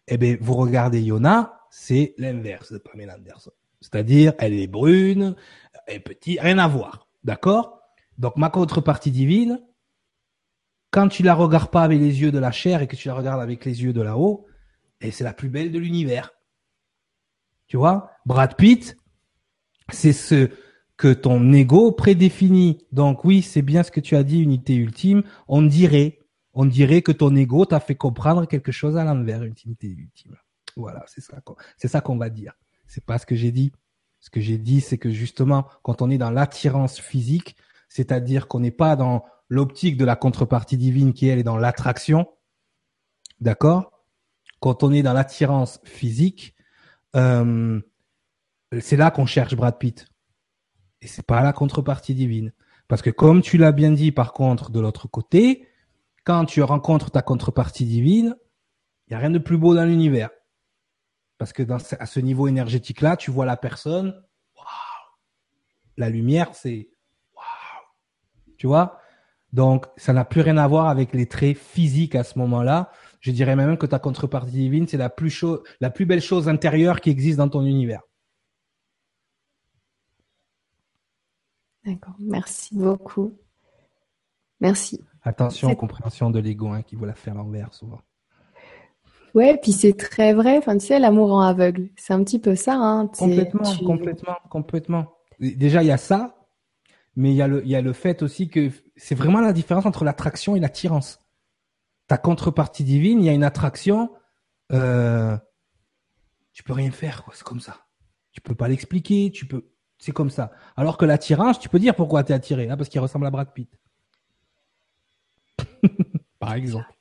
Eh 0.06 0.18
bien, 0.18 0.36
vous 0.40 0.54
regardez 0.54 1.00
Yona, 1.00 1.58
c'est 1.70 2.14
l'inverse 2.18 2.70
de 2.70 2.78
Pamela 2.78 3.16
Anderson. 3.16 3.52
C'est-à-dire, 3.80 4.34
elle 4.38 4.52
est 4.52 4.66
brune, 4.66 5.36
elle 5.86 5.96
est 5.96 6.00
petite, 6.00 6.38
rien 6.38 6.58
à 6.58 6.68
voir. 6.68 7.08
D'accord? 7.24 7.80
Donc, 8.18 8.36
ma 8.36 8.50
contrepartie 8.50 9.10
divine, 9.10 9.60
quand 10.92 11.08
tu 11.08 11.22
la 11.24 11.34
regardes 11.34 11.70
pas 11.70 11.82
avec 11.82 11.98
les 11.98 12.20
yeux 12.20 12.30
de 12.30 12.38
la 12.38 12.52
chair 12.52 12.82
et 12.82 12.86
que 12.86 12.94
tu 12.94 13.08
la 13.08 13.14
regardes 13.14 13.40
avec 13.40 13.64
les 13.64 13.82
yeux 13.82 13.94
de 13.94 14.02
là-haut, 14.02 14.46
et 15.00 15.10
c'est 15.10 15.24
la 15.24 15.32
plus 15.32 15.48
belle 15.48 15.72
de 15.72 15.78
l'univers. 15.78 16.30
Tu 17.66 17.78
vois, 17.78 18.10
Brad 18.26 18.54
Pitt, 18.56 18.96
c'est 19.90 20.12
ce 20.12 20.50
que 20.98 21.12
ton 21.12 21.50
ego 21.54 21.92
prédéfinit. 21.92 22.86
Donc 22.92 23.24
oui, 23.24 23.40
c'est 23.40 23.62
bien 23.62 23.82
ce 23.82 23.90
que 23.90 24.00
tu 24.00 24.16
as 24.16 24.22
dit, 24.22 24.40
unité 24.40 24.74
ultime. 24.74 25.22
On 25.48 25.62
dirait, 25.62 26.18
on 26.52 26.66
dirait 26.66 27.00
que 27.00 27.10
ton 27.10 27.34
ego 27.34 27.64
t'a 27.64 27.80
fait 27.80 27.94
comprendre 27.94 28.46
quelque 28.46 28.70
chose 28.70 28.98
à 28.98 29.04
l'envers, 29.04 29.42
unité 29.42 29.88
ultime. 29.88 30.36
Voilà, 30.76 31.02
c'est 31.06 31.22
ça, 31.22 31.38
c'est 31.78 31.88
ça 31.88 32.02
qu'on 32.02 32.18
va 32.18 32.28
dire. 32.28 32.52
C'est 32.86 33.04
pas 33.04 33.18
ce 33.18 33.24
que 33.24 33.34
j'ai 33.34 33.50
dit. 33.50 33.72
Ce 34.20 34.28
que 34.28 34.40
j'ai 34.40 34.58
dit, 34.58 34.82
c'est 34.82 34.98
que 34.98 35.10
justement, 35.10 35.66
quand 35.82 36.02
on 36.02 36.10
est 36.10 36.18
dans 36.18 36.30
l'attirance 36.30 37.00
physique, 37.00 37.56
c'est-à-dire 37.88 38.46
qu'on 38.46 38.60
n'est 38.60 38.70
pas 38.70 38.94
dans 38.94 39.24
l'optique 39.52 39.98
de 39.98 40.06
la 40.06 40.16
contrepartie 40.16 40.78
divine 40.78 41.12
qui 41.12 41.28
elle 41.28 41.38
est 41.38 41.42
dans 41.42 41.58
l'attraction, 41.58 42.26
d'accord? 43.38 44.02
Quand 44.60 44.82
on 44.82 44.90
est 44.92 45.02
dans 45.02 45.12
l'attirance 45.12 45.78
physique, 45.84 46.56
euh, 47.16 47.78
c'est 48.80 48.96
là 48.96 49.10
qu'on 49.10 49.26
cherche 49.26 49.54
Brad 49.54 49.76
Pitt. 49.76 50.06
Et 51.02 51.06
c'est 51.06 51.26
pas 51.26 51.42
la 51.42 51.52
contrepartie 51.52 52.14
divine. 52.14 52.54
Parce 52.88 53.02
que 53.02 53.10
comme 53.10 53.42
tu 53.42 53.58
l'as 53.58 53.72
bien 53.72 53.90
dit, 53.90 54.10
par 54.10 54.32
contre, 54.32 54.70
de 54.70 54.80
l'autre 54.80 55.06
côté, 55.06 55.68
quand 56.24 56.46
tu 56.46 56.62
rencontres 56.62 57.10
ta 57.10 57.20
contrepartie 57.20 57.84
divine, 57.84 58.34
il 59.06 59.12
y 59.12 59.16
a 59.16 59.18
rien 59.18 59.30
de 59.30 59.38
plus 59.38 59.58
beau 59.58 59.74
dans 59.74 59.84
l'univers. 59.84 60.30
Parce 61.36 61.52
que 61.52 61.62
à 62.00 62.06
ce 62.06 62.20
niveau 62.20 62.48
énergétique-là, 62.48 63.18
tu 63.18 63.30
vois 63.30 63.44
la 63.44 63.58
personne, 63.58 64.18
la 65.98 66.08
lumière, 66.08 66.54
c'est 66.54 66.88
waouh, 67.34 68.54
tu 68.56 68.66
vois? 68.66 69.01
Donc, 69.52 69.86
ça 69.96 70.12
n'a 70.12 70.24
plus 70.24 70.40
rien 70.40 70.56
à 70.56 70.66
voir 70.66 70.88
avec 70.88 71.12
les 71.12 71.26
traits 71.26 71.56
physiques 71.56 72.14
à 72.14 72.24
ce 72.24 72.38
moment-là. 72.38 72.90
Je 73.20 73.30
dirais 73.30 73.54
même 73.54 73.76
que 73.76 73.86
ta 73.86 73.98
contrepartie 73.98 74.52
divine, 74.52 74.88
c'est 74.88 74.96
la 74.96 75.10
plus 75.10 75.30
chose, 75.30 75.62
la 75.80 75.90
plus 75.90 76.06
belle 76.06 76.22
chose 76.22 76.48
intérieure 76.48 77.00
qui 77.00 77.10
existe 77.10 77.38
dans 77.38 77.48
ton 77.48 77.64
univers. 77.64 78.02
D'accord, 81.84 82.14
merci 82.18 82.74
beaucoup. 82.76 83.36
Merci. 84.60 85.00
Attention, 85.22 85.74
compréhension 85.74 86.30
de 86.30 86.38
l'ego 86.38 86.68
hein, 86.68 86.82
qui 86.82 86.96
veut 86.96 87.06
la 87.06 87.14
faire 87.14 87.34
l'envers 87.34 87.74
souvent. 87.74 88.00
Ouais, 89.34 89.58
puis 89.60 89.72
c'est 89.72 89.94
très 89.94 90.34
vrai. 90.34 90.58
Enfin, 90.58 90.76
tu 90.78 90.86
sais, 90.86 90.98
l'amour 90.98 91.32
en 91.32 91.40
aveugle, 91.40 91.90
c'est 91.96 92.12
un 92.12 92.22
petit 92.22 92.38
peu 92.38 92.54
ça. 92.54 92.74
Hein. 92.74 93.08
Complètement, 93.08 93.76
complètement, 93.84 94.36
complètement. 94.50 95.12
Déjà, 95.40 95.82
il 95.82 95.86
y 95.86 95.92
a 95.92 95.96
ça, 95.96 96.36
mais 97.16 97.30
il 97.30 97.36
y 97.36 97.42
a 97.42 97.48
le, 97.48 97.64
il 97.64 97.70
y 97.70 97.76
a 97.76 97.80
le 97.80 97.92
fait 97.92 98.22
aussi 98.22 98.48
que 98.48 98.70
c'est 98.96 99.14
vraiment 99.14 99.40
la 99.40 99.52
différence 99.52 99.86
entre 99.86 100.04
l'attraction 100.04 100.56
et 100.56 100.60
l'attirance. 100.60 101.18
Ta 102.08 102.18
contrepartie 102.18 102.84
divine, 102.84 103.20
il 103.20 103.26
y 103.26 103.28
a 103.28 103.32
une 103.32 103.44
attraction. 103.44 104.12
Euh, 104.72 105.36
tu 106.52 106.62
peux 106.62 106.72
rien 106.72 106.90
faire, 106.90 107.24
quoi. 107.24 107.32
C'est 107.36 107.44
comme 107.44 107.60
ça. 107.60 107.86
Tu 108.32 108.40
peux 108.40 108.54
pas 108.54 108.68
l'expliquer. 108.68 109.30
Tu 109.32 109.46
peux. 109.46 109.70
C'est 109.98 110.12
comme 110.12 110.30
ça. 110.30 110.50
Alors 110.76 110.98
que 110.98 111.04
l'attirance, 111.04 111.58
tu 111.58 111.68
peux 111.68 111.78
dire 111.78 111.94
pourquoi 111.94 112.24
tu 112.24 112.32
es 112.32 112.34
attiré. 112.34 112.68
Ah, 112.70 112.76
parce 112.76 112.88
qu'il 112.88 113.00
ressemble 113.00 113.26
à 113.26 113.30
Brad 113.30 113.52
Pitt. 113.52 113.70
Par 116.38 116.54
exemple. 116.54 116.92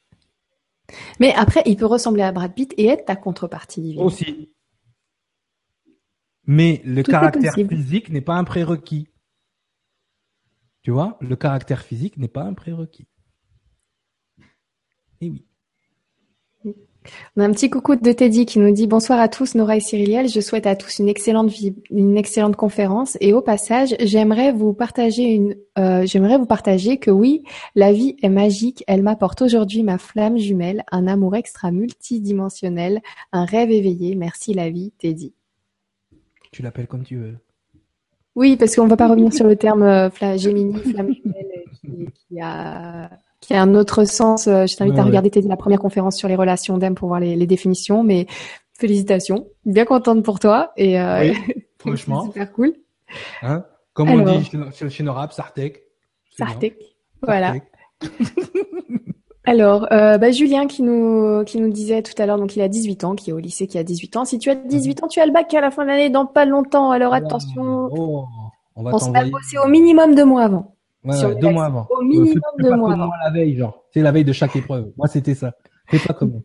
Mais 1.19 1.34
après, 1.34 1.63
il 1.65 1.77
peut 1.77 1.85
ressembler 1.85 2.22
à 2.22 2.31
Brad 2.31 2.53
Pitt 2.53 2.73
et 2.77 2.88
être 2.88 3.05
ta 3.05 3.15
contrepartie 3.15 3.81
divine. 3.81 4.01
Aussi. 4.01 4.53
Mais 6.45 6.81
le 6.84 7.03
caractère 7.03 7.53
physique 7.53 8.09
n'est 8.09 8.22
pas 8.22 8.35
un 8.35 8.43
prérequis. 8.43 9.10
Tu 10.82 10.91
vois, 10.91 11.18
le 11.22 11.36
caractère 11.36 11.82
physique 11.82 12.18
n'est 12.18 12.28
pas 12.28 12.44
un 12.44 12.53
prérequis. 12.53 13.08
Et 15.22 15.30
oui. 15.30 15.45
On 17.36 17.41
a 17.41 17.45
un 17.45 17.52
petit 17.52 17.70
coucou 17.70 17.95
de 17.95 18.12
Teddy 18.12 18.45
qui 18.45 18.60
nous 18.60 18.72
dit 18.72 18.86
bonsoir 18.86 19.20
à 19.20 19.28
tous 19.28 19.56
Nora 19.56 19.76
et 19.76 19.80
Cyriliel. 19.80 20.30
Je 20.30 20.40
souhaite 20.40 20.68
à 20.68 20.76
tous 20.76 20.99
une 20.99 21.10
excellente 21.10 21.49
vie, 21.49 21.76
une 21.90 22.16
excellente 22.16 22.56
conférence 22.56 23.18
et 23.22 23.34
au 23.34 23.41
passage 23.41 23.95
j'aimerais 23.99 24.52
vous 24.52 24.74
partager 24.74 25.24
une, 25.24 25.56
euh, 25.80 26.06
j'aimerais 26.06 26.38
vous 26.38 26.45
partager 26.45 26.98
que 26.98 27.10
oui 27.10 27.44
la 27.74 27.91
vie 27.91 28.16
est 28.22 28.30
magique. 28.30 28.84
Elle 28.88 29.02
m'apporte 29.02 29.41
aujourd'hui 29.41 29.82
ma 29.82 29.98
flamme 29.98 30.38
jumelle, 30.38 30.84
un 30.91 31.08
amour 31.08 31.36
extra 31.36 31.72
multidimensionnel, 31.72 33.02
un 33.32 33.45
rêve 33.45 33.72
éveillé. 33.72 34.16
Merci 34.16 34.53
la 34.53 34.70
vie, 34.70 34.91
Teddy. 34.99 35.34
Tu 36.52 36.62
l'appelles 36.62 36.88
comme 36.88 37.03
tu 37.03 37.18
veux. 37.18 37.38
Oui, 38.36 38.56
parce 38.56 38.76
qu'on 38.76 38.86
ne 38.86 38.90
va 38.90 38.98
pas 38.98 39.08
revenir 39.08 39.34
sur 39.34 39.45
le 39.45 39.56
terme 39.56 39.84
euh, 39.84 40.10
flamme 40.10 40.38
jumelle, 40.38 40.74
qui, 41.82 42.08
qui 42.28 42.40
a 42.41 43.10
qui 43.41 43.56
a 43.56 43.62
un 43.62 43.76
autre 43.76 44.06
sens. 44.06 44.48
Euh, 44.48 44.66
je 44.68 44.78
t'invite 44.78 44.98
à 44.98 45.03
regarder 45.03 45.30
la 45.41 45.58
première 45.58 45.80
conférence 45.80 46.16
sur 46.16 46.30
les 46.30 46.36
relations 46.36 46.78
d'âme 46.78 46.95
pour 46.95 47.10
voir 47.10 47.20
les, 47.20 47.48
définitions. 47.48 48.03
Mais 48.03 48.28
félicitations, 48.80 49.48
bien 49.66 49.86
contente 49.86 50.24
pour 50.24 50.40
toi 50.40 50.72
et 50.78 50.99
euh, 50.99 51.34
franchement, 51.80 52.26
super 52.26 52.52
cool. 52.53 52.74
Hein? 53.41 53.66
Comme 53.94 54.10
on 54.10 54.38
dit 54.38 54.49
chez, 54.74 54.90
chez 54.90 55.03
Norab, 55.03 55.32
Sartek. 55.32 55.84
Sartek, 56.38 56.78
voilà. 57.22 57.56
Alors, 59.43 59.88
euh, 59.91 60.18
bah, 60.18 60.31
Julien 60.31 60.68
qui 60.68 60.84
nous 60.84 61.43
qui 61.45 61.59
nous 61.59 61.72
disait 61.72 62.03
tout 62.03 62.13
à 62.22 62.26
l'heure, 62.26 62.38
donc 62.38 62.55
il 62.55 62.61
a 62.61 62.68
18 62.68 63.03
ans, 63.03 63.15
qui 63.15 63.31
est 63.31 63.34
au 63.34 63.39
lycée, 63.39 63.65
qui 63.65 63.77
a 63.77 63.84
18 63.84 64.18
ans. 64.18 64.26
Si 64.26 64.38
tu 64.38 64.49
as 64.49 64.55
18 64.55 65.03
ans, 65.03 65.07
tu 65.07 65.19
as 65.19 65.26
le 65.26 65.31
bac 65.31 65.51
à 65.53 65.61
la 65.61 65.72
fin 65.72 65.84
de 65.84 65.88
l'année 65.89 66.09
dans 66.09 66.27
pas 66.27 66.45
longtemps. 66.45 66.91
Alors 66.91 67.13
attention, 67.13 67.89
oh, 67.91 68.26
on 68.76 68.84
va 68.84 68.97
se 68.97 69.09
bosser 69.30 69.57
au 69.63 69.68
minimum 69.68 70.13
deux 70.13 70.26
mois 70.26 70.43
avant. 70.43 70.76
Ouais, 71.03 71.35
deux 71.35 71.49
mois 71.49 71.65
avant. 71.65 71.88
Au 71.89 72.03
minimum 72.03 72.39
deux 72.59 72.76
mois 72.76 72.93
avant. 72.93 73.09
la 73.23 73.31
veille, 73.31 73.57
genre. 73.57 73.84
C'est 73.91 74.01
la 74.01 74.11
veille 74.11 74.26
de 74.26 74.34
chaque 74.34 74.55
épreuve. 74.55 74.91
Moi, 74.97 75.07
c'était 75.07 75.34
ça. 75.34 75.53
C'est 75.89 76.05
pas 76.05 76.13
comme 76.13 76.41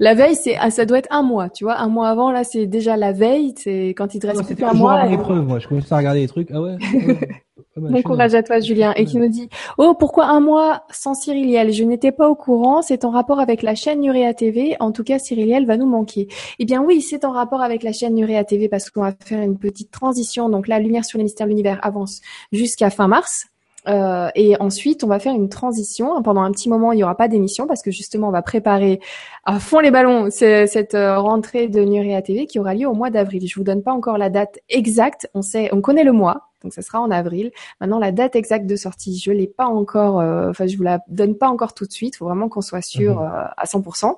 La 0.00 0.14
veille, 0.14 0.34
c'est, 0.34 0.56
ah, 0.56 0.70
ça 0.70 0.84
doit 0.84 0.98
être 0.98 1.08
un 1.10 1.22
mois, 1.22 1.48
tu 1.48 1.64
vois. 1.64 1.78
Un 1.78 1.88
mois 1.88 2.08
avant, 2.08 2.32
là, 2.32 2.42
c'est 2.42 2.66
déjà 2.66 2.96
la 2.96 3.12
veille. 3.12 3.54
C'est 3.56 3.90
quand 3.90 4.14
il 4.14 4.20
te 4.20 4.26
reste 4.26 4.42
plus 4.54 4.64
un 4.64 4.74
mois. 4.74 5.02
C'était 5.02 5.16
l'épreuve, 5.16 5.46
moi. 5.46 5.60
Je 5.60 5.68
commence 5.68 5.90
à 5.92 5.96
regarder 5.96 6.20
les 6.20 6.28
trucs. 6.28 6.50
Ah 6.52 6.60
ouais. 6.60 6.76
bon 7.76 8.02
courage 8.02 8.34
à 8.34 8.42
toi, 8.42 8.60
Julien. 8.60 8.92
Et 8.96 9.04
qui 9.04 9.16
nous 9.16 9.28
dit, 9.28 9.48
oh, 9.78 9.94
pourquoi 9.94 10.26
un 10.26 10.40
mois 10.40 10.84
sans 10.90 11.14
Cyriliel? 11.14 11.72
Je 11.72 11.84
n'étais 11.84 12.12
pas 12.12 12.28
au 12.28 12.34
courant. 12.34 12.82
C'est 12.82 13.04
en 13.04 13.10
rapport 13.10 13.40
avec 13.40 13.62
la 13.62 13.74
chaîne 13.74 14.00
Nurea 14.00 14.34
TV. 14.34 14.76
En 14.80 14.92
tout 14.92 15.04
cas, 15.04 15.18
Cyriliel 15.18 15.66
va 15.66 15.76
nous 15.76 15.88
manquer. 15.88 16.28
Eh 16.58 16.64
bien, 16.64 16.82
oui, 16.82 17.00
c'est 17.00 17.24
en 17.24 17.32
rapport 17.32 17.62
avec 17.62 17.82
la 17.82 17.92
chaîne 17.92 18.14
Nurea 18.14 18.44
TV 18.44 18.68
parce 18.68 18.90
qu'on 18.90 19.02
va 19.02 19.12
faire 19.24 19.42
une 19.42 19.58
petite 19.58 19.90
transition. 19.90 20.48
Donc, 20.48 20.68
la 20.68 20.78
lumière 20.78 21.04
sur 21.04 21.18
les 21.18 21.24
mystères 21.24 21.46
de 21.46 21.50
l'univers 21.50 21.78
avance 21.82 22.20
jusqu'à 22.52 22.90
fin 22.90 23.08
mars. 23.08 23.46
Euh, 23.86 24.28
et 24.34 24.56
ensuite, 24.60 25.04
on 25.04 25.08
va 25.08 25.18
faire 25.18 25.34
une 25.34 25.48
transition. 25.48 26.22
Pendant 26.22 26.42
un 26.42 26.50
petit 26.52 26.68
moment, 26.68 26.92
il 26.92 26.96
n'y 26.96 27.04
aura 27.04 27.16
pas 27.16 27.28
d'émission 27.28 27.66
parce 27.66 27.82
que 27.82 27.90
justement, 27.90 28.28
on 28.28 28.32
va 28.32 28.42
préparer 28.42 29.00
à 29.44 29.58
fond 29.60 29.80
les 29.80 29.90
ballons 29.90 30.28
cette 30.30 30.94
euh, 30.94 31.18
rentrée 31.18 31.68
de 31.68 31.82
Nuria 31.82 32.22
TV 32.22 32.46
qui 32.46 32.58
aura 32.58 32.74
lieu 32.74 32.86
au 32.86 32.94
mois 32.94 33.10
d'avril. 33.10 33.46
Je 33.46 33.54
vous 33.56 33.64
donne 33.64 33.82
pas 33.82 33.92
encore 33.92 34.18
la 34.18 34.30
date 34.30 34.58
exacte. 34.68 35.28
On 35.34 35.42
sait, 35.42 35.68
on 35.72 35.80
connaît 35.80 36.04
le 36.04 36.12
mois 36.12 36.53
donc 36.64 36.72
ça 36.72 36.82
sera 36.82 37.00
en 37.00 37.10
avril. 37.10 37.52
Maintenant, 37.80 37.98
la 37.98 38.10
date 38.10 38.34
exacte 38.34 38.66
de 38.66 38.74
sortie, 38.74 39.18
je 39.18 39.30
l'ai 39.30 39.46
pas 39.46 39.66
encore, 39.66 40.18
euh, 40.18 40.50
enfin 40.50 40.66
je 40.66 40.76
vous 40.76 40.82
la 40.82 41.00
donne 41.08 41.36
pas 41.36 41.48
encore 41.48 41.74
tout 41.74 41.86
de 41.86 41.92
suite. 41.92 42.14
Il 42.14 42.18
faut 42.18 42.24
vraiment 42.24 42.48
qu'on 42.48 42.62
soit 42.62 42.82
sûr 42.82 43.20
mhm. 43.20 43.26
euh, 43.26 43.44
à 43.56 43.64
100%. 43.66 44.14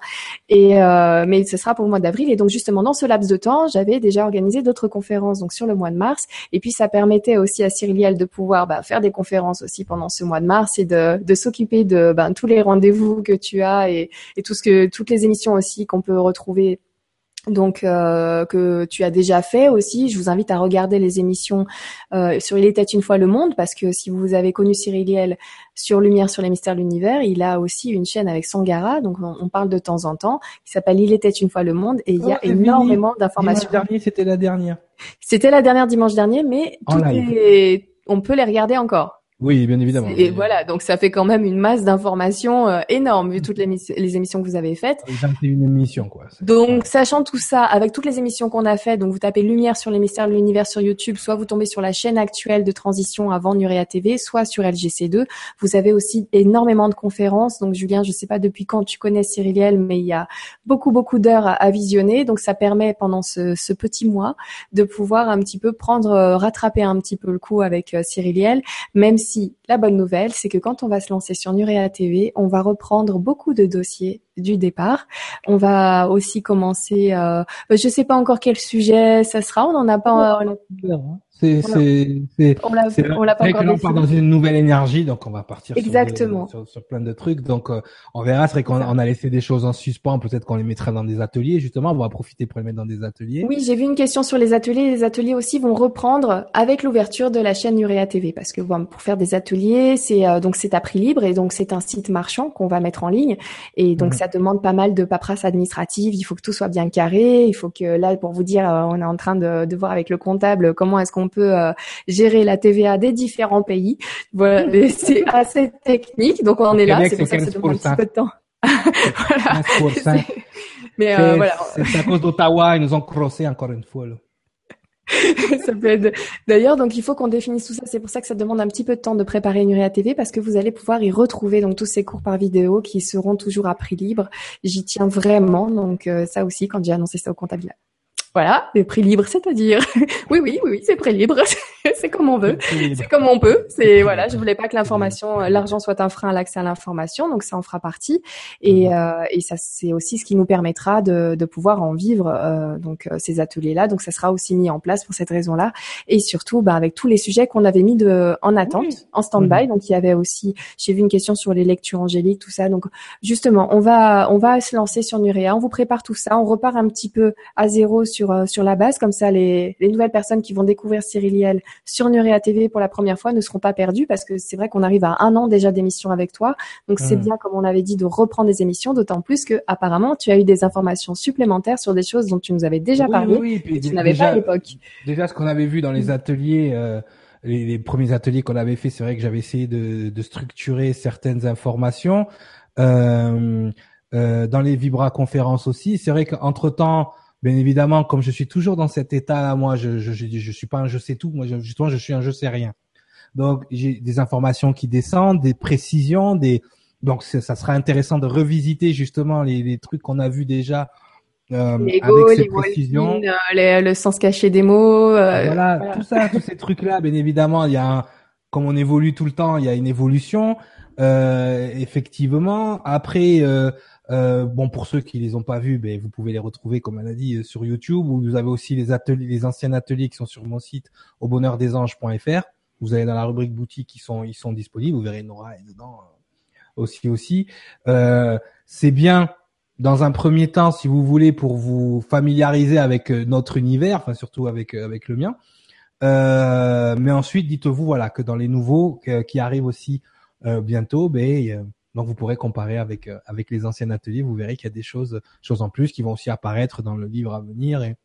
Et 0.48 0.80
euh, 0.82 1.24
mais 1.26 1.44
ce 1.44 1.56
sera 1.56 1.74
pour 1.74 1.84
le 1.84 1.90
mois 1.90 2.00
d'avril. 2.00 2.30
Et 2.30 2.36
donc 2.36 2.48
justement 2.48 2.82
dans 2.82 2.94
ce 2.94 3.04
laps 3.04 3.28
de 3.28 3.36
temps, 3.36 3.66
j'avais 3.66 4.00
déjà 4.00 4.24
organisé 4.24 4.62
d'autres 4.62 4.88
conférences 4.88 5.40
donc 5.40 5.52
sur 5.52 5.66
le 5.66 5.74
mois 5.74 5.90
de 5.90 5.96
mars. 5.96 6.26
Et 6.52 6.60
puis 6.60 6.70
ça 6.70 6.88
permettait 6.88 7.36
aussi 7.36 7.64
à 7.64 7.70
Cyriliel 7.70 8.16
de 8.16 8.24
pouvoir 8.24 8.66
bah, 8.66 8.82
faire 8.82 9.00
des 9.00 9.10
conférences 9.10 9.62
aussi 9.62 9.84
pendant 9.84 10.08
ce 10.08 10.24
mois 10.24 10.40
de 10.40 10.46
mars 10.46 10.78
et 10.78 10.84
de, 10.84 11.22
de 11.22 11.34
s'occuper 11.34 11.84
de 11.84 12.12
ben, 12.16 12.32
tous 12.32 12.46
les 12.46 12.62
rendez-vous 12.62 13.22
que 13.22 13.32
tu 13.32 13.62
as 13.62 13.90
et, 13.90 14.10
et 14.36 14.42
tout 14.42 14.54
ce 14.54 14.62
que 14.62 14.86
toutes 14.86 15.10
les 15.10 15.24
émissions 15.24 15.54
aussi 15.54 15.86
qu'on 15.86 16.00
peut 16.00 16.18
retrouver 16.18 16.78
donc 17.46 17.84
euh, 17.84 18.44
que 18.44 18.84
tu 18.86 19.04
as 19.04 19.10
déjà 19.10 19.42
fait 19.42 19.68
aussi. 19.68 20.08
Je 20.08 20.18
vous 20.18 20.28
invite 20.28 20.50
à 20.50 20.58
regarder 20.58 20.98
les 20.98 21.20
émissions 21.20 21.66
euh, 22.12 22.40
sur 22.40 22.58
Il 22.58 22.64
était 22.64 22.82
une 22.82 23.02
fois 23.02 23.18
le 23.18 23.26
monde 23.26 23.54
parce 23.56 23.74
que 23.74 23.92
si 23.92 24.10
vous 24.10 24.34
avez 24.34 24.52
connu 24.52 24.74
Cyril 24.74 25.36
sur 25.74 26.00
Lumière 26.00 26.28
sur 26.30 26.42
les 26.42 26.50
mystères 26.50 26.74
de 26.74 26.80
l'univers, 26.80 27.22
il 27.22 27.42
a 27.42 27.60
aussi 27.60 27.90
une 27.90 28.04
chaîne 28.04 28.28
avec 28.28 28.44
Sangara, 28.44 29.00
donc 29.00 29.18
on, 29.20 29.48
parle 29.48 29.68
de 29.68 29.78
temps 29.78 30.04
en 30.04 30.16
temps, 30.16 30.40
qui 30.64 30.72
s'appelle 30.72 30.98
Il 31.00 31.12
était 31.12 31.30
une 31.30 31.50
fois 31.50 31.62
le 31.62 31.72
monde 31.72 32.00
et 32.06 32.14
il 32.14 32.24
y 32.26 32.32
a 32.32 32.40
oh, 32.42 32.46
énormément 32.46 33.14
d'informations. 33.18 33.68
Dimanche 33.68 33.86
dernier, 33.86 33.98
c'était 34.00 34.24
la 34.24 34.36
dernière. 34.36 34.76
C'était 35.20 35.50
la 35.50 35.62
dernière 35.62 35.86
dimanche 35.86 36.14
dernier, 36.14 36.42
mais 36.42 36.78
on 38.06 38.20
peut 38.20 38.34
les 38.34 38.44
regarder 38.44 38.76
encore. 38.76 39.22
Oui, 39.38 39.66
bien 39.66 39.78
évidemment. 39.80 40.08
Et 40.16 40.30
voilà, 40.30 40.64
donc 40.64 40.80
ça 40.80 40.96
fait 40.96 41.10
quand 41.10 41.26
même 41.26 41.44
une 41.44 41.58
masse 41.58 41.84
d'informations 41.84 42.68
euh, 42.68 42.80
énorme 42.88 43.30
vu 43.30 43.42
toutes 43.42 43.58
les, 43.58 43.66
les, 43.66 44.16
émissions 44.16 44.42
que 44.42 44.48
vous 44.48 44.56
avez 44.56 44.74
faites. 44.74 45.00
21 45.06 45.60
émissions, 45.60 46.08
quoi. 46.08 46.24
Donc, 46.40 46.86
sachant 46.86 47.22
tout 47.22 47.36
ça, 47.36 47.62
avec 47.62 47.92
toutes 47.92 48.06
les 48.06 48.18
émissions 48.18 48.48
qu'on 48.48 48.64
a 48.64 48.78
faites, 48.78 48.98
donc 48.98 49.12
vous 49.12 49.18
tapez 49.18 49.42
Lumière 49.42 49.76
sur 49.76 49.90
les 49.90 49.98
mystères 49.98 50.26
de 50.26 50.32
l'univers 50.32 50.66
sur 50.66 50.80
YouTube, 50.80 51.18
soit 51.18 51.34
vous 51.34 51.44
tombez 51.44 51.66
sur 51.66 51.82
la 51.82 51.92
chaîne 51.92 52.16
actuelle 52.16 52.64
de 52.64 52.72
transition 52.72 53.30
avant 53.30 53.54
Nurea 53.54 53.84
TV, 53.84 54.16
soit 54.16 54.46
sur 54.46 54.62
LGC2. 54.62 55.26
Vous 55.60 55.76
avez 55.76 55.92
aussi 55.92 56.30
énormément 56.32 56.88
de 56.88 56.94
conférences. 56.94 57.58
Donc, 57.58 57.74
Julien, 57.74 58.02
je 58.02 58.12
sais 58.12 58.26
pas 58.26 58.38
depuis 58.38 58.64
quand 58.64 58.84
tu 58.84 58.98
connais 58.98 59.22
Cyriliel, 59.22 59.78
mais 59.78 59.98
il 59.98 60.06
y 60.06 60.14
a 60.14 60.28
beaucoup, 60.64 60.92
beaucoup 60.92 61.18
d'heures 61.18 61.46
à, 61.46 61.70
visionner. 61.70 62.24
Donc, 62.24 62.38
ça 62.38 62.54
permet 62.54 62.94
pendant 62.98 63.20
ce, 63.20 63.54
ce, 63.54 63.74
petit 63.74 64.08
mois 64.08 64.34
de 64.72 64.82
pouvoir 64.82 65.28
un 65.28 65.38
petit 65.40 65.58
peu 65.58 65.72
prendre, 65.72 66.12
euh, 66.12 66.38
rattraper 66.38 66.82
un 66.82 66.98
petit 67.00 67.18
peu 67.18 67.30
le 67.30 67.38
coup 67.38 67.60
avec 67.60 67.92
euh, 67.92 68.00
Cyriliel, 68.02 68.62
même 68.94 69.18
si 69.18 69.25
la 69.68 69.78
bonne 69.78 69.96
nouvelle, 69.96 70.32
c'est 70.32 70.48
que 70.48 70.58
quand 70.58 70.82
on 70.82 70.88
va 70.88 71.00
se 71.00 71.12
lancer 71.12 71.34
sur 71.34 71.52
Nurea 71.52 71.88
TV, 71.88 72.32
on 72.36 72.46
va 72.46 72.62
reprendre 72.62 73.18
beaucoup 73.18 73.54
de 73.54 73.66
dossiers 73.66 74.20
du 74.36 74.58
départ. 74.58 75.06
On 75.46 75.56
va 75.56 76.08
aussi 76.08 76.42
commencer, 76.42 77.12
euh, 77.12 77.44
je 77.70 77.88
sais 77.88 78.04
pas 78.04 78.16
encore 78.16 78.40
quel 78.40 78.56
sujet 78.56 79.24
ça 79.24 79.42
sera, 79.42 79.66
on 79.66 79.72
n'en 79.72 79.88
a 79.88 79.98
pas. 79.98 80.40
Euh, 80.42 80.54
C'est, 81.38 81.60
c'est, 81.60 82.22
c'est, 82.38 82.56
on 82.64 82.72
l'a, 83.22 83.34
pas 83.34 83.46
encore 83.46 83.62
on 83.66 83.76
part 83.76 83.92
dans 83.92 84.06
une 84.06 84.30
nouvelle 84.30 84.56
énergie, 84.56 85.04
donc 85.04 85.26
on 85.26 85.30
va 85.30 85.42
partir 85.42 85.76
Exactement. 85.76 86.46
Sur, 86.46 86.66
sur, 86.66 86.82
plein 86.86 87.00
de 87.00 87.12
trucs. 87.12 87.42
Donc, 87.42 87.68
euh, 87.68 87.82
on 88.14 88.22
verra. 88.22 88.46
C'est 88.46 88.54
vrai 88.54 88.62
qu'on 88.62 88.80
on 88.80 88.96
a 88.96 89.04
laissé 89.04 89.28
des 89.28 89.42
choses 89.42 89.66
en 89.66 89.74
suspens. 89.74 90.18
Peut-être 90.18 90.46
qu'on 90.46 90.56
les 90.56 90.62
mettra 90.62 90.92
dans 90.92 91.04
des 91.04 91.20
ateliers. 91.20 91.60
Justement, 91.60 91.90
on 91.90 91.96
va 91.96 92.08
profiter 92.08 92.46
pour 92.46 92.60
les 92.60 92.64
mettre 92.64 92.78
dans 92.78 92.86
des 92.86 93.04
ateliers. 93.04 93.44
Oui, 93.46 93.62
j'ai 93.62 93.76
vu 93.76 93.82
une 93.82 93.96
question 93.96 94.22
sur 94.22 94.38
les 94.38 94.54
ateliers. 94.54 94.90
Les 94.90 95.04
ateliers 95.04 95.34
aussi 95.34 95.58
vont 95.58 95.74
reprendre 95.74 96.46
avec 96.54 96.82
l'ouverture 96.82 97.30
de 97.30 97.38
la 97.38 97.52
chaîne 97.52 97.78
Urea 97.78 98.06
TV, 98.06 98.32
parce 98.32 98.52
que 98.52 98.62
bon, 98.62 98.86
pour 98.86 99.02
faire 99.02 99.18
des 99.18 99.34
ateliers, 99.34 99.98
c'est 99.98 100.26
euh, 100.26 100.40
donc 100.40 100.56
c'est 100.56 100.72
à 100.72 100.80
prix 100.80 101.00
libre 101.00 101.22
et 101.22 101.34
donc 101.34 101.52
c'est 101.52 101.74
un 101.74 101.80
site 101.80 102.08
marchand 102.08 102.48
qu'on 102.48 102.66
va 102.66 102.80
mettre 102.80 103.04
en 103.04 103.10
ligne. 103.10 103.36
Et 103.76 103.94
donc 103.94 104.12
mhm. 104.12 104.18
ça 104.18 104.28
demande 104.28 104.62
pas 104.62 104.72
mal 104.72 104.94
de 104.94 105.04
paperasse 105.04 105.44
administrative. 105.44 106.14
Il 106.14 106.22
faut 106.22 106.34
que 106.34 106.40
tout 106.40 106.54
soit 106.54 106.68
bien 106.68 106.88
carré. 106.88 107.44
Il 107.44 107.54
faut 107.54 107.68
que 107.68 107.84
là, 107.84 108.16
pour 108.16 108.32
vous 108.32 108.42
dire, 108.42 108.66
euh, 108.66 108.84
on 108.84 109.02
est 109.02 109.04
en 109.04 109.16
train 109.16 109.36
de, 109.36 109.66
de 109.66 109.76
voir 109.76 109.92
avec 109.92 110.08
le 110.08 110.16
comptable 110.16 110.72
comment 110.72 110.98
est-ce 110.98 111.12
qu'on 111.12 111.25
peut 111.28 111.56
euh, 111.56 111.72
gérer 112.08 112.44
la 112.44 112.56
TVA 112.56 112.98
des 112.98 113.12
différents 113.12 113.62
pays. 113.62 113.98
Voilà, 114.32 114.66
c'est 114.90 115.24
assez 115.32 115.72
technique, 115.84 116.42
donc 116.44 116.60
on 116.60 116.76
est 116.78 116.86
là. 116.86 117.08
C'est 117.08 117.16
pour 117.16 117.26
ça 117.26 117.36
que 117.36 117.44
ça 117.44 117.50
demande 117.50 117.72
un 117.72 117.78
petit 117.78 117.96
peu 117.96 118.04
de 118.04 118.10
temps. 118.10 118.30
voilà. 120.04 120.22
Mais 120.98 121.18
euh, 121.18 121.36
voilà. 121.36 121.56
C'est 121.74 121.98
à 121.98 122.02
cause 122.02 122.20
d'Ottawa, 122.20 122.76
ils 122.76 122.82
nous 122.82 122.94
ont 122.94 123.00
crossé 123.00 123.46
encore 123.46 123.70
une 123.72 123.84
fois. 123.84 124.06
Là. 124.06 124.14
ça 125.64 125.72
peut 125.72 125.86
être... 125.86 126.18
D'ailleurs, 126.48 126.76
donc 126.76 126.96
il 126.96 127.02
faut 127.02 127.14
qu'on 127.14 127.28
définisse 127.28 127.66
tout 127.66 127.74
ça. 127.74 127.82
C'est 127.86 128.00
pour 128.00 128.10
ça 128.10 128.20
que 128.20 128.26
ça 128.26 128.34
demande 128.34 128.60
un 128.60 128.66
petit 128.66 128.84
peu 128.84 128.96
de 128.96 129.00
temps 129.00 129.14
de 129.14 129.22
préparer 129.22 129.60
une 129.60 129.70
Urea 129.70 129.90
TV 129.90 130.14
parce 130.14 130.32
que 130.32 130.40
vous 130.40 130.56
allez 130.56 130.72
pouvoir 130.72 131.02
y 131.02 131.10
retrouver 131.10 131.60
donc 131.60 131.76
tous 131.76 131.86
ces 131.86 132.04
cours 132.04 132.22
par 132.22 132.36
vidéo 132.36 132.80
qui 132.80 133.00
seront 133.00 133.36
toujours 133.36 133.66
à 133.66 133.74
prix 133.74 133.96
libre. 133.96 134.28
J'y 134.64 134.84
tiens 134.84 135.06
vraiment. 135.06 135.70
Donc 135.70 136.06
euh, 136.06 136.26
ça 136.26 136.44
aussi, 136.44 136.68
quand 136.68 136.84
j'ai 136.84 136.92
annoncé 136.92 137.18
ça 137.18 137.30
au 137.30 137.34
comptable, 137.34 137.72
voilà, 138.36 138.68
le 138.74 138.84
prix 138.84 139.00
libre, 139.00 139.24
c'est-à-dire, 139.26 139.80
oui, 140.30 140.40
oui, 140.42 140.60
oui, 140.62 140.70
oui, 140.72 140.80
c'est 140.84 140.94
prix 140.94 141.14
libre, 141.14 141.36
c'est 141.94 142.10
comme 142.10 142.28
on 142.28 142.36
veut, 142.36 142.58
c'est 142.60 143.08
comme 143.08 143.26
on 143.26 143.38
peut. 143.38 143.64
C'est 143.70 144.02
voilà, 144.02 144.28
je 144.28 144.36
voulais 144.36 144.54
pas 144.54 144.68
que 144.68 144.76
l'information, 144.76 145.40
euh, 145.40 145.48
l'argent 145.48 145.78
soit 145.78 146.02
un 146.02 146.10
frein 146.10 146.28
à 146.28 146.32
l'accès 146.34 146.60
à 146.60 146.62
l'information, 146.62 147.30
donc 147.30 147.42
ça 147.42 147.56
en 147.56 147.62
fera 147.62 147.80
partie. 147.80 148.22
Et, 148.60 148.88
mhm. 148.88 148.92
euh, 148.92 149.24
et 149.30 149.40
ça, 149.40 149.56
c'est 149.56 149.94
aussi 149.94 150.18
ce 150.18 150.26
qui 150.26 150.36
nous 150.36 150.44
permettra 150.44 151.00
de, 151.00 151.34
de 151.34 151.44
pouvoir 151.46 151.82
en 151.82 151.94
vivre 151.94 152.26
euh, 152.26 152.76
donc 152.76 153.08
euh, 153.10 153.16
ces 153.18 153.40
ateliers-là. 153.40 153.88
Donc 153.88 154.02
ça 154.02 154.10
sera 154.10 154.30
aussi 154.32 154.54
mis 154.54 154.68
en 154.68 154.80
place 154.80 155.06
pour 155.06 155.14
cette 155.14 155.30
raison-là, 155.30 155.72
et 156.06 156.20
surtout, 156.20 156.60
bah, 156.60 156.74
avec 156.74 156.94
tous 156.94 157.08
les 157.08 157.16
sujets 157.16 157.46
qu'on 157.46 157.64
avait 157.64 157.82
mis 157.82 157.96
de 157.96 158.36
en 158.42 158.54
attente, 158.54 159.06
en 159.14 159.22
stand-by. 159.22 159.62
Mhm. 159.62 159.68
Donc 159.68 159.88
il 159.88 159.92
y 159.92 159.94
avait 159.94 160.12
aussi, 160.12 160.54
j'ai 160.76 160.92
vu 160.92 161.00
une 161.00 161.08
question 161.08 161.34
sur 161.34 161.54
les 161.54 161.64
lectures 161.64 162.02
angéliques, 162.02 162.42
tout 162.42 162.50
ça. 162.50 162.68
Donc 162.68 162.84
justement, 163.22 163.68
on 163.70 163.80
va 163.80 164.30
on 164.30 164.36
va 164.36 164.60
se 164.60 164.76
lancer 164.76 165.00
sur 165.00 165.20
Nurea. 165.20 165.56
On 165.56 165.58
vous 165.58 165.70
prépare 165.70 166.02
tout 166.02 166.14
ça. 166.14 166.38
On 166.38 166.44
repart 166.44 166.76
un 166.76 166.88
petit 166.88 167.08
peu 167.08 167.32
à 167.56 167.68
zéro 167.68 168.04
sur 168.04 168.25
euh, 168.30 168.46
sur 168.46 168.62
la 168.62 168.76
base, 168.76 168.98
comme 168.98 169.12
ça 169.12 169.30
les, 169.30 169.76
les 169.80 169.88
nouvelles 169.88 170.10
personnes 170.10 170.42
qui 170.42 170.52
vont 170.52 170.64
découvrir 170.64 171.02
Cyriliel 171.02 171.62
sur 171.84 172.08
Nurea 172.08 172.40
TV 172.40 172.68
pour 172.68 172.80
la 172.80 172.88
première 172.88 173.18
fois 173.18 173.32
ne 173.32 173.40
seront 173.40 173.58
pas 173.58 173.72
perdues 173.72 174.06
parce 174.06 174.24
que 174.24 174.38
c'est 174.38 174.56
vrai 174.56 174.68
qu'on 174.68 174.82
arrive 174.82 175.04
à 175.04 175.16
un 175.20 175.36
an 175.36 175.48
déjà 175.48 175.72
d'émission 175.72 176.10
avec 176.10 176.32
toi, 176.32 176.56
donc 176.88 177.00
c'est 177.00 177.16
bien 177.16 177.36
comme 177.36 177.52
on 177.54 177.64
avait 177.64 177.82
dit 177.82 177.96
de 177.96 178.04
reprendre 178.04 178.48
des 178.48 178.62
émissions, 178.62 178.94
d'autant 178.94 179.20
plus 179.20 179.44
que 179.44 179.62
apparemment 179.66 180.16
tu 180.16 180.30
as 180.30 180.38
eu 180.38 180.44
des 180.44 180.64
informations 180.64 181.14
supplémentaires 181.14 181.78
sur 181.78 181.94
des 181.94 182.02
choses 182.02 182.26
dont 182.26 182.38
tu 182.38 182.52
nous 182.52 182.64
avais 182.64 182.80
déjà 182.80 183.06
parlé 183.06 183.36
oui, 183.36 183.62
et 183.66 183.80
tu 183.80 183.94
n'avais 183.94 184.14
pas 184.14 184.28
à 184.28 184.34
l'époque. 184.34 184.76
Déjà 185.06 185.28
ce 185.28 185.34
qu'on 185.34 185.46
avait 185.46 185.66
vu 185.66 185.80
dans 185.80 185.92
les 185.92 186.10
ateliers. 186.10 186.72
Euh, 186.74 187.00
les, 187.44 187.64
les, 187.64 187.78
premiers 187.78 188.12
ateliers 188.12 188.42
qu'on 188.42 188.56
avait 188.56 188.74
fait, 188.74 188.90
c'est 188.90 189.04
vrai 189.04 189.14
que 189.14 189.22
j'avais 189.22 189.38
essayé 189.38 189.68
de, 189.68 190.10
de, 190.10 190.22
structurer 190.22 190.92
certaines 190.92 191.46
informations. 191.46 192.26
Euh, 192.78 193.70
euh, 194.14 194.46
dans 194.46 194.60
les 194.60 194.76
Vibra 194.76 195.10
conférences 195.10 195.66
aussi, 195.66 195.98
c'est 195.98 196.10
vrai 196.10 196.24
qu'entre 196.24 196.70
temps, 196.70 197.12
bien 197.42 197.56
évidemment, 197.56 198.04
comme 198.04 198.22
je 198.22 198.30
suis 198.30 198.46
toujours 198.46 198.76
dans 198.76 198.88
cet 198.88 199.12
état-là, 199.12 199.54
moi, 199.56 199.76
je, 199.76 199.98
je, 199.98 200.12
je, 200.12 200.26
je, 200.26 200.52
suis 200.52 200.66
pas 200.66 200.78
un 200.78 200.86
je 200.86 200.98
sais 200.98 201.16
tout. 201.16 201.30
Moi, 201.30 201.46
justement, 201.46 201.88
je 201.88 201.96
suis 201.96 202.12
un 202.12 202.20
je 202.20 202.30
sais 202.30 202.48
rien. 202.48 202.72
Donc, 203.34 203.64
j'ai 203.70 203.94
des 203.94 204.18
informations 204.18 204.72
qui 204.72 204.88
descendent, 204.88 205.40
des 205.40 205.54
précisions, 205.54 206.34
des. 206.34 206.62
Donc, 207.02 207.22
ça 207.22 207.54
sera 207.54 207.74
intéressant 207.74 208.18
de 208.18 208.26
revisiter 208.26 208.92
justement 208.92 209.42
les, 209.42 209.62
les 209.62 209.78
trucs 209.78 210.02
qu'on 210.02 210.18
a 210.18 210.28
vus 210.28 210.46
déjà. 210.46 210.90
Euh, 211.52 211.78
les 211.78 212.00
avec 212.02 212.36
ces 212.36 212.46
précisions. 212.46 213.20
Euh, 213.22 213.80
le 213.80 213.94
sens 213.94 214.18
caché 214.18 214.50
des 214.50 214.62
mots. 214.62 215.10
Euh, 215.14 215.44
voilà, 215.46 215.92
tout 215.94 216.02
ça, 216.02 216.28
tous 216.28 216.40
ces 216.40 216.56
trucs-là, 216.56 217.00
bien 217.00 217.14
évidemment, 217.14 217.66
il 217.66 217.72
y 217.72 217.76
a 217.76 217.86
un, 217.86 218.04
comme 218.50 218.66
on 218.66 218.74
évolue 218.74 219.14
tout 219.14 219.24
le 219.24 219.32
temps, 219.32 219.58
il 219.58 219.64
y 219.64 219.68
a 219.68 219.74
une 219.74 219.86
évolution. 219.86 220.56
Euh, 220.98 221.70
effectivement, 221.74 222.80
après, 222.84 223.42
euh, 224.10 224.16
euh, 224.16 224.46
bon, 224.46 224.68
pour 224.68 224.86
ceux 224.86 225.00
qui 225.00 225.18
les 225.18 225.34
ont 225.34 225.42
pas 225.42 225.58
vus, 225.58 225.78
ben, 225.78 226.00
vous 226.00 226.08
pouvez 226.08 226.32
les 226.32 226.38
retrouver, 226.38 226.80
comme 226.80 226.98
elle 226.98 227.08
a 227.08 227.14
dit, 227.14 227.36
euh, 227.36 227.42
sur 227.42 227.64
YouTube. 227.64 228.06
Ou 228.06 228.20
vous 228.20 228.36
avez 228.36 228.48
aussi 228.48 228.74
les 228.76 228.92
ateliers, 228.92 229.26
les 229.26 229.44
anciens 229.44 229.72
ateliers 229.72 230.08
qui 230.08 230.16
sont 230.16 230.26
sur 230.26 230.44
mon 230.44 230.58
site 230.58 230.90
au 231.20 231.28
bonheurdesanges.fr. 231.28 232.42
Vous 232.80 232.94
allez 232.94 233.04
dans 233.04 233.14
la 233.14 233.24
rubrique 233.24 233.54
boutique, 233.54 233.94
ils 233.94 234.00
sont, 234.00 234.24
ils 234.24 234.34
sont 234.34 234.52
disponibles. 234.52 234.96
Vous 234.96 235.02
verrez 235.02 235.22
Nora 235.22 235.56
est 235.56 235.62
dedans 235.66 236.00
euh, 236.00 236.60
aussi 236.76 237.08
aussi. 237.08 237.46
Euh, 237.88 238.38
c'est 238.66 238.90
bien 238.90 239.30
dans 239.78 240.04
un 240.04 240.10
premier 240.10 240.48
temps, 240.50 240.72
si 240.72 240.88
vous 240.88 241.04
voulez, 241.04 241.32
pour 241.32 241.56
vous 241.56 242.02
familiariser 242.08 242.78
avec 242.78 243.10
notre 243.10 243.56
univers, 243.58 243.98
enfin 243.98 244.14
surtout 244.14 244.46
avec 244.46 244.72
avec 244.72 245.08
le 245.08 245.16
mien. 245.16 245.36
mais 246.00 247.10
ensuite, 247.10 247.46
dites-vous 247.46 247.84
voilà 247.84 248.08
que 248.08 248.22
dans 248.22 248.36
les 248.36 248.48
nouveaux 248.48 249.02
qui 249.28 249.38
arrivent 249.38 249.66
aussi 249.66 250.00
bientôt, 250.42 251.10
ben 251.10 251.66
donc 251.96 252.06
vous 252.06 252.14
pourrez 252.14 252.36
comparer 252.36 252.76
avec 252.76 253.08
euh, 253.08 253.18
avec 253.24 253.50
les 253.50 253.64
anciens 253.64 253.90
ateliers, 253.90 254.22
vous 254.22 254.34
verrez 254.34 254.56
qu'il 254.56 254.66
y 254.66 254.72
a 254.72 254.74
des 254.74 254.82
choses 254.82 255.20
choses 255.40 255.62
en 255.62 255.70
plus 255.70 255.90
qui 255.90 256.02
vont 256.02 256.12
aussi 256.12 256.30
apparaître 256.30 256.82
dans 256.82 256.94
le 256.94 257.06
livre 257.06 257.34
à 257.34 257.40
venir 257.40 257.82
et 257.82 257.96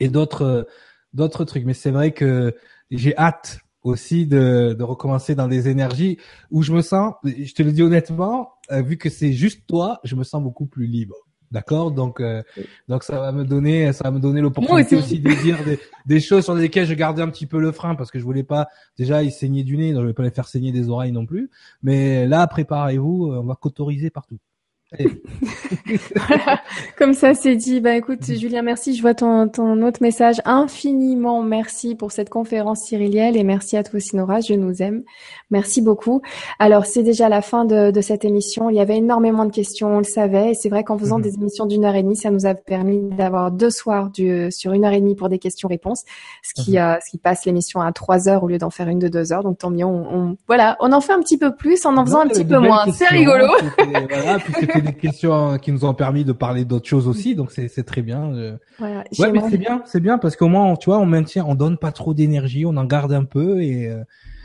et 0.00 0.08
d'autres 0.08 0.66
d'autres 1.14 1.44
trucs. 1.44 1.64
Mais 1.64 1.72
c'est 1.72 1.92
vrai 1.92 2.12
que 2.12 2.54
j'ai 2.90 3.16
hâte 3.16 3.60
aussi 3.82 4.26
de, 4.26 4.74
de 4.76 4.82
recommencer 4.82 5.36
dans 5.36 5.46
des 5.46 5.68
énergies 5.68 6.18
où 6.50 6.62
je 6.62 6.72
me 6.72 6.82
sens, 6.82 7.14
je 7.24 7.54
te 7.54 7.62
le 7.62 7.70
dis 7.70 7.82
honnêtement, 7.82 8.54
euh, 8.72 8.82
vu 8.82 8.96
que 8.98 9.08
c'est 9.08 9.32
juste 9.32 9.64
toi, 9.68 10.00
je 10.02 10.16
me 10.16 10.24
sens 10.24 10.42
beaucoup 10.42 10.66
plus 10.66 10.88
libre. 10.88 11.14
D'accord, 11.52 11.92
donc 11.92 12.20
euh, 12.20 12.42
donc 12.88 13.04
ça 13.04 13.20
va 13.20 13.30
me 13.30 13.44
donner 13.44 13.92
ça 13.92 14.04
va 14.04 14.10
me 14.10 14.18
donner 14.18 14.40
l'opportunité 14.40 14.96
aussi 14.96 15.20
de 15.20 15.30
dire 15.42 15.62
des, 15.64 15.78
des, 16.04 16.20
choses 16.20 16.42
sur 16.42 16.54
lesquelles 16.54 16.86
je 16.86 16.94
gardais 16.94 17.22
un 17.22 17.28
petit 17.28 17.46
peu 17.46 17.60
le 17.60 17.70
frein 17.70 17.94
parce 17.94 18.10
que 18.10 18.18
je 18.18 18.24
voulais 18.24 18.42
pas 18.42 18.66
déjà 18.98 19.22
y 19.22 19.30
saigner 19.30 19.62
du 19.62 19.76
nez, 19.76 19.92
donc 19.92 20.02
je 20.02 20.08
vais 20.08 20.12
pas 20.12 20.24
les 20.24 20.30
faire 20.30 20.48
saigner 20.48 20.72
des 20.72 20.88
oreilles 20.88 21.12
non 21.12 21.24
plus. 21.24 21.50
Mais 21.82 22.26
là, 22.26 22.46
préparez-vous, 22.48 23.32
on 23.32 23.44
va 23.44 23.54
qu'autoriser 23.54 24.10
partout. 24.10 24.38
Comme 26.98 27.14
ça, 27.14 27.34
c'est 27.34 27.56
dit. 27.56 27.80
Bah 27.80 27.96
écoute, 27.96 28.24
Julien, 28.24 28.62
merci. 28.62 28.94
Je 28.94 29.02
vois 29.02 29.14
ton, 29.14 29.48
ton 29.48 29.82
autre 29.82 30.02
message. 30.02 30.40
Infiniment 30.44 31.42
merci 31.42 31.94
pour 31.94 32.12
cette 32.12 32.30
conférence 32.30 32.80
cyrilielle 32.80 33.36
et 33.36 33.44
merci 33.44 33.76
à 33.76 33.82
toi 33.82 33.96
aussi, 33.96 34.16
Nora. 34.16 34.40
Je 34.40 34.54
nous 34.54 34.82
aime. 34.82 35.02
Merci 35.50 35.82
beaucoup. 35.82 36.22
Alors, 36.58 36.86
c'est 36.86 37.02
déjà 37.02 37.28
la 37.28 37.40
fin 37.40 37.64
de, 37.64 37.90
de, 37.90 38.00
cette 38.00 38.24
émission. 38.24 38.70
Il 38.70 38.76
y 38.76 38.80
avait 38.80 38.96
énormément 38.96 39.44
de 39.44 39.52
questions, 39.52 39.94
on 39.94 39.98
le 39.98 40.04
savait. 40.04 40.50
Et 40.50 40.54
c'est 40.54 40.68
vrai 40.68 40.84
qu'en 40.84 40.98
faisant 40.98 41.18
mhm. 41.18 41.22
des 41.22 41.34
émissions 41.34 41.66
d'une 41.66 41.84
heure 41.84 41.94
et 41.94 42.02
demie, 42.02 42.16
ça 42.16 42.30
nous 42.30 42.46
a 42.46 42.54
permis 42.54 43.00
d'avoir 43.10 43.50
deux 43.50 43.70
soirs 43.70 44.10
du, 44.10 44.50
sur 44.50 44.72
une 44.72 44.84
heure 44.84 44.92
et 44.92 45.00
demie 45.00 45.14
pour 45.14 45.28
des 45.28 45.38
questions-réponses, 45.38 46.04
ce 46.42 46.62
qui, 46.62 46.72
mhm. 46.72 46.78
euh, 46.78 46.96
ce 47.04 47.10
qui 47.10 47.18
passe 47.18 47.44
l'émission 47.44 47.80
à 47.80 47.92
trois 47.92 48.28
heures 48.28 48.42
au 48.42 48.48
lieu 48.48 48.58
d'en 48.58 48.70
faire 48.70 48.88
une 48.88 48.98
de 48.98 49.08
deux 49.08 49.32
heures. 49.32 49.42
Donc 49.42 49.58
tant 49.58 49.70
mieux. 49.70 49.84
On, 49.84 50.36
voilà, 50.46 50.76
on 50.80 50.92
en 50.92 51.00
fait 51.00 51.12
un 51.12 51.20
petit 51.20 51.38
peu 51.38 51.54
plus 51.54 51.84
en 51.86 51.96
en 51.96 52.04
faisant 52.04 52.20
un 52.20 52.28
petit 52.28 52.44
peu 52.44 52.58
moins. 52.58 52.84
C'est 52.92 53.08
rigolo. 53.08 53.46
Voilà, 54.08 54.38
des 54.86 54.94
questions 54.94 55.58
qui 55.58 55.72
nous 55.72 55.84
ont 55.84 55.94
permis 55.94 56.24
de 56.24 56.32
parler 56.32 56.64
d'autres 56.64 56.88
choses 56.88 57.08
aussi, 57.08 57.34
donc 57.34 57.52
c'est 57.52 57.84
très 57.84 58.02
bien. 58.02 58.58
Voilà, 58.78 59.04
ouais, 59.18 59.32
mais 59.32 59.40
c'est 59.50 59.58
bien, 59.58 59.82
c'est 59.84 60.00
bien 60.00 60.18
parce 60.18 60.36
qu'au 60.36 60.48
moins, 60.48 60.74
tu 60.76 60.90
vois, 60.90 60.98
on 60.98 61.06
maintient, 61.06 61.44
on 61.46 61.54
donne 61.54 61.76
pas 61.76 61.92
trop 61.92 62.14
d'énergie, 62.14 62.64
on 62.66 62.76
en 62.76 62.84
garde 62.84 63.12
un 63.12 63.24
peu 63.24 63.62
et. 63.62 63.92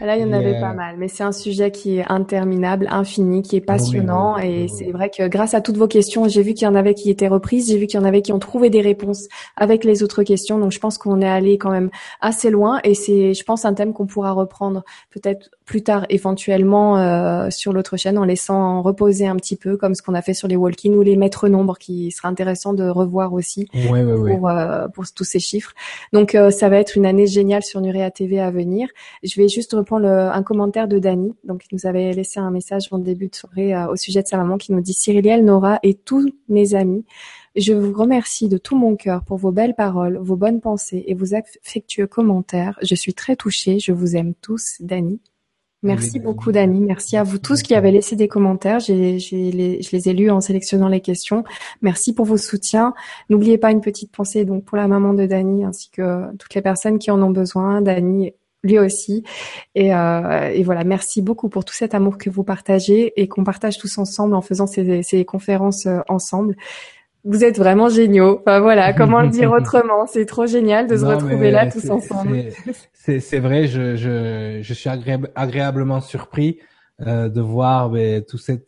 Là, 0.01 0.17
il 0.17 0.21
y 0.21 0.25
en 0.25 0.33
avait 0.33 0.59
pas 0.59 0.73
mal, 0.73 0.95
mais 0.97 1.07
c'est 1.07 1.23
un 1.23 1.31
sujet 1.31 1.69
qui 1.69 1.99
est 1.99 2.05
interminable, 2.09 2.87
infini, 2.89 3.43
qui 3.43 3.55
est 3.55 3.61
passionnant, 3.61 4.37
et 4.39 4.67
c'est 4.67 4.91
vrai 4.91 5.11
que 5.11 5.27
grâce 5.27 5.53
à 5.53 5.61
toutes 5.61 5.77
vos 5.77 5.87
questions, 5.87 6.27
j'ai 6.27 6.41
vu 6.41 6.55
qu'il 6.55 6.65
y 6.65 6.67
en 6.67 6.73
avait 6.73 6.95
qui 6.95 7.11
étaient 7.11 7.27
reprises, 7.27 7.69
j'ai 7.69 7.77
vu 7.77 7.85
qu'il 7.85 7.99
y 7.99 8.03
en 8.03 8.05
avait 8.05 8.23
qui 8.23 8.33
ont 8.33 8.39
trouvé 8.39 8.71
des 8.71 8.81
réponses 8.81 9.27
avec 9.55 9.83
les 9.83 10.01
autres 10.01 10.23
questions, 10.23 10.57
donc 10.57 10.71
je 10.71 10.79
pense 10.79 10.97
qu'on 10.97 11.21
est 11.21 11.29
allé 11.29 11.59
quand 11.59 11.69
même 11.69 11.91
assez 12.19 12.49
loin, 12.49 12.79
et 12.83 12.95
c'est, 12.95 13.35
je 13.35 13.43
pense, 13.43 13.63
un 13.63 13.75
thème 13.75 13.93
qu'on 13.93 14.07
pourra 14.07 14.31
reprendre 14.31 14.83
peut-être 15.11 15.51
plus 15.65 15.83
tard, 15.83 16.05
éventuellement 16.09 16.97
euh, 16.97 17.49
sur 17.49 17.71
l'autre 17.71 17.95
chaîne, 17.95 18.17
en 18.17 18.25
laissant 18.25 18.81
reposer 18.81 19.27
un 19.27 19.37
petit 19.37 19.55
peu, 19.55 19.77
comme 19.77 19.95
ce 19.95 20.01
qu'on 20.01 20.15
a 20.15 20.21
fait 20.21 20.33
sur 20.33 20.49
les 20.49 20.57
walk-in 20.57 20.91
ou 20.91 21.01
les 21.01 21.15
maîtres 21.15 21.47
nombres, 21.47 21.77
qui 21.77 22.11
sera 22.11 22.27
intéressant 22.27 22.73
de 22.73 22.83
revoir 22.89 23.31
aussi 23.31 23.67
pour, 23.71 24.49
euh, 24.49 24.87
pour 24.89 25.05
tous 25.15 25.23
ces 25.23 25.39
chiffres. 25.39 25.73
Donc 26.11 26.35
euh, 26.35 26.51
ça 26.51 26.67
va 26.67 26.77
être 26.77 26.97
une 26.97 27.05
année 27.05 27.25
géniale 27.25 27.63
sur 27.63 27.79
Nurea 27.79 28.11
TV 28.11 28.39
à 28.41 28.51
venir. 28.51 28.89
Je 29.23 29.39
vais 29.39 29.47
juste 29.47 29.73
un 29.97 30.43
commentaire 30.43 30.87
de 30.87 30.99
Dani. 30.99 31.33
Donc, 31.43 31.63
il 31.69 31.75
nous 31.75 31.85
avait 31.85 32.11
laissé 32.11 32.39
un 32.39 32.51
message 32.51 32.87
en 32.91 32.99
début 32.99 33.27
de 33.27 33.35
soirée 33.35 33.75
euh, 33.75 33.87
au 33.87 33.95
sujet 33.95 34.21
de 34.21 34.27
sa 34.27 34.37
maman 34.37 34.57
qui 34.57 34.71
nous 34.71 34.81
dit 34.81 34.93
Cyriliel, 34.93 35.43
Nora 35.43 35.79
et 35.83 35.93
tous 35.93 36.29
mes 36.49 36.75
amis. 36.75 37.05
Je 37.55 37.73
vous 37.73 37.93
remercie 37.93 38.47
de 38.47 38.57
tout 38.57 38.77
mon 38.77 38.95
cœur 38.95 39.23
pour 39.23 39.37
vos 39.37 39.51
belles 39.51 39.75
paroles, 39.75 40.17
vos 40.17 40.37
bonnes 40.37 40.61
pensées 40.61 41.03
et 41.07 41.13
vos 41.13 41.35
affectueux 41.35 42.07
commentaires. 42.07 42.77
Je 42.81 42.95
suis 42.95 43.13
très 43.13 43.35
touchée. 43.35 43.79
Je 43.79 43.91
vous 43.91 44.15
aime 44.15 44.33
tous, 44.35 44.77
Dani. 44.79 45.19
Merci 45.83 46.19
beaucoup, 46.19 46.51
Dani. 46.51 46.79
Merci 46.79 47.17
à 47.17 47.23
vous 47.23 47.39
tous 47.39 47.63
qui 47.63 47.73
avez 47.73 47.89
laissé 47.89 48.15
des 48.15 48.27
commentaires. 48.27 48.79
J'ai, 48.79 49.17
les, 49.17 49.81
je 49.81 49.95
les 49.95 50.09
ai 50.09 50.13
lus 50.13 50.29
en 50.29 50.39
sélectionnant 50.39 50.87
les 50.87 51.01
questions. 51.01 51.43
Merci 51.81 52.13
pour 52.13 52.25
vos 52.25 52.37
soutiens. 52.37 52.93
N'oubliez 53.29 53.57
pas 53.57 53.71
une 53.71 53.81
petite 53.81 54.11
pensée 54.11 54.45
donc 54.45 54.63
pour 54.63 54.77
la 54.77 54.87
maman 54.87 55.13
de 55.13 55.25
Dani 55.25 55.65
ainsi 55.65 55.89
que 55.89 56.35
toutes 56.37 56.53
les 56.53 56.61
personnes 56.61 56.99
qui 56.99 57.09
en 57.09 57.21
ont 57.23 57.31
besoin. 57.31 57.81
Dani 57.81 58.31
lui 58.63 58.79
aussi. 58.79 59.23
Et, 59.75 59.93
euh, 59.93 60.49
et, 60.53 60.63
voilà, 60.63 60.83
merci 60.83 61.21
beaucoup 61.21 61.49
pour 61.49 61.65
tout 61.65 61.73
cet 61.73 61.93
amour 61.95 62.17
que 62.17 62.29
vous 62.29 62.43
partagez 62.43 63.13
et 63.19 63.27
qu'on 63.27 63.43
partage 63.43 63.77
tous 63.77 63.97
ensemble 63.97 64.35
en 64.35 64.41
faisant 64.41 64.67
ces, 64.67 65.03
ces 65.03 65.25
conférences 65.25 65.85
euh, 65.85 65.99
ensemble. 66.07 66.55
Vous 67.23 67.43
êtes 67.43 67.57
vraiment 67.57 67.89
géniaux. 67.89 68.39
Enfin 68.41 68.59
voilà, 68.59 68.93
comment 68.93 69.21
le 69.21 69.29
dire 69.29 69.51
autrement? 69.57 70.07
C'est 70.07 70.25
trop 70.25 70.47
génial 70.47 70.87
de 70.87 70.97
se 70.97 71.05
retrouver 71.05 71.51
là 71.51 71.69
tous 71.69 71.89
ensemble. 71.89 72.45
C'est 72.93 73.39
vrai, 73.39 73.67
je, 73.67 73.95
je, 73.95 74.59
je 74.61 74.73
suis 74.73 74.89
agréablement 74.89 76.01
surpris 76.01 76.59
euh, 77.01 77.29
de 77.29 77.41
voir 77.41 77.89
ben, 77.89 78.23
tout 78.23 78.37
cette 78.37 78.65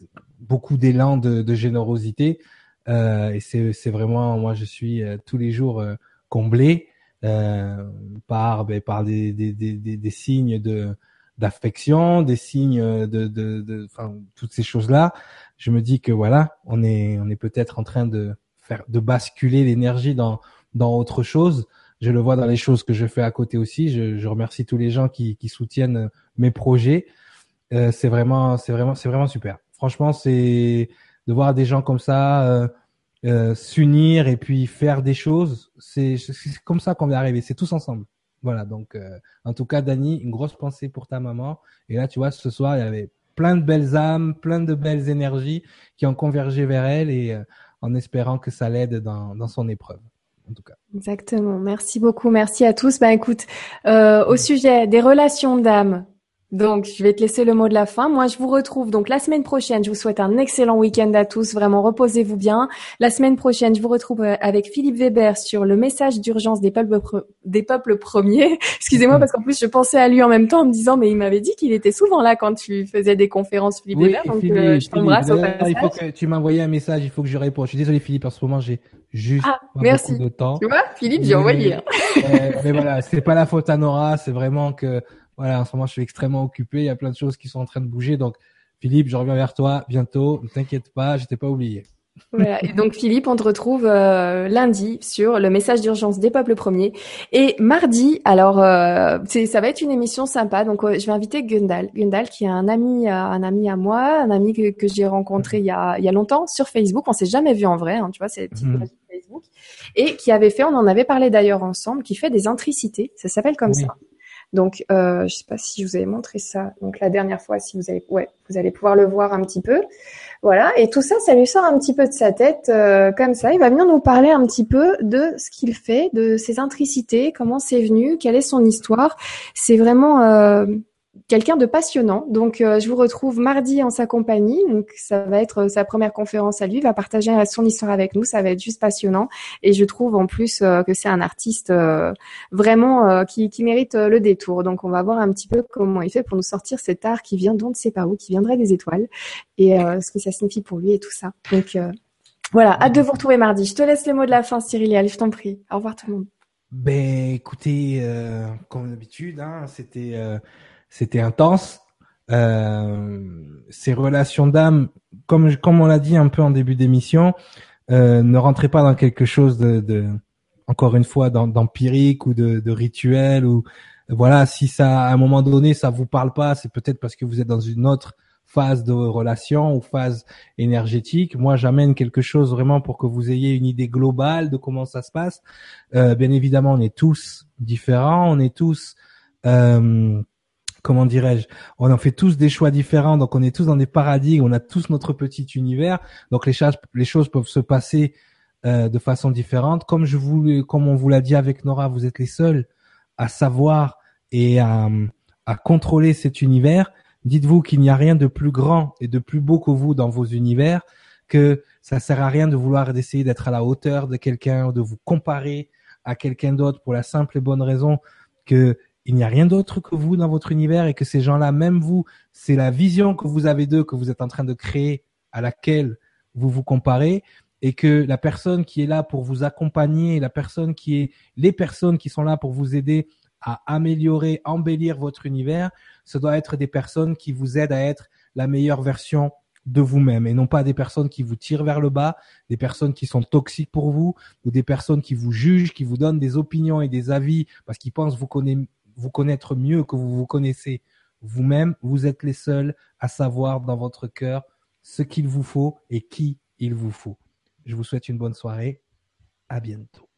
beaucoup 0.48 0.78
d'élan 0.78 1.18
de, 1.18 1.42
de, 1.42 1.56
générosité. 1.56 2.40
Euh, 2.88 3.32
et 3.32 3.40
c'est 3.40 3.90
vraiment, 3.90 4.38
moi, 4.38 4.54
je 4.54 4.66
suis 4.66 5.04
euh, 5.04 5.18
tous 5.26 5.38
les 5.38 5.52
jours 5.52 5.80
euh, 5.80 5.96
comblé 6.30 6.90
euh, 7.24 7.90
par 8.28 8.66
ben, 8.66 8.82
par 8.82 9.04
des, 9.04 9.34
des, 9.34 9.54
des, 9.54 9.74
des, 9.76 10.10
signes 10.12 10.60
de 10.60 10.96
d'affection, 11.38 12.22
des 12.22 12.36
signes 12.36 12.82
de, 12.82 13.28
de, 13.28 13.62
de, 13.62 13.88
toutes 14.36 14.54
ces 14.54 14.64
choses-là. 14.64 15.14
Je 15.58 15.72
me 15.72 15.82
dis 15.82 16.00
que 16.02 16.12
voilà, 16.12 16.58
on 16.66 16.84
est 16.84 17.20
on 17.20 17.30
est 17.30 17.36
peut-être 17.36 17.80
en 17.80 17.84
train 17.84 18.06
de 18.06 18.36
faire 18.58 18.84
de 18.88 19.00
basculer 19.00 19.64
l'énergie 19.64 20.16
dans 20.16 20.42
dans 20.74 20.96
autre 20.96 21.24
chose. 21.24 21.68
Je 22.02 22.12
le 22.12 22.20
vois 22.20 22.36
dans 22.36 22.46
les 22.46 22.58
choses 22.58 22.84
que 22.84 22.94
je 22.94 23.08
fais 23.08 23.22
à 23.22 23.32
côté 23.32 23.58
aussi. 23.58 23.90
Je, 23.90 24.18
je 24.18 24.28
remercie 24.28 24.66
tous 24.66 24.78
les 24.78 24.90
gens 24.92 25.08
qui, 25.08 25.38
qui 25.38 25.48
soutiennent 25.48 26.10
mes 26.38 26.52
projets. 26.52 27.06
Euh, 27.72 27.92
c'est 27.92 28.10
vraiment, 28.10 28.58
c'est 28.58 28.72
vraiment, 28.72 28.94
c'est 28.96 29.10
vraiment 29.10 29.28
super. 29.28 29.58
Franchement, 29.72 30.14
c'est 30.14 30.90
de 31.28 31.34
voir 31.34 31.54
des 31.54 31.66
gens 31.66 31.82
comme 31.82 32.00
ça 32.00 32.44
euh, 32.44 32.68
euh, 33.26 33.56
s'unir 33.56 34.28
et 34.28 34.38
puis 34.38 34.68
faire 34.68 35.02
des 35.02 35.14
choses. 35.14 35.72
C'est 35.80 36.18
comme 36.64 36.80
ça 36.80 36.96
qu'on 36.96 37.08
va 37.08 37.20
arriver. 37.20 37.42
C'est 37.42 37.56
tous 37.56 37.72
ensemble. 37.74 38.06
Voilà. 38.42 38.66
Donc, 38.66 38.96
euh, 38.96 39.18
en 39.46 39.54
tout 39.54 39.66
cas, 39.66 39.82
Dani, 39.82 40.18
une 40.18 40.32
grosse 40.32 40.56
pensée 40.56 40.90
pour 40.90 41.08
ta 41.08 41.20
maman. 41.20 41.60
Et 41.90 41.96
là, 41.96 42.08
tu 42.08 42.20
vois, 42.20 42.32
ce 42.32 42.50
soir, 42.50 42.78
il 42.78 42.80
y 42.80 42.84
avait 42.84 43.10
plein 43.36 43.56
de 43.56 43.62
belles 43.62 43.96
âmes, 43.96 44.36
plein 44.36 44.60
de 44.60 44.76
belles 44.76 45.10
énergies 45.10 45.64
qui 45.98 46.06
ont 46.06 46.14
convergé 46.14 46.66
vers 46.66 46.86
elle 46.86 47.10
et 47.10 47.32
euh, 47.32 47.44
en 47.82 47.96
espérant 47.96 48.38
que 48.38 48.52
ça 48.52 48.70
l'aide 48.70 48.96
dans, 48.96 49.36
dans 49.36 49.48
son 49.48 49.68
épreuve. 49.70 50.00
En 50.50 50.54
tout 50.54 50.64
cas. 50.64 50.76
Exactement. 50.96 51.58
Merci 51.58 52.00
beaucoup. 52.00 52.30
Merci 52.30 52.66
à 52.66 52.74
tous. 52.74 53.00
Ben 53.00 53.10
écoute, 53.10 53.46
euh, 53.86 54.26
au 54.26 54.36
sujet 54.36 54.88
des 54.88 55.00
relations 55.00 55.58
d'âme, 55.58 56.06
donc, 56.54 56.86
je 56.86 57.02
vais 57.02 57.14
te 57.14 57.20
laisser 57.20 57.46
le 57.46 57.56
mot 57.56 57.68
de 57.68 57.74
la 57.74 57.88
fin. 57.88 58.10
Moi, 58.10 58.28
je 58.28 58.38
vous 58.38 58.48
retrouve 58.48 58.92
donc 58.92 59.10
la 59.10 59.18
semaine 59.18 59.42
prochaine. 59.42 59.84
Je 59.84 59.90
vous 59.90 59.96
souhaite 59.96 60.20
un 60.20 60.38
excellent 60.38 60.78
week-end 60.78 61.12
à 61.16 61.26
tous. 61.26 61.56
Vraiment, 61.56 61.82
reposez-vous 61.82 62.38
bien. 62.38 62.70
La 63.00 63.10
semaine 63.10 63.36
prochaine, 63.38 63.74
je 63.74 63.82
vous 63.82 63.88
retrouve 63.88 64.22
euh, 64.22 64.36
avec 64.40 64.68
Philippe 64.72 64.98
Weber 64.98 65.36
sur 65.36 65.66
le 65.66 65.76
message 65.76 66.22
d'urgence 66.22 66.62
des 66.62 66.70
peuples, 66.70 67.00
des 67.44 67.64
peuples 67.64 67.98
premiers. 67.98 68.60
Excusez-moi, 68.76 69.18
parce 69.18 69.32
qu'en 69.32 69.42
plus, 69.42 69.60
je 69.60 69.66
pensais 69.66 69.98
à 69.98 70.08
lui 70.08 70.22
en 70.22 70.30
même 70.30 70.48
temps 70.48 70.62
en 70.62 70.66
me 70.66 70.72
disant, 70.72 70.96
mais 70.96 71.10
il 71.10 71.18
m'avait 71.18 71.42
dit 71.42 71.56
qu'il 71.58 71.72
était 71.72 71.92
souvent 71.92 72.22
là 72.22 72.36
quand 72.36 72.54
tu 72.54 72.86
faisais 72.86 73.16
des 73.16 73.30
conférences, 73.30 73.82
Philippe 73.82 74.02
Weber. 74.02 74.22
Donc, 74.28 74.44
euh, 74.44 74.80
je 74.80 74.90
t'embrasse 74.90 75.32
au 75.32 75.38
passage. 75.38 75.68
Il 75.70 75.78
faut 75.80 75.90
que 75.90 76.12
tu 76.12 76.32
envoyé 76.32 76.62
un 76.62 76.68
message. 76.68 77.04
Il 77.04 77.10
faut 77.10 77.24
que 77.24 77.30
je 77.30 77.38
réponde. 77.40 77.66
Je 77.66 77.70
suis 77.70 77.80
désolé, 77.80 77.98
Philippe. 77.98 78.26
En 78.26 78.30
ce 78.30 78.46
moment, 78.46 78.60
j'ai 78.60 78.80
juste 79.12 79.48
ah, 79.48 79.60
merci. 79.76 80.12
beaucoup 80.12 80.26
de 80.26 80.30
temps. 80.30 80.60
Tu 80.60 80.68
vois, 80.68 80.84
Philippe, 80.98 81.24
j'ai 81.24 81.34
envoyé. 81.34 81.74
Hein. 81.74 81.82
mais 82.64 82.72
voilà, 82.72 83.02
c'est 83.02 83.22
pas 83.22 83.34
la 83.34 83.48
faute 83.48 83.72
à 83.72 83.78
Nora. 83.78 84.18
C'est 84.18 84.32
vraiment 84.32 84.72
que 84.72 85.02
voilà, 85.38 85.62
en 85.62 85.66
ce 85.66 85.76
moment, 85.76 85.86
je 85.86 85.94
suis 85.94 86.02
extrêmement 86.02 86.44
occupé. 86.44 86.80
Il 86.80 86.86
y 86.86 86.90
a 86.90 86.96
plein 86.96 87.12
de 87.12 87.16
choses 87.16 87.38
qui 87.38 87.48
sont 87.48 87.60
en 87.60 87.66
train 87.66 87.82
de 87.82 87.88
bouger. 87.88 88.18
Donc, 88.18 88.36
Philippe, 88.80 89.08
je 89.08 89.16
reviens 89.16 89.36
vers 89.36 89.54
toi 89.54 89.86
bientôt. 89.88 90.40
Ne 90.44 90.50
t'inquiète 90.50 90.94
pas, 90.94 91.18
je 91.18 91.26
t'ai 91.26 91.38
pas 91.38 91.48
oublié. 91.48 91.84
Voilà. 92.32 92.64
Et 92.64 92.74
donc 92.74 92.94
Philippe, 92.94 93.28
on 93.28 93.36
te 93.36 93.44
retrouve 93.44 93.86
euh, 93.86 94.48
lundi 94.48 95.00
sur 95.02 95.40
le 95.40 95.50
message 95.50 95.82
d'urgence 95.82 96.20
des 96.20 96.30
peuples 96.30 96.54
premiers 96.54 96.94
et 97.32 97.56
mardi. 97.60 98.22
Alors 98.24 98.60
euh, 98.60 99.18
ça 99.26 99.62
va 99.62 99.70
être 99.70 99.82
une 99.82 99.90
émission 99.90 100.26
sympa. 100.26 100.64
Donc 100.64 100.84
euh, 100.84 101.00
je 101.00 101.06
vais 101.08 101.12
inviter 101.12 101.44
Gundal, 101.44 101.90
Gundal 101.96 102.30
qui 102.30 102.46
est 102.46 102.50
un 102.50 102.68
ami, 102.68 103.10
un 103.10 103.42
ami 103.42 103.70
à 103.70 103.76
moi, 103.76 104.22
un 104.22 104.30
ami 104.30 104.54
que, 104.54 104.70
que 104.72 104.88
j'ai 104.88 105.08
rencontré 105.08 105.58
il 105.58 105.66
y 105.66 105.72
a 105.72 105.98
il 105.98 106.06
y 106.06 106.08
a 106.08 106.12
longtemps 106.12 106.46
sur 106.46 106.68
Facebook. 106.68 107.08
On 107.08 107.14
s'est 107.14 107.26
jamais 107.26 107.54
vu 107.54 107.66
en 107.66 107.78
vrai, 107.78 107.96
hein, 107.96 108.10
tu 108.12 108.20
vois, 108.20 108.30
c'est 108.30 108.48
petite 108.48 108.68
mmh. 108.68 108.86
Facebook 109.12 109.44
et 109.96 110.16
qui 110.16 110.32
avait 110.32 110.50
fait, 110.50 110.64
on 110.64 110.76
en 110.76 110.88
avait 110.88 111.06
parlé 111.06 111.30
d'ailleurs 111.30 111.64
ensemble, 111.64 112.04
qui 112.04 112.16
fait 112.16 112.30
des 112.30 112.48
intricités. 112.48 113.12
Ça 113.16 113.28
s'appelle 113.28 113.58
comme 113.58 113.74
ça. 113.74 113.96
Donc, 114.54 114.86
euh, 114.92 115.28
je 115.28 115.36
sais 115.36 115.46
pas 115.48 115.58
si 115.58 115.82
je 115.82 115.88
vous 115.88 115.96
avais 115.96 116.06
montré 116.06 116.38
ça. 116.40 116.74
Donc 116.82 117.00
la 117.00 117.10
dernière 117.10 117.42
fois, 117.42 117.60
si 117.60 117.76
vous 117.76 117.90
avez, 117.90 118.06
ouais, 118.10 118.30
vous 118.50 118.58
allez 118.58 118.72
pouvoir 118.72 118.96
le 118.96 119.06
voir 119.06 119.34
un 119.34 119.42
petit 119.42 119.62
peu. 119.62 119.82
Voilà. 120.44 120.72
Et 120.78 120.90
tout 120.90 121.02
ça, 121.02 121.16
ça 121.26 121.34
lui 121.34 121.48
sort 121.48 121.64
un 121.66 121.78
petit 121.80 121.96
peu 121.96 122.08
de 122.08 122.14
sa 122.14 122.32
tête 122.32 122.70
euh, 122.70 123.12
comme 123.12 123.34
ça. 123.34 123.52
Il 123.54 123.60
va 123.60 123.70
venir 123.70 123.86
nous 123.86 124.00
parler 124.00 124.30
un 124.30 124.46
petit 124.46 124.66
peu 124.66 124.96
de 125.02 125.34
ce 125.38 125.50
qu'il 125.50 125.76
fait, 125.76 126.10
de 126.14 126.38
ses 126.38 126.60
intricités, 126.60 127.32
comment 127.32 127.60
c'est 127.60 127.82
venu, 127.82 128.18
quelle 128.18 128.36
est 128.36 128.42
son 128.42 128.64
histoire. 128.64 129.18
C'est 129.56 129.78
vraiment 129.78 130.22
euh, 130.22 130.66
quelqu'un 131.28 131.58
de 131.58 131.66
passionnant. 131.66 132.26
Donc, 132.30 132.62
euh, 132.62 132.80
je 132.80 132.90
vous 132.90 132.96
retrouve 132.96 133.40
mardi 133.40 133.84
en 133.84 133.90
sa 133.90 134.08
compagnie. 134.08 134.64
Donc, 134.70 134.90
ça 134.96 135.24
va 135.24 135.42
être 135.42 135.68
sa 135.68 135.86
première 135.86 136.12
conférence 136.12 136.62
à 136.62 136.68
lui. 136.68 136.78
Il 136.78 136.84
va 136.84 136.94
partager 136.94 137.32
son 137.46 137.66
histoire 137.66 137.92
avec 137.92 138.16
nous. 138.16 138.24
Ça 138.24 138.42
va 138.42 138.50
être 138.52 138.60
juste 138.60 138.82
passionnant. 138.82 139.30
Et 139.62 139.74
je 139.74 139.86
trouve 139.86 140.16
en 140.16 140.26
plus 140.26 140.62
euh, 140.62 140.84
que 140.84 140.94
c'est 140.94 141.10
un 141.10 141.22
artiste 141.22 141.70
euh, 141.70 142.14
vraiment 142.52 143.26
qui, 143.26 143.50
qui, 143.50 143.64
mérite 143.64 143.96
le 143.96 144.20
détour. 144.20 144.64
Donc, 144.64 144.84
on 144.84 144.90
va 144.90 145.04
voir 145.04 145.20
un 145.20 145.32
petit 145.32 145.48
peu 145.48 145.64
comment 145.64 146.02
il 146.02 146.10
fait 146.10 146.24
pour 146.24 146.36
nous 146.36 146.44
sortir 146.44 146.80
cet 146.80 147.06
art 147.06 147.22
qui 147.22 147.38
vient 147.38 147.54
d'on 147.54 147.70
ne 147.70 147.76
sait 147.76 147.92
pas 147.92 148.06
où, 148.08 148.16
qui 148.16 148.32
viendrait 148.32 148.58
des 148.58 148.74
étoiles, 148.74 149.08
et 149.58 149.78
ce 149.78 150.12
que 150.12 150.20
ça 150.20 150.32
signifie 150.32 150.62
pour 150.62 150.80
lui 150.80 150.94
et 150.94 151.00
tout 151.00 151.12
ça. 151.12 151.32
Donc, 151.52 151.78
voilà, 152.52 152.78
hâte 152.82 152.96
de 152.96 153.02
vous 153.02 153.12
retrouver 153.12 153.38
mardi. 153.38 153.66
Je 153.66 153.74
te 153.74 153.84
laisse 153.84 154.06
les 154.06 154.14
mots 154.14 154.26
de 154.26 154.32
la 154.32 154.44
fin, 154.44 154.60
Cyril, 154.60 155.08
je 155.08 155.18
t'en 155.18 155.30
prie. 155.30 155.60
Au 155.72 155.78
revoir 155.78 155.96
tout 155.96 156.08
le 156.08 156.14
monde. 156.14 156.26
Ben, 156.72 157.34
écoutez, 157.34 158.04
comme 158.70 158.90
d'habitude, 158.90 159.40
hein, 159.40 159.66
c'était 159.68 160.40
c'était 160.94 161.22
intense. 161.22 161.80
Euh, 162.30 163.20
ces 163.72 163.96
relations 163.96 164.46
d'âme, 164.46 164.90
comme 165.26 165.56
comme 165.58 165.82
on 165.82 165.88
l'a 165.88 165.98
dit 165.98 166.16
un 166.18 166.28
peu 166.28 166.44
en 166.44 166.52
début 166.52 166.76
d'émission, 166.76 167.34
euh, 167.90 168.22
ne 168.22 168.38
rentrez 168.38 168.70
pas 168.70 168.84
dans 168.84 168.94
quelque 168.94 169.26
chose 169.26 169.58
de, 169.58 169.80
de 169.80 170.06
encore 170.68 170.96
une 170.96 171.04
fois 171.04 171.32
d'empirique 171.32 172.28
ou 172.28 172.36
de, 172.36 172.60
de, 172.60 172.72
rituel 172.72 173.44
ou 173.44 173.64
voilà 174.08 174.46
si 174.46 174.68
ça 174.68 175.06
à 175.06 175.12
un 175.12 175.18
moment 175.18 175.42
donné 175.42 175.74
ça 175.74 175.90
vous 175.90 176.06
parle 176.06 176.32
pas, 176.32 176.54
c'est 176.54 176.72
peut-être 176.72 177.00
parce 177.00 177.16
que 177.16 177.26
vous 177.26 177.42
êtes 177.42 177.48
dans 177.48 177.60
une 177.60 177.88
autre 177.88 178.14
phase 178.46 178.84
de 178.84 178.94
relation 178.94 179.76
ou 179.76 179.82
phase 179.82 180.26
énergétique. 180.60 181.36
Moi, 181.36 181.56
j'amène 181.56 181.96
quelque 181.96 182.22
chose 182.22 182.52
vraiment 182.52 182.82
pour 182.82 183.00
que 183.00 183.08
vous 183.08 183.32
ayez 183.32 183.56
une 183.56 183.66
idée 183.66 183.88
globale 183.88 184.52
de 184.52 184.58
comment 184.58 184.86
ça 184.86 185.02
se 185.02 185.12
passe. 185.12 185.42
Euh, 185.96 186.14
bien 186.14 186.30
évidemment, 186.30 186.74
on 186.74 186.82
est 186.82 186.96
tous 186.96 187.48
différents, 187.58 188.32
on 188.32 188.40
est 188.40 188.56
tous 188.56 188.96
euh, 189.48 190.22
comment 190.84 191.06
dirais-je, 191.06 191.48
on 191.80 191.92
en 191.92 191.98
fait 191.98 192.12
tous 192.12 192.38
des 192.38 192.50
choix 192.50 192.70
différents, 192.70 193.18
donc 193.18 193.34
on 193.34 193.42
est 193.42 193.56
tous 193.56 193.66
dans 193.66 193.78
des 193.78 193.88
paradigmes, 193.88 194.44
on 194.44 194.52
a 194.52 194.60
tous 194.60 194.90
notre 194.90 195.14
petit 195.14 195.44
univers, 195.56 196.00
donc 196.30 196.46
les 196.46 196.54
choses, 196.54 197.30
peuvent 197.30 197.48
se 197.48 197.62
passer 197.62 198.14
euh, 198.66 198.90
de 198.90 199.00
façon 199.00 199.32
différente. 199.32 199.86
Comme 199.86 200.06
je 200.06 200.18
vous, 200.18 200.64
comme 200.66 200.88
on 200.88 200.96
vous 200.96 201.10
l'a 201.10 201.22
dit 201.22 201.36
avec 201.36 201.66
Nora, 201.66 201.88
vous 201.88 202.06
êtes 202.06 202.20
les 202.20 202.28
seuls 202.28 202.68
à 203.18 203.30
savoir 203.30 203.98
et 204.32 204.60
à, 204.60 204.90
à 205.46 205.56
contrôler 205.56 206.14
cet 206.14 206.42
univers. 206.42 206.92
Dites-vous 207.24 207.62
qu'il 207.62 207.80
n'y 207.80 207.90
a 207.90 207.96
rien 207.96 208.16
de 208.16 208.28
plus 208.28 208.52
grand 208.52 208.96
et 209.00 209.08
de 209.08 209.20
plus 209.20 209.40
beau 209.40 209.60
que 209.60 209.72
vous 209.72 209.96
dans 209.96 210.10
vos 210.10 210.26
univers, 210.26 210.82
que 211.30 211.64
ça 211.82 212.02
sert 212.02 212.22
à 212.22 212.28
rien 212.28 212.50
de 212.50 212.58
vouloir 212.58 212.94
d'essayer 212.94 213.24
d'être 213.24 213.48
à 213.48 213.52
la 213.52 213.64
hauteur 213.64 214.10
de 214.10 214.18
quelqu'un, 214.18 214.72
de 214.72 214.82
vous 214.82 214.98
comparer 215.06 215.70
à 216.04 216.16
quelqu'un 216.16 216.52
d'autre 216.52 216.82
pour 216.82 216.94
la 216.94 217.04
simple 217.04 217.38
et 217.38 217.42
bonne 217.42 217.62
raison 217.62 218.00
que 218.46 218.78
il 219.06 219.16
n'y 219.16 219.24
a 219.24 219.28
rien 219.28 219.46
d'autre 219.46 219.80
que 219.80 219.96
vous 219.96 220.16
dans 220.16 220.30
votre 220.30 220.52
univers 220.52 220.86
et 220.86 220.94
que 220.94 221.06
ces 221.06 221.22
gens-là, 221.22 221.52
même 221.52 221.80
vous, 221.80 222.06
c'est 222.32 222.56
la 222.56 222.72
vision 222.72 223.16
que 223.16 223.28
vous 223.28 223.46
avez 223.46 223.68
d'eux 223.68 223.84
que 223.84 223.96
vous 223.96 224.10
êtes 224.10 224.22
en 224.22 224.28
train 224.28 224.44
de 224.44 224.54
créer 224.54 225.04
à 225.32 225.42
laquelle 225.42 225.98
vous 226.36 226.50
vous 226.50 226.64
comparez 226.64 227.24
et 227.62 227.74
que 227.74 228.06
la 228.08 228.18
personne 228.18 228.66
qui 228.66 228.82
est 228.82 228.88
là 228.88 229.04
pour 229.04 229.24
vous 229.24 229.44
accompagner, 229.44 230.20
la 230.20 230.30
personne 230.30 230.76
qui 230.76 230.98
est, 230.98 231.12
les 231.38 231.52
personnes 231.52 231.98
qui 231.98 232.10
sont 232.10 232.24
là 232.24 232.38
pour 232.38 232.52
vous 232.52 232.76
aider 232.76 233.08
à 233.42 233.62
améliorer, 233.66 234.42
embellir 234.46 234.98
votre 234.98 235.26
univers, 235.26 235.72
ce 236.06 236.18
doit 236.18 236.38
être 236.38 236.56
des 236.56 236.68
personnes 236.68 237.16
qui 237.16 237.32
vous 237.32 237.58
aident 237.58 237.74
à 237.74 237.82
être 237.82 238.10
la 238.36 238.48
meilleure 238.48 238.82
version 238.82 239.32
de 239.66 239.82
vous-même 239.82 240.28
et 240.28 240.34
non 240.34 240.48
pas 240.48 240.64
des 240.64 240.74
personnes 240.74 241.10
qui 241.10 241.24
vous 241.24 241.36
tirent 241.36 241.64
vers 241.64 241.80
le 241.80 241.90
bas, 241.90 242.18
des 242.50 242.58
personnes 242.58 242.94
qui 242.94 243.06
sont 243.06 243.24
toxiques 243.24 243.72
pour 243.72 243.92
vous 243.92 244.16
ou 244.46 244.52
des 244.52 244.64
personnes 244.64 245.02
qui 245.02 245.14
vous 245.14 245.32
jugent, 245.32 245.74
qui 245.74 245.84
vous 245.84 245.98
donnent 245.98 246.20
des 246.20 246.36
opinions 246.36 246.82
et 246.82 246.90
des 246.90 247.12
avis 247.12 247.48
parce 247.66 247.78
qu'ils 247.78 247.94
pensent 247.94 248.18
vous 248.18 248.28
connaître 248.28 248.64
vous 248.96 249.10
connaître 249.10 249.56
mieux 249.56 249.84
que 249.84 249.96
vous 249.96 250.16
vous 250.16 250.26
connaissez 250.26 250.82
vous-même. 251.22 251.76
Vous 251.82 252.06
êtes 252.06 252.24
les 252.24 252.34
seuls 252.34 252.76
à 253.00 253.08
savoir 253.08 253.62
dans 253.62 253.78
votre 253.78 254.08
cœur 254.08 254.44
ce 254.82 255.02
qu'il 255.02 255.28
vous 255.28 255.44
faut 255.44 255.80
et 255.90 256.02
qui 256.02 256.40
il 256.60 256.74
vous 256.74 256.92
faut. 256.92 257.18
Je 257.66 257.76
vous 257.76 257.84
souhaite 257.84 258.10
une 258.10 258.18
bonne 258.18 258.34
soirée. 258.34 258.82
À 259.50 259.60
bientôt. 259.60 260.10